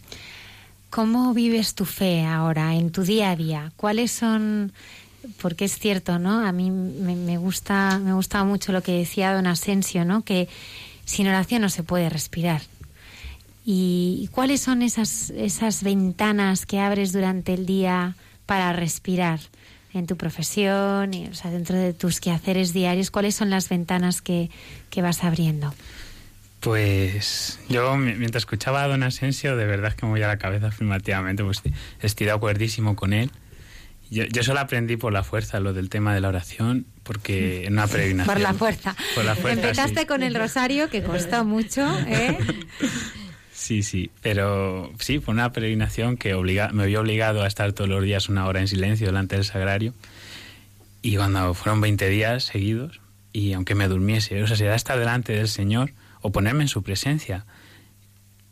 ¿Cómo 0.90 1.34
vives 1.34 1.74
tu 1.74 1.84
fe 1.84 2.24
ahora, 2.24 2.74
en 2.74 2.90
tu 2.90 3.02
día 3.02 3.30
a 3.30 3.36
día? 3.36 3.72
¿Cuáles 3.76 4.12
son...? 4.12 4.72
Porque 5.42 5.64
es 5.64 5.78
cierto, 5.78 6.20
¿no? 6.20 6.46
A 6.46 6.52
mí 6.52 6.70
me, 6.70 7.36
gusta, 7.36 7.98
me 7.98 8.12
gusta 8.12 8.44
mucho 8.44 8.70
lo 8.70 8.80
que 8.80 8.92
decía 8.92 9.34
don 9.34 9.48
Asensio, 9.48 10.04
¿no? 10.04 10.22
Que 10.22 10.48
sin 11.04 11.26
oración 11.26 11.62
no 11.62 11.68
se 11.68 11.82
puede 11.82 12.08
respirar. 12.08 12.62
¿Y 13.64 14.28
cuáles 14.30 14.60
son 14.60 14.82
esas, 14.82 15.30
esas 15.30 15.82
ventanas 15.82 16.64
que 16.64 16.78
abres 16.78 17.12
durante 17.12 17.54
el 17.54 17.66
día 17.66 18.14
para 18.46 18.72
respirar 18.72 19.40
en 19.98 20.06
tu 20.06 20.16
profesión, 20.16 21.12
y, 21.14 21.26
o 21.28 21.34
sea, 21.34 21.50
dentro 21.50 21.76
de 21.76 21.92
tus 21.92 22.20
quehaceres 22.20 22.72
diarios? 22.72 23.10
¿Cuáles 23.10 23.34
son 23.34 23.50
las 23.50 23.68
ventanas 23.68 24.22
que, 24.22 24.50
que 24.90 25.02
vas 25.02 25.24
abriendo? 25.24 25.74
Pues 26.60 27.58
yo 27.68 27.96
mi- 27.96 28.14
mientras 28.14 28.42
escuchaba 28.42 28.82
a 28.82 28.88
don 28.88 29.02
Asensio, 29.02 29.56
de 29.56 29.66
verdad 29.66 29.90
es 29.90 29.94
que 29.94 30.06
me 30.06 30.12
voy 30.12 30.22
a 30.22 30.28
la 30.28 30.38
cabeza 30.38 30.68
afirmativamente, 30.68 31.44
pues 31.44 31.62
estoy 32.00 32.26
de 32.26 32.32
acuerdísimo 32.32 32.96
con 32.96 33.12
él. 33.12 33.30
Yo, 34.10 34.24
yo 34.24 34.42
solo 34.42 34.60
aprendí 34.60 34.96
por 34.96 35.12
la 35.12 35.22
fuerza 35.24 35.58
lo 35.60 35.72
del 35.72 35.90
tema 35.90 36.14
de 36.14 36.20
la 36.20 36.28
oración, 36.28 36.86
porque 37.02 37.66
en 37.66 37.74
una 37.74 37.86
peregrinación. 37.88 38.34
Por 38.34 38.42
la 38.42 38.54
fuerza. 38.54 38.96
Por 39.14 39.24
la 39.24 39.34
fuerza, 39.34 39.60
Empezaste 39.60 40.00
sí. 40.00 40.06
con 40.06 40.22
el 40.22 40.34
rosario, 40.34 40.88
que 40.90 41.02
costó 41.02 41.44
mucho, 41.44 41.84
¿eh? 42.06 42.38
Sí, 43.56 43.82
sí, 43.82 44.10
pero 44.20 44.92
sí, 44.98 45.18
fue 45.18 45.32
una 45.32 45.50
peregrinación 45.50 46.18
que 46.18 46.34
obliga, 46.34 46.68
me 46.74 46.82
había 46.82 47.00
obligado 47.00 47.42
a 47.42 47.46
estar 47.46 47.72
todos 47.72 47.88
los 47.88 48.04
días 48.04 48.28
una 48.28 48.46
hora 48.46 48.60
en 48.60 48.68
silencio 48.68 49.06
delante 49.06 49.36
del 49.36 49.46
sagrario. 49.46 49.94
Y 51.00 51.16
cuando 51.16 51.54
fueron 51.54 51.80
20 51.80 52.06
días 52.10 52.44
seguidos, 52.44 53.00
y 53.32 53.54
aunque 53.54 53.74
me 53.74 53.88
durmiese, 53.88 54.42
o 54.42 54.46
sea, 54.46 54.58
era 54.58 54.74
estar 54.74 54.98
delante 54.98 55.32
del 55.32 55.48
Señor 55.48 55.92
o 56.20 56.32
ponerme 56.32 56.64
en 56.64 56.68
su 56.68 56.82
presencia, 56.82 57.46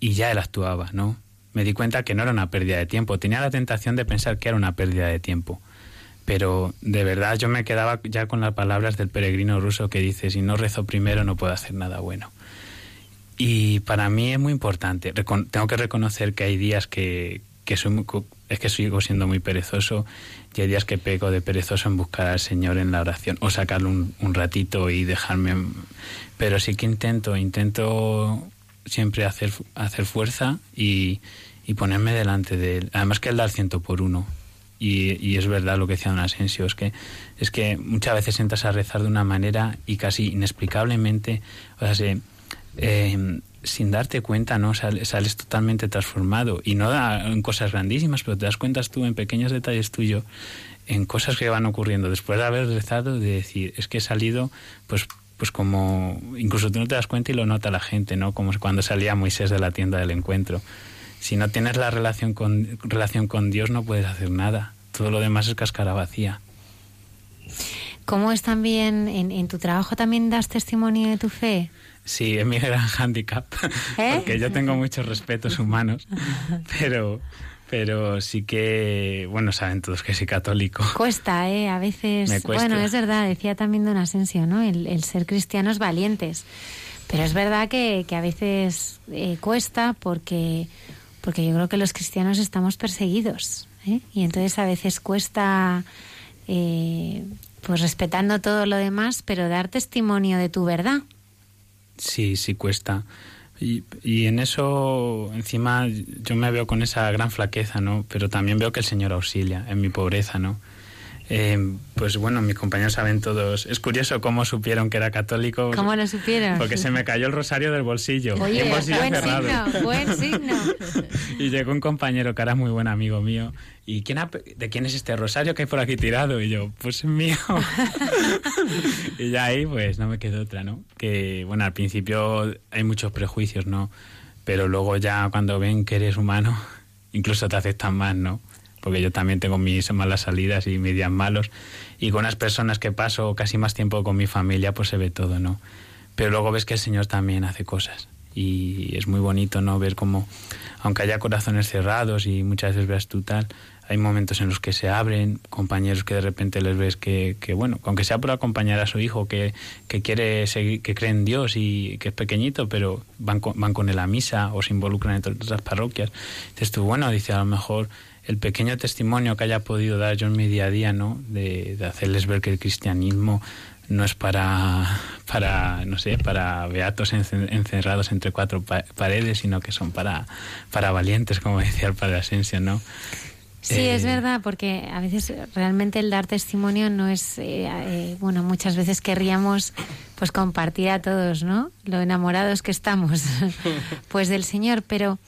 y 0.00 0.14
ya 0.14 0.30
Él 0.30 0.38
actuaba, 0.38 0.88
¿no? 0.94 1.18
Me 1.52 1.64
di 1.64 1.74
cuenta 1.74 2.02
que 2.02 2.14
no 2.14 2.22
era 2.22 2.32
una 2.32 2.50
pérdida 2.50 2.78
de 2.78 2.86
tiempo. 2.86 3.18
Tenía 3.18 3.42
la 3.42 3.50
tentación 3.50 3.96
de 3.96 4.06
pensar 4.06 4.38
que 4.38 4.48
era 4.48 4.56
una 4.56 4.74
pérdida 4.74 5.08
de 5.08 5.20
tiempo. 5.20 5.60
Pero 6.24 6.72
de 6.80 7.04
verdad 7.04 7.36
yo 7.36 7.50
me 7.50 7.64
quedaba 7.64 8.00
ya 8.04 8.26
con 8.26 8.40
las 8.40 8.54
palabras 8.54 8.96
del 8.96 9.10
peregrino 9.10 9.60
ruso 9.60 9.90
que 9.90 9.98
dice, 9.98 10.30
si 10.30 10.40
no 10.40 10.56
rezo 10.56 10.84
primero 10.86 11.24
no 11.24 11.36
puedo 11.36 11.52
hacer 11.52 11.74
nada 11.74 12.00
bueno. 12.00 12.32
Y 13.36 13.80
para 13.80 14.08
mí 14.10 14.32
es 14.32 14.38
muy 14.38 14.52
importante. 14.52 15.12
Recon- 15.12 15.48
tengo 15.50 15.66
que 15.66 15.76
reconocer 15.76 16.34
que 16.34 16.44
hay 16.44 16.56
días 16.56 16.86
que, 16.86 17.40
que 17.64 17.76
soy 17.76 17.90
muy 17.92 18.04
es 18.48 18.60
que 18.60 18.68
sigo 18.68 19.00
siendo 19.00 19.26
muy 19.26 19.40
perezoso 19.40 20.04
y 20.54 20.60
hay 20.60 20.68
días 20.68 20.84
que 20.84 20.98
peco 20.98 21.30
de 21.30 21.40
perezoso 21.40 21.88
en 21.88 21.96
buscar 21.96 22.26
al 22.26 22.38
Señor 22.38 22.76
en 22.78 22.92
la 22.92 23.00
oración 23.00 23.38
o 23.40 23.50
sacarle 23.50 23.88
un, 23.88 24.14
un 24.20 24.34
ratito 24.34 24.90
y 24.90 25.04
dejarme. 25.04 25.56
Pero 26.36 26.60
sí 26.60 26.74
que 26.76 26.86
intento, 26.86 27.36
intento 27.36 28.46
siempre 28.86 29.24
hacer, 29.24 29.50
hacer 29.74 30.04
fuerza 30.04 30.58
y, 30.76 31.20
y 31.66 31.74
ponerme 31.74 32.12
delante 32.12 32.56
de 32.56 32.78
Él. 32.78 32.90
Además 32.92 33.18
que 33.18 33.30
Él 33.30 33.38
da 33.38 33.44
el 33.44 33.50
ciento 33.50 33.80
por 33.80 34.02
uno. 34.02 34.26
Y, 34.78 35.16
y 35.26 35.38
es 35.38 35.46
verdad 35.46 35.78
lo 35.78 35.86
que 35.86 35.94
decía 35.94 36.10
don 36.12 36.20
Asensio, 36.20 36.66
es 36.66 36.74
que, 36.74 36.92
es 37.38 37.50
que 37.50 37.78
muchas 37.78 38.14
veces 38.14 38.38
entras 38.40 38.64
a 38.66 38.72
rezar 38.72 39.00
de 39.00 39.08
una 39.08 39.24
manera 39.24 39.78
y 39.86 39.96
casi 39.96 40.26
inexplicablemente, 40.26 41.40
o 41.76 41.86
sea, 41.86 41.94
se, 41.94 42.18
eh, 42.76 43.40
sin 43.62 43.90
darte 43.90 44.20
cuenta, 44.20 44.58
¿no? 44.58 44.74
Sales, 44.74 45.08
sales 45.08 45.36
totalmente 45.36 45.88
transformado. 45.88 46.60
Y 46.64 46.74
no 46.74 46.90
da- 46.90 47.26
en 47.26 47.40
cosas 47.42 47.72
grandísimas, 47.72 48.22
pero 48.22 48.36
te 48.36 48.44
das 48.46 48.56
cuenta 48.56 48.82
tú 48.82 49.04
en 49.04 49.14
pequeños 49.14 49.52
detalles 49.52 49.90
tuyos, 49.90 50.24
en 50.86 51.06
cosas 51.06 51.36
que 51.36 51.48
van 51.48 51.64
ocurriendo 51.66 52.10
después 52.10 52.38
de 52.38 52.44
haber 52.44 52.66
rezado, 52.68 53.18
de 53.18 53.30
decir, 53.30 53.72
es 53.76 53.88
que 53.88 53.98
he 53.98 54.00
salido, 54.02 54.50
pues 54.86 55.06
pues 55.36 55.50
como 55.50 56.22
incluso 56.38 56.70
tú 56.70 56.78
no 56.78 56.86
te 56.86 56.94
das 56.94 57.08
cuenta 57.08 57.32
y 57.32 57.34
lo 57.34 57.44
nota 57.44 57.70
la 57.72 57.80
gente, 57.80 58.16
¿no? 58.16 58.32
Como 58.32 58.52
cuando 58.60 58.82
salía 58.82 59.16
Moisés 59.16 59.50
de 59.50 59.58
la 59.58 59.72
tienda 59.72 59.98
del 59.98 60.12
encuentro. 60.12 60.62
Si 61.18 61.36
no 61.36 61.48
tienes 61.48 61.76
la 61.76 61.90
relación 61.90 62.34
con 62.34 62.78
relación 62.84 63.26
con 63.26 63.50
Dios 63.50 63.68
no 63.68 63.82
puedes 63.82 64.06
hacer 64.06 64.30
nada. 64.30 64.74
Todo 64.96 65.10
lo 65.10 65.18
demás 65.18 65.48
es 65.48 65.56
cáscara 65.56 65.92
vacía. 65.92 66.40
¿Cómo 68.04 68.30
es 68.32 68.42
también, 68.42 69.08
en 69.08 69.48
tu 69.48 69.58
trabajo 69.58 69.96
también 69.96 70.30
das 70.30 70.48
testimonio 70.48 71.08
de 71.08 71.16
tu 71.18 71.28
fe? 71.30 71.70
Sí, 72.04 72.38
es 72.38 72.46
mi 72.46 72.58
gran 72.58 72.86
hándicap, 72.86 73.46
¿Eh? 73.98 74.14
porque 74.16 74.38
yo 74.38 74.52
tengo 74.52 74.74
muchos 74.74 75.06
respetos 75.06 75.58
humanos, 75.58 76.06
pero, 76.78 77.20
pero 77.70 78.20
sí 78.20 78.42
que, 78.42 79.26
bueno, 79.30 79.52
saben 79.52 79.80
todos 79.80 80.02
que 80.02 80.14
soy 80.14 80.26
católico. 80.26 80.84
Cuesta, 80.96 81.48
¿eh? 81.48 81.68
A 81.68 81.78
veces... 81.78 82.28
Me 82.28 82.40
cuesta. 82.40 82.66
Bueno, 82.68 82.84
es 82.84 82.92
verdad, 82.92 83.26
decía 83.26 83.54
también 83.54 83.84
Don 83.84 83.96
Asensio, 83.96 84.46
¿no? 84.46 84.62
El, 84.62 84.86
el 84.86 85.02
ser 85.04 85.26
cristianos 85.26 85.78
valientes. 85.78 86.44
Pero 87.06 87.22
es 87.22 87.34
verdad 87.34 87.68
que, 87.68 88.04
que 88.08 88.16
a 88.16 88.20
veces 88.20 89.00
eh, 89.10 89.36
cuesta 89.40 89.94
porque, 89.98 90.68
porque 91.20 91.46
yo 91.46 91.54
creo 91.54 91.68
que 91.68 91.76
los 91.76 91.92
cristianos 91.92 92.38
estamos 92.38 92.76
perseguidos. 92.76 93.68
¿eh? 93.86 94.00
Y 94.12 94.24
entonces 94.24 94.58
a 94.58 94.64
veces 94.64 95.00
cuesta, 95.00 95.84
eh, 96.48 97.24
pues 97.60 97.80
respetando 97.80 98.40
todo 98.40 98.66
lo 98.66 98.76
demás, 98.76 99.22
pero 99.22 99.48
dar 99.48 99.68
testimonio 99.68 100.38
de 100.38 100.48
tu 100.48 100.64
verdad. 100.64 101.02
Sí, 101.96 102.36
sí 102.36 102.54
cuesta. 102.54 103.04
Y, 103.60 103.84
y 104.02 104.26
en 104.26 104.40
eso, 104.40 105.30
encima, 105.34 105.86
yo 105.86 106.34
me 106.34 106.50
veo 106.50 106.66
con 106.66 106.82
esa 106.82 107.10
gran 107.12 107.30
flaqueza, 107.30 107.80
¿no? 107.80 108.04
Pero 108.08 108.28
también 108.28 108.58
veo 108.58 108.72
que 108.72 108.80
el 108.80 108.86
Señor 108.86 109.12
auxilia 109.12 109.64
en 109.68 109.80
mi 109.80 109.88
pobreza, 109.88 110.38
¿no? 110.38 110.58
Eh, 111.30 111.76
pues 111.94 112.18
bueno, 112.18 112.42
mis 112.42 112.54
compañeros 112.54 112.94
saben 112.94 113.20
todos. 113.20 113.66
Es 113.66 113.80
curioso 113.80 114.20
cómo 114.20 114.44
supieron 114.44 114.90
que 114.90 114.98
era 114.98 115.10
católico. 115.10 115.70
¿Cómo 115.74 115.96
lo 115.96 116.06
supieron? 116.06 116.58
Porque 116.58 116.76
se 116.76 116.90
me 116.90 117.04
cayó 117.04 117.26
el 117.26 117.32
rosario 117.32 117.72
del 117.72 117.82
bolsillo. 117.82 118.34
Oye, 118.34 118.64
un 118.64 118.70
bolsillo 118.70 118.98
buen 118.98 119.14
cerrado. 119.14 119.64
signo, 119.66 119.82
buen 119.82 120.16
signo. 120.16 120.54
Y 121.38 121.50
llegó 121.50 121.72
un 121.72 121.80
compañero 121.80 122.34
que 122.34 122.42
era 122.42 122.54
muy 122.54 122.70
buen 122.70 122.86
amigo 122.86 123.20
mío. 123.20 123.52
¿Y 123.86 124.02
quién 124.02 124.18
ha 124.18 124.30
de 124.56 124.68
quién 124.68 124.86
es 124.86 124.94
este 124.94 125.16
rosario 125.16 125.54
que 125.54 125.62
hay 125.62 125.66
por 125.66 125.78
aquí 125.78 125.96
tirado? 125.96 126.40
Y 126.40 126.48
yo, 126.48 126.72
pues 126.78 126.98
es 126.98 127.04
mío. 127.04 127.36
y 129.18 129.30
ya 129.30 129.46
ahí, 129.46 129.66
pues 129.66 129.98
no 129.98 130.06
me 130.06 130.18
quedó 130.18 130.42
otra, 130.42 130.62
¿no? 130.62 130.82
Que, 130.96 131.44
bueno, 131.46 131.64
al 131.64 131.72
principio 131.72 132.54
hay 132.70 132.84
muchos 132.84 133.12
prejuicios, 133.12 133.66
¿no? 133.66 133.90
Pero 134.44 134.68
luego 134.68 134.96
ya 134.96 135.28
cuando 135.30 135.58
ven 135.58 135.84
que 135.84 135.96
eres 135.96 136.16
humano, 136.16 136.56
incluso 137.12 137.48
te 137.48 137.56
aceptan 137.56 137.94
más, 137.94 138.14
¿no? 138.14 138.40
Porque 138.84 139.00
yo 139.00 139.10
también 139.10 139.40
tengo 139.40 139.56
mis 139.56 139.90
malas 139.92 140.20
salidas 140.20 140.66
y 140.66 140.76
mis 140.76 140.94
días 140.94 141.10
malos. 141.10 141.50
Y 141.98 142.10
con 142.10 142.24
las 142.24 142.36
personas 142.36 142.78
que 142.78 142.92
paso 142.92 143.34
casi 143.34 143.56
más 143.56 143.72
tiempo 143.72 144.04
con 144.04 144.14
mi 144.14 144.26
familia, 144.26 144.74
pues 144.74 144.90
se 144.90 144.98
ve 144.98 145.10
todo, 145.10 145.38
¿no? 145.38 145.58
Pero 146.16 146.30
luego 146.30 146.52
ves 146.52 146.66
que 146.66 146.74
el 146.74 146.80
Señor 146.80 147.06
también 147.06 147.44
hace 147.44 147.64
cosas. 147.64 148.08
Y 148.34 148.94
es 148.94 149.06
muy 149.06 149.20
bonito, 149.20 149.62
¿no? 149.62 149.78
Ver 149.78 149.94
cómo, 149.94 150.28
aunque 150.80 151.02
haya 151.02 151.18
corazones 151.18 151.66
cerrados 151.66 152.26
y 152.26 152.42
muchas 152.42 152.74
veces 152.74 152.86
veas 152.86 153.08
tú 153.08 153.22
tal, 153.22 153.48
hay 153.88 153.96
momentos 153.96 154.42
en 154.42 154.48
los 154.48 154.60
que 154.60 154.74
se 154.74 154.90
abren, 154.90 155.40
compañeros 155.50 156.04
que 156.04 156.14
de 156.14 156.20
repente 156.20 156.60
les 156.60 156.76
ves 156.76 156.96
que, 156.96 157.36
que 157.40 157.54
bueno, 157.54 157.78
aunque 157.84 158.04
sea 158.04 158.18
por 158.18 158.32
acompañar 158.32 158.80
a 158.80 158.86
su 158.86 158.98
hijo 158.98 159.28
que, 159.28 159.54
que 159.88 160.02
quiere 160.02 160.46
seguir, 160.46 160.82
que 160.82 160.94
cree 160.94 161.10
en 161.10 161.24
Dios 161.24 161.54
y 161.56 161.96
que 161.98 162.08
es 162.08 162.14
pequeñito, 162.14 162.68
pero 162.68 163.02
van 163.18 163.40
con, 163.40 163.58
van 163.58 163.72
con 163.72 163.88
él 163.88 163.98
a 163.98 164.06
misa 164.06 164.52
o 164.52 164.62
se 164.62 164.74
involucran 164.74 165.16
en 165.16 165.32
otras 165.32 165.62
parroquias. 165.62 166.10
Dices 166.50 166.70
tú, 166.70 166.84
bueno, 166.84 167.10
dice 167.10 167.32
a 167.32 167.38
lo 167.38 167.44
mejor 167.44 167.88
el 168.26 168.38
pequeño 168.38 168.76
testimonio 168.76 169.36
que 169.36 169.44
haya 169.44 169.60
podido 169.60 169.98
dar 169.98 170.16
yo 170.16 170.26
en 170.26 170.36
mi 170.36 170.48
día 170.48 170.66
a 170.66 170.70
día, 170.70 170.92
¿no? 170.92 171.20
De, 171.28 171.76
de 171.76 171.86
hacerles 171.86 172.26
ver 172.26 172.40
que 172.40 172.50
el 172.50 172.58
cristianismo 172.58 173.42
no 173.88 174.04
es 174.04 174.14
para, 174.14 175.00
para 175.26 175.84
no 175.84 175.98
sé, 175.98 176.18
para 176.18 176.66
beatos 176.66 177.12
encerrados 177.12 178.12
entre 178.12 178.32
cuatro 178.32 178.62
paredes, 178.62 179.38
sino 179.38 179.60
que 179.60 179.72
son 179.72 179.92
para, 179.92 180.26
para 180.70 180.90
valientes, 180.90 181.40
como 181.40 181.58
decía 181.60 181.88
el 181.88 181.94
padre 181.94 182.16
Asensio, 182.16 182.60
¿no? 182.60 182.80
Sí, 183.60 183.80
es 183.80 184.04
verdad, 184.04 184.42
porque 184.42 184.86
a 184.92 185.00
veces 185.00 185.32
realmente 185.54 185.98
el 185.98 186.10
dar 186.10 186.26
testimonio 186.26 186.90
no 186.90 187.08
es, 187.08 187.38
eh, 187.38 187.66
eh, 187.66 188.16
bueno, 188.20 188.42
muchas 188.42 188.76
veces 188.76 189.00
querríamos 189.00 189.72
pues 190.16 190.32
compartir 190.32 190.90
a 190.90 191.00
todos, 191.00 191.44
¿no? 191.44 191.70
Lo 191.84 192.02
enamorados 192.02 192.60
que 192.60 192.70
estamos, 192.70 193.22
pues 194.08 194.28
del 194.28 194.44
Señor, 194.44 194.82
pero, 194.82 195.18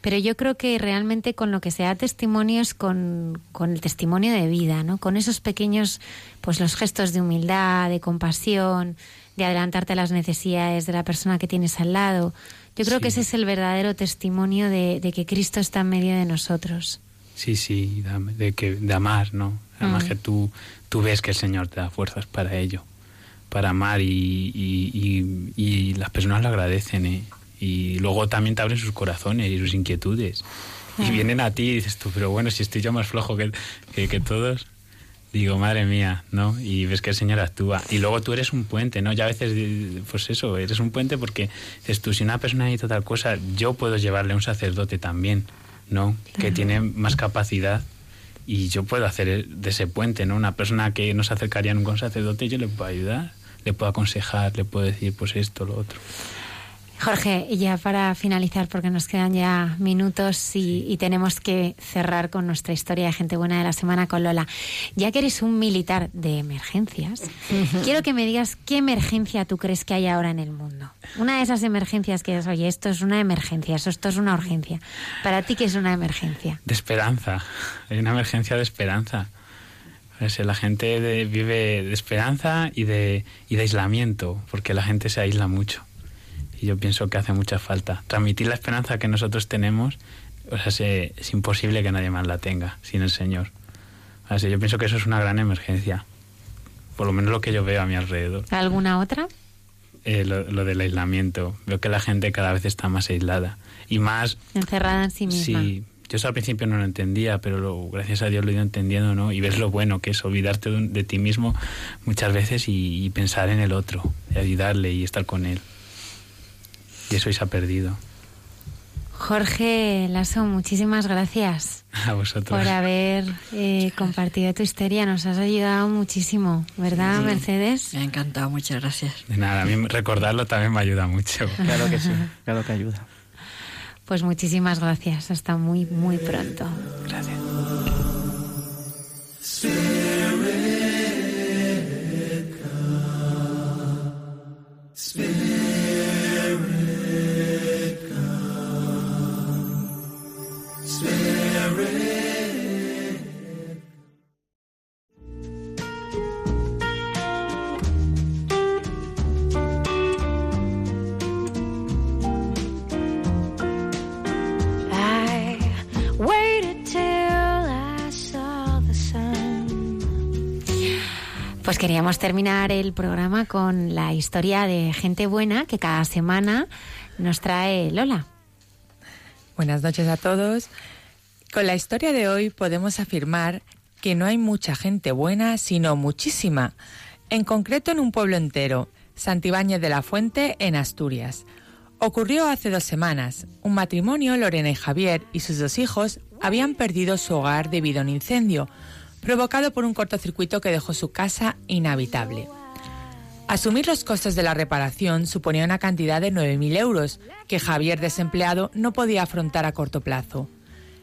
pero 0.00 0.16
yo 0.18 0.36
creo 0.36 0.56
que 0.56 0.78
realmente 0.78 1.34
con 1.34 1.50
lo 1.50 1.60
que 1.60 1.70
se 1.70 1.82
da 1.82 1.94
testimonio 1.94 2.60
es 2.60 2.74
con, 2.74 3.40
con 3.52 3.70
el 3.72 3.80
testimonio 3.80 4.32
de 4.32 4.46
vida, 4.48 4.82
¿no? 4.82 4.98
Con 4.98 5.16
esos 5.16 5.40
pequeños, 5.40 6.00
pues 6.40 6.58
los 6.60 6.74
gestos 6.76 7.12
de 7.12 7.20
humildad, 7.20 7.90
de 7.90 8.00
compasión, 8.00 8.96
de 9.36 9.44
adelantarte 9.44 9.92
a 9.92 9.96
las 9.96 10.10
necesidades 10.10 10.86
de 10.86 10.92
la 10.92 11.04
persona 11.04 11.38
que 11.38 11.46
tienes 11.48 11.80
al 11.80 11.92
lado. 11.92 12.32
Yo 12.76 12.84
creo 12.84 12.98
Sí. 12.98 13.02
que 13.02 13.08
ese 13.08 13.20
es 13.22 13.34
el 13.34 13.44
verdadero 13.44 13.94
testimonio 13.94 14.70
de, 14.70 15.00
de 15.00 15.12
que 15.12 15.26
Cristo 15.26 15.60
está 15.60 15.80
en 15.80 15.88
medio 15.90 16.14
de 16.14 16.24
nosotros. 16.24 17.00
Sí, 17.34 17.56
sí, 17.56 18.02
de, 18.02 18.34
de 18.34 18.52
que, 18.52 18.74
de 18.76 18.94
amar, 18.94 19.32
¿no? 19.34 19.52
Además 19.78 20.04
Mm. 20.04 20.08
que 20.08 20.16
tú, 20.16 20.50
tú 20.88 21.00
ves 21.02 21.22
que 21.22 21.30
el 21.30 21.36
Señor 21.36 21.68
te 21.68 21.80
da 21.80 21.90
fuerzas 21.90 22.26
para 22.26 22.54
ello, 22.56 22.82
para 23.48 23.70
amar 23.70 24.00
y, 24.00 24.06
y, 24.54 24.90
y- 24.94 25.52
y 25.56 25.94
las 25.94 26.10
personas 26.10 26.42
lo 26.42 26.48
agradecen, 26.48 27.06
¿eh? 27.06 27.22
Y 27.60 27.98
luego 27.98 28.28
también 28.28 28.54
te 28.54 28.62
abren 28.62 28.78
sus 28.78 28.92
corazones 28.92 29.50
y 29.50 29.58
sus 29.58 29.74
inquietudes. 29.74 30.44
Y 30.98 31.10
vienen 31.10 31.40
a 31.40 31.50
ti 31.52 31.62
y 31.62 31.74
dices 31.76 31.96
tú, 31.96 32.10
pero 32.12 32.30
bueno, 32.30 32.50
si 32.50 32.62
estoy 32.62 32.82
yo 32.82 32.92
más 32.92 33.06
flojo 33.06 33.36
que, 33.36 33.52
que, 33.94 34.08
que 34.08 34.20
todos, 34.20 34.66
digo, 35.32 35.58
madre 35.58 35.86
mía, 35.86 36.24
¿no? 36.30 36.58
Y 36.60 36.86
ves 36.86 37.00
que 37.00 37.10
el 37.10 37.16
Señor 37.16 37.40
actúa. 37.40 37.82
Y 37.90 37.98
luego 37.98 38.20
tú 38.20 38.32
eres 38.32 38.52
un 38.52 38.64
puente, 38.64 39.00
¿no? 39.02 39.12
Ya 39.12 39.24
a 39.24 39.28
veces, 39.28 40.02
pues 40.10 40.28
eso, 40.30 40.58
eres 40.58 40.80
un 40.80 40.90
puente 40.90 41.16
porque 41.16 41.48
dices 41.78 42.00
tú, 42.00 42.12
si 42.12 42.24
una 42.24 42.38
persona 42.38 42.64
necesita 42.64 42.88
tal 42.88 43.04
cosa, 43.04 43.38
yo 43.56 43.74
puedo 43.74 43.96
llevarle 43.96 44.32
a 44.32 44.36
un 44.36 44.42
sacerdote 44.42 44.98
también, 44.98 45.44
¿no? 45.88 46.16
Que 46.38 46.50
tiene 46.50 46.80
más 46.80 47.16
capacidad 47.16 47.82
y 48.46 48.68
yo 48.68 48.82
puedo 48.82 49.06
hacer 49.06 49.46
de 49.46 49.70
ese 49.70 49.86
puente, 49.86 50.26
¿no? 50.26 50.34
Una 50.34 50.52
persona 50.56 50.92
que 50.92 51.14
no 51.14 51.22
se 51.22 51.34
acercaría 51.34 51.74
nunca 51.74 51.90
a 51.90 51.92
un 51.92 51.98
sacerdote, 51.98 52.48
yo 52.48 52.58
le 52.58 52.68
puedo 52.68 52.90
ayudar, 52.90 53.32
le 53.64 53.72
puedo 53.72 53.90
aconsejar, 53.90 54.56
le 54.56 54.64
puedo 54.64 54.86
decir, 54.86 55.14
pues 55.16 55.36
esto, 55.36 55.64
lo 55.64 55.76
otro. 55.76 56.00
Jorge, 57.00 57.46
y 57.48 57.56
ya 57.56 57.76
para 57.78 58.14
finalizar, 58.14 58.68
porque 58.68 58.90
nos 58.90 59.08
quedan 59.08 59.32
ya 59.32 59.74
minutos 59.78 60.54
y, 60.54 60.84
y 60.88 60.96
tenemos 60.98 61.40
que 61.40 61.74
cerrar 61.78 62.28
con 62.30 62.46
nuestra 62.46 62.74
historia 62.74 63.06
de 63.06 63.12
gente 63.12 63.36
buena 63.36 63.58
de 63.58 63.64
la 63.64 63.72
semana 63.72 64.06
con 64.06 64.22
Lola. 64.22 64.46
Ya 64.96 65.10
que 65.10 65.20
eres 65.20 65.40
un 65.42 65.58
militar 65.58 66.10
de 66.12 66.38
emergencias, 66.38 67.22
quiero 67.84 68.02
que 68.02 68.12
me 68.12 68.26
digas 68.26 68.56
qué 68.66 68.76
emergencia 68.78 69.44
tú 69.46 69.56
crees 69.56 69.84
que 69.84 69.94
hay 69.94 70.06
ahora 70.08 70.30
en 70.30 70.38
el 70.38 70.50
mundo. 70.52 70.90
Una 71.16 71.38
de 71.38 71.42
esas 71.42 71.62
emergencias 71.62 72.22
que 72.22 72.36
es, 72.36 72.46
oye, 72.46 72.68
esto 72.68 72.88
es 72.90 73.00
una 73.00 73.18
emergencia, 73.20 73.76
esto 73.76 74.08
es 74.08 74.16
una 74.16 74.34
urgencia. 74.34 74.78
Para 75.22 75.42
ti, 75.42 75.56
¿qué 75.56 75.64
es 75.64 75.74
una 75.74 75.92
emergencia? 75.92 76.60
De 76.64 76.74
esperanza, 76.74 77.42
hay 77.88 77.98
una 77.98 78.10
emergencia 78.10 78.56
de 78.56 78.62
esperanza. 78.62 79.28
Es, 80.20 80.38
la 80.38 80.54
gente 80.54 81.00
de- 81.00 81.24
vive 81.24 81.82
de 81.82 81.92
esperanza 81.94 82.70
y 82.74 82.84
de, 82.84 83.24
y 83.48 83.56
de 83.56 83.62
aislamiento, 83.62 84.38
porque 84.50 84.74
la 84.74 84.82
gente 84.82 85.08
se 85.08 85.20
aísla 85.22 85.48
mucho. 85.48 85.82
Y 86.60 86.66
yo 86.66 86.76
pienso 86.76 87.08
que 87.08 87.16
hace 87.18 87.32
mucha 87.32 87.58
falta. 87.58 88.02
Transmitir 88.06 88.46
la 88.48 88.54
esperanza 88.54 88.98
que 88.98 89.08
nosotros 89.08 89.48
tenemos, 89.48 89.98
o 90.50 90.58
sea, 90.58 90.70
se- 90.70 91.14
es 91.16 91.32
imposible 91.32 91.82
que 91.82 91.90
nadie 91.92 92.10
más 92.10 92.26
la 92.26 92.38
tenga 92.38 92.78
sin 92.82 93.02
el 93.02 93.10
Señor. 93.10 93.50
O 94.28 94.38
sea, 94.38 94.48
yo 94.50 94.58
pienso 94.58 94.76
que 94.78 94.86
eso 94.86 94.96
es 94.96 95.06
una 95.06 95.18
gran 95.20 95.38
emergencia. 95.38 96.04
Por 96.96 97.06
lo 97.06 97.12
menos 97.12 97.30
lo 97.32 97.40
que 97.40 97.52
yo 97.52 97.64
veo 97.64 97.80
a 97.82 97.86
mi 97.86 97.94
alrededor. 97.94 98.44
¿Alguna 98.50 98.98
otra? 98.98 99.26
Eh, 100.04 100.24
lo, 100.24 100.44
lo 100.50 100.64
del 100.64 100.80
aislamiento. 100.82 101.56
Veo 101.66 101.80
que 101.80 101.88
la 101.88 101.98
gente 102.00 102.30
cada 102.32 102.52
vez 102.52 102.64
está 102.66 102.88
más 102.88 103.08
aislada. 103.10 103.56
Y 103.88 103.98
más 103.98 104.36
Encerrada 104.54 105.04
en 105.04 105.10
sí 105.10 105.26
misma. 105.26 105.60
Sí, 105.62 105.84
yo 106.08 106.16
eso 106.16 106.28
al 106.28 106.34
principio 106.34 106.66
no 106.66 106.76
lo 106.78 106.84
entendía, 106.84 107.38
pero 107.38 107.58
lo- 107.58 107.88
gracias 107.90 108.22
a 108.22 108.26
Dios 108.26 108.44
lo 108.44 108.50
he 108.50 108.54
ido 108.54 108.62
entendiendo, 108.62 109.14
¿no? 109.14 109.32
Y 109.32 109.40
ves 109.40 109.58
lo 109.58 109.70
bueno 109.70 109.98
que 110.00 110.10
es 110.10 110.24
olvidarte 110.24 110.70
de, 110.70 111.04
ti 111.04 111.18
mismo 111.18 111.54
muchas 112.04 112.32
veces 112.32 112.68
y, 112.68 113.04
y 113.04 113.10
pensar 113.10 113.48
en 113.48 113.60
el 113.60 113.72
otro, 113.72 114.02
y 114.34 114.38
ayudarle 114.38 114.92
y 114.92 115.04
estar 115.04 115.24
con 115.26 115.46
él. 115.46 115.60
Y 117.10 117.16
eso 117.16 117.32
se 117.32 117.42
ha 117.44 117.46
perdido. 117.46 117.96
Jorge 119.12 120.06
Lasso, 120.08 120.44
muchísimas 120.44 121.06
gracias. 121.06 121.84
A 122.06 122.14
vosotros. 122.14 122.58
por 122.58 122.66
haber 122.68 123.24
eh, 123.52 123.92
compartido 123.96 124.54
tu 124.54 124.62
historia. 124.62 125.04
Nos 125.04 125.26
has 125.26 125.36
ayudado 125.38 125.88
muchísimo, 125.88 126.64
¿verdad, 126.76 127.18
Sí. 127.18 127.24
Mercedes? 127.24 127.94
Me 127.94 128.00
ha 128.00 128.04
encantado, 128.04 128.48
muchas 128.48 128.80
gracias. 128.80 129.12
De 129.28 129.36
nada, 129.36 129.62
a 129.62 129.64
mí 129.66 129.74
recordarlo 129.88 130.46
también 130.46 130.72
me 130.72 130.80
ayuda 130.80 131.06
mucho. 131.06 131.46
Claro 131.56 131.90
que 131.90 131.98
sí, 132.00 132.10
claro 132.44 132.64
que 132.64 132.72
ayuda. 132.72 133.04
Pues 134.06 134.22
muchísimas 134.22 134.80
gracias. 134.80 135.30
Hasta 135.30 135.56
muy, 135.56 135.84
muy 135.86 136.16
pronto. 136.18 136.66
Gracias. 137.06 137.36
Queríamos 171.80 172.18
terminar 172.18 172.72
el 172.72 172.92
programa 172.92 173.46
con 173.46 173.94
la 173.94 174.12
historia 174.12 174.66
de 174.66 174.92
gente 174.92 175.26
buena 175.26 175.64
que 175.64 175.78
cada 175.78 176.04
semana 176.04 176.68
nos 177.16 177.40
trae 177.40 177.90
Lola. 177.90 178.26
Buenas 179.56 179.82
noches 179.82 180.06
a 180.06 180.18
todos. 180.18 180.68
Con 181.54 181.66
la 181.66 181.74
historia 181.74 182.12
de 182.12 182.28
hoy 182.28 182.50
podemos 182.50 183.00
afirmar 183.00 183.62
que 184.02 184.14
no 184.14 184.26
hay 184.26 184.36
mucha 184.36 184.74
gente 184.74 185.10
buena, 185.10 185.56
sino 185.56 185.96
muchísima. 185.96 186.74
En 187.30 187.44
concreto 187.44 187.90
en 187.92 188.00
un 188.00 188.12
pueblo 188.12 188.36
entero, 188.36 188.90
Santibáñez 189.14 189.80
de 189.80 189.88
la 189.88 190.02
Fuente, 190.02 190.56
en 190.58 190.76
Asturias. 190.76 191.46
Ocurrió 191.98 192.46
hace 192.46 192.68
dos 192.68 192.84
semanas. 192.84 193.46
Un 193.62 193.72
matrimonio, 193.72 194.36
Lorena 194.36 194.68
y 194.68 194.74
Javier, 194.74 195.22
y 195.32 195.40
sus 195.40 195.58
dos 195.58 195.78
hijos 195.78 196.20
habían 196.42 196.74
perdido 196.74 197.16
su 197.16 197.36
hogar 197.36 197.70
debido 197.70 198.00
a 198.00 198.02
un 198.02 198.10
incendio, 198.10 198.68
provocado 199.20 199.72
por 199.72 199.84
un 199.84 199.94
cortocircuito 199.94 200.60
que 200.60 200.70
dejó 200.70 200.94
su 200.94 201.12
casa 201.12 201.56
inhabitable. 201.66 202.48
Asumir 203.48 203.86
los 203.86 204.04
costos 204.04 204.36
de 204.36 204.44
la 204.44 204.54
reparación 204.54 205.26
suponía 205.26 205.64
una 205.64 205.78
cantidad 205.78 206.20
de 206.20 206.32
9.000 206.32 206.76
euros 206.76 207.20
que 207.48 207.58
Javier, 207.58 207.98
desempleado, 207.98 208.70
no 208.74 208.92
podía 208.92 209.24
afrontar 209.24 209.64
a 209.64 209.72
corto 209.72 210.00
plazo. 210.00 210.48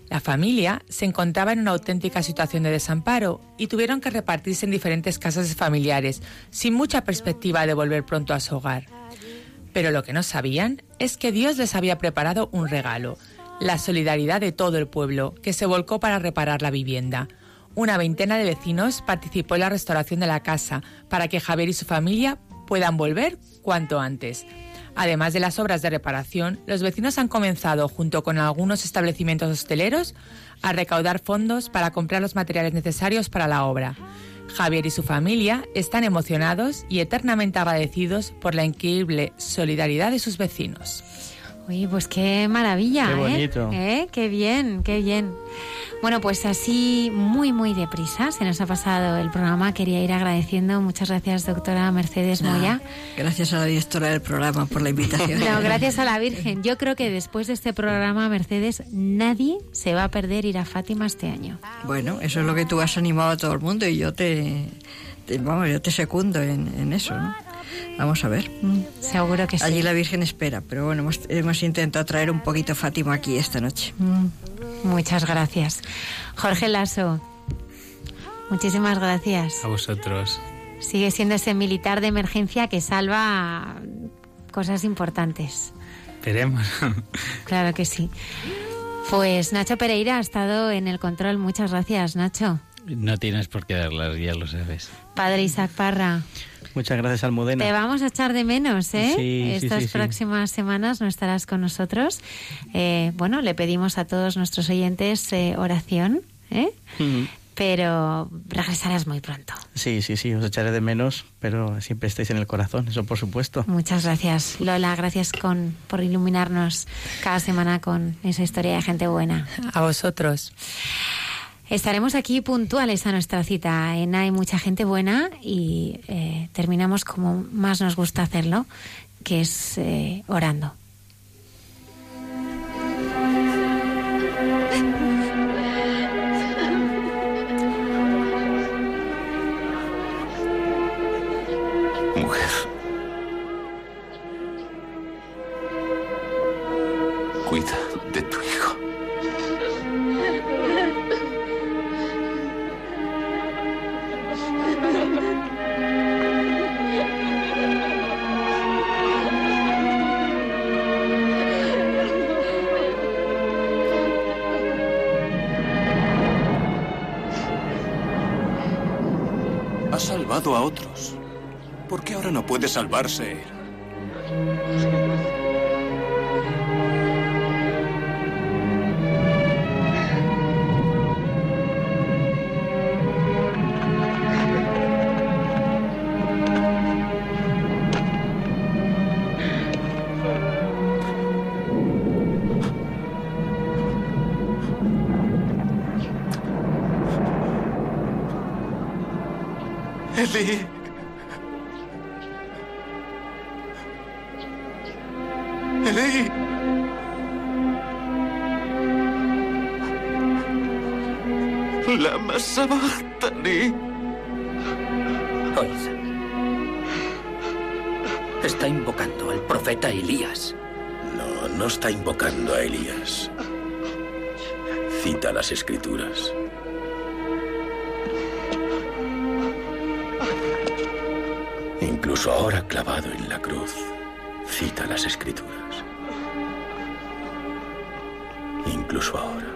La 0.09 0.21
familia 0.21 0.81
se 0.87 1.03
encontraba 1.03 1.51
en 1.51 1.59
una 1.59 1.71
auténtica 1.71 2.23
situación 2.23 2.63
de 2.63 2.71
desamparo 2.71 3.41
y 3.57 3.67
tuvieron 3.67 3.99
que 3.99 4.09
repartirse 4.09 4.65
en 4.65 4.71
diferentes 4.71 5.19
casas 5.19 5.53
familiares, 5.55 6.21
sin 6.49 6.73
mucha 6.73 7.03
perspectiva 7.03 7.67
de 7.67 7.73
volver 7.73 8.05
pronto 8.05 8.33
a 8.33 8.39
su 8.39 8.55
hogar. 8.55 8.85
Pero 9.73 9.91
lo 9.91 10.03
que 10.03 10.13
no 10.13 10.23
sabían 10.23 10.81
es 10.99 11.17
que 11.17 11.33
Dios 11.33 11.57
les 11.57 11.75
había 11.75 11.97
preparado 11.97 12.47
un 12.53 12.69
regalo, 12.69 13.17
la 13.59 13.77
solidaridad 13.77 14.39
de 14.39 14.53
todo 14.53 14.77
el 14.77 14.87
pueblo, 14.87 15.35
que 15.41 15.51
se 15.51 15.65
volcó 15.65 15.99
para 15.99 16.19
reparar 16.19 16.61
la 16.61 16.71
vivienda. 16.71 17.27
Una 17.77 17.95
veintena 17.99 18.39
de 18.39 18.43
vecinos 18.43 19.03
participó 19.03 19.53
en 19.53 19.61
la 19.61 19.69
restauración 19.69 20.19
de 20.19 20.25
la 20.25 20.41
casa 20.41 20.81
para 21.09 21.27
que 21.27 21.39
Javier 21.39 21.69
y 21.69 21.73
su 21.73 21.85
familia 21.85 22.39
puedan 22.65 22.97
volver 22.97 23.37
cuanto 23.61 23.99
antes. 23.99 24.47
Además 24.95 25.31
de 25.33 25.41
las 25.41 25.59
obras 25.59 25.83
de 25.83 25.91
reparación, 25.91 26.59
los 26.65 26.81
vecinos 26.81 27.19
han 27.19 27.27
comenzado, 27.27 27.87
junto 27.87 28.23
con 28.23 28.39
algunos 28.39 28.83
establecimientos 28.83 29.51
hosteleros, 29.51 30.15
a 30.63 30.73
recaudar 30.73 31.19
fondos 31.19 31.69
para 31.69 31.91
comprar 31.91 32.19
los 32.19 32.33
materiales 32.33 32.73
necesarios 32.73 33.29
para 33.29 33.47
la 33.47 33.65
obra. 33.65 33.95
Javier 34.55 34.87
y 34.87 34.89
su 34.89 35.03
familia 35.03 35.63
están 35.75 36.03
emocionados 36.03 36.83
y 36.89 37.01
eternamente 37.01 37.59
agradecidos 37.59 38.31
por 38.41 38.55
la 38.55 38.65
increíble 38.65 39.33
solidaridad 39.37 40.09
de 40.09 40.17
sus 40.17 40.39
vecinos. 40.39 41.03
Uy, 41.67 41.85
pues 41.87 42.07
qué 42.07 42.47
maravilla, 42.49 43.07
Qué 43.07 43.11
¿eh? 43.13 43.15
bonito. 43.17 43.69
¿Eh? 43.73 44.07
Qué 44.11 44.29
bien, 44.29 44.83
qué 44.83 45.01
bien. 45.01 45.31
Bueno, 46.01 46.21
pues 46.21 46.45
así 46.45 47.11
muy, 47.13 47.51
muy 47.51 47.73
deprisa 47.73 48.31
se 48.31 48.45
nos 48.45 48.61
ha 48.61 48.67
pasado 48.67 49.17
el 49.17 49.31
programa. 49.31 49.73
Quería 49.73 50.01
ir 50.03 50.13
agradeciendo. 50.13 50.79
Muchas 50.79 51.09
gracias, 51.09 51.45
doctora 51.47 51.91
Mercedes 51.91 52.41
Moya. 52.43 52.79
Gracias 53.17 53.51
a 53.53 53.57
la 53.59 53.65
directora 53.65 54.09
del 54.09 54.21
programa 54.21 54.65
por 54.67 54.81
la 54.81 54.89
invitación. 54.91 55.39
No, 55.47 55.59
gracias 55.61 55.97
a 55.99 56.05
la 56.05 56.19
Virgen. 56.19 56.61
Yo 56.63 56.77
creo 56.77 56.95
que 56.95 57.09
después 57.09 57.47
de 57.47 57.53
este 57.53 57.73
programa, 57.73 58.29
Mercedes, 58.29 58.83
nadie 58.91 59.57
se 59.71 59.93
va 59.95 60.03
a 60.05 60.11
perder 60.11 60.45
ir 60.45 60.57
a 60.59 60.65
Fátima 60.65 61.05
este 61.07 61.27
año. 61.29 61.57
Bueno, 61.83 62.19
eso 62.21 62.39
es 62.41 62.45
lo 62.45 62.53
que 62.55 62.65
tú 62.65 62.79
has 62.79 62.95
animado 62.97 63.31
a 63.31 63.37
todo 63.37 63.53
el 63.53 63.59
mundo 63.59 63.87
y 63.87 63.97
yo 63.97 64.13
te, 64.13 64.67
te- 65.25 65.39
vamos, 65.39 65.67
yo 65.67 65.81
te 65.81 65.89
secundo 65.91 66.41
en, 66.41 66.67
en 66.79 66.93
eso, 66.93 67.15
¿no? 67.19 67.33
Vamos 67.97 68.23
a 68.23 68.27
ver. 68.27 68.49
Mm. 68.61 68.81
Seguro 68.99 69.47
que 69.47 69.57
sí. 69.57 69.63
Allí 69.63 69.81
la 69.81 69.93
Virgen 69.93 70.23
espera, 70.23 70.61
pero 70.61 70.85
bueno, 70.85 71.01
hemos, 71.01 71.19
hemos 71.29 71.63
intentado 71.63 72.05
traer 72.05 72.31
un 72.31 72.41
poquito 72.41 72.75
Fátima 72.75 73.13
aquí 73.13 73.37
esta 73.37 73.59
noche. 73.61 73.93
Mm, 73.97 74.27
Muchas 74.83 75.25
gracias. 75.25 75.81
Jorge 76.35 76.67
Lasso, 76.67 77.19
muchísimas 78.49 78.99
gracias. 78.99 79.63
A 79.63 79.67
vosotros. 79.67 80.39
Sigue 80.79 81.09
siendo 81.11 81.35
ese 81.35 81.53
militar 81.53 82.01
de 82.01 82.07
emergencia 82.07 82.67
que 82.67 82.81
salva 82.81 83.75
cosas 84.51 84.83
importantes. 84.83 85.73
Esperemos. 86.19 86.67
Claro 87.45 87.73
que 87.73 87.85
sí. 87.85 88.09
Pues 89.09 89.53
Nacho 89.53 89.77
Pereira 89.77 90.17
ha 90.17 90.19
estado 90.19 90.69
en 90.69 90.87
el 90.87 90.99
control. 90.99 91.37
Muchas 91.37 91.71
gracias, 91.71 92.15
Nacho. 92.15 92.59
No 92.85 93.17
tienes 93.17 93.47
por 93.47 93.65
qué 93.65 93.73
darlas, 93.75 94.17
ya 94.17 94.33
lo 94.35 94.47
sabes. 94.47 94.89
Padre 95.15 95.43
Isaac 95.43 95.71
Parra, 95.71 96.21
Muchas 96.77 96.97
gracias, 96.97 97.23
Almudena. 97.23 97.65
te 97.65 97.71
vamos 97.71 98.03
a 98.03 98.07
echar 98.07 98.33
de 98.33 98.43
menos, 98.43 98.93
¿eh? 98.93 99.13
Sí, 99.15 99.57
sí, 99.59 99.65
Estas 99.65 99.81
sí, 99.81 99.87
sí. 99.89 99.93
próximas 99.97 100.51
semanas 100.51 101.01
no 101.01 101.07
estarás 101.07 101.47
con 101.47 101.59
nosotros. 101.61 102.19
Eh, 102.75 103.11
bueno, 103.15 103.41
le 103.41 103.55
pedimos 103.55 103.97
a 103.97 104.05
todos 104.05 104.37
nuestros 104.37 104.69
oyentes 104.69 105.33
eh, 105.33 105.55
oración, 105.57 106.21
¿eh? 106.51 106.69
Ujú. 106.99 107.27
Pero 107.55 108.29
regresarás 108.49 109.07
muy 109.07 109.19
pronto. 109.19 109.55
Sí, 109.73 110.03
sí, 110.03 110.15
sí, 110.15 110.31
os 110.35 110.45
echaré 110.45 110.71
de 110.71 110.79
menos, 110.79 111.25
pero 111.39 111.81
siempre 111.81 112.07
estáis 112.07 112.29
en 112.29 112.37
el 112.37 112.45
corazón, 112.45 112.87
eso 112.87 113.03
por 113.03 113.17
supuesto. 113.17 113.63
Muchas 113.65 114.03
gracias, 114.05 114.57
Lola. 114.59 114.95
Gracias 114.95 115.31
con, 115.31 115.75
por 115.87 116.03
iluminarnos 116.03 116.87
cada 117.23 117.39
semana 117.39 117.81
con 117.81 118.15
esa 118.23 118.43
historia 118.43 118.75
de 118.75 118.83
gente 118.83 119.07
buena. 119.07 119.47
A 119.73 119.81
vosotros. 119.81 120.53
Estaremos 121.69 122.15
aquí 122.15 122.39
puntuales 122.39 123.05
a 123.07 123.11
nuestra 123.11 123.43
cita 123.43 123.97
en 123.97 124.15
Hay 124.15 124.31
mucha 124.31 124.57
gente 124.57 124.85
buena 124.85 125.29
y 125.41 125.99
eh, 126.07 126.47
terminamos 126.53 127.03
como 127.03 127.43
más 127.51 127.81
nos 127.81 127.97
gusta 127.97 128.21
hacerlo, 128.21 128.65
que 129.25 129.41
es 129.41 129.77
eh, 129.77 130.23
orando. 130.27 130.73
Mujer. 142.15 142.49
Cuida 147.49 147.86
a 170.45 170.61
otros. 170.61 171.15
¿Por 171.89 172.03
qué 172.03 172.13
ahora 172.13 172.29
no 172.31 172.45
puede 172.45 172.67
salvarse 172.67 173.31
él? 173.31 173.56
Escrituras. 225.51 226.33
Incluso 231.81 232.31
ahora 232.31 232.61
clavado 232.67 233.11
en 233.11 233.29
la 233.29 233.41
cruz, 233.41 233.75
cita 234.47 234.85
las 234.85 235.05
escrituras. 235.05 235.83
Incluso 238.65 239.17
ahora. 239.17 239.47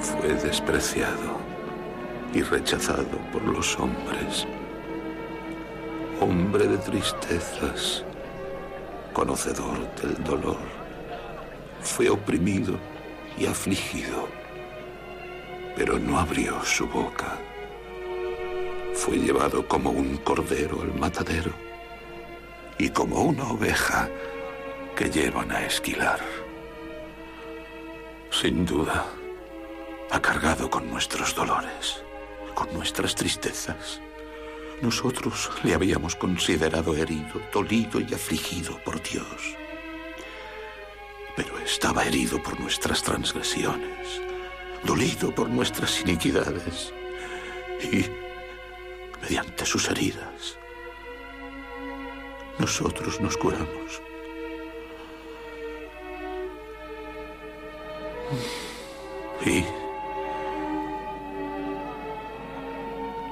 Fue 0.00 0.34
despreciado 0.34 1.38
y 2.32 2.42
rechazado 2.42 3.18
por 3.32 3.42
los 3.42 3.78
hombres. 3.78 4.46
Hombre 6.54 6.68
de 6.68 6.78
tristezas, 6.78 8.04
conocedor 9.12 9.92
del 9.96 10.22
dolor. 10.22 10.60
Fue 11.80 12.08
oprimido 12.08 12.78
y 13.36 13.46
afligido, 13.46 14.28
pero 15.74 15.98
no 15.98 16.16
abrió 16.16 16.64
su 16.64 16.86
boca. 16.86 17.36
Fue 18.94 19.16
llevado 19.16 19.66
como 19.66 19.90
un 19.90 20.18
cordero 20.18 20.80
al 20.82 20.94
matadero 20.94 21.50
y 22.78 22.88
como 22.88 23.24
una 23.24 23.50
oveja 23.50 24.08
que 24.94 25.10
llevan 25.10 25.50
a 25.50 25.66
esquilar. 25.66 26.20
Sin 28.30 28.64
duda, 28.64 29.04
ha 30.08 30.22
cargado 30.22 30.70
con 30.70 30.88
nuestros 30.88 31.34
dolores, 31.34 32.04
con 32.54 32.72
nuestras 32.72 33.16
tristezas. 33.16 34.00
Nosotros 34.82 35.50
le 35.62 35.74
habíamos 35.74 36.14
considerado 36.16 36.94
herido, 36.94 37.40
dolido 37.52 38.00
y 38.00 38.12
afligido 38.12 38.78
por 38.84 39.02
Dios. 39.02 39.56
Pero 41.36 41.58
estaba 41.58 42.04
herido 42.04 42.42
por 42.42 42.60
nuestras 42.60 43.02
transgresiones, 43.02 44.20
dolido 44.84 45.34
por 45.34 45.48
nuestras 45.48 46.00
iniquidades. 46.02 46.92
Y 47.82 48.04
mediante 49.22 49.64
sus 49.64 49.88
heridas, 49.90 50.58
nosotros 52.58 53.20
nos 53.20 53.36
curamos. 53.36 54.02
Y 59.44 59.64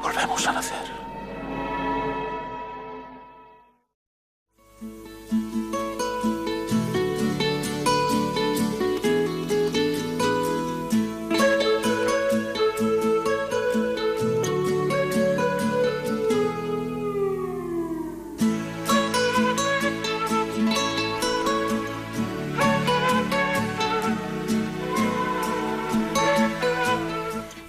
volvemos 0.03 0.47
a 0.47 0.53
nacer. 0.53 0.92